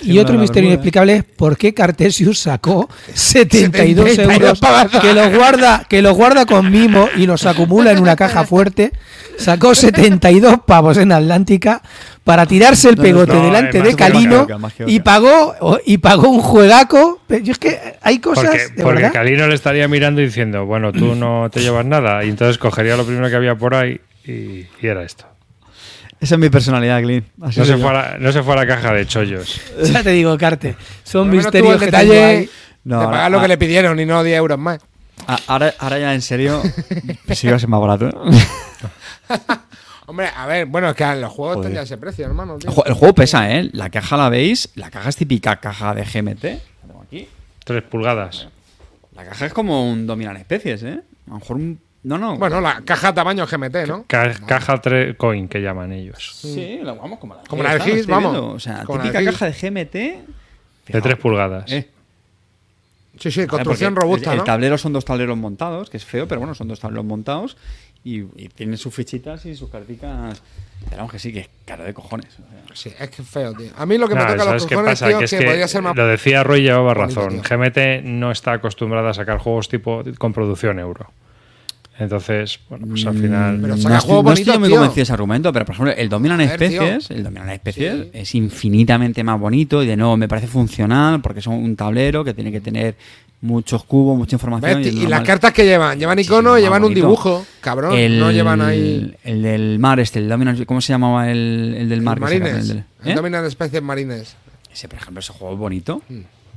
Y 0.02 0.18
otro 0.18 0.38
misterio 0.38 0.68
Bermuda. 0.68 0.74
inexplicable 0.74 1.16
es 1.16 1.24
por 1.24 1.56
qué 1.56 1.72
Cartesius 1.74 2.38
sacó 2.40 2.88
72 3.14 4.10
72 4.10 4.34
euros 4.34 4.60
que 5.00 5.12
los 5.14 5.34
guarda, 5.34 5.86
que 5.88 6.02
los 6.02 6.14
guarda 6.16 6.46
con 6.46 6.70
mimo 6.70 7.08
y 7.16 7.26
los 7.26 7.46
acumula 7.46 7.92
en 7.92 7.98
una 8.00 8.14
caja 8.16 8.44
fuerte. 8.44 8.92
Sacó 9.38 9.74
72 9.74 10.60
pavos 10.66 10.96
en 10.96 11.12
Atlántica 11.12 11.82
para 12.24 12.46
tirarse 12.46 12.88
el 12.88 12.96
pegote 12.96 13.34
no, 13.34 13.44
delante 13.44 13.78
es 13.78 13.84
de 13.84 13.90
que 13.90 13.96
Calino 13.96 14.46
que 14.46 14.84
y 14.86 15.00
pagó 15.00 15.54
o- 15.60 15.78
y 15.84 15.98
pagó 15.98 16.28
un 16.30 16.40
juegaco. 16.40 17.20
Pero 17.26 17.44
yo 17.44 17.52
es 17.52 17.58
que 17.58 17.78
hay 18.00 18.18
cosas 18.18 18.44
Porque, 18.46 18.68
de 18.74 18.82
porque 18.82 19.02
verdad. 19.02 19.12
Calino 19.12 19.46
le 19.46 19.54
estaría 19.54 19.86
mirando 19.88 20.20
y 20.22 20.24
diciendo, 20.26 20.64
bueno, 20.64 20.90
tú 20.92 21.14
no 21.14 21.48
te 21.50 21.60
llevas 21.60 21.84
nada. 21.84 22.24
Y 22.24 22.30
entonces 22.30 22.56
cogería 22.58 22.96
lo 22.96 23.04
primero 23.04 23.28
que 23.28 23.36
había 23.36 23.54
por 23.56 23.74
ahí 23.74 24.00
y, 24.24 24.30
y 24.32 24.68
era 24.82 25.02
esto. 25.02 25.26
Esa 26.20 26.34
es 26.34 26.38
mi 26.38 26.48
personalidad, 26.48 27.00
Glyn. 27.02 27.24
No 27.36 27.52
se, 27.52 27.76
fue 27.76 27.90
a 27.90 27.92
la, 27.92 28.18
no 28.18 28.32
se 28.32 28.42
fue 28.42 28.54
a 28.54 28.56
la 28.56 28.66
caja 28.66 28.92
de 28.92 29.06
chollos. 29.06 29.60
Ya 29.82 30.02
te 30.02 30.10
digo, 30.10 30.36
Carte, 30.38 30.76
son 31.04 31.30
misterios 31.30 31.78
que 31.78 31.86
detalle. 31.86 32.48
No, 32.84 33.00
de 33.00 33.06
pagar 33.06 33.30
lo 33.30 33.40
que 33.40 33.48
le 33.48 33.58
pidieron 33.58 33.98
y 33.98 34.06
no 34.06 34.22
10 34.22 34.38
euros 34.38 34.58
más. 34.58 34.78
Ahora, 35.48 35.74
ahora 35.78 35.98
ya 35.98 36.14
en 36.14 36.22
serio, 36.22 36.62
sí 37.32 37.48
va 37.48 37.56
a 37.56 37.58
ser 37.58 37.68
más 37.68 37.80
barato. 37.80 38.08
¿eh? 38.08 38.38
Hombre, 40.06 40.28
a 40.34 40.46
ver, 40.46 40.66
bueno, 40.66 40.88
es 40.90 40.94
que 40.94 41.16
los 41.16 41.32
juegos 41.32 41.66
a 41.66 41.82
ese 41.82 41.98
precio, 41.98 42.26
hermano. 42.26 42.58
tío. 42.58 42.70
El 42.86 42.94
juego 42.94 43.14
pesa, 43.14 43.50
¿eh? 43.52 43.68
La 43.72 43.90
caja 43.90 44.16
la 44.16 44.28
veis, 44.28 44.68
la 44.76 44.88
caja 44.88 45.08
es 45.08 45.16
típica 45.16 45.56
caja 45.56 45.94
de 45.94 46.04
GMT. 46.04 46.44
La 46.44 46.86
tengo 46.86 47.02
aquí. 47.02 47.28
Tres 47.64 47.82
pulgadas. 47.82 48.46
La 49.16 49.24
caja 49.24 49.46
es 49.46 49.52
como 49.52 49.90
un 49.90 50.06
dominar 50.06 50.36
especies, 50.36 50.82
¿eh? 50.84 51.00
A 51.26 51.30
lo 51.30 51.38
mejor 51.38 51.56
un... 51.56 51.80
No, 52.06 52.18
no. 52.18 52.36
Bueno, 52.36 52.60
la 52.60 52.82
caja 52.84 53.12
tamaño 53.12 53.46
GMT, 53.46 53.76
¿no? 53.88 54.04
Ca- 54.06 54.32
caja 54.46 54.80
3 54.80 55.16
coin 55.16 55.48
que 55.48 55.60
llaman 55.60 55.92
ellos. 55.92 56.36
Sí, 56.40 56.78
la, 56.82 56.92
vamos, 56.92 57.18
como 57.18 57.34
la, 57.34 57.42
Como 57.48 57.62
la 57.64 57.74
lo 57.74 57.84
Gis, 57.84 58.06
vamos. 58.06 58.32
viendo. 58.32 58.50
O 58.52 58.60
sea, 58.60 58.84
Como 58.84 59.00
típica 59.02 59.24
caja 59.24 59.46
de 59.46 59.52
GMT. 59.52 59.92
De 60.92 61.00
3 61.00 61.16
pulgadas. 61.16 61.70
Eh, 61.72 61.88
Sí, 63.18 63.30
sí, 63.30 63.46
construcción 63.46 63.96
robusta, 63.96 64.30
el, 64.32 64.36
¿no? 64.36 64.42
el 64.42 64.46
tablero 64.46 64.76
son 64.76 64.92
dos 64.92 65.06
tableros 65.06 65.38
montados, 65.38 65.88
que 65.88 65.96
es 65.96 66.04
feo, 66.04 66.28
pero 66.28 66.38
bueno, 66.38 66.54
son 66.54 66.68
dos 66.68 66.78
tableros 66.80 67.06
montados 67.06 67.56
y, 68.04 68.20
y 68.36 68.50
tienen 68.54 68.76
sus 68.76 68.94
fichitas 68.94 69.46
y 69.46 69.56
sus 69.56 69.70
carticas. 69.70 70.42
Pero 70.84 70.98
vamos 70.98 71.12
que 71.12 71.18
sí, 71.18 71.32
que 71.32 71.40
es 71.40 71.48
caro 71.64 71.84
de 71.84 71.94
cojones. 71.94 72.26
o 72.34 72.74
sea. 72.74 72.76
Sí, 72.76 72.92
es 73.00 73.08
que 73.08 73.22
es 73.22 73.28
feo, 73.28 73.54
tío. 73.54 73.70
A 73.74 73.86
mí 73.86 73.96
lo 73.96 74.06
que 74.06 74.14
me 74.14 74.20
Nah, 74.20 74.26
toca 74.32 74.44
¿sabes 74.44 74.62
los 74.64 74.70
cojones, 74.70 74.90
pasa? 75.00 75.08
tío, 75.08 75.18
que 75.18 75.24
es 75.24 75.30
que, 75.30 75.38
que 75.38 75.44
podría 75.46 75.66
ser 75.66 75.80
más... 75.80 75.96
lo 75.96 76.06
decía 76.06 76.44
Roy 76.44 76.60
llevaba 76.60 76.92
razón. 76.92 77.40
tío. 77.40 77.56
GMT 77.58 78.04
no 78.04 78.30
está 78.30 78.52
acostumbrada 78.52 79.08
a 79.10 79.14
sacar 79.14 79.38
juegos 79.38 79.70
tipo 79.70 80.04
con 80.18 80.34
producción 80.34 80.78
euro. 80.78 81.10
Entonces, 81.98 82.60
bueno, 82.68 82.86
pues 82.88 83.06
al 83.06 83.14
final. 83.16 83.58
Pero 83.60 83.76
no 83.76 83.82
saca 83.82 83.96
estoy, 83.96 84.08
juegos 84.08 84.24
no 84.24 84.32
estoy 84.32 84.58
muy 84.58 84.68
convencido 84.70 84.94
de 84.96 85.02
ese 85.02 85.12
argumento, 85.14 85.52
pero 85.52 85.64
por 85.64 85.74
ejemplo, 85.74 85.94
el 85.96 86.08
Dominan 86.10 86.38
tío. 86.38 86.46
Especies, 86.52 87.10
el 87.10 87.24
Dominan 87.24 87.48
Especies 87.50 87.94
Sí. 88.04 88.10
es 88.12 88.34
infinitamente 88.34 89.24
más 89.24 89.40
bonito 89.40 89.82
y 89.82 89.86
de 89.86 89.96
nuevo 89.96 90.16
me 90.16 90.28
parece 90.28 90.46
funcional 90.46 91.22
porque 91.22 91.40
es 91.40 91.46
un 91.46 91.74
tablero 91.74 92.22
que 92.22 92.34
tiene 92.34 92.52
que 92.52 92.60
tener 92.60 92.96
muchos 93.40 93.84
cubos, 93.84 94.16
mucha 94.18 94.36
información. 94.36 94.80
Es 94.82 94.88
Y 94.92 95.06
las 95.06 95.22
cartas 95.22 95.52
que 95.52 95.64
llevan, 95.64 95.98
llevan 95.98 96.18
más 96.18 96.58
llevan 96.60 96.84
un 96.84 96.92
dibujo, 96.94 97.46
cabrón. 97.60 97.94
el, 97.96 98.18
no 98.18 98.30
llevan 98.30 98.60
ahí... 98.60 99.14
El 99.24 99.42
del 99.42 99.78
mar, 99.78 99.98
este, 100.00 100.18
el 100.18 100.28
Dominan, 100.28 100.62
¿cómo 100.64 100.80
se 100.82 100.92
llamaba 100.92 101.30
el, 101.30 101.74
el 101.78 101.88
del 101.88 102.02
mar? 102.02 102.18
sacaron? 102.18 102.40
marines. 102.42 102.62
El 102.62 102.68
del- 102.76 102.84
El 103.04 103.10
¿eh? 103.12 103.14
dominan 103.14 103.44
especies 103.44 103.82
marines. 103.82 104.36
Ese, 104.72 104.88
por 104.88 104.98
ejemplo, 104.98 105.20
ese 105.20 105.32
juego 105.32 105.54
es 105.54 105.58
bonito. 105.58 106.02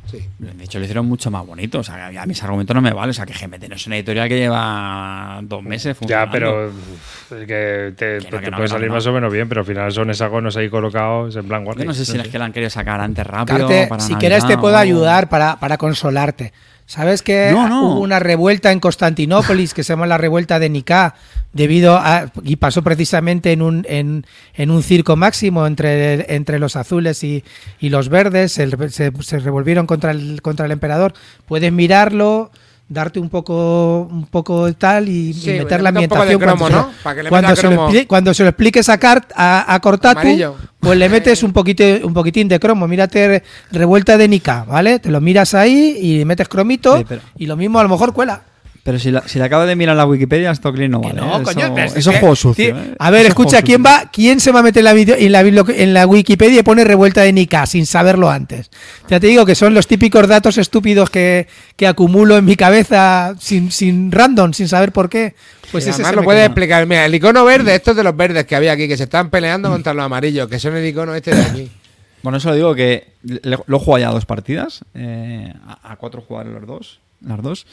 Sí. 0.10 0.26
De 0.40 0.64
hecho, 0.64 0.80
lo 0.80 0.86
hicieron 0.86 1.06
mucho 1.06 1.30
más 1.30 1.46
bonito. 1.46 1.80
O 1.80 1.84
sea, 1.84 2.08
a 2.08 2.26
mis 2.26 2.42
argumentos 2.44 2.74
no 2.76 2.82
me 2.82 2.92
vale. 2.94 3.12
O 3.12 3.14
sea, 3.14 3.26
que 3.26 3.34
GMT 3.34 3.70
no 3.70 3.76
es 3.76 3.86
una 3.88 3.96
editorial 3.98 4.28
que 4.28 4.38
lleva 4.38 5.40
dos 5.44 5.62
meses 5.64 5.96
Ya, 6.02 6.26
funcionando. 6.28 6.32
pero 6.32 6.68
uf, 6.70 7.32
es 7.34 7.48
que 7.48 7.94
te, 7.96 8.18
Que 8.18 8.32
no, 8.32 8.38
te 8.40 8.44
que 8.46 8.52
no, 8.52 8.58
puede 8.58 8.70
no, 8.70 8.74
salir 8.76 8.90
más 8.90 9.06
o 9.06 9.14
menos 9.14 9.32
bien, 9.32 9.48
pero 9.48 9.62
al 9.62 9.68
final 9.68 9.92
son 9.92 10.10
hexágonos 10.10 10.56
ahí 10.58 10.70
colocados 10.70 11.36
en 11.36 11.48
plan 11.48 11.62
Yo 11.62 11.66
guardia. 11.66 11.86
no 11.86 11.94
sé 11.94 12.06
si 12.06 12.18
es 12.18 12.28
que 12.28 12.40
la 12.40 12.46
han 12.46 12.54
querido 12.54 12.70
sacar 12.70 13.00
antes 13.02 13.26
rápido. 13.26 13.60
Carte, 13.68 13.88
para 13.88 14.02
si 14.02 14.14
Navidad 14.14 14.20
quieres 14.20 14.48
te 14.48 14.58
puedo 14.58 14.76
o- 14.76 14.80
ayudar 14.80 15.30
para, 15.30 15.58
para 15.60 15.78
consolarte. 15.78 16.54
¿Sabes 16.90 17.22
que 17.22 17.52
No, 17.52 17.70
no. 17.70 17.84
hubo 17.84 18.00
una 18.00 18.18
revuelta 18.18 18.72
en 18.72 18.80
Constantinópolis 18.80 19.76
que 19.76 19.84
se 19.84 19.94
llama 19.94 20.08
la 20.08 20.18
revuelta 20.18 20.58
de 20.58 20.70
Nicá 20.70 21.14
debido 21.54 21.96
a 21.98 22.32
y 22.44 22.56
pasó 22.56 22.82
precisamente 22.82 23.52
en 23.52 23.62
un 23.62 23.86
en, 23.88 24.26
en 24.56 24.72
un 24.72 24.82
circo 24.82 25.16
máximo 25.16 25.68
entre, 25.68 26.34
entre 26.34 26.58
los 26.58 26.76
azules 26.76 27.24
y, 27.24 27.44
y 27.80 27.90
los 27.90 28.10
verdes 28.10 28.54
se, 28.54 28.68
se- 28.90 29.12
se 29.22 29.38
revolvieron 29.40 29.86
contra 29.86 30.10
el 30.10 30.42
contra 30.42 30.66
el 30.66 30.72
emperador. 30.72 31.14
Puedes 31.46 31.72
mirarlo 31.72 32.50
darte 32.90 33.20
un 33.20 33.30
poco 33.30 34.10
un 34.12 34.26
poco 34.26 34.74
tal 34.74 35.08
y, 35.08 35.34
meter 35.46 35.82
la 35.82 35.90
ambientación 35.90 36.40
cromo, 36.40 36.58
cuando, 36.58 36.78
¿no? 36.78 36.90
se, 36.92 37.04
Para 37.04 37.16
que 37.16 37.24
le 37.24 37.30
cuando, 37.30 37.56
se 37.56 37.70
lo 37.70 37.88
cuando 38.08 38.34
se 38.34 38.44
lo 38.44 38.50
expliques 38.50 38.90
a, 38.90 38.98
Cart, 38.98 39.32
a, 39.36 39.74
a 39.74 39.80
Cortatu, 39.80 40.20
Amarillo. 40.22 40.56
pues 40.80 40.98
le 40.98 41.08
metes 41.08 41.44
un 41.44 41.54
poquito 41.54 41.84
un 42.04 42.14
poquitín 42.14 42.48
de 42.48 42.60
cromo. 42.60 42.88
Mírate 42.88 43.44
revuelta 43.72 44.18
de 44.18 44.28
Nika, 44.28 44.64
¿vale? 44.64 45.00
Te 45.00 45.12
lo 45.12 45.22
miras 45.22 45.54
ahí 45.54 45.98
y 46.02 46.26
metes 46.26 46.50
cromito 46.50 46.98
Sí, 46.98 47.06
pero- 47.08 47.22
y 47.38 47.46
lo 47.46 47.56
mismo 47.56 47.80
a 47.80 47.84
lo 47.84 47.90
mejor 47.90 48.12
cuela. 48.14 48.42
Pero 48.84 48.98
si 48.98 49.12
la, 49.12 49.28
si 49.28 49.38
la 49.40 49.46
acabo 49.46 49.66
de 49.66 49.76
mirar 49.76 49.94
en 49.94 49.98
la 49.98 50.06
Wikipedia, 50.06 50.52
esto 50.52 50.72
clean 50.74 50.92
no 50.92 51.02
Que 51.02 51.10
vale. 51.10 51.20
no, 51.22 51.40
¿eh? 51.40 51.44
coño, 51.44 51.66
eso, 51.66 51.78
es 51.78 51.96
eso 51.98 52.10
es 52.10 52.16
que- 52.16 52.20
juego 52.22 52.36
sucio. 52.36 52.78
¿eh? 52.78 52.96
A 52.98 53.12
ver, 53.12 53.22
Eso 53.22 53.28
escucha, 53.30 53.62
¿quién 53.62 53.84
sucio. 53.84 53.92
va, 54.06 54.10
quién 54.12 54.40
se 54.40 54.52
va 54.52 54.62
a 54.62 54.64
meter 54.64 54.80
en 54.82 54.86
la, 54.86 54.94
video- 54.94 55.16
en 55.18 55.32
la, 55.32 55.42
en 55.42 55.94
la 55.94 56.08
Wikipedia 56.08 56.60
y 56.62 56.64
pone 56.64 56.84
revuelta 56.86 57.22
de 57.22 57.34
Nika 57.34 57.66
sin 57.66 57.86
saberlo 57.86 58.30
antes? 58.30 58.72
Ya 59.10 59.20
te 59.20 59.28
digo 59.28 59.46
que 59.46 59.54
son 59.56 59.74
los 59.74 59.86
típicos 59.88 60.28
datos 60.28 60.58
estúpidos 60.58 61.10
que, 61.10 61.48
que 61.76 61.88
acumulo 61.88 62.38
en 62.38 62.46
mi 62.46 62.56
cabeza 62.56 63.36
sin, 63.40 63.72
sin 63.72 64.12
random, 64.12 64.54
sin 64.54 64.68
saber 64.68 64.92
por 64.92 65.10
qué. 65.10 65.36
Pues 65.72 65.84
ese 65.84 65.92
además 65.92 66.10
se 66.12 66.16
lo 66.16 66.24
puedes 66.24 66.40
queda. 66.40 66.46
explicar. 66.48 66.86
Mira, 66.88 67.06
el 67.06 67.14
icono 67.14 67.46
verde, 67.46 67.76
estos 67.76 67.96
de 67.96 68.04
los 68.04 68.16
verdes 68.18 68.46
que 68.46 68.56
había 68.56 68.72
aquí, 68.72 68.88
que 68.88 68.98
se 68.98 69.04
están 69.04 69.30
peleando 69.30 69.70
contra 69.70 69.94
los 69.94 70.04
amarillos, 70.06 70.48
que 70.50 70.58
son 70.58 70.76
el 70.76 70.86
icono 70.88 71.14
este 71.14 71.36
de 71.36 71.42
aquí. 71.42 71.72
Bueno, 72.22 72.38
eso 72.38 72.50
lo 72.50 72.56
digo 72.56 72.76
que 72.76 73.14
lo 73.24 73.78
he 73.78 73.80
jugado 73.80 73.98
ya 74.00 74.10
dos 74.12 74.26
partidas, 74.26 74.82
eh, 74.94 75.54
a, 75.66 75.94
a 75.94 75.96
cuatro 75.96 76.20
jugadores 76.20 76.54
los 76.60 76.68
dos, 76.68 77.00
las 77.26 77.42
dos. 77.42 77.66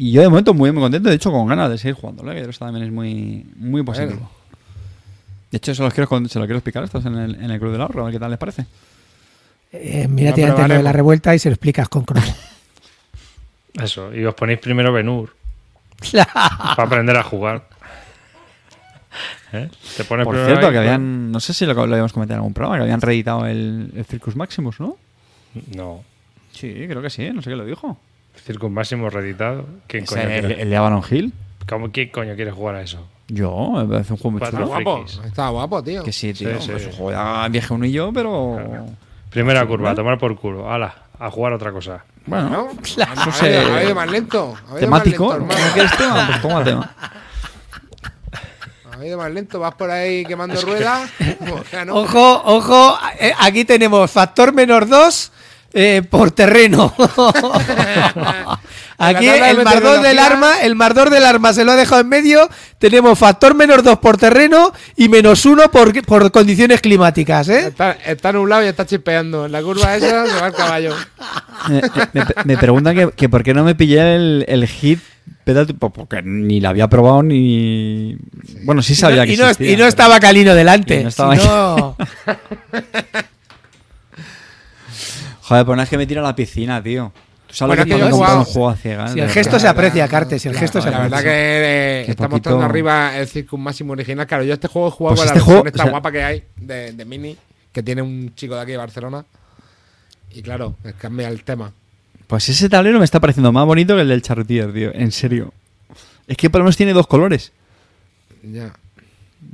Y 0.00 0.12
yo 0.12 0.22
de 0.22 0.28
momento 0.28 0.54
muy, 0.54 0.70
muy 0.70 0.80
contento, 0.80 1.08
de 1.08 1.16
hecho 1.16 1.32
con 1.32 1.48
ganas 1.48 1.68
de 1.70 1.76
seguir 1.76 1.96
jugándolo, 1.96 2.30
¿eh? 2.30 2.36
que 2.36 2.50
eso 2.50 2.64
también 2.64 2.84
es 2.86 2.92
muy, 2.92 3.44
muy 3.56 3.82
positivo. 3.82 4.12
Bueno. 4.12 4.30
De 5.50 5.56
hecho, 5.56 5.74
se 5.74 5.82
los 5.82 5.92
quiero, 5.92 6.08
se 6.28 6.38
lo 6.38 6.44
quiero 6.44 6.58
explicar 6.58 6.84
a 6.84 6.86
estos 6.86 7.04
en 7.04 7.16
el, 7.16 7.34
en 7.34 7.50
el 7.50 7.58
Club 7.58 7.72
del 7.72 7.80
Ahorro, 7.80 8.02
a 8.02 8.04
ver 8.04 8.12
qué 8.14 8.20
tal 8.20 8.30
les 8.30 8.38
parece. 8.38 8.64
Eh, 9.72 10.06
mírate 10.06 10.44
antes 10.44 10.68
lo 10.68 10.74
de 10.74 10.82
la 10.84 10.92
revuelta 10.92 11.34
y 11.34 11.40
se 11.40 11.48
lo 11.48 11.54
explicas 11.54 11.88
con 11.88 12.04
cromo. 12.04 12.24
Eso, 13.74 14.14
y 14.14 14.24
os 14.24 14.36
ponéis 14.36 14.60
primero 14.60 14.92
Benur 14.92 15.34
para 16.12 16.82
aprender 16.84 17.16
a 17.16 17.24
jugar. 17.24 17.68
¿Eh? 19.52 19.68
Te 19.96 20.04
pones 20.04 20.26
Por 20.26 20.34
primero 20.36 20.46
cierto, 20.46 20.66
ahí, 20.68 20.72
que 20.74 20.78
pues- 20.78 20.86
habían, 20.86 21.32
no 21.32 21.40
sé 21.40 21.52
si 21.52 21.66
lo, 21.66 21.74
lo 21.74 21.82
habíamos 21.82 22.12
comentado 22.12 22.36
en 22.36 22.42
algún 22.42 22.54
programa, 22.54 22.76
que 22.76 22.82
habían 22.82 23.00
reeditado 23.00 23.46
el, 23.46 23.90
el 23.96 24.04
Circus 24.04 24.36
Maximus, 24.36 24.78
¿no? 24.78 24.96
No. 25.74 26.04
Sí, 26.52 26.72
creo 26.88 27.02
que 27.02 27.10
sí, 27.10 27.30
no 27.32 27.42
sé 27.42 27.50
qué 27.50 27.56
lo 27.56 27.64
dijo. 27.64 27.98
Circus 28.44 28.70
Máximo 28.70 29.10
reeditado. 29.10 29.66
¿Quién 29.86 30.04
coño, 30.06 30.22
el, 30.22 30.40
quiere, 30.46 30.62
el 30.62 30.70
de 30.70 30.76
Avalon 30.76 31.02
Hill. 31.10 31.32
¿Cómo- 31.68 31.90
quién 31.92 32.08
coño 32.10 32.34
quiere 32.34 32.50
jugar 32.50 32.76
a 32.76 32.82
eso? 32.82 33.06
Yo, 33.28 33.72
me 33.76 33.84
parece 33.84 34.12
un 34.14 34.18
juego 34.18 34.30
muy 34.32 34.38
Cuatro 34.40 34.58
chulo. 34.60 34.68
Guapo, 34.70 34.96
frikis. 35.06 35.20
está 35.26 35.48
guapo, 35.50 35.82
tío. 35.82 36.02
Que 36.02 36.12
sí, 36.12 36.32
tío. 36.32 36.54
Sí, 36.60 36.66
sí. 36.66 36.72
pues 36.72 36.86
un 36.86 36.92
juego 36.92 37.10
ya 37.12 37.48
viejo 37.48 37.74
uno 37.74 37.84
y 37.84 37.92
yo, 37.92 38.10
pero... 38.12 38.86
Primera 39.30 39.66
curva, 39.66 39.90
a 39.90 39.94
tomar 39.94 40.16
por 40.18 40.34
culo. 40.36 40.72
Ala, 40.72 40.94
a 41.18 41.30
jugar 41.30 41.52
otra 41.52 41.70
cosa. 41.70 42.02
Bueno, 42.24 42.48
¿No? 42.48 42.68
eso 42.82 43.02
Ha 43.06 43.32
se- 43.32 43.50
ido- 43.50 43.74
ha 43.74 43.84
ido 43.84 43.94
más 43.94 44.10
lento. 44.10 44.54
Ha 44.66 44.70
ido 44.70 44.78
temático. 44.80 45.26
Más 45.26 45.38
¿No 45.38 45.46
lento, 45.46 45.54
hermano. 45.54 45.74
quieres 45.74 45.96
tema? 45.98 46.26
Pues 46.28 46.40
toma 46.42 46.64
tema. 46.64 46.94
Ha 48.98 49.06
ido 49.06 49.18
más 49.18 49.30
lento. 49.30 49.60
Vas 49.60 49.74
por 49.74 49.90
ahí 49.90 50.24
quemando 50.24 50.60
ruedas. 50.62 51.10
O 51.52 51.64
sea, 51.64 51.84
¿no? 51.84 51.94
Ojo, 51.96 52.42
ojo, 52.44 52.98
eh, 53.20 53.32
aquí 53.38 53.64
tenemos 53.64 54.10
factor 54.10 54.52
menos 54.52 54.88
2 54.88 55.32
por 56.10 56.30
terreno. 56.30 56.94
aquí 58.98 59.28
el 59.28 59.62
mardor 59.62 60.00
del 60.02 60.18
arma, 60.18 60.60
el 60.62 60.74
mardor 60.74 61.10
del 61.10 61.24
arma 61.24 61.52
se 61.52 61.64
lo 61.64 61.72
ha 61.72 61.76
dejado 61.76 62.00
en 62.00 62.08
medio. 62.08 62.48
Tenemos 62.78 63.18
factor 63.18 63.54
menos 63.54 63.82
2 63.82 63.98
por 63.98 64.16
terreno 64.16 64.72
y 64.96 65.08
menos 65.08 65.44
1 65.44 65.70
por, 65.70 66.02
por 66.04 66.30
condiciones 66.30 66.80
climáticas, 66.80 67.48
¿eh? 67.48 67.66
Está, 67.68 67.92
está 67.92 68.32
nublado 68.32 68.64
y 68.64 68.68
está 68.68 68.86
chispeando. 68.86 69.46
En 69.46 69.52
la 69.52 69.62
curva 69.62 69.96
esa 69.96 70.26
se 70.26 70.40
va 70.40 70.46
el 70.48 70.54
caballo. 70.54 70.94
Me, 71.68 71.82
me- 72.12 72.24
me 72.44 72.56
preguntan 72.56 72.94
que, 72.96 73.10
que 73.14 73.28
por 73.28 73.42
qué 73.42 73.54
no 73.54 73.64
me 73.64 73.74
pillé 73.74 74.16
el, 74.16 74.44
el 74.48 74.66
hit 74.66 75.00
pedal, 75.44 75.66
porque 75.66 76.22
ni 76.22 76.60
la 76.60 76.70
había 76.70 76.88
probado 76.88 77.22
ni... 77.22 78.16
Bueno, 78.64 78.82
sí 78.82 78.94
sabía 78.94 79.26
que 79.26 79.34
y, 79.34 79.36
no, 79.36 79.44
existía, 79.44 79.72
y 79.72 79.76
no 79.76 79.86
estaba 79.86 80.20
Calino 80.20 80.54
delante. 80.54 81.00
Y 81.00 81.02
no 81.02 81.08
estaba 81.08 81.36
si 81.36 81.46
no- 81.46 81.96
Joder, 85.48 85.64
pues 85.66 85.76
no 85.76 85.82
es 85.82 85.88
que 85.88 85.96
me 85.98 86.06
tira 86.06 86.20
a 86.20 86.24
la 86.24 86.36
piscina, 86.36 86.82
tío. 86.82 87.12
Tú 87.46 87.54
sabes 87.54 87.68
Bueno, 87.76 87.82
lo 87.82 87.84
que 87.86 87.90
es 87.90 87.94
que 87.96 88.00
yo 88.00 88.06
he 88.08 88.36
un 88.38 88.44
juego 88.44 88.68
a 88.68 88.76
ciegas. 88.76 89.12
si 89.12 89.20
el 89.20 89.30
gesto 89.30 89.52
verdad. 89.52 89.58
se 89.62 89.68
aprecia, 89.68 90.08
Cartes, 90.08 90.42
si 90.42 90.48
el 90.48 90.54
gesto 90.56 90.82
se 90.82 90.90
La 90.90 90.98
aprecia. 90.98 91.16
verdad 91.16 91.30
que 91.30 92.00
eh, 92.00 92.02
Qué 92.04 92.10
está 92.10 92.28
poquito- 92.28 92.50
mostrando 92.50 92.64
arriba 92.66 93.16
el 93.16 93.26
Circus 93.26 93.58
Máximo 93.58 93.92
original. 93.94 94.26
Claro, 94.26 94.44
yo 94.44 94.52
este 94.54 94.68
juego 94.68 94.88
he 94.88 94.90
jugado 94.90 95.16
Pues 95.16 95.20
con 95.30 95.36
este 95.36 95.38
la 95.38 95.44
juego, 95.44 95.62
versión 95.64 95.74
esta 95.74 95.82
o 95.82 95.86
sea- 95.86 95.90
guapa 95.90 96.12
que 96.12 96.22
hay 96.22 96.44
de, 96.56 96.92
de 96.92 97.04
Mini, 97.06 97.36
que 97.72 97.82
tiene 97.82 98.02
un 98.02 98.34
chico 98.34 98.54
de 98.54 98.60
aquí 98.60 98.72
de 98.72 98.76
Barcelona. 98.76 99.24
Y 100.34 100.42
claro, 100.42 100.76
cambia 100.98 101.28
el 101.28 101.42
tema. 101.42 101.72
Pues 102.26 102.46
ese 102.50 102.68
tablero 102.68 102.98
me 102.98 103.06
está 103.06 103.18
pareciendo 103.18 103.50
más 103.50 103.64
bonito 103.64 103.94
que 103.96 104.02
el 104.02 104.08
del 104.08 104.20
Chartier, 104.20 104.70
tío. 104.74 104.90
En 104.94 105.10
serio. 105.10 105.54
Es 106.26 106.36
que 106.36 106.50
por 106.50 106.58
lo 106.58 106.64
menos 106.64 106.76
tiene 106.76 106.92
dos 106.92 107.06
colores. 107.06 107.52
Ya. 108.42 108.74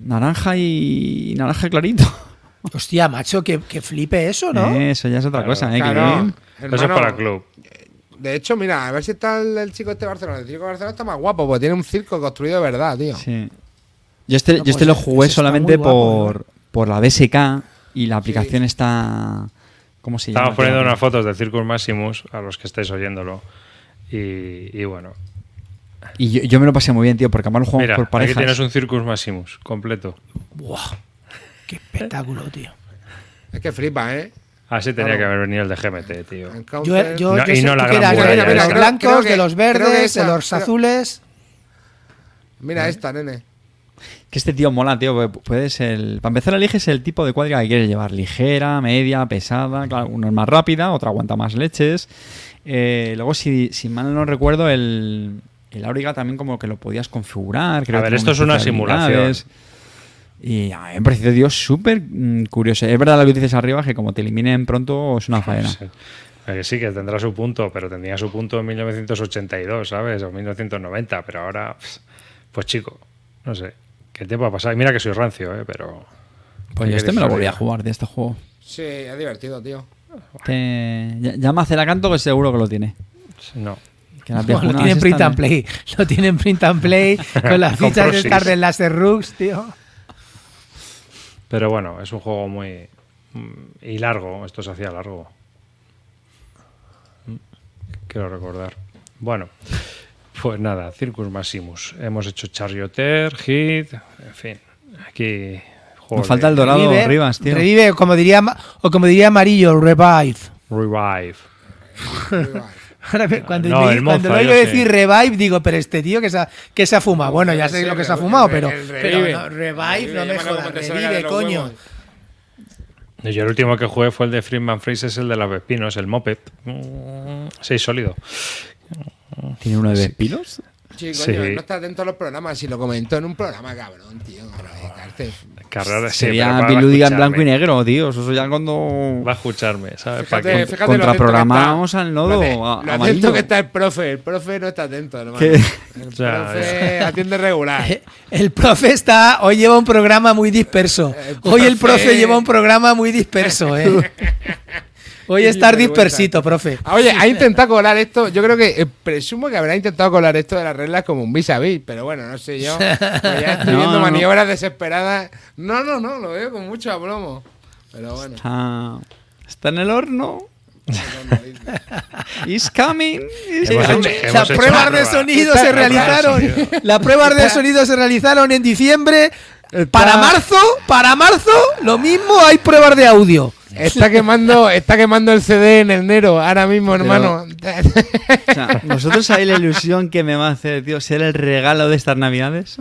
Naranja 0.05 0.57
y 0.57 1.35
naranja 1.39 1.71
clarito. 1.71 2.05
Hostia, 2.73 3.09
macho, 3.09 3.43
que, 3.45 3.61
que 3.61 3.81
flipe 3.83 4.29
eso, 4.29 4.53
¿no? 4.53 4.75
Eso 4.75 5.09
ya 5.09 5.19
es 5.19 5.25
otra 5.27 5.41
Claro. 5.41 5.53
cosa, 5.53 5.69
¿eh? 5.71 5.75
Que 5.75 5.91
Claro, 5.91 6.23
bien. 6.23 6.35
Eso 6.59 6.75
es 6.77 6.83
hermano, 6.83 6.95
para 7.01 7.11
el 7.11 7.17
club. 7.17 7.45
De 8.19 8.35
hecho, 8.37 8.57
mira, 8.57 8.89
a 8.89 8.93
ver 8.93 9.05
si 9.05 9.11
está 9.11 9.41
el, 9.41 9.59
el 9.59 9.73
chico 9.73 9.91
este 9.91 10.07
de 10.07 10.09
Barcelona. 10.09 10.39
El 10.39 10.47
chico 10.47 10.61
de 10.61 10.67
Barcelona 10.67 10.91
está 10.93 11.05
más 11.05 11.19
guapo, 11.19 11.47
porque 11.47 11.61
tiene 11.61 11.75
un 11.75 11.85
circo 11.85 12.21
construido 12.21 12.57
de 12.63 12.71
verdad, 12.71 12.97
tío. 12.97 13.15
Sí. 13.17 13.49
Yo 14.27 14.37
este, 14.37 14.53
No, 14.59 14.65
yo 14.65 14.71
este 14.71 14.87
pues 14.87 14.89
lo 14.89 14.95
jugué 14.95 15.29
solamente 15.29 15.77
guapo, 15.77 15.91
por, 16.33 16.47
por 16.71 16.89
la 16.89 17.01
BSK 17.01 17.63
y 17.95 18.07
la 18.07 18.17
aplicación 18.17 18.63
está... 18.65 19.47
¿Cómo 20.01 20.19
se 20.19 20.33
llama? 20.33 20.45
Estamos 20.45 20.57
poniendo 20.57 20.81
unas 20.81 20.99
fotos 20.99 21.25
de 21.27 21.35
Circus 21.35 21.65
Maximus 21.65 22.25
a 22.33 22.41
los 22.41 22.57
que 22.57 22.67
estáis 22.67 22.91
oyéndolo. 22.91 23.43
Y, 24.11 24.71
y 24.79 24.85
bueno, 24.87 25.13
Y 26.19 26.31
yo, 26.31 26.43
yo 26.45 26.61
me 26.61 26.67
lo 26.67 26.73
pasé 26.73 26.93
muy 26.93 27.05
bien, 27.05 27.17
tío, 27.19 27.31
porque 27.31 27.49
además 27.49 27.61
lo 27.61 27.67
jugamos 27.67 27.83
mira, 27.85 27.97
por 27.97 28.05
aquí 28.05 28.11
parejas. 28.13 28.37
tienes 28.37 28.59
un 28.59 28.71
Circus 28.71 29.03
Maximus 29.05 29.59
completo. 29.63 30.15
Buah, 30.55 30.97
qué 31.67 31.77
espectáculo, 31.77 32.43
tío. 32.45 32.71
Es 33.53 33.61
que 33.61 33.73
flipa, 33.73 34.15
¿eh? 34.17 34.33
Así 34.69 34.93
tenía 34.93 35.17
Claro. 35.17 35.19
que 35.19 35.25
haber 35.27 35.39
venido 35.41 35.63
el 35.63 35.69
de 35.69 35.77
GMT, 35.77 36.25
tío. 36.29 36.49
Yo, 36.53 36.55
Encounter- 36.55 37.17
yo, 37.17 37.37
No, 37.37 37.47
yo 37.47 37.53
y 37.55 37.63
no 37.63 37.77
la 37.77 37.87
gran 37.87 38.15
muralla 38.17 38.45
de 38.45 38.55
esa. 38.55 38.65
los 38.65 38.75
blancos, 38.75 39.25
que- 39.25 39.31
de 39.31 39.37
los 39.37 39.55
verdes, 39.55 40.05
esa- 40.17 40.23
de 40.25 40.29
los 40.33 40.53
azules. 40.53 41.21
Mira 42.61 42.89
esta, 42.89 43.13
nene. 43.13 43.43
Que 44.31 44.39
este 44.39 44.53
tío 44.53 44.71
mola, 44.73 44.99
tío. 44.99 45.15
porque 45.15 45.39
Puedes 45.45 45.81
el... 45.81 46.19
Para 46.21 46.31
empezar, 46.31 46.55
eliges 46.55 46.89
el 46.89 47.03
tipo 47.03 47.25
de 47.25 47.33
cuadriga 47.33 47.61
que 47.63 47.69
quieres 47.69 47.89
llevar. 47.89 48.11
Ligera, 48.11 48.81
media, 48.81 49.25
pesada. 49.27 49.87
Claro, 49.87 50.07
una 50.09 50.29
es 50.29 50.33
más 50.33 50.49
rápida, 50.49 50.91
otra 50.93 51.11
aguanta 51.11 51.37
más 51.37 51.55
leches. 51.55 52.09
Eh, 52.65 53.13
luego, 53.17 53.35
si, 53.35 53.69
si 53.73 53.89
mal 53.89 54.13
no 54.15 54.25
recuerdo, 54.25 54.69
el, 54.69 55.41
el 55.71 55.85
auriga 55.85 56.15
también 56.15 56.37
como 56.37 56.59
que 56.59 56.67
lo 56.67 56.77
podías 56.77 57.09
configurar. 57.09 57.85
creo 57.85 58.01
A 58.01 58.03
ver, 58.03 58.15
esto 58.15 58.33
es 58.33 58.41
una 58.41 58.57
especialidades. 58.57 59.47
Y 60.47 60.73
a 60.73 60.81
mí 60.81 60.95
me 60.97 61.01
pareció, 61.01 61.33
tío, 61.33 61.49
súper 61.49 62.03
mm, 62.03 62.45
curioso. 62.51 62.85
Es 62.85 62.99
verdad 62.99 63.19
lo 63.19 63.25
que 63.25 63.33
dices 63.33 63.55
arriba, 63.55 63.83
que 63.83 63.95
como 63.95 64.13
te 64.13 64.21
eliminen 64.21 64.67
pronto 64.67 65.17
es 65.17 65.29
una 65.31 65.41
faena. 65.43 65.69
Sí. 65.71 65.87
Sí, 66.63 66.79
que 66.79 66.91
tendrá 66.91 67.19
su 67.19 67.33
punto, 67.33 67.71
pero 67.73 67.89
tendría 67.89 68.19
su 68.19 68.31
punto 68.31 68.61
en 68.61 68.67
1982, 68.67 69.89
¿sabes? 69.89 70.23
O 70.23 70.31
1990, 70.31 71.23
pero 71.23 71.41
ahora, 71.41 71.75
pues 72.53 72.67
chico, 72.67 73.01
no 73.47 73.55
sé. 73.55 73.73
¿Qué 74.13 74.27
tiempo 74.27 74.45
ha 74.45 74.53
pasado? 74.53 74.75
Y 74.75 74.77
mira 74.77 74.93
que 74.93 75.01
soy 75.01 75.13
rancio, 75.13 75.59
¿eh? 75.59 75.65
Pero... 75.67 76.05
Pues 76.75 76.91
yo 76.91 76.93
¿qué 76.93 76.99
este 76.99 77.13
me 77.13 77.23
lo 77.23 77.29
volví 77.31 77.47
a 77.47 77.53
jugar 77.53 77.83
de 77.83 77.91
este 77.91 78.05
juego. 78.05 78.37
Sí, 78.61 78.83
es 78.83 79.17
divertido, 79.17 79.63
tío. 79.63 79.87
Te... 80.45 81.17
Llama 81.39 81.63
a 81.63 81.65
Celacanto 81.65 82.13
que 82.13 82.19
seguro 82.19 82.53
que 82.53 82.59
lo 82.59 82.69
tiene. 82.69 82.95
No. 83.55 83.79
Que 84.27 84.35
las 84.35 84.47
No, 84.47 84.53
lo 84.53 84.61
viejunas 84.61 84.83
tienen 84.83 85.01
print 85.01 85.21
and 85.23 85.37
play. 85.37 85.67
Lo 85.97 86.07
tienen 86.07 86.37
print 86.37 86.63
and 86.65 86.83
play 86.83 87.19
con 87.41 87.61
las 87.61 87.79
fichas 87.79 88.23
de 88.23 88.51
del 88.51 88.61
Laser 88.61 88.93
Rooks, 88.93 89.33
tío. 89.33 89.65
Pero 91.55 91.71
bueno, 91.71 92.01
es 92.01 92.13
un 92.13 92.19
juego 92.19 92.49
muy... 92.49 92.89
mm, 93.33 93.53
Y 93.83 93.99
largo, 93.99 94.45
esto 94.45 94.61
se 94.61 94.73
hacía 94.73 94.91
largo. 94.91 95.29
Mm, 97.27 97.37
Quiero 98.09 98.29
recordar. 98.29 98.75
Bueno, 99.21 99.49
pues 100.43 100.59
nada, 100.59 100.91
Circus 100.91 101.31
Maximus. 101.31 101.95
Hemos 102.01 102.27
hecho 102.27 102.49
Charioteer, 102.49 103.37
Hit, 103.37 103.93
en 103.93 104.35
fin. 104.35 104.59
Aquí... 105.09 105.61
juegos 105.99 106.19
Nos 106.23 106.27
falta 106.27 106.49
el 106.49 106.57
dorado 106.57 106.81
Revive, 106.91 107.07
Rivas, 107.07 107.39
tío. 107.39 107.55
revive, 107.55 107.93
como 107.95 108.17
diría, 108.17 108.43
o 108.83 108.91
como 108.91 109.07
diría 109.07 109.29
Amarillo, 109.29 109.81
revive. 109.81 110.37
Revive. 110.71 111.37
Ahora, 113.13 113.29
cuando, 113.45 113.69
No, 113.69 113.87
me- 113.87 114.03
cuando 114.03 114.29
lo 114.31 114.35
oigo 114.37 114.53
sé. 114.53 114.67
decir 114.67 114.89
revive, 114.89 115.37
digo, 115.37 115.63
pero 115.63 115.77
este 115.77 116.03
tío 116.03 116.21
que 116.21 116.31
se 116.31 116.39
ha, 116.39 116.49
que 116.73 116.87
se 116.87 116.97
ha 116.97 117.01
fumado. 117.01 117.33
Bueno, 117.33 117.53
ya 117.55 117.69
sé 117.69 117.81
Sí, 117.81 117.87
lo 117.87 117.95
que 117.97 118.05
se 118.05 118.13
ha 118.13 118.17
fumado, 118.17 118.49
pero, 118.49 118.71
revive. 118.71 119.33
no, 119.33 119.49
revive, 119.49 120.13
no 120.15 120.25
me 120.27 120.39
jodas, 120.39 120.73
de 120.75 120.81
revive, 120.81 121.25
coño. 121.25 121.71
Yo 123.23 123.43
el 123.43 123.49
último 123.49 123.77
que 123.79 123.87
jugué 123.87 124.11
fue 124.11 124.27
el 124.27 124.33
de 124.33 124.43
Friedman 124.43 124.81
Freeze, 124.81 125.07
es 125.07 125.17
el 125.17 125.29
de 125.29 125.37
los 125.37 125.51
pepinos, 125.51 125.97
el 125.97 126.07
Moped. 126.07 126.39
Mm, 126.65 127.49
Sí, 127.61 127.79
sólido. 127.79 128.15
¿Tiene 129.61 129.79
uno 129.79 129.91
de 129.93 130.11
pilos? 130.11 130.61
Sí, 130.97 131.07
coño, 131.13 131.43
Sí. 131.45 131.51
no 131.55 131.61
está 131.61 131.77
atento 131.77 132.03
a 132.03 132.05
los 132.05 132.15
programas. 132.17 132.59
Si 132.59 132.69
lo 132.69 132.79
comentó 132.79 133.17
en 133.17 133.25
un 133.25 133.35
programa, 133.35 133.75
cabrón, 133.75 134.21
tío. 134.21 134.45
Carrera, 135.69 136.09
sí, 136.11 136.19
Sería 136.19 136.61
bilúdica 136.69 137.09
en 137.09 137.17
blanco 137.17 137.41
y 137.43 137.45
negro, 137.47 137.85
tío. 137.85 138.11
Eso 138.11 138.33
ya 138.33 138.49
cuando 138.49 139.23
Va 139.27 139.33
a 139.33 139.35
escucharme, 139.35 139.91
¿sabes? 139.97 140.29
Fíjate, 140.29 140.67
fíjate 140.67 140.81
lo 140.83 140.87
contraprogramamos 140.87 141.95
atento 141.95 141.99
que 141.99 142.09
al 142.09 142.15
nodo 142.15 142.43
está. 142.43 142.55
Lo 142.55 142.93
a- 142.93 142.95
atento 142.95 143.33
que 143.33 143.39
está 143.41 143.59
el 143.59 143.67
profe. 143.71 144.11
El 144.13 144.19
profe 144.21 144.61
no 144.61 144.69
está 144.69 144.83
atento, 144.85 145.19
hermano. 145.19 145.39
¿Qué? 145.39 145.55
El 145.55 146.11
Ya, 146.11 146.45
profe 146.53 147.01
atiende 147.01 147.39
regular. 147.39 148.01
El 148.31 148.51
profe 148.53 148.93
está, 148.93 149.39
hoy 149.43 149.57
lleva 149.57 149.77
un 149.79 149.85
programa 149.85 150.33
muy 150.35 150.51
disperso. 150.53 151.13
El 151.29 151.39
Hoy 151.43 151.63
el 151.63 151.75
profe- 151.77 151.81
profe 151.81 152.17
lleva 152.17 152.37
un 152.39 152.45
programa 152.45 152.95
muy 152.95 153.11
disperso, 153.13 153.77
¿eh? 153.77 154.13
Hoy 155.27 155.45
estar 155.47 155.77
dispersito, 155.77 156.43
profe. 156.43 156.79
Ah, 156.85 156.95
Oye, 156.95 157.11
ha 157.11 157.27
intentado 157.27 157.69
colar 157.69 157.97
esto. 157.97 158.29
Yo 158.29 158.43
creo 158.43 158.57
que 158.57 158.83
eh, 158.83 158.87
presumo 158.87 159.49
que 159.49 159.57
habrá 159.57 159.75
intentado 159.77 160.11
colar 160.11 160.37
esto 160.37 160.57
de 160.57 160.65
las 160.65 160.77
reglas 160.77 161.05
como 161.05 161.23
un 161.23 161.33
vis 161.33 161.51
a 161.51 161.59
vis, 161.59 161.81
pero 161.85 162.05
bueno, 162.05 162.27
no 162.27 162.39
sé 162.39 162.61
yo. 162.61 162.77
Pues 162.79 162.99
ya 163.41 163.55
estoy 163.55 163.73
No, 163.73 163.79
viendo 163.79 163.87
no, 163.87 163.93
no. 163.93 164.01
maniobras 164.01 164.47
desesperadas. 164.49 165.31
No, 165.57 165.83
no, 165.85 166.01
no, 166.01 166.19
lo 166.19 166.31
veo 166.31 166.51
con 166.51 166.67
mucho 166.69 166.93
aplomo. 166.93 167.43
Pero 167.93 168.15
bueno. 168.17 168.35
Está, 168.37 168.99
está 169.49 169.69
en 169.71 169.79
el 169.79 169.91
horno. 169.91 170.39
Is 172.47 172.71
coming. 172.71 173.21
hecho- 173.51 174.01
Las 174.33 174.49
pruebas 174.49 174.93
de 174.93 175.05
sonido 175.07 175.55
Está- 175.55 175.67
se 175.67 175.73
realizaron. 175.73 176.43
Las 176.83 176.99
pruebas 177.03 177.35
de 177.37 177.49
sonido 177.51 177.87
se 177.87 177.97
realizaron 177.97 178.53
en 178.53 178.63
diciembre. 178.63 179.31
Para 179.91 180.19
marzo, 180.19 180.57
para 180.87 181.17
marzo, 181.17 181.51
lo 181.83 181.99
mismo 181.99 182.39
hay 182.45 182.59
pruebas 182.59 182.95
de 182.97 183.07
audio. 183.07 183.53
Está 183.77 184.11
quemando, 184.11 184.71
está 184.71 184.97
quemando 184.97 185.33
el 185.33 185.43
CD 185.43 185.81
en 185.81 185.91
el 185.91 186.07
Nero 186.07 186.41
ahora 186.41 186.67
mismo, 186.67 186.95
hermano. 186.95 187.45
O 187.47 188.53
sea, 188.55 188.81
¿Vosotros 188.85 189.27
sabéis 189.27 189.49
la 189.49 189.57
ilusión 189.59 190.11
que 190.11 190.23
me 190.23 190.37
va 190.37 190.49
a 190.49 190.53
hacer, 190.53 190.85
tío, 190.85 191.01
ser 191.01 191.23
el 191.23 191.35
regalo 191.35 191.89
de 191.89 191.97
estas 191.97 192.17
navidades? 192.17 192.77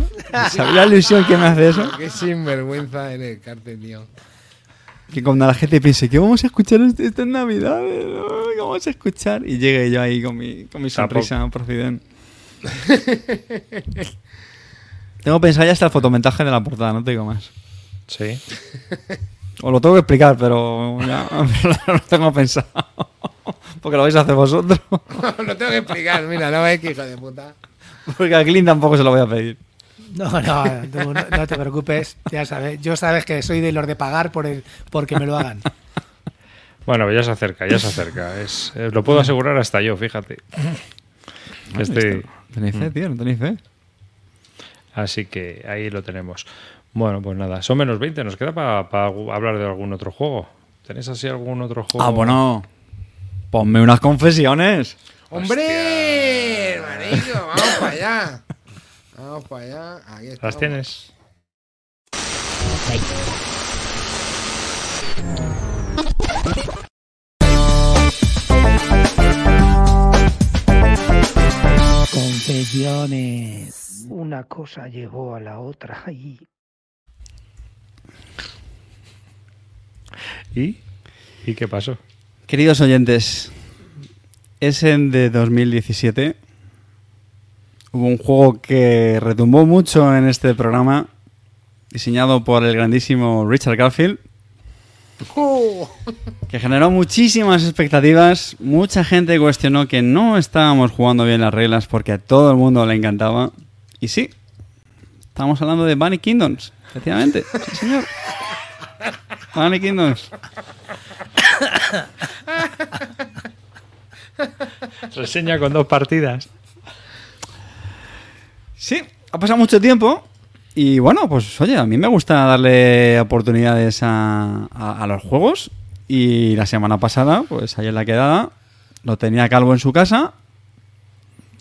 ¿Sabéis 0.51 0.75
la 0.75 0.85
ilusión 0.85 1.25
que 1.25 1.37
me 1.37 1.45
hace 1.47 1.69
eso? 1.69 1.91
Qué 1.97 2.09
sinvergüenza 2.09 3.11
eres, 3.11 3.39
Carte, 3.39 3.75
tío. 3.77 4.05
Que 5.11 5.21
cuando 5.23 5.45
la 5.45 5.53
gente 5.53 5.79
piense, 5.79 6.09
¿qué 6.09 6.17
vamos 6.19 6.43
a 6.43 6.47
escuchar 6.47 6.81
este- 6.81 7.05
estas 7.05 7.27
navidades? 7.27 8.05
¿no? 8.05 8.25
¿Qué 8.55 8.59
vamos 8.61 8.87
a 8.87 8.89
escuchar? 8.89 9.43
Y 9.45 9.57
llegue 9.59 9.91
yo 9.91 10.01
ahí 10.01 10.21
con 10.23 10.35
mi, 10.37 10.65
con 10.65 10.81
mi 10.81 10.89
sonrisa 10.89 11.47
profident. 11.49 12.01
Tengo 15.23 15.39
pensado 15.39 15.65
ya 15.65 15.71
hasta 15.71 15.85
el 15.85 15.91
fotomontaje 15.91 16.43
de 16.43 16.51
la 16.51 16.63
portada, 16.63 16.93
no 16.93 17.03
te 17.03 17.11
digo 17.11 17.25
más. 17.25 17.49
Sí. 18.07 18.37
Os 19.61 19.71
lo 19.71 19.79
tengo 19.79 19.95
que 19.95 19.99
explicar, 19.99 20.35
pero 20.37 20.99
ya 21.05 21.27
lo 21.87 21.99
tengo 21.99 22.33
pensado. 22.33 22.67
Porque 23.81 23.97
lo 23.97 24.03
vais 24.03 24.15
a 24.15 24.21
hacer 24.21 24.35
vosotros. 24.35 24.79
lo 24.89 25.57
tengo 25.57 25.71
que 25.71 25.77
explicar, 25.77 26.23
mira, 26.23 26.49
no 26.49 26.63
ves 26.63 26.79
que 26.79 26.91
hijo 26.91 27.01
de 27.03 27.17
puta. 27.17 27.53
Porque 28.17 28.35
a 28.35 28.43
Clint 28.43 28.65
tampoco 28.67 28.97
se 28.97 29.03
lo 29.03 29.11
voy 29.11 29.21
a 29.21 29.27
pedir. 29.27 29.57
No, 30.15 30.29
no, 30.29 30.63
tú 30.91 31.13
no, 31.13 31.25
no 31.29 31.47
te 31.47 31.55
preocupes, 31.57 32.17
ya 32.31 32.45
sabes. 32.45 32.79
Yo 32.81 32.95
sabes 32.95 33.25
que 33.25 33.41
soy 33.41 33.61
de 33.61 33.71
los 33.71 33.87
de 33.87 33.95
pagar 33.95 34.31
por 34.31 34.45
el, 34.45 34.63
porque 34.91 35.17
me 35.17 35.25
lo 35.25 35.37
hagan. 35.37 35.61
Bueno, 36.85 37.11
ya 37.11 37.23
se 37.23 37.31
acerca, 37.31 37.67
ya 37.67 37.79
se 37.79 37.87
acerca. 37.87 38.39
Es, 38.41 38.73
eh, 38.75 38.89
lo 38.91 39.03
puedo 39.03 39.19
asegurar 39.19 39.57
hasta 39.57 39.81
yo, 39.81 39.95
fíjate. 39.95 40.37
Estoy, 41.79 42.23
Tenéis 42.53 42.75
fe, 42.75 42.91
tío, 42.91 43.09
no 43.09 43.15
tenéis 43.15 43.39
fe. 43.39 43.57
así 44.93 45.25
que 45.25 45.65
ahí 45.67 45.89
lo 45.89 46.03
tenemos. 46.03 46.45
Bueno, 46.93 47.21
pues 47.21 47.35
nada, 47.37 47.61
son 47.63 47.79
menos 47.79 47.97
20. 47.97 48.23
Nos 48.23 48.37
queda 48.37 48.53
para 48.53 49.07
hablar 49.07 49.57
de 49.57 49.65
algún 49.65 49.93
otro 49.93 50.11
juego. 50.11 50.47
¿Tenéis 50.85 51.07
así 51.09 51.27
algún 51.27 51.61
otro 51.61 51.83
juego? 51.83 52.05
Ah, 52.05 52.09
bueno. 52.09 52.63
Ponme 53.49 53.81
unas 53.81 53.99
confesiones. 53.99 54.97
¡Hombre! 55.29 56.79
Vamos 56.79 57.77
para 57.79 57.91
allá. 57.91 58.43
Vamos 59.17 59.43
para 59.45 59.63
allá. 59.65 60.01
Aquí 60.07 60.27
¿Las 60.41 60.57
tienes? 60.57 61.13
Confesiones. 72.11 74.05
Una 74.09 74.43
cosa 74.43 74.87
llegó 74.87 75.35
a 75.35 75.39
la 75.39 75.59
otra 75.59 76.03
y 76.11 76.39
¿Y? 80.55 80.77
¿Y 81.45 81.53
qué 81.55 81.67
pasó? 81.67 81.97
Queridos 82.47 82.81
oyentes, 82.81 83.51
es 84.59 84.83
en 84.83 85.11
de 85.11 85.29
2017. 85.29 86.35
Hubo 87.91 88.07
un 88.07 88.17
juego 88.17 88.61
que 88.61 89.19
retumbó 89.19 89.65
mucho 89.65 90.15
en 90.15 90.27
este 90.27 90.55
programa, 90.55 91.07
diseñado 91.89 92.43
por 92.43 92.63
el 92.63 92.75
grandísimo 92.75 93.47
Richard 93.49 93.75
Garfield, 93.75 94.19
que 96.49 96.59
generó 96.59 96.91
muchísimas 96.91 97.63
expectativas. 97.63 98.55
Mucha 98.59 99.03
gente 99.03 99.39
cuestionó 99.39 99.87
que 99.87 100.01
no 100.01 100.37
estábamos 100.37 100.91
jugando 100.91 101.25
bien 101.25 101.41
las 101.41 101.53
reglas 101.53 101.87
porque 101.87 102.13
a 102.13 102.17
todo 102.17 102.51
el 102.51 102.57
mundo 102.57 102.85
le 102.85 102.95
encantaba. 102.95 103.51
Y 103.99 104.07
sí, 104.07 104.29
estamos 105.19 105.61
hablando 105.61 105.85
de 105.85 105.95
Bunny 105.95 106.17
Kingdoms, 106.17 106.73
efectivamente. 106.89 107.43
Sí, 107.69 107.75
señor. 107.75 108.03
Bunny 109.55 109.79
Kingdoms. 109.79 110.29
Reseña 115.15 115.59
con 115.59 115.73
dos 115.73 115.87
partidas. 115.87 116.49
Sí, 118.75 119.01
ha 119.31 119.39
pasado 119.39 119.57
mucho 119.57 119.79
tiempo 119.79 120.23
y 120.75 120.99
bueno, 120.99 121.29
pues 121.29 121.59
oye, 121.61 121.77
a 121.77 121.85
mí 121.85 121.97
me 121.97 122.07
gusta 122.07 122.45
darle 122.45 123.19
oportunidades 123.19 124.01
a, 124.03 124.67
a- 124.73 125.03
a 125.03 125.07
los 125.07 125.21
juegos 125.21 125.71
y 126.07 126.55
la 126.55 126.65
semana 126.65 126.97
pasada, 126.97 127.43
pues 127.47 127.77
ahí 127.77 127.87
en 127.87 127.95
la 127.95 128.05
quedada, 128.05 128.49
lo 129.03 129.17
tenía 129.17 129.47
Calvo 129.49 129.73
en 129.73 129.79
su 129.79 129.93
casa, 129.93 130.33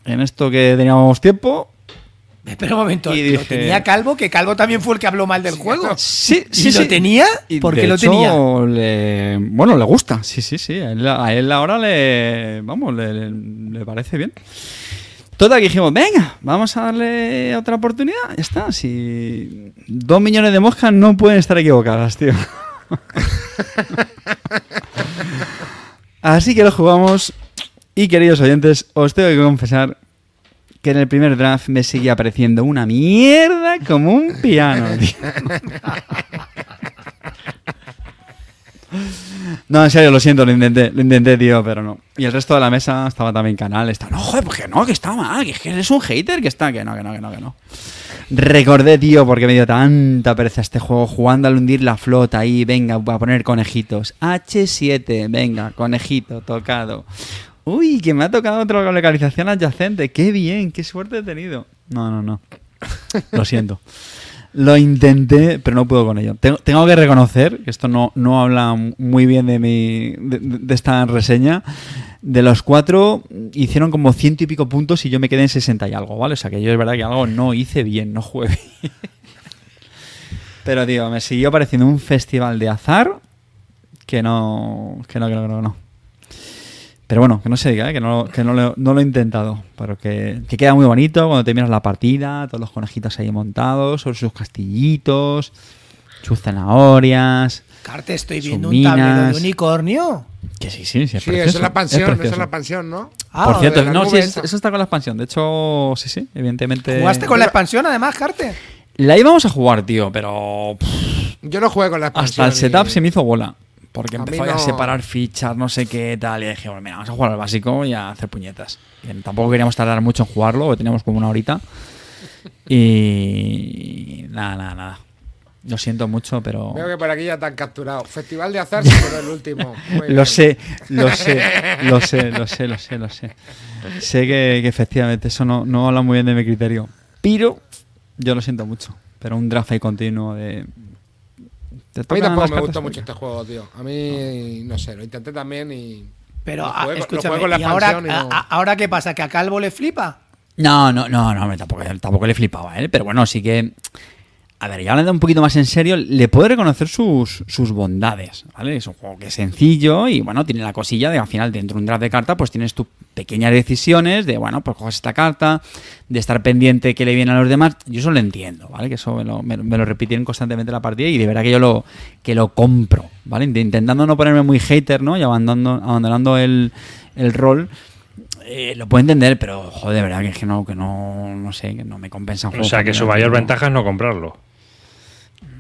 en 0.05 0.21
esto 0.21 0.51
que 0.51 0.75
teníamos 0.77 1.21
tiempo. 1.21 1.71
Espera 2.45 2.75
un 2.75 2.81
momento, 2.81 3.15
Y 3.15 3.31
¿lo 3.37 3.41
tenía 3.43 3.85
Calvo? 3.85 4.17
Que 4.17 4.29
Calvo 4.29 4.57
también 4.57 4.81
fue 4.81 4.95
el 4.95 5.01
que 5.01 5.07
habló 5.07 5.29
mal 5.29 5.43
del 5.45 5.55
juego. 5.55 5.91
Sí, 5.97 6.45
¿Y 6.53 6.73
lo 6.73 6.89
tenía? 6.89 7.25
¿Por 7.61 7.75
qué 7.77 7.87
lo 7.87 7.95
hecho, 7.95 8.11
tenía? 8.11 8.33
le- 8.67 9.39
bueno, 9.41 9.77
le 9.77 9.85
gusta, 9.85 10.25
sí, 10.25 10.43
sí, 10.43 10.59
sí. 10.59 10.81
A 10.81 10.91
él, 10.93 11.07
a 11.07 11.33
él 11.33 11.53
ahora 11.53 11.79
le, 11.79 12.61
vamos, 12.63 12.95
le, 12.95 13.13
le- 13.15 13.31
le 13.79 13.85
parece 13.87 14.19
bien. 14.19 14.33
Total, 15.37 15.59
que 15.59 15.65
dijimos, 15.65 15.93
venga, 15.93 16.37
vamos 16.41 16.77
a 16.77 16.83
darle 16.83 17.55
otra 17.57 17.77
oportunidad. 17.77 18.17
Ya 18.37 18.43
está, 18.43 18.73
si 18.73 19.73
dos 19.87 20.21
millones 20.21 20.53
de 20.53 20.59
moscas 20.61 20.93
no 20.93 21.17
pueden 21.17 21.39
estar 21.39 21.57
equivocadas, 21.59 22.17
tío. 22.17 22.33
Así 26.23 26.55
que 26.55 26.65
lo 26.65 26.71
jugamos. 26.73 27.33
Y 27.95 28.09
queridos 28.09 28.41
oyentes, 28.41 28.87
os 28.95 29.13
tengo 29.15 29.29
que 29.29 29.37
confesar 29.43 29.99
que 30.83 30.91
en 30.91 30.99
el 30.99 31.09
primer 31.09 31.37
draft 31.37 31.69
me 31.69 31.85
seguía 31.85 32.17
pareciendo 32.17 32.65
una 32.65 32.85
mierda 32.87 33.79
como 33.87 34.13
un 34.13 34.41
piano, 34.43 34.87
tío. 34.99 35.17
No, 39.69 39.85
en 39.85 39.91
serio, 39.91 40.11
lo 40.11 40.21
siento, 40.21 40.45
lo 40.45 40.53
intenté, 40.53 40.91
lo 40.91 41.01
intenté, 41.01 41.39
tío, 41.39 41.65
pero 41.65 41.83
no. 41.83 41.99
Y 42.17 42.25
el 42.25 42.33
resto 42.33 42.55
de 42.55 42.61
la 42.61 42.69
mesa 42.69 43.07
estaba 43.07 43.33
también 43.33 43.57
canal, 43.57 43.89
está, 43.89 44.11
no, 44.11 44.19
joder, 44.19 44.45
pues 44.45 44.61
que 44.61 44.69
no, 44.69 44.85
que 44.85 44.93
está 44.93 45.13
mal, 45.15 45.45
que 45.45 45.53
es 45.53 45.61
que 45.61 45.71
eres 45.71 45.91
un 45.91 46.01
hater, 46.01 46.43
que 46.43 46.49
está, 46.49 46.73
que 46.73 46.85
no, 46.85 46.95
que 46.95 47.03
no, 47.03 47.13
que 47.13 47.21
no, 47.21 47.31
que 47.31 47.41
no. 47.41 47.55
Recordé, 48.31 48.99
tío, 48.99 49.25
porque 49.25 49.47
me 49.47 49.53
dio 49.53 49.67
tanta 49.67 50.35
pereza 50.35 50.61
este 50.61 50.79
juego, 50.79 51.07
jugando 51.07 51.49
al 51.49 51.57
hundir 51.57 51.83
la 51.83 51.97
flota 51.97 52.41
ahí, 52.41 52.65
venga, 52.65 52.97
voy 52.97 53.15
a 53.15 53.19
poner 53.19 53.45
conejitos. 53.45 54.15
H7, 54.21 55.31
venga, 55.31 55.71
conejito, 55.71 56.41
tocado. 56.41 57.05
Uy, 57.65 58.01
que 58.01 58.15
me 58.15 58.25
ha 58.25 58.31
tocado 58.31 58.61
otra 58.61 58.91
localización 58.91 59.49
adyacente, 59.49 60.11
qué 60.11 60.33
bien, 60.33 60.73
qué 60.73 60.83
suerte 60.83 61.19
he 61.19 61.23
tenido. 61.23 61.67
No, 61.89 62.11
no, 62.11 62.23
no. 62.23 62.41
Lo 63.33 63.45
siento. 63.45 63.81
Lo 64.55 64.77
intenté, 64.77 65.59
pero 65.59 65.77
no 65.77 65.87
puedo 65.87 66.05
con 66.05 66.19
ello. 66.19 66.37
Tengo, 66.39 66.59
tengo 66.59 66.85
que 66.87 66.97
reconocer, 66.97 67.63
que 67.65 67.71
esto 67.71 67.89
no, 67.89 68.13
no 68.15 68.43
habla 68.43 68.77
muy 68.99 69.25
bien 69.25 69.47
de, 69.47 69.59
mi, 69.59 70.15
de, 70.19 70.39
de 70.41 70.75
esta 70.75 71.07
reseña, 71.07 71.63
de 72.21 72.43
los 72.43 72.63
cuatro 72.63 73.25
hicieron 73.53 73.91
como 73.91 74.13
ciento 74.13 74.45
y 74.45 74.47
pico 74.47 74.69
puntos 74.69 75.05
y 75.07 75.11
yo 75.11 75.19
me 75.21 75.29
quedé 75.29 75.43
en 75.43 75.49
60 75.49 75.89
y 75.89 75.95
algo, 75.95 76.19
¿vale? 76.19 76.35
O 76.35 76.37
sea 76.37 76.51
que 76.51 76.61
yo 76.61 76.71
es 76.71 76.79
verdad 76.79 76.95
que 76.95 77.03
algo 77.03 77.27
no 77.27 77.55
hice 77.55 77.83
bien, 77.83 78.13
no 78.13 78.21
jugué 78.21 78.49
bien. 78.49 78.93
Pero, 80.65 80.87
tío, 80.87 81.11
me 81.11 81.21
siguió 81.21 81.51
pareciendo 81.51 81.87
un 81.87 81.99
festival 81.99 82.59
de 82.59 82.69
azar 82.69 83.21
que 84.07 84.23
no, 84.23 84.99
que 85.09 85.19
no, 85.19 85.29
que 85.29 85.35
no, 85.35 85.43
que 85.43 85.49
no. 85.49 85.57
que 85.57 85.63
no. 85.63 85.77
Pero 87.13 87.21
bueno, 87.21 87.43
que 87.43 87.51
no 87.51 87.59
se 87.59 87.71
diga, 87.73 87.91
¿eh? 87.91 87.93
que, 87.93 88.01
no, 88.01 88.25
que 88.25 88.43
no, 88.43 88.55
lo, 88.55 88.73
no 88.79 88.95
lo 88.95 89.01
he 89.01 89.03
intentado. 89.03 89.63
Pero 89.77 89.99
que, 89.99 90.41
que 90.49 90.57
queda 90.57 90.73
muy 90.75 90.87
bonito 90.87 91.27
cuando 91.29 91.45
terminas 91.45 91.69
la 91.69 91.83
partida, 91.83 92.47
todos 92.49 92.59
los 92.61 92.71
conejitos 92.71 93.19
ahí 93.19 93.31
montados, 93.31 94.01
sobre 94.01 94.17
sus 94.17 94.33
castillitos, 94.33 95.53
sus 96.23 96.41
zanahorias. 96.41 97.65
Carte, 97.83 98.15
estoy 98.15 98.41
viendo 98.41 98.71
un 98.71 98.83
tablero 98.83 99.27
de 99.27 99.35
unicornio. 99.37 100.25
Que 100.59 100.71
sí, 100.71 100.87
sí, 100.87 101.07
sí. 101.07 101.19
Es 101.19 101.23
sí, 101.25 101.29
precioso, 101.31 101.49
eso 101.51 101.59
es 101.59 101.63
la 101.63 101.75
pensión, 101.75 102.03
eso 102.03 102.13
es 102.13 102.17
precioso. 102.19 102.41
la 102.41 102.51
pensión, 102.51 102.89
¿no? 102.89 103.11
Ah, 103.31 103.45
Por 103.45 103.61
cierto, 103.61 103.85
no, 103.85 104.07
sí, 104.07 104.17
es- 104.17 104.29
esa. 104.29 104.41
eso 104.41 104.57
está 104.57 104.71
con 104.71 104.79
la 104.79 104.85
expansión. 104.85 105.19
De 105.19 105.25
hecho, 105.25 105.93
sí, 105.97 106.09
sí, 106.09 106.27
evidentemente. 106.35 106.99
¿Jugaste 106.99 107.27
con 107.27 107.39
la 107.39 107.45
expansión 107.45 107.85
además, 107.85 108.15
Carte? 108.17 108.55
La 108.97 109.19
íbamos 109.19 109.45
a 109.45 109.51
jugar, 109.51 109.83
tío, 109.83 110.11
pero 110.11 110.77
pff, 110.79 111.37
Yo 111.43 111.61
no 111.61 111.69
jugué 111.69 111.91
con 111.91 112.01
la 112.01 112.07
expansión. 112.07 112.47
hasta 112.47 112.67
el 112.67 112.71
setup 112.73 112.87
y- 112.87 112.91
se 112.91 113.01
me 113.03 113.09
hizo 113.09 113.23
bola. 113.23 113.55
Porque 113.93 114.17
A 114.17 114.21
empezó 114.21 114.43
a 114.45 114.47
no- 114.47 114.59
separar 114.59 115.03
fichas, 115.03 115.55
no 115.57 115.69
sé 115.69 115.85
qué 115.87 116.17
tal. 116.19 116.43
Y 116.43 116.47
dije, 116.49 116.69
bueno, 116.69 116.81
mira, 116.83 116.97
vamos 116.97 117.11
a 117.11 117.13
jugar 117.13 117.33
al 117.33 117.37
básico 117.39 117.85
y 117.85 117.93
a 117.93 118.11
hacer 118.11 118.29
puñetas. 118.29 118.79
Tampoco 119.23 119.51
queríamos 119.51 119.77
tardar 119.77 120.01
mucho 120.01 120.23
en 120.23 120.29
jugarlo, 120.33 120.75
teníamos 120.77 121.03
como 121.03 121.19
una 121.19 121.29
horita. 121.29 121.61
Y. 122.69 124.27
Nada, 124.31 124.57
nada, 124.57 124.75
nada. 124.75 124.99
Lo 125.65 125.79
siento 125.79 126.09
mucho, 126.09 126.41
pero. 126.41 126.73
Veo 126.73 126.89
que 126.89 126.97
por 126.99 127.09
aquí 127.11 127.25
ya 127.25 127.39
te 127.39 127.47
han 127.47 127.55
capturado. 127.55 128.05
Festival 128.05 128.53
de 128.53 128.59
azar, 128.59 128.83
pero 128.83 129.21
el 129.21 129.29
último. 129.29 129.75
Lo 130.09 130.25
sé, 130.25 130.57
lo 130.89 131.09
sé, 131.11 131.41
lo 131.85 132.01
sé, 132.01 132.31
lo 132.33 132.47
sé, 132.47 132.67
lo 132.69 132.79
sé, 132.79 132.99
lo 132.99 133.09
sé. 133.09 133.37
Sé 134.01 134.21
que, 134.23 134.59
que 134.63 134.69
efectivamente 134.69 135.29
eso 135.29 135.45
no, 135.45 135.65
no 135.65 135.87
habla 135.87 136.03
muy 136.03 136.17
bien 136.17 136.27
de 136.27 136.35
mi 136.35 136.45
criterio. 136.45 136.89
Pero 137.21 137.61
yo 138.19 138.35
lo 138.35 138.41
siento 138.41 138.67
mucho. 138.67 138.97
Pero 139.21 139.37
un 139.37 139.49
draft 139.49 139.71
ahí 139.73 139.79
continuo 139.79 140.35
de. 140.35 140.65
Te 141.93 142.01
A 142.01 142.15
mí 142.15 142.21
tampoco 142.21 142.49
me 142.49 142.61
gustó 142.61 142.83
mucho 142.83 143.01
este 143.01 143.13
juego, 143.13 143.45
tío. 143.45 143.69
A 143.79 143.83
mí, 143.83 144.63
no 144.65 144.79
sé, 144.79 144.97
lo 144.97 145.05
intenté 145.05 145.33
también 145.33 145.71
y. 145.73 146.09
Pero, 146.45 146.67
Lo 146.67 147.23
con 147.39 147.51
la 147.51 147.59
¿y 147.59 147.63
ahora, 147.63 147.99
y 148.01 148.03
no- 148.03 148.29
ahora 148.49 148.77
qué 148.77 148.89
pasa? 148.89 149.15
¿Que 149.15 149.23
a 149.23 149.29
Calvo 149.29 149.61
le 149.61 149.71
flipa? 149.71 150.19
No, 150.57 150.93
no, 150.93 151.09
no, 151.09 151.35
no, 151.35 151.57
tampoco, 151.57 151.83
tampoco 152.01 152.27
le 152.27 152.35
flipaba, 152.35 152.79
¿eh? 152.81 152.89
Pero 152.89 153.05
bueno, 153.05 153.25
sí 153.27 153.43
que. 153.43 153.73
A 154.65 154.69
ver, 154.69 154.81
ya 154.81 154.93
hablando 154.93 155.11
un 155.11 155.19
poquito 155.19 155.41
más 155.41 155.57
en 155.57 155.67
serio, 155.67 155.97
le 155.97 156.29
puedo 156.29 156.47
reconocer 156.47 156.87
sus, 156.87 157.43
sus 157.49 157.73
bondades, 157.73 158.45
¿vale? 158.57 158.77
Es 158.77 158.87
un 158.87 158.95
juego 158.95 159.19
que 159.19 159.27
es 159.27 159.35
sencillo 159.35 160.07
y, 160.07 160.21
bueno, 160.21 160.47
tiene 160.47 160.63
la 160.63 160.73
cosilla 160.73 161.11
de 161.11 161.19
al 161.19 161.27
final 161.27 161.51
dentro 161.51 161.75
de 161.75 161.81
un 161.81 161.87
draft 161.87 162.01
de 162.01 162.11
carta, 162.11 162.37
pues 162.37 162.53
tienes 162.53 162.73
tus 162.73 162.87
pequeñas 163.13 163.51
decisiones 163.51 164.25
de, 164.25 164.39
bueno, 164.39 164.61
pues 164.61 164.77
coges 164.77 164.95
esta 164.95 165.15
carta, 165.15 165.63
de 166.09 166.21
estar 166.21 166.45
pendiente 166.45 166.95
que 166.95 167.05
le 167.05 167.17
viene 167.17 167.33
a 167.33 167.41
los 167.41 167.49
demás. 167.49 167.77
Yo 167.87 167.99
eso 167.99 168.13
lo 168.13 168.21
entiendo, 168.21 168.69
¿vale? 168.69 168.89
Que 168.89 168.95
eso 168.95 169.17
me 169.17 169.25
lo, 169.25 169.43
me, 169.43 169.57
me 169.57 169.77
lo 169.77 169.85
repitieron 169.85 170.25
constantemente 170.25 170.71
en 170.71 170.75
la 170.75 170.81
partida 170.81 171.09
y 171.09 171.19
de 171.19 171.27
verdad 171.27 171.43
que 171.43 171.51
yo 171.51 171.59
lo, 171.59 171.85
que 172.23 172.37
lo 172.37 172.51
compro, 172.55 173.07
¿vale? 173.25 173.47
Int- 173.49 173.59
Intentando 173.61 174.07
no 174.07 174.17
ponerme 174.17 174.43
muy 174.43 174.61
hater, 174.61 175.03
¿no? 175.03 175.19
Y 175.19 175.23
abandonando, 175.23 175.73
abandonando 175.85 176.39
el, 176.39 176.71
el 177.17 177.33
rol. 177.33 177.69
Eh, 178.45 178.75
lo 178.77 178.87
puedo 178.87 179.01
entender, 179.01 179.39
pero 179.39 179.71
joder, 179.73 179.97
de 179.97 180.03
verdad 180.03 180.21
que 180.21 180.29
es 180.29 180.39
que 180.39 180.47
no, 180.47 180.65
que 180.65 180.75
no, 180.75 181.35
no 181.35 181.53
sé, 181.53 181.75
que 181.75 181.85
no 181.85 181.99
me 181.99 182.11
compensa 182.11 182.47
un 182.49 182.55
O 182.55 182.57
juego 182.59 182.69
sea, 182.69 182.85
que 182.85 182.93
su 182.95 183.07
mayor 183.07 183.31
no. 183.31 183.35
ventaja 183.37 183.67
es 183.67 183.73
no 183.73 183.83
comprarlo. 183.85 184.37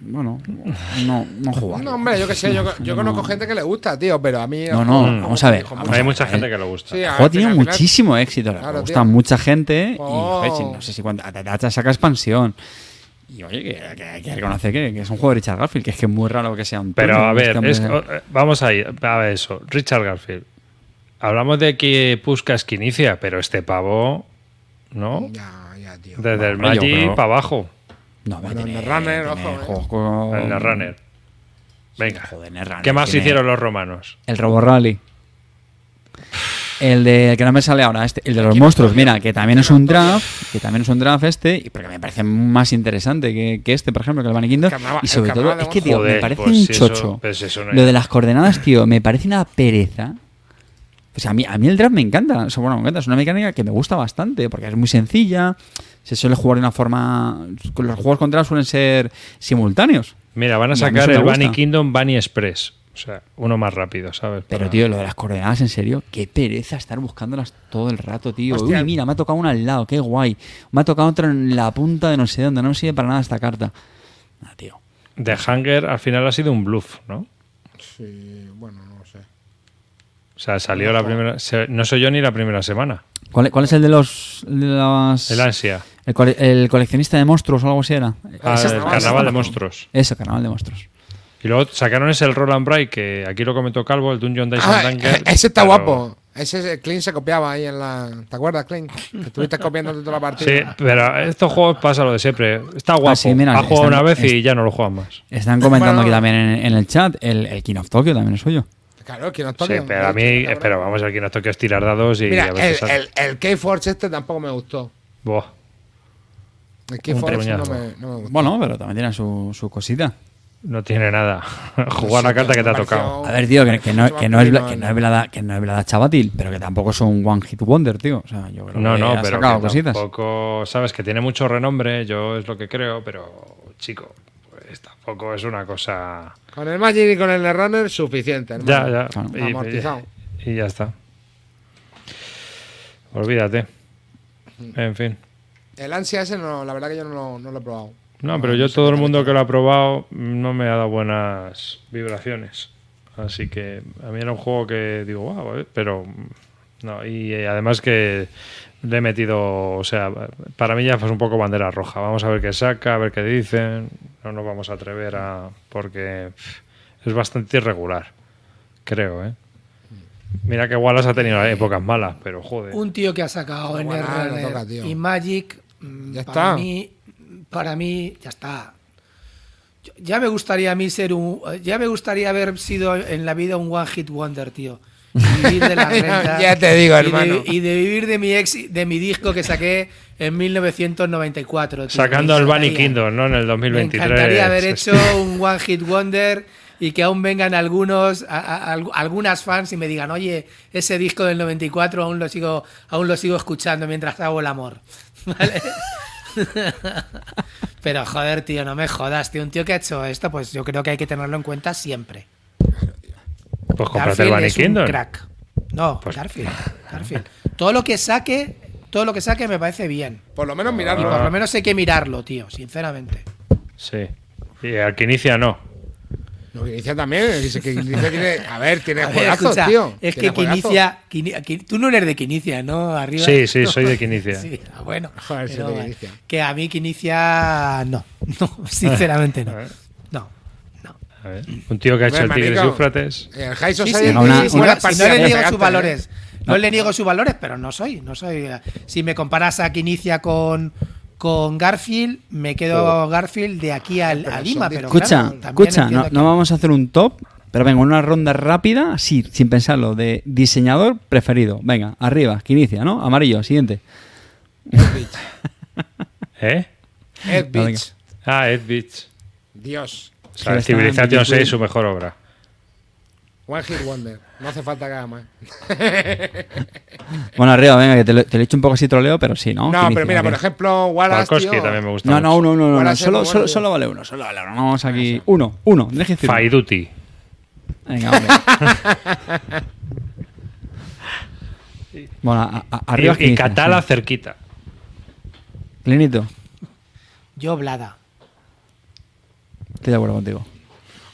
Bueno, 0.04 0.40
no, 1.06 1.26
no 1.38 1.52
jugar. 1.52 1.82
No, 1.84 1.94
hombre, 1.94 2.18
yo 2.18 2.26
qué 2.26 2.34
sé, 2.34 2.52
yo, 2.52 2.64
yo 2.80 2.96
conozco 2.96 3.22
gente 3.22 3.46
que 3.46 3.54
le 3.54 3.62
gusta, 3.62 3.96
tío, 3.98 4.20
pero 4.20 4.40
a 4.40 4.46
mí. 4.46 4.64
No, 4.70 4.84
no, 4.84 5.02
vamos 5.22 5.44
a 5.44 5.50
ver, 5.50 5.64
vamos. 5.70 5.88
Hay 5.90 6.02
mucha 6.02 6.24
ver. 6.24 6.32
gente 6.32 6.50
que 6.50 6.58
le 6.58 6.64
gusta. 6.64 6.90
Sí, 6.90 7.02
El 7.02 7.08
juego 7.10 7.22
ver, 7.22 7.30
tiene 7.30 7.54
muchísimo 7.54 8.16
éxito, 8.16 8.52
le 8.52 8.58
Claro, 8.58 8.80
gusta 8.80 8.94
tío. 8.94 9.00
a 9.00 9.04
mucha 9.04 9.38
gente 9.38 9.96
Oh. 9.98 10.42
y 10.44 10.48
joder, 10.50 10.52
si 10.66 10.72
no 10.72 10.82
sé 10.82 10.92
si 10.92 11.02
cuánta 11.02 11.30
te, 11.32 11.44
te 11.44 11.70
saca 11.70 11.90
expansión. 11.90 12.54
Y 13.28 13.44
oye, 13.44 13.62
que, 13.62 13.94
que 13.96 14.02
hay 14.02 14.22
que 14.22 14.34
reconocer 14.34 14.72
que, 14.72 14.92
que 14.92 15.00
es 15.00 15.08
un 15.10 15.16
juego 15.16 15.30
de 15.30 15.34
Richard 15.36 15.58
Garfield, 15.58 15.84
que 15.84 15.90
es 15.92 15.96
que 15.96 16.06
es 16.06 16.12
muy 16.12 16.28
raro 16.28 16.54
que 16.56 16.64
sea 16.64 16.80
un 16.80 16.92
Pero 16.94 17.14
turno, 17.14 17.28
a 17.28 17.32
ver, 17.32 17.46
este 17.46 17.58
hombre- 17.58 17.70
es- 17.70 17.80
o- 17.80 18.12
eh, 18.12 18.20
vamos 18.30 18.62
a 18.62 18.72
ir 18.74 18.92
a 19.00 19.16
ver 19.18 19.32
eso. 19.32 19.62
Richard 19.68 20.02
Garfield. 20.04 20.44
Hablamos 21.20 21.58
de 21.60 21.76
que 21.76 22.20
Puskas 22.22 22.64
que 22.64 22.74
inicia, 22.74 23.20
pero 23.20 23.38
este 23.38 23.62
pavo, 23.62 24.26
¿no? 24.90 25.28
Ya, 25.30 25.48
ya, 25.80 25.96
tío. 25.98 26.16
Desde 26.18 26.48
el 26.50 26.56
Bueno, 26.56 26.74
yo 26.74 26.82
Magic 26.82 27.14
para 27.14 27.22
abajo. 27.24 27.68
No, 28.24 28.38
Bueno, 28.40 28.62
tiene- 28.62 28.80
Netrunner, 28.80 29.24
tiene 29.26 29.30
ojo, 29.30 29.48
eh. 29.50 29.64
juegos 29.66 29.86
con- 29.88 30.52
El 30.52 30.60
Runner. 30.60 30.96
Venga. 31.98 32.22
Joder, 32.30 32.52
Netrunner 32.52 32.82
¿Qué 32.82 32.92
más 32.92 33.10
tiene- 33.10 33.24
hicieron 33.24 33.46
los 33.46 33.58
romanos? 33.58 34.18
El 34.26 34.38
Robo 34.38 34.60
Rally. 34.60 34.98
El 36.80 37.04
de 37.04 37.36
que 37.38 37.44
no 37.44 37.52
me 37.52 37.62
sale 37.62 37.84
ahora, 37.84 38.04
este, 38.04 38.22
el 38.24 38.34
de 38.34 38.42
los 38.42 38.56
monstruos, 38.56 38.92
mira, 38.94 39.20
que 39.20 39.32
también 39.32 39.58
es 39.60 39.70
un 39.70 39.86
draft, 39.86 40.50
que 40.50 40.58
también 40.58 40.82
es 40.82 40.88
un 40.88 40.98
draft 40.98 41.22
este, 41.24 41.56
y 41.64 41.70
porque 41.70 41.86
me 41.86 42.00
parece 42.00 42.24
más 42.24 42.72
interesante 42.72 43.32
que, 43.32 43.60
que 43.64 43.72
este, 43.72 43.92
por 43.92 44.02
ejemplo, 44.02 44.22
que 44.24 44.28
el 44.28 44.34
Bunny 44.34 44.48
Kingdom. 44.48 44.70
carnaval- 44.70 45.00
y 45.00 45.06
sobre 45.06 45.30
todo, 45.30 45.42
carnaval 45.44 45.58
de 45.58 45.62
es 45.62 45.68
que, 45.68 45.80
tío, 45.80 45.98
Joder, 45.98 46.14
me 46.16 46.20
parece 46.20 46.42
pues 46.42 46.56
un 46.56 46.66
eso- 46.68 46.88
chocho. 46.88 47.18
pues 47.20 47.40
eso 47.42 47.64
no 47.64 47.72
Lo 47.72 47.80
es- 47.82 47.86
de 47.86 47.92
las 47.92 48.08
coordenadas, 48.08 48.60
tío, 48.60 48.84
me 48.86 49.00
parece 49.00 49.28
una 49.28 49.44
pereza. 49.44 50.14
O 51.14 51.20
sea, 51.20 51.30
a 51.30 51.34
mí, 51.34 51.44
a 51.48 51.56
mí 51.58 51.68
el 51.68 51.76
draft 51.76 51.94
me 51.94 52.00
encanta. 52.00 52.38
O 52.46 52.50
sea, 52.50 52.60
bueno, 52.62 52.76
me 52.76 52.80
encanta. 52.80 52.98
Es 53.00 53.06
una 53.06 53.16
mecánica 53.16 53.52
que 53.52 53.62
me 53.62 53.70
gusta 53.70 53.94
bastante 53.96 54.48
porque 54.50 54.66
es 54.66 54.74
muy 54.74 54.88
sencilla. 54.88 55.56
Se 56.02 56.16
suele 56.16 56.34
jugar 56.36 56.56
de 56.56 56.60
una 56.60 56.72
forma. 56.72 57.46
Los 57.76 57.96
juegos 57.96 58.18
con 58.18 58.30
draft 58.30 58.48
suelen 58.48 58.64
ser 58.64 59.12
simultáneos. 59.38 60.16
Mira, 60.34 60.58
van 60.58 60.72
a 60.72 60.76
sacar 60.76 61.10
el 61.10 61.22
Bunny. 61.22 61.50
Kingdom 61.50 61.92
Bunny 61.92 62.16
Express. 62.16 62.74
O 62.94 62.96
sea, 62.96 63.22
uno 63.36 63.56
más 63.56 63.72
rápido, 63.72 64.12
¿sabes? 64.12 64.44
Pero, 64.46 64.60
Para- 64.60 64.70
tío, 64.70 64.86
lo 64.88 64.98
de 64.98 65.04
las 65.04 65.14
coordenadas, 65.14 65.62
en 65.62 65.68
serio, 65.70 66.02
qué 66.10 66.26
pereza 66.26 66.76
estar 66.76 66.98
buscándolas 66.98 67.54
todo 67.70 67.88
el 67.88 67.96
rato, 67.96 68.34
tío. 68.34 68.54
Hostia. 68.56 68.78
Uy, 68.80 68.84
mira, 68.84 69.06
me 69.06 69.12
ha 69.12 69.16
tocado 69.16 69.38
una 69.38 69.50
al 69.50 69.64
lado, 69.64 69.86
qué 69.86 69.98
guay. 69.98 70.36
Me 70.72 70.82
ha 70.82 70.84
tocado 70.84 71.08
otra 71.08 71.30
en 71.30 71.56
la 71.56 71.70
punta 71.70 72.10
de 72.10 72.18
no 72.18 72.26
sé 72.26 72.42
dónde, 72.42 72.60
no 72.62 72.68
me 72.68 72.74
sirve 72.74 72.92
para 72.92 73.08
nada 73.08 73.20
esta 73.20 73.38
carta. 73.38 73.72
Ah, 74.44 74.52
tío. 74.56 74.78
The 75.22 75.36
Hunger 75.46 75.86
al 75.86 75.98
final 76.00 76.26
ha 76.26 76.32
sido 76.32 76.52
un 76.52 76.64
bluff, 76.64 76.98
¿no? 77.08 77.26
Sí, 77.78 78.48
bueno, 78.56 78.78
no 78.84 79.04
sé. 79.06 79.18
O 80.36 80.38
sea, 80.38 80.58
salió 80.58 80.92
la 80.92 81.04
primera. 81.04 81.38
se- 81.38 81.68
no 81.68 81.84
soy 81.86 82.00
yo 82.00 82.10
ni 82.10 82.20
la 82.20 82.32
primera 82.32 82.62
semana. 82.62 83.04
¿Cuál, 83.30 83.50
cuál 83.50 83.64
es 83.64 83.72
el 83.72 83.80
de 83.82 83.88
los. 83.88 84.44
el 84.46 84.60
de 84.60 84.66
las- 84.66 85.30
El 85.30 85.40
ansia. 85.40 85.80
El, 86.06 86.14
cole- 86.14 86.36
el 86.38 86.68
coleccionista 86.68 87.16
de 87.16 87.24
monstruos 87.24 87.62
o 87.64 87.66
algo 87.68 87.80
así 87.80 87.94
era? 87.94 88.14
Ah, 88.42 88.54
Ese 88.54 88.68
el 88.74 88.82
carnaval 88.82 89.24
de 89.26 89.32
monstruos. 89.32 89.88
Eso, 89.92 90.16
carnaval 90.16 90.42
de 90.42 90.48
monstruos. 90.48 90.88
Y 91.44 91.48
luego 91.48 91.66
sacaron 91.72 92.08
ese 92.08 92.24
el 92.24 92.34
Roland 92.34 92.64
Bright, 92.64 92.88
que 92.90 93.24
aquí 93.28 93.44
lo 93.44 93.52
comentó 93.54 93.84
Calvo, 93.84 94.12
el 94.12 94.20
Dungeon 94.20 94.48
Dice 94.50 94.62
Ah, 94.64 94.80
and 94.86 94.90
Dunker, 95.02 95.22
ese 95.26 95.46
está 95.48 95.62
pero- 95.62 95.66
guapo. 95.66 96.16
Ese 96.34 96.80
Clint 96.80 97.02
se 97.02 97.12
copiaba 97.12 97.52
ahí 97.52 97.66
en 97.66 97.78
la. 97.78 98.08
¿Te 98.26 98.36
acuerdas, 98.36 98.64
Clint? 98.64 98.90
Que 98.90 99.20
estuviste 99.20 99.58
copiando 99.58 99.92
toda 99.92 100.12
la 100.12 100.20
partida. 100.20 100.48
Sí, 100.50 100.66
pero 100.78 101.18
estos 101.20 101.52
juegos 101.52 101.76
pasa 101.76 102.04
lo 102.04 102.12
de 102.12 102.18
siempre. 102.18 102.62
Está 102.74 102.94
guapo. 102.94 103.10
Ah, 103.10 103.16
sí, 103.16 103.34
mira, 103.34 103.52
ha 103.52 103.56
jugado 103.62 103.88
están- 103.88 103.88
una 103.88 104.02
vez 104.02 104.24
y 104.24 104.40
ya 104.40 104.54
no 104.54 104.64
lo 104.64 104.70
juegan 104.70 104.94
más. 104.94 105.22
Están 105.28 105.60
comentando 105.60 105.96
Bueno. 105.96 106.00
aquí 106.00 106.10
también 106.10 106.34
en, 106.34 106.66
en 106.66 106.72
el 106.72 106.86
chat 106.86 107.16
el, 107.20 107.44
el 107.44 107.62
King 107.62 107.74
of 107.76 107.90
Tokyo 107.90 108.14
también 108.14 108.32
es 108.36 108.40
suyo. 108.40 108.64
Claro, 109.04 109.26
el 109.26 109.32
Kino 109.32 109.50
Sí, 109.50 109.74
pero 109.86 110.06
a 110.06 110.12
mí, 110.14 110.44
pero 110.58 110.80
vamos, 110.80 111.02
aquí 111.02 111.20
no 111.20 111.28
toque 111.28 111.50
es 111.50 111.58
tirar 111.58 111.84
dados 111.84 112.18
y 112.22 112.26
Mira, 112.28 112.44
a 112.44 112.52
ver 112.52 112.76
el, 112.80 112.90
el, 112.90 113.08
el 113.14 113.38
K-Forge 113.38 113.90
este 113.90 114.08
tampoco 114.08 114.40
me 114.40 114.50
gustó. 114.50 114.90
Buah. 115.24 115.44
No 116.92 117.64
me, 117.64 117.92
no 118.00 118.18
me. 118.20 118.28
Bueno, 118.28 118.58
pero 118.60 118.78
también 118.78 118.96
tiene 118.98 119.12
su, 119.12 119.50
su 119.52 119.68
cosita. 119.70 120.12
No 120.64 120.82
tiene 120.84 121.10
nada. 121.10 121.40
Jugar 121.90 122.22
la 122.22 122.30
Sí, 122.30 122.34
carta 122.36 122.54
que 122.54 122.62
te 122.62 122.70
ha 122.70 122.74
tocado. 122.74 123.26
A 123.26 123.32
ver, 123.32 123.48
tío, 123.48 123.64
que, 123.64 123.80
que 123.80 123.92
no, 123.92 124.06
que, 124.06 124.14
es, 124.14 124.20
que, 124.20 124.28
¿no? 124.28 124.40
es 124.40 124.94
blada, 124.94 125.26
que 125.28 125.42
no 125.42 125.54
es 125.56 125.60
blada 125.60 125.84
chavatil, 125.84 126.30
pero 126.36 126.50
que 126.52 126.60
tampoco 126.60 126.90
es 126.90 127.00
un 127.00 127.26
one 127.26 127.42
hit 127.42 127.60
wonder, 127.62 127.98
tío. 127.98 128.22
O 128.24 128.28
sea, 128.28 128.48
yo 128.50 128.66
creo 128.66 128.80
No, 128.80 128.94
que 128.94 129.00
no, 129.00 129.10
ha 129.12 129.22
pero 129.22 129.36
sacado 129.36 129.56
que 129.56 129.62
cositas. 129.62 129.92
tampoco, 129.94 130.62
sabes, 130.66 130.92
que 130.92 131.02
tiene 131.02 131.20
mucho 131.20 131.48
renombre, 131.48 132.06
yo 132.06 132.36
es 132.36 132.46
lo 132.46 132.56
que 132.56 132.68
creo, 132.68 133.02
pero 133.02 133.72
chico, 133.78 134.14
pues 134.50 134.80
tampoco 134.80 135.34
es 135.34 135.42
una 135.42 135.66
cosa... 135.66 136.32
Con 136.54 136.68
el 136.68 136.78
Magic 136.78 137.10
y 137.12 137.16
con 137.16 137.30
el 137.30 137.52
Runner, 137.52 137.90
suficiente. 137.90 138.54
hermano. 138.54 138.88
Ya, 138.88 139.08
ya. 139.12 139.38
Y, 139.38 139.50
Amortizado. 139.50 140.02
y 140.46 140.54
ya 140.54 140.66
está. 140.66 140.92
Olvídate. 143.14 143.66
En 144.76 144.94
fin. 144.94 145.16
El 145.84 145.92
ansia 145.92 146.22
ese, 146.22 146.38
no, 146.38 146.64
la 146.64 146.72
verdad 146.72 146.88
que 146.88 146.96
yo 146.96 147.04
no 147.04 147.14
lo, 147.14 147.38
no 147.38 147.52
lo 147.52 147.58
he 147.58 147.62
probado. 147.62 147.90
No, 148.22 148.40
pero 148.40 148.54
yo 148.54 148.68
todo 148.68 148.88
el 148.90 148.96
mundo 148.96 149.24
que 149.24 149.32
lo 149.32 149.40
ha 149.40 149.46
probado 149.46 150.06
no 150.10 150.54
me 150.54 150.64
ha 150.64 150.76
dado 150.76 150.88
buenas 150.88 151.80
vibraciones. 151.90 152.70
Así 153.16 153.48
que 153.48 153.82
a 154.02 154.10
mí 154.10 154.20
era 154.20 154.32
un 154.32 154.38
juego 154.38 154.66
que 154.66 155.04
digo, 155.06 155.20
wow, 155.20 155.66
pero 155.72 156.06
no. 156.82 157.04
Y 157.04 157.34
eh, 157.34 157.48
además 157.48 157.80
que 157.80 158.28
le 158.82 158.96
he 158.96 159.00
metido, 159.00 159.76
o 159.76 159.84
sea, 159.84 160.10
para 160.56 160.74
mí 160.74 160.84
ya 160.84 160.98
fue 160.98 161.10
un 161.10 161.18
poco 161.18 161.36
bandera 161.36 161.70
roja. 161.70 162.00
Vamos 162.00 162.24
a 162.24 162.28
ver 162.28 162.40
qué 162.40 162.52
saca, 162.52 162.94
a 162.94 162.98
ver 162.98 163.12
qué 163.12 163.22
dicen. 163.22 163.88
No 164.24 164.32
nos 164.32 164.44
vamos 164.44 164.70
a 164.70 164.74
atrever 164.74 165.16
a. 165.16 165.50
porque 165.68 166.30
es 167.04 167.12
bastante 167.12 167.56
irregular, 167.56 168.12
creo, 168.84 169.24
¿eh? 169.24 169.34
Mira 170.44 170.66
que 170.68 170.76
Wallace 170.76 171.10
ha 171.10 171.14
tenido 171.14 171.44
épocas 171.44 171.82
malas, 171.82 172.16
pero 172.22 172.42
joder. 172.42 172.74
Un 172.74 172.92
tío 172.92 173.12
que 173.12 173.22
ha 173.22 173.28
sacado 173.28 173.78
en 173.78 173.88
no 173.88 174.48
toca, 174.48 174.66
tío. 174.66 174.84
y 174.84 174.94
Magic, 174.94 175.58
Ya 176.12 176.24
para 176.24 176.50
está. 176.52 176.54
mí, 176.56 176.90
para 177.50 177.76
mí, 177.76 178.14
ya 178.22 178.30
está. 178.30 178.72
Ya 179.98 180.20
me 180.20 180.28
gustaría 180.28 180.70
a 180.72 180.74
mí 180.76 180.90
ser 180.90 181.12
un, 181.12 181.40
ya 181.62 181.78
me 181.78 181.86
gustaría 181.88 182.30
haber 182.30 182.56
sido 182.58 182.94
en 182.96 183.26
la 183.26 183.34
vida 183.34 183.56
un 183.56 183.72
one 183.72 183.86
hit 183.88 184.10
wonder, 184.10 184.50
tío. 184.52 184.78
Y 185.14 185.42
vivir 185.44 185.68
de 185.68 185.76
las 185.76 185.90
rentas. 185.92 186.40
Ya 186.40 186.56
te 186.56 186.74
digo, 186.74 186.94
y 186.94 187.02
de- 187.02 187.06
hermano. 187.08 187.42
Y 187.44 187.60
de, 187.60 187.76
vivir 187.76 188.06
de 188.06 188.18
mi 188.18 188.32
ex, 188.34 188.72
de 188.72 188.86
mi 188.86 188.98
disco 188.98 189.34
que 189.34 189.42
saqué 189.42 189.90
en 190.18 190.36
1994. 190.36 191.86
tío. 191.88 191.90
Sacando 191.90 192.36
el 192.36 192.46
Bunny. 192.46 192.72
Kingdom, 192.74 193.14
¿no? 193.14 193.26
En 193.26 193.34
el 193.34 193.46
2023. 193.46 194.00
Me 194.00 194.14
encantaría 194.14 194.46
haber 194.46 194.64
hecho 194.64 194.92
un 195.20 195.40
One 195.40 195.58
Hit 195.58 195.82
Wonder 195.82 196.46
y 196.80 196.92
que 196.92 197.02
aún 197.02 197.20
vengan 197.22 197.52
algunos, 197.54 198.24
a- 198.28 198.38
a- 198.40 198.72
al- 198.72 198.86
algunas 198.94 199.42
fans 199.42 199.72
y 199.72 199.76
me 199.76 199.86
digan, 199.88 200.10
oye, 200.10 200.46
ese 200.72 200.96
disco 200.98 201.24
del 201.24 201.38
94 201.38 202.04
aún 202.04 202.18
lo 202.18 202.28
sigo, 202.28 202.64
aún 202.88 203.06
lo 203.08 203.16
sigo 203.16 203.36
escuchando 203.36 203.86
mientras 203.86 204.18
hago 204.20 204.40
el 204.40 204.46
amor. 204.46 204.78
¿Vale? 205.26 205.62
Pero 207.82 208.06
joder, 208.06 208.42
tío, 208.42 208.64
no 208.64 208.74
me 208.74 208.88
jodas, 208.88 209.30
tío. 209.30 209.42
Un 209.42 209.50
tío 209.50 209.64
que 209.64 209.72
ha 209.72 209.76
hecho 209.76 210.04
esto, 210.04 210.30
pues 210.30 210.52
yo 210.52 210.64
creo 210.64 210.82
que 210.82 210.90
hay 210.90 210.96
que 210.96 211.06
tenerlo 211.06 211.36
en 211.36 211.42
cuenta 211.42 211.74
siempre. 211.74 212.26
Pues 213.76 213.88
cómprate 213.88 214.22
el 214.22 214.30
Garfield 214.30 214.32
Bunny 214.32 214.46
es 214.46 214.58
un 214.84 214.86
crack. 214.86 215.26
No, 215.72 216.00
Pues- 216.00 216.16
Garfield, 216.16 216.50
Garfield. 216.90 217.24
Todo 217.56 217.72
lo 217.72 217.82
que 217.84 217.98
saque, 217.98 218.56
todo 218.90 219.04
lo 219.04 219.12
que 219.12 219.20
saque 219.20 219.48
me 219.48 219.58
parece 219.58 219.88
bien. 219.88 220.20
Por 220.34 220.46
lo 220.46 220.54
menos 220.54 220.72
Y 220.74 220.76
mirarlo. 220.76 221.10
por 221.10 221.22
lo 221.22 221.30
menos 221.30 221.54
hay 221.54 221.62
que 221.62 221.74
mirarlo, 221.74 222.22
tío, 222.24 222.48
sinceramente. 222.50 223.24
Sí. 223.76 224.06
Y 224.62 224.76
al 224.76 224.94
que 224.94 225.04
inicia 225.04 225.38
no. 225.38 225.58
Lo 226.54 226.64
que 226.64 226.72
inicia 226.72 226.94
también. 226.94 227.40
Dice 227.40 227.60
que 227.60 227.72
inicia 227.72 228.10
tiene. 228.10 228.36
A 228.48 228.58
ver, 228.58 228.80
tiene 228.80 229.02
A 229.02 229.06
ver, 229.06 229.14
juegazos, 229.14 229.44
escucha, 229.50 229.66
tío. 229.66 229.94
Es 230.00 230.14
Tiene 230.14 230.34
que. 230.34 230.40
Quinicia, 230.42 230.98
Quini- 231.10 231.34
Qui- 231.44 231.66
Tú 231.66 231.78
no 231.78 231.88
eres 231.88 232.04
de 232.04 232.14
Quinicia, 232.14 232.62
¿no? 232.62 232.94
Arriba. 232.96 233.24
Sí, 233.24 233.46
sí, 233.46 233.60
No. 233.60 233.70
soy 233.70 233.84
de 233.86 233.98
Quinicia. 233.98 234.34
Sí, 234.40 234.60
ah, 234.76 234.82
bueno. 234.82 235.10
Joder, 235.28 235.48
sí, 235.48 235.54
pero 235.56 235.68
de 235.68 235.72
bueno, 235.74 235.86
Quinicia. 235.88 236.10
Que 236.26 236.42
a 236.42 236.52
mí 236.54 236.68
Quinicia. 236.68 237.84
No, 237.86 238.04
no, 238.40 238.58
sinceramente 238.68 239.44
no. 239.44 239.52
No, 240.10 240.28
no. 240.82 240.96
A 241.24 241.28
ver, 241.28 241.44
Un 241.70 241.78
tío 241.78 241.96
que 241.96 242.04
ha 242.04 242.08
hecho 242.08 242.22
el 242.24 242.30
Tigres 242.30 242.50
manico, 242.56 242.68
Éufrates. 242.68 243.30
El 243.34 243.54
High 243.54 243.74
Sí, 243.74 243.82
sí, 243.86 243.94
una- 244.10 244.20
una- 244.20 244.42
no, 244.44 244.50
si 244.50 244.56
no 244.58 244.64
le 245.08 245.18
niego 245.24 245.42
sus 245.44 245.52
¿eh? 245.52 245.56
valores. 245.56 246.10
No 246.44 246.58
le 246.58 246.70
niego 246.72 246.92
sus 246.92 247.06
valores, 247.06 247.34
pero 247.40 247.56
no 247.56 247.70
soy, 247.72 248.00
no 248.00 248.14
soy. 248.16 248.36
eh, 248.46 248.60
Si 248.86 249.02
me 249.04 249.14
comparas 249.14 249.60
a 249.60 249.70
Quinicia 249.72 250.18
con, 250.18 250.72
con 251.22 251.56
Garfield, 251.56 252.18
me 252.30 252.56
quedo 252.56 253.06
Garfield 253.08 253.60
de 253.60 253.72
aquí 253.72 254.00
al- 254.00 254.26
a, 254.26 254.40
Lima. 254.40 254.68
Pero 254.68 254.88
Escucha, 254.88 255.28
claro, 255.30 255.38
escucha, 255.50 255.88
no, 255.88 256.02
que- 256.02 256.10
no 256.10 256.24
vamos 256.24 256.50
a 256.50 256.56
hacer 256.56 256.72
un 256.72 256.88
top, 256.88 257.22
pero 257.52 257.64
venga, 257.64 257.80
una 257.80 258.02
ronda 258.02 258.32
rápida, 258.32 258.94
así, 258.94 259.24
sin 259.30 259.48
pensarlo, 259.48 259.94
de 259.94 260.22
diseñador 260.24 260.98
preferido. 261.08 261.60
Venga, 261.62 261.94
arriba, 262.00 262.40
que 262.42 262.54
inicia, 262.54 262.84
¿no? 262.84 263.06
Amarillo, 263.06 263.40
siguiente. 263.44 263.78
¿Eh? 266.40 266.66
Ed. 267.24 267.46
Beach. 267.52 267.92
Ah, 268.26 268.50
Ed 268.50 268.62
Beach. 268.66 269.06
Dios. 269.54 270.12
O 270.34 270.38
sea, 270.38 270.60
Civilization 270.60 271.08
Billy 271.08 271.24
6, 271.24 271.48
su 271.48 271.58
mejor 271.60 271.86
obra. 271.86 272.16
One 273.46 273.62
Hit 273.62 273.84
Wonder. 273.84 274.18
No 274.42 274.48
hace 274.48 274.62
falta 274.62 274.86
que 274.88 274.92
haga 274.92 275.06
más. 275.06 275.22
Bueno, 277.36 277.52
arriba, 277.52 277.76
venga, 277.76 277.94
que 277.94 278.04
te 278.04 278.12
lo, 278.12 278.24
te 278.24 278.36
lo 278.38 278.40
he 278.40 278.44
hecho 278.44 278.56
un 278.56 278.60
poco 278.60 278.74
así 278.74 278.88
troleo, 278.88 279.18
pero 279.18 279.36
sí, 279.36 279.54
¿no? 279.54 279.70
No, 279.70 279.88
pero 279.94 280.04
mira, 280.04 280.22
por 280.22 280.32
ejemplo, 280.34 280.86
Wallace. 280.88 281.38
Tío, 281.38 281.62
también 281.62 281.84
me 281.84 281.90
gusta 281.90 282.10
No, 282.10 282.20
no, 282.20 282.36
uno, 282.36 282.50
uno, 282.52 282.68
no, 282.68 282.74
¿Cuál 282.74 282.84
no, 282.84 282.90
ha 282.90 282.96
sido 282.96 283.24
solo, 283.24 283.46
solo, 283.46 283.70
vale 283.70 283.86
uno, 283.86 284.04
solo 284.04 284.24
vale 284.24 284.40
uno. 284.42 284.54
Vamos 284.56 284.84
aquí, 284.84 285.22
uno, 285.26 285.58
uno, 285.64 285.88
deje 285.92 286.14
decirlo. 286.14 286.34
Fai 286.34 286.48
Duty. 286.48 286.88
Venga, 287.86 288.10
hombre. 288.10 288.32
bueno, 292.22 292.42
a- 292.42 292.64
a- 292.70 292.80
arriba 292.86 293.16
Y, 293.18 293.24
y 293.26 293.34
Catala 293.34 293.80
sí. 293.82 293.88
cerquita. 293.88 294.36
Clinito, 295.84 296.26
Yo, 297.36 297.56
Blada. 297.56 297.96
estoy 299.74 299.90
de 299.90 299.96
acuerdo 299.96 300.14
contigo. 300.16 300.46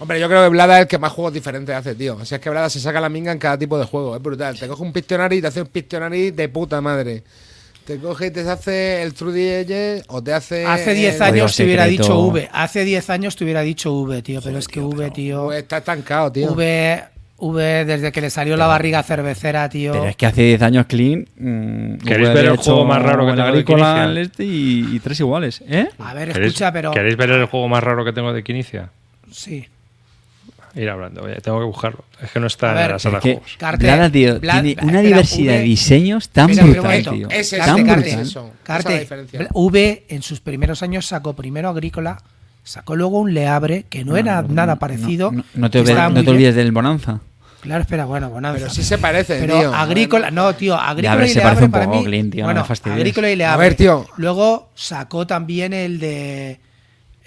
Hombre, 0.00 0.20
yo 0.20 0.28
creo 0.28 0.42
que 0.44 0.48
Blada 0.50 0.76
es 0.76 0.82
el 0.82 0.88
que 0.88 0.98
más 0.98 1.12
juegos 1.12 1.32
diferentes 1.32 1.74
hace, 1.74 1.94
tío. 1.94 2.16
O 2.16 2.24
sea, 2.24 2.36
es 2.36 2.42
que 2.42 2.50
Blada 2.50 2.70
se 2.70 2.78
saca 2.78 3.00
la 3.00 3.08
minga 3.08 3.32
en 3.32 3.38
cada 3.38 3.58
tipo 3.58 3.78
de 3.78 3.84
juego. 3.84 4.14
Es 4.14 4.22
brutal. 4.22 4.56
Te 4.58 4.68
coge 4.68 4.82
un 4.82 4.92
Pictionary 4.92 5.38
y 5.38 5.40
te 5.40 5.48
hace 5.48 5.62
un 5.62 5.66
Pictionary 5.68 6.30
de 6.30 6.48
puta 6.48 6.80
madre. 6.80 7.24
Te 7.84 7.98
coge 7.98 8.26
y 8.26 8.30
te 8.30 8.40
hace 8.48 9.02
el 9.02 9.14
True 9.14 9.60
Edge 9.60 10.02
o 10.08 10.22
te 10.22 10.32
hace. 10.32 10.64
Hace 10.66 10.94
10 10.94 11.16
el- 11.16 11.22
años 11.22 11.56
te 11.56 11.64
hubiera 11.64 11.86
dicho 11.86 12.18
V. 12.20 12.48
Hace 12.52 12.84
10 12.84 13.10
años 13.10 13.34
te 13.34 13.44
hubiera 13.44 13.62
dicho 13.62 13.92
V, 13.92 14.22
tío. 14.22 14.40
Pero 14.44 14.58
es 14.58 14.68
que 14.68 14.80
V, 14.80 15.10
tío. 15.10 15.46
Pues 15.46 15.58
está 15.62 15.78
estancado, 15.78 16.30
tío. 16.30 16.52
V, 16.52 17.02
V, 17.38 17.84
desde 17.86 18.12
que 18.12 18.20
le 18.20 18.30
salió 18.30 18.56
la 18.56 18.66
barriga 18.66 19.02
cervecera, 19.02 19.68
tío. 19.68 19.92
Pero 19.92 20.04
es 20.06 20.16
que 20.16 20.26
hace 20.26 20.42
10 20.42 20.62
años 20.62 20.86
Clean. 20.86 21.26
mm, 21.38 21.96
¿Queréis 22.04 22.28
ver 22.34 22.44
el 22.46 22.54
hecho 22.54 22.62
juego 22.72 22.84
más 22.84 23.02
raro 23.02 23.24
que 23.24 23.32
tengo 23.32 23.42
de 23.44 23.48
agrícola, 23.48 23.84
Quinicia? 23.94 24.04
el 24.04 24.18
este 24.18 24.44
y, 24.44 24.94
y 24.96 25.00
tres 25.00 25.18
iguales, 25.20 25.62
¿eh? 25.66 25.88
A 25.98 26.12
ver, 26.14 26.28
¿Queréis, 26.32 26.52
escucha, 26.52 26.70
pero. 26.72 26.90
¿Queréis 26.92 27.16
ver 27.16 27.30
el 27.30 27.46
juego 27.46 27.68
más 27.68 27.82
raro 27.82 28.04
que 28.04 28.12
tengo 28.12 28.32
de 28.34 28.44
Quinicia? 28.44 28.90
Sí. 29.32 29.66
Ir 30.74 30.88
hablando, 30.90 31.22
oye, 31.22 31.36
tengo 31.40 31.58
que 31.58 31.64
buscarlo. 31.66 32.04
Es 32.22 32.30
que 32.30 32.40
no 32.40 32.46
está 32.46 32.72
ver, 32.72 32.86
en 32.86 32.92
la 32.92 32.98
sala 32.98 33.20
de 33.20 33.32
juegos. 33.32 33.56
Carte- 33.58 33.84
Blada, 33.86 34.10
tío, 34.10 34.40
Bla- 34.40 34.52
tiene 34.54 34.68
espera, 34.70 34.86
una 34.88 35.00
diversidad 35.00 35.52
V- 35.54 35.58
de 35.58 35.64
diseños 35.64 36.28
tan 36.28 36.46
brutal, 36.48 36.76
momento. 36.82 37.10
tío. 37.12 37.28
Ese 37.30 37.58
es 37.58 37.64
tan 37.64 37.78
el 37.78 37.86
Carte, 37.86 37.86
Carte, 37.86 38.08
brutal. 38.10 38.20
eso. 38.26 38.40
Esa 38.40 38.48
es 38.48 38.54
la 38.58 38.64
Carte, 38.64 39.00
diferencia. 39.00 39.48
V 39.52 40.04
en 40.08 40.22
sus 40.22 40.40
primeros 40.40 40.82
años 40.82 41.06
sacó 41.06 41.34
primero 41.34 41.68
Agrícola, 41.68 42.22
sacó 42.64 42.96
luego 42.96 43.18
un 43.20 43.34
Leabre, 43.34 43.86
que 43.88 44.04
no, 44.04 44.16
era 44.16 44.42
nada 44.42 44.76
parecido. 44.76 45.32
No, 45.32 45.44
no 45.54 45.70
te, 45.70 45.80
olvides- 45.80 45.94
muy 45.94 46.08
no 46.08 46.14
te 46.14 46.20
bien. 46.22 46.28
olvides 46.34 46.54
del 46.54 46.72
Bonanza. 46.72 47.20
Claro, 47.60 47.82
espera, 47.82 48.04
bueno, 48.04 48.30
Bonanza. 48.30 48.60
Pero 48.60 48.70
sí 48.72 48.84
se 48.84 48.98
parecen, 48.98 49.40
Pero 49.40 49.58
tío. 49.58 49.74
Agrícola, 49.74 50.30
no, 50.30 50.54
tío, 50.54 50.76
Agrícola 50.76 51.16
ver, 51.16 51.26
y 51.26 51.28
se 51.30 51.34
Leabre 51.36 51.48
parece 51.50 51.64
un 51.64 51.70
para 51.72 51.84
poco, 51.86 51.98
mí. 51.98 52.04
Clint, 52.04 52.32
tío, 52.34 52.44
bueno. 52.44 52.64
Agrícola 52.84 53.30
y 53.30 53.36
Leabre. 53.36 53.54
A 53.54 53.56
ver, 53.56 53.74
tío. 53.74 54.06
Luego 54.16 54.70
sacó 54.76 55.26
también 55.26 55.72
el 55.72 55.98
de. 55.98 56.60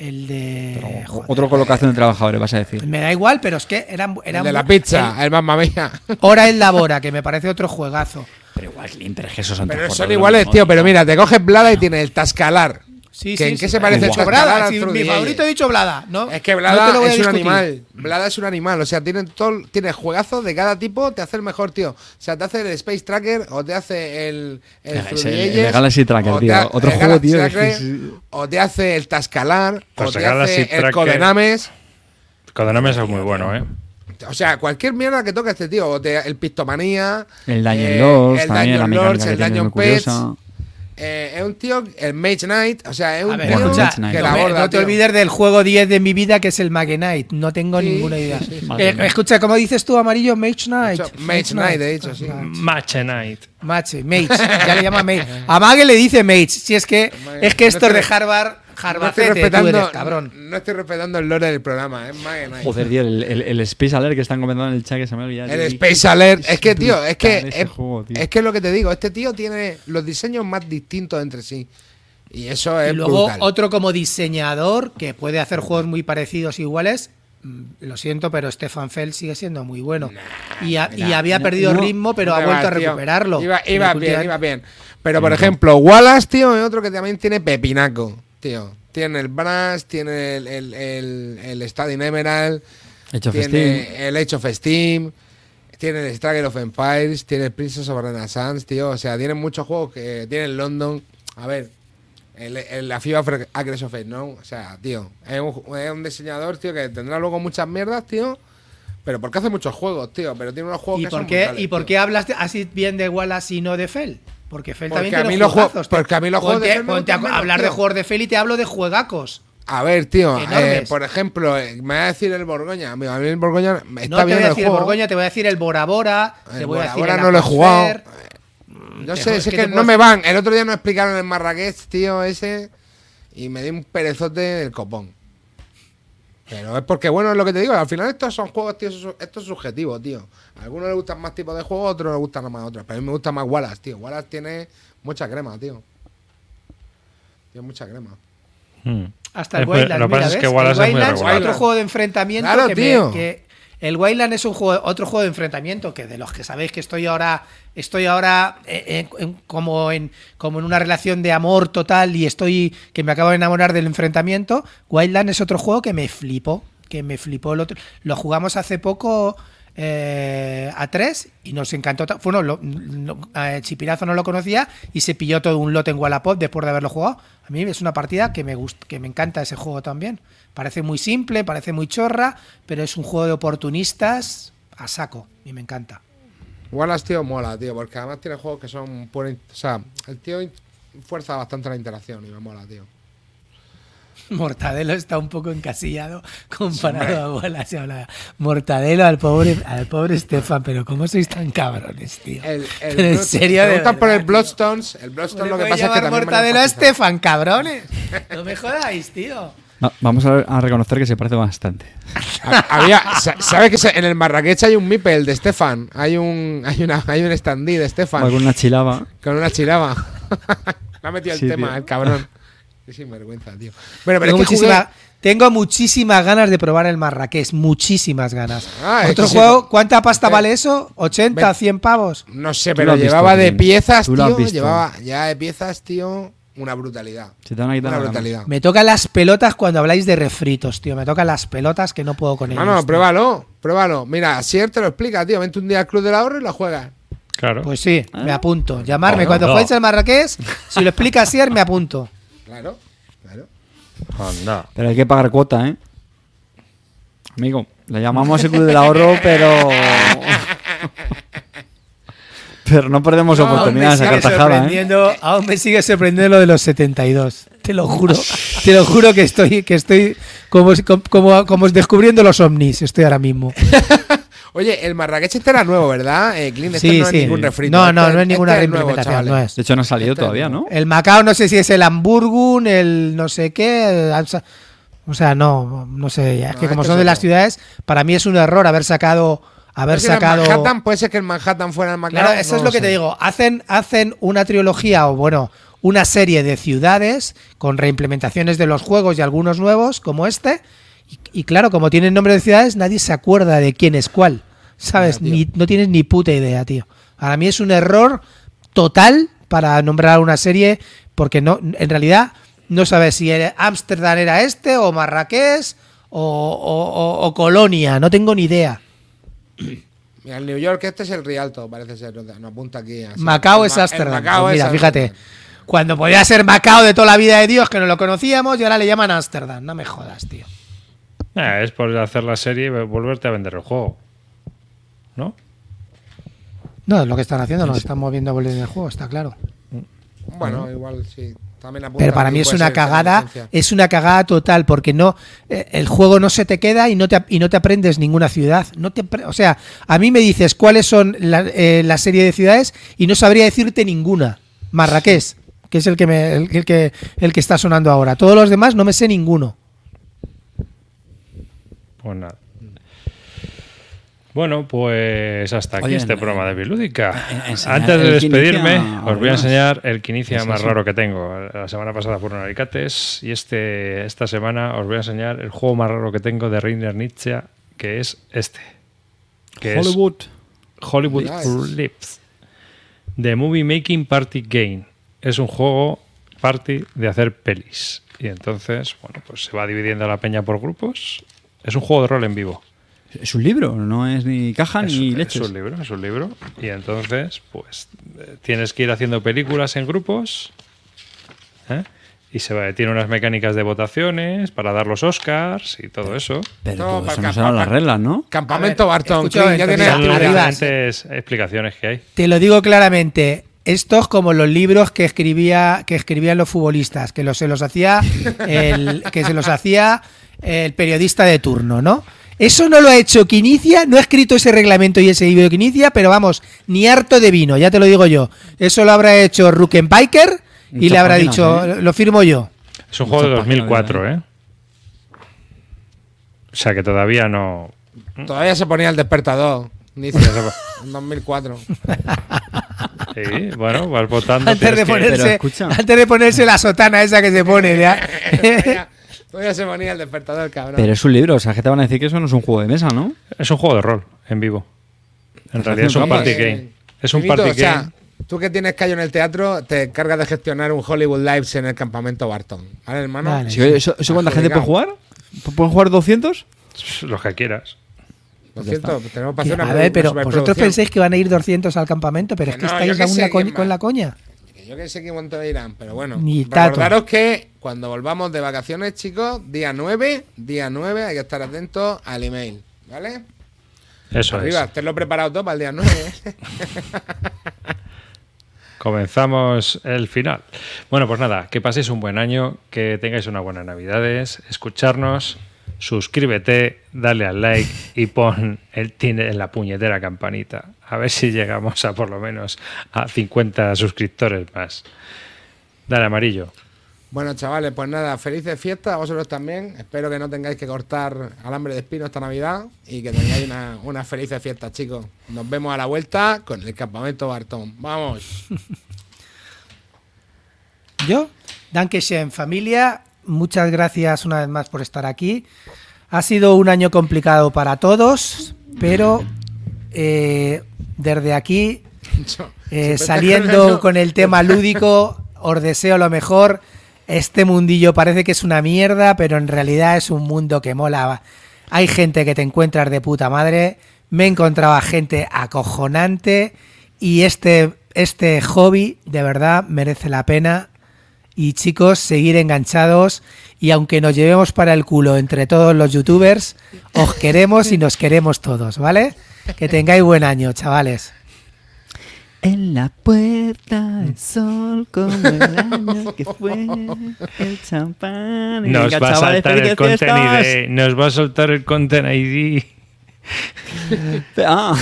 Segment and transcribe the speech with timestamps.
[0.01, 1.03] El de.
[1.07, 2.85] joder, Otra colocación de trabajadores, vas a decir.
[2.87, 4.15] Me da igual, pero es que eran.
[4.23, 5.91] El eran de la pizza, el- el Mamma Mía.
[6.21, 8.25] Hora en la Bora, que me parece otro juegazo.
[8.55, 10.65] Pero igual, Clean, pero es que esos son Pero son iguales, tío.
[10.67, 12.81] Pero mira, te coges Blada y tiene el Tascalar.
[13.21, 13.71] Sí, ¿Que sí, ¿En qué sí.
[13.73, 16.05] se parece el Blada, si mi favorito he dicho Blada.
[16.09, 17.83] No, Es que te Blada es un animal.
[17.93, 18.81] Blada es un animal.
[18.81, 21.91] O sea, tiene todo, tiene juegazos de cada tipo, te hace el mejor, tío.
[21.91, 24.61] O sea, te hace el Space Tracker o te hace el.
[24.83, 26.55] El, el- Galaxy Tracker, te tío.
[26.55, 27.77] ha- Otro juego, tío, Tracker,
[28.31, 29.85] O te hace el Tascalar.
[29.93, 31.69] Pues o te el Galaxy hace el Tracker- Codenames.
[32.53, 33.63] Codenames es muy bueno, ¿eh?
[34.27, 35.89] O sea, cualquier mierda que toque este tío.
[35.89, 37.25] O te- el Pistomanía.
[37.47, 40.03] El Dungeon eh, Lords, el mecánica Lords, el muy Pets.
[40.05, 40.35] curiosa.
[41.03, 43.95] Eh, es un tío, el Mage Knight, o sea, es un ver, tío escucha, Mage
[43.97, 44.15] Knight.
[44.15, 44.85] que no, la borda, no te tío.
[44.85, 47.27] olvides del juego 10 de mi vida que es el Magenite.
[47.35, 48.37] No tengo Sí, ninguna idea.
[48.39, 48.67] sí, sí, sí.
[48.77, 50.35] Eh, escucha, ¿cómo dices tú, amarillo?
[50.35, 50.99] Mage Knight.
[50.99, 52.27] Hecho, Mage Knight, he dicho, sí.
[52.43, 53.39] Match Night.
[53.61, 54.27] Mache, Mage.
[54.67, 55.25] Ya le llama Mage.
[55.47, 56.49] A Mague le dice Mage.
[56.49, 57.47] Si es que, Mage.
[57.47, 58.09] es que No esto es de estoy-
[58.81, 59.01] Harvard.
[59.01, 60.31] No estoy Harvardete, tú respetando, eres, cabrón.
[60.35, 62.63] no estoy respetando el lore del programa, es Knight.
[62.63, 65.15] Joder, tío, el, el, el Space Alert que están comentando en el chat que se
[65.15, 65.51] me ha olvidado.
[65.53, 65.61] El.
[65.61, 68.17] Space Alert, es que, tío, es que es, juego, tío.
[68.21, 71.41] es que es lo que te digo, este tío tiene los diseños más distintos entre
[71.41, 71.67] sí.
[72.33, 73.39] Y eso es Y luego brutal.
[73.41, 77.09] otro como diseñador que puede hacer juegos muy parecidos iguales.
[77.43, 80.11] Mm, Lo siento, pero Stefan Feld sigue siendo muy bueno.
[80.61, 82.79] y, ha- y había no, perdido no, ritmo, pero ha vuelto a tío.
[82.89, 83.41] recuperarlo.
[83.41, 84.61] Iba, iba bien, iba bien.
[85.03, 88.75] Pero por ejemplo, Wallace, tío, es otro que también tiene pepinaco, tío.
[88.91, 92.61] Tiene el Brass, tiene el, el, el, el Stadium Emerald,
[93.21, 93.85] tiene Steam.
[94.01, 95.11] el Age of Steam,
[95.77, 98.89] tiene el Struggle of Empires, tiene el Princess of Renaissance, tío.
[98.89, 101.01] O sea, tiene muchos juegos que tiene el London.
[101.37, 101.69] A ver,
[102.35, 103.23] el, el- la FIBA
[103.53, 104.25] Acres of Fate, ¿no?
[104.29, 108.37] O sea, tío, es un, es un diseñador, tío, que tendrá luego muchas mierdas, tío.
[109.05, 110.35] Pero porque hace muchos juegos, tío.
[110.35, 111.85] Pero tiene unos juegos ¿Y que por, son qué, brutales, ¿Y por tío.
[111.87, 114.19] qué hablas de- así bien de Wallace y no de Fell?
[114.51, 117.29] Porque Porque también a mí los juegos- porque a mí los juegos de Ponte- me
[117.29, 119.41] a hablar de juegos de Fell y te hablo de juegacos.
[119.65, 122.91] A ver, tío, eh, por ejemplo, eh, me va a decir el Borgoña.
[122.91, 125.15] A mí el Borgoña está no te bien voy a el decir el Borgoña, te
[125.15, 127.31] voy a decir el Bora Bora, El te voy a Bora decir Bora el no
[127.31, 127.81] lo he jugado.
[127.87, 129.05] Atmosphere.
[129.07, 130.21] Yo Te- sé, es que no me van.
[130.25, 132.69] El otro día nos explicaron en Marrakech, tío, ese.
[133.33, 135.13] Y me di un perezote del copón.
[136.51, 137.73] Pero es porque, bueno, es lo que te digo.
[137.73, 138.89] Al final estos son juegos, tío.
[138.89, 140.27] Esto es subjetivo, tío.
[140.59, 142.83] A algunos les gustan más tipos de juegos, a otros les gustan más otros.
[142.85, 143.97] Pero a mí me gusta más Wallace, tío.
[143.97, 144.67] Wallace tiene
[145.01, 145.81] mucha crema, tío.
[147.53, 148.09] Tiene mucha crema.
[148.83, 149.05] Hmm.
[149.33, 150.55] Hasta el Eh, Wildlands, Lo que pasa mira, es que ¿ves?
[150.55, 151.41] Wallace El es muy Wildlands, regular.
[151.41, 153.11] otro juego de enfrentamiento Claro, que, me- tío.
[153.11, 153.45] que
[153.81, 156.79] El Wildland es un juego, otro juego de enfrentamiento que de los que sabéis que
[156.79, 157.43] estoy ahora,
[157.75, 162.75] estoy ahora eh, en- como en como en una relación de amor total y estoy
[162.93, 164.63] que me acabo de enamorar del enfrentamiento.
[164.89, 167.75] Wildland es otro juego que me flipó, que me flipó el otro.
[168.03, 169.35] Lo jugamos hace poco
[169.75, 172.05] eh, a tres y nos encantó.
[172.23, 172.59] Bueno, lo-
[173.61, 176.89] Chipirazo no lo conocía y se pilló todo un lote en Wallapop después de haberlo
[176.89, 177.17] jugado.
[177.47, 180.19] A mí es una partida que me gusta, que me encanta ese juego también.
[180.53, 182.35] Parece muy simple, parece muy chorra,
[182.65, 186.01] pero es un juego de oportunistas a saco y me encanta.
[186.71, 190.39] Wallace, tío, mola, tío, porque además tiene juegos que son pura O sea, el tío
[191.05, 192.85] fuerza bastante la interacción y me mola, tío.
[194.29, 196.21] Mortadelo está un poco encasillado
[196.55, 197.75] comparado a Wallace.
[197.75, 198.07] y habla-
[198.37, 202.41] Mortadelo al pobre, al pobre Stefan, pero ¿cómo sois tan cabrones, tío?
[202.43, 204.95] El, el Pero en Blood- serio, de por el Bloodstones.
[205.01, 206.69] El Bloodstone lo que pasa es que me Mortadelo a enfatizan.
[206.93, 207.83] Stefan, cabrones?
[208.35, 209.53] No me jodáis, tío.
[209.83, 211.85] Va- vamos a, a reconocer que se parece bastante.
[212.69, 215.89] Había, sa- ¿Sabes que se- en el Marrakech hay un Mipel de Stefan?
[215.93, 219.05] Hay un, hay una, hay un standee de Stefan Va con una chilaba.
[219.23, 219.95] con una chilaba.
[221.01, 221.77] Le ha metido el Sí, tema, tío.
[221.77, 222.27] el cabrón.
[222.85, 223.71] Qué sinvergüenza, tío.
[224.05, 224.87] Bueno, pero Tengo, es que muchísima- jugué-
[225.21, 228.67] tengo muchísimas ganas de probar el Marrakech, muchísimas ganas.
[228.83, 229.67] Ah, Otro es que juego, sí.
[229.69, 230.91] ¿cuánta pasta vale eso?
[230.95, 232.25] ¿80, Ve- 100 pavos?
[232.27, 234.37] No sé, pero visto, llevaba de piezas, tío.
[234.47, 237.33] Llevaba ya de piezas, tío, una brutalidad.
[237.45, 238.45] Se te van a quitar Una brutalidad.
[238.47, 240.95] Me tocan las pelotas cuando habláis de refritos, tío.
[240.95, 242.61] Me tocan las pelotas que no puedo con ellos.
[242.63, 242.87] Ah, no, tío.
[242.87, 244.05] pruébalo, pruébalo.
[244.07, 245.39] Mira, Sier te lo explica, tío.
[245.39, 246.89] Vente un día al Club del Ahorro y lo juegas.
[247.37, 247.61] Claro.
[247.61, 248.23] Pues sí, Ah.
[248.23, 248.83] me apunto.
[248.83, 249.53] Llamarme No, cuando no.
[249.53, 250.29] juegues al Marrakech.
[250.67, 252.09] Si lo explica Sier, me apunto.
[252.51, 252.77] Claro,
[253.23, 253.47] claro.
[254.19, 254.65] Anda.
[254.75, 255.77] Pero hay que pagar cuota, ¿eh?
[257.37, 259.69] Amigo, le llamamos el Club del Ahorro, pero...
[262.65, 263.63] pero no perdemos a
[263.95, 265.17] sigue cartajada, ¿eh?
[265.21, 267.47] Aún me sigue sorprendiendo lo de los 72.
[267.61, 268.15] Te lo juro.
[268.65, 270.17] Te lo juro que estoy, que estoy
[270.49, 270.73] como,
[271.09, 272.81] como, como descubriendo los ovnis.
[272.81, 273.53] Estoy ahora mismo.
[274.53, 276.37] Oye, el Marrakech este era nuevo, ¿verdad?
[276.37, 277.17] Eh, Clint, este Sí, no sí.
[277.17, 277.77] es ningún refrito.
[277.77, 279.13] No, no, Este- no es ninguna este reimplementación.
[279.13, 279.31] chavales.
[279.31, 279.55] no es.
[279.55, 280.65] De hecho, no ha salido Este todavía, no.
[280.69, 284.13] El Macao no sé si es el Hamburgun, el no sé qué.
[285.07, 286.37] O sea, no, no sé.
[286.37, 286.49] ya.
[286.49, 288.83] Es No, que como este son de las ciudades, para mí es un error haber
[288.83, 289.41] sacado.
[289.73, 290.43] Haber Es que en sacado.
[290.43, 292.19] Manhattan, puede ser que el Manhattan fuera el Macao.
[292.19, 292.81] Claro, eso no es lo que sé.
[292.83, 293.15] te digo.
[293.21, 295.49] Hacen, hacen una trilogía o, bueno,
[295.81, 300.61] una serie de ciudades con reimplementaciones de los juegos y algunos nuevos, como este.
[301.11, 304.41] Y, y claro, como tienen nombre de ciudades, nadie se acuerda de quién es cuál.
[304.77, 305.21] ¿Sabes?
[305.21, 306.87] Ni- no tienes ni puta idea, tío.
[307.19, 308.21] Para mí es un error
[308.73, 310.79] total para nombrar una serie,
[311.13, 312.31] porque no, en realidad
[312.69, 315.75] no sabes si Ámsterdam era este, o Marrakech,
[316.09, 317.99] o, o- o- o Colonia.
[317.99, 318.81] No tengo ni idea.
[320.23, 322.13] Mira, el New York este es el Rialto, parece ser.
[322.39, 323.03] No apunta aquí.
[323.03, 323.19] así.
[323.21, 324.23] Macao es Ámsterdam.
[324.23, 325.13] Pues es mira, fíjate.
[325.65, 328.63] Cuando podía ser Macao de toda la vida de Dios, que no lo conocíamos, y
[328.63, 329.63] ahora le llaman Ámsterdam.
[329.65, 330.45] No me jodas, tío.
[331.35, 333.97] Eh, es por hacer la serie y volverte a vender el juego.
[335.15, 335.33] ¿No?
[336.85, 339.07] No, es lo que están haciendo, nos están moviendo a volver en el juego, está
[339.07, 339.35] claro.
[340.37, 341.33] Bueno, igual sí.
[341.61, 345.15] También apunta Pero para mí es una cagada, es una cagada total, porque no
[345.47, 348.29] eh, el juego no se te queda y no te, y no te aprendes ninguna
[348.29, 348.65] ciudad.
[348.75, 352.31] No te, o sea, a mí me dices cuáles son la, eh, la serie de
[352.31, 354.39] ciudades y no sabría decirte ninguna.
[354.71, 355.35] Marrakech,
[355.69, 358.15] que es el que, me, el, el que, el que está sonando ahora.
[358.15, 359.55] Todos los demás no me sé ninguno.
[362.01, 362.35] Pues nada.
[364.33, 367.11] Bueno, pues hasta aquí Oye, este en- programa de Bilúdica.
[367.67, 371.37] Antes de despedirme, os voy a enseñar el quinicia Es más raro que tengo.
[371.53, 375.75] La semana pasada fueron alicates y este, esta semana os voy a enseñar el juego
[375.75, 377.41] más raro que tengo de Reiner Nietzsche,
[377.75, 378.61] que es este.
[379.59, 380.15] Que es Hollywood.
[380.81, 381.75] Hollywood Nice.
[381.75, 382.21] Lips.
[383.21, 384.85] The Movie Making Party Game.
[385.21, 385.99] Es un juego
[386.39, 388.01] party de hacer pelis.
[388.17, 391.25] Y entonces, bueno, pues se va dividiendo la peña por grupos.
[391.63, 392.61] Es un juego de rol en vivo.
[393.19, 395.41] Es un libro, no es ni caja Es, ni es leches.
[395.41, 396.29] un libro, es un libro.
[396.61, 397.89] Y entonces, pues
[398.19, 400.51] eh, tienes que ir haciendo películas en grupos.
[401.69, 401.83] ¿eh?
[402.31, 406.39] Y se va, tiene unas mecánicas de votaciones para dar los Oscars y todo eso.
[406.63, 408.25] Pero No, todo para eso no serán las reglas, ¿no?
[408.29, 409.29] Campamento Barton.
[409.29, 412.01] ya tienes explicaciones que hay.
[412.13, 413.45] Te lo digo claramente.
[413.63, 417.61] Esto es como los libros que escribía que escribían los futbolistas, que los, se los
[417.61, 418.01] hacía
[418.47, 420.01] el, que se los hacía
[420.41, 422.03] el periodista de turno, ¿no?
[422.39, 425.49] Eso no lo ha hecho Quinicia, no ha escrito ese reglamento y ese libro de
[425.51, 428.29] Quinicia, pero vamos, ni harto de vino, ya te lo digo yo.
[428.57, 430.41] Eso lo habrá hecho Ruckenbiker
[430.73, 431.81] y le habrá páginas, dicho, ¿eh?
[431.81, 432.49] lo firmo yo.
[432.91, 434.21] Es un juego de Muchas páginas 2004, ¿eh?
[436.51, 437.71] O sea que todavía no.
[438.25, 439.69] Todavía se ponía el despertador.
[439.95, 440.17] Dice,
[440.83, 441.59] en 2004.
[443.13, 444.49] Sí, bueno, vas votando.
[444.51, 447.77] Antes de, tienes que- Pero ponerse, antes de ponerse la sotana esa que se pone.
[447.77, 447.99] ya.
[449.31, 450.75] Todavía se ponía el despertador, cabrón.
[450.75, 452.33] Pero es un libro, o sea, que te van a decir que eso no es
[452.33, 453.13] un juego de mesa, ¿no?
[453.39, 454.65] Es un juego de rol en vivo.
[455.53, 456.69] En realidad es un party game.
[457.01, 457.91] Es un Finito, party o sea, game.
[458.27, 461.65] tú que tienes callo en el teatro, te encargas de gestionar un Hollywood Lives en
[461.65, 462.67] el campamento Barton.
[462.85, 463.29] ¿Vale, hermano?
[463.29, 463.49] Vale.
[463.49, 464.89] Sí, ¿Eso, eso cuánta gente puede jugar?
[465.55, 466.45] ¿Pueden jugar 200?
[467.03, 467.77] Los que quieras.
[468.53, 471.17] Lo siento, tenemos para Que, hacer una a ver, pero vosotros pensáis que van a
[471.17, 474.17] ir 200 al campamento, pero es Que no, estáis aún con la coña.
[474.71, 476.15] Yo que sé qué cuánto irán, pero bueno.
[476.15, 481.41] Ni recordaros que cuando volvamos de vacaciones, chicos, día 9, día 9, hay que estar
[481.41, 483.23] atentos al email, ¿vale?
[484.11, 484.71] Eso Arriba, es.
[484.71, 485.91] tenlo preparado todo para el día 9.
[486.23, 486.33] ¿eh?
[488.77, 490.39] Comenzamos el final.
[490.89, 495.37] Bueno, pues nada, que paséis un buen año, que tengáis unas buenas navidades, escucharnos,
[495.79, 500.69] suscríbete, dale al like y pon el tine en la puñetera campanita.
[500.91, 502.59] A ver si llegamos a por lo menos
[502.91, 504.83] a 50 suscriptores más.
[505.87, 506.51] Dale amarillo.
[507.11, 509.75] Bueno, chavales, pues nada, felices fiestas a vosotros también.
[509.77, 513.77] Espero que no tengáis que cortar alambre de espino esta Navidad y que tengáis una-
[513.83, 515.05] unas felices fiestas, chicos.
[515.29, 517.73] Nos vemos a la vuelta con el campamento Bartón.
[517.79, 518.45] ¡Vamos!
[521.07, 521.29] Yo,
[521.71, 525.45] Dankeschön familia, muchas gracias una vez más por estar aquí.
[526.09, 529.23] Ha sido un año complicado para todos, pero
[529.91, 530.63] eh,
[531.01, 531.83] desde aquí,
[532.69, 536.61] eh, saliendo con el tema lúdico, os deseo lo mejor.
[537.07, 541.21] Este mundillo parece que es una mierda, pero en realidad es un mundo que mola.
[541.69, 543.77] Hay gente que te encuentras de puta madre.
[544.09, 546.53] Me encontraba gente acojonante
[546.99, 550.69] y este, este hobby de verdad merece la pena.
[551.35, 553.23] Y chicos, seguir enganchados.
[553.59, 556.55] Y aunque nos llevemos para el culo entre todos los youtubers,
[556.93, 559.15] os queremos y nos queremos todos, ¿vale?
[559.57, 561.13] Que tengáis buen año, chavales.
[562.43, 566.53] En la puerta el sol como el año que fue
[567.37, 568.65] el champán.
[568.65, 570.11] y Nos venga, va a chavales, saltar el Content.
[570.11, 570.69] ID.
[570.69, 572.63] Nos va a soltar el Content ID.
[574.43, 574.75] Ah.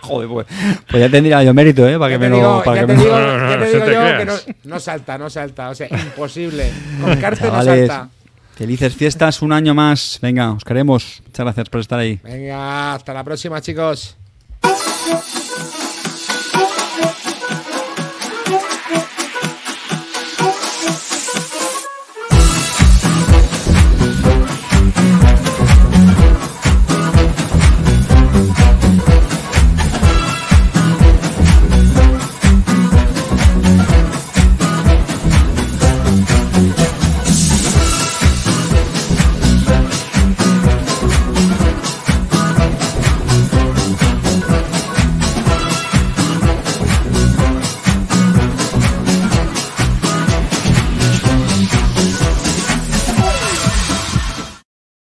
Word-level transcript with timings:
Joder, 0.00 0.28
pues, 0.28 0.46
pues 0.88 1.02
ya 1.02 1.08
tendría 1.10 1.42
yo 1.42 1.52
mérito, 1.52 1.86
¿eh? 1.86 1.98
Para 1.98 2.12
Ya 2.12 2.18
que 2.18 2.30
me 2.30 2.40
lo. 2.40 2.62
Para 2.62 2.80
ya 2.82 2.86
que 2.86 2.92
te 2.92 2.96
me 2.98 3.02
digo, 3.04 3.18
No, 3.18 3.38
no, 3.38 3.50
ya 3.50 3.56
no, 3.56 3.64
te 3.64 3.66
no 3.66 3.66
digo 3.66 3.84
te 3.84 3.92
yo 3.92 4.00
creas. 4.00 4.18
que 4.18 4.24
no, 4.64 4.74
no 4.74 4.80
salta, 4.80 5.18
no 5.18 5.28
salta. 5.30 5.68
O 5.70 5.74
sea, 5.74 5.88
imposible. 5.90 6.70
Con 7.02 7.16
Carte 7.16 7.44
no 7.44 7.50
Chavales, 7.50 7.88
salta. 7.88 8.08
Felices 8.56 8.96
fiestas, 8.96 9.42
un 9.42 9.52
año 9.52 9.74
más. 9.74 10.18
Venga, 10.20 10.52
os 10.52 10.64
queremos. 10.64 11.22
Muchas 11.26 11.44
gracias 11.44 11.68
por 11.68 11.80
estar 11.80 11.98
ahí. 11.98 12.18
Venga, 12.24 12.94
hasta 12.94 13.14
la 13.14 13.22
próxima, 13.22 13.60
chicos. 13.60 14.16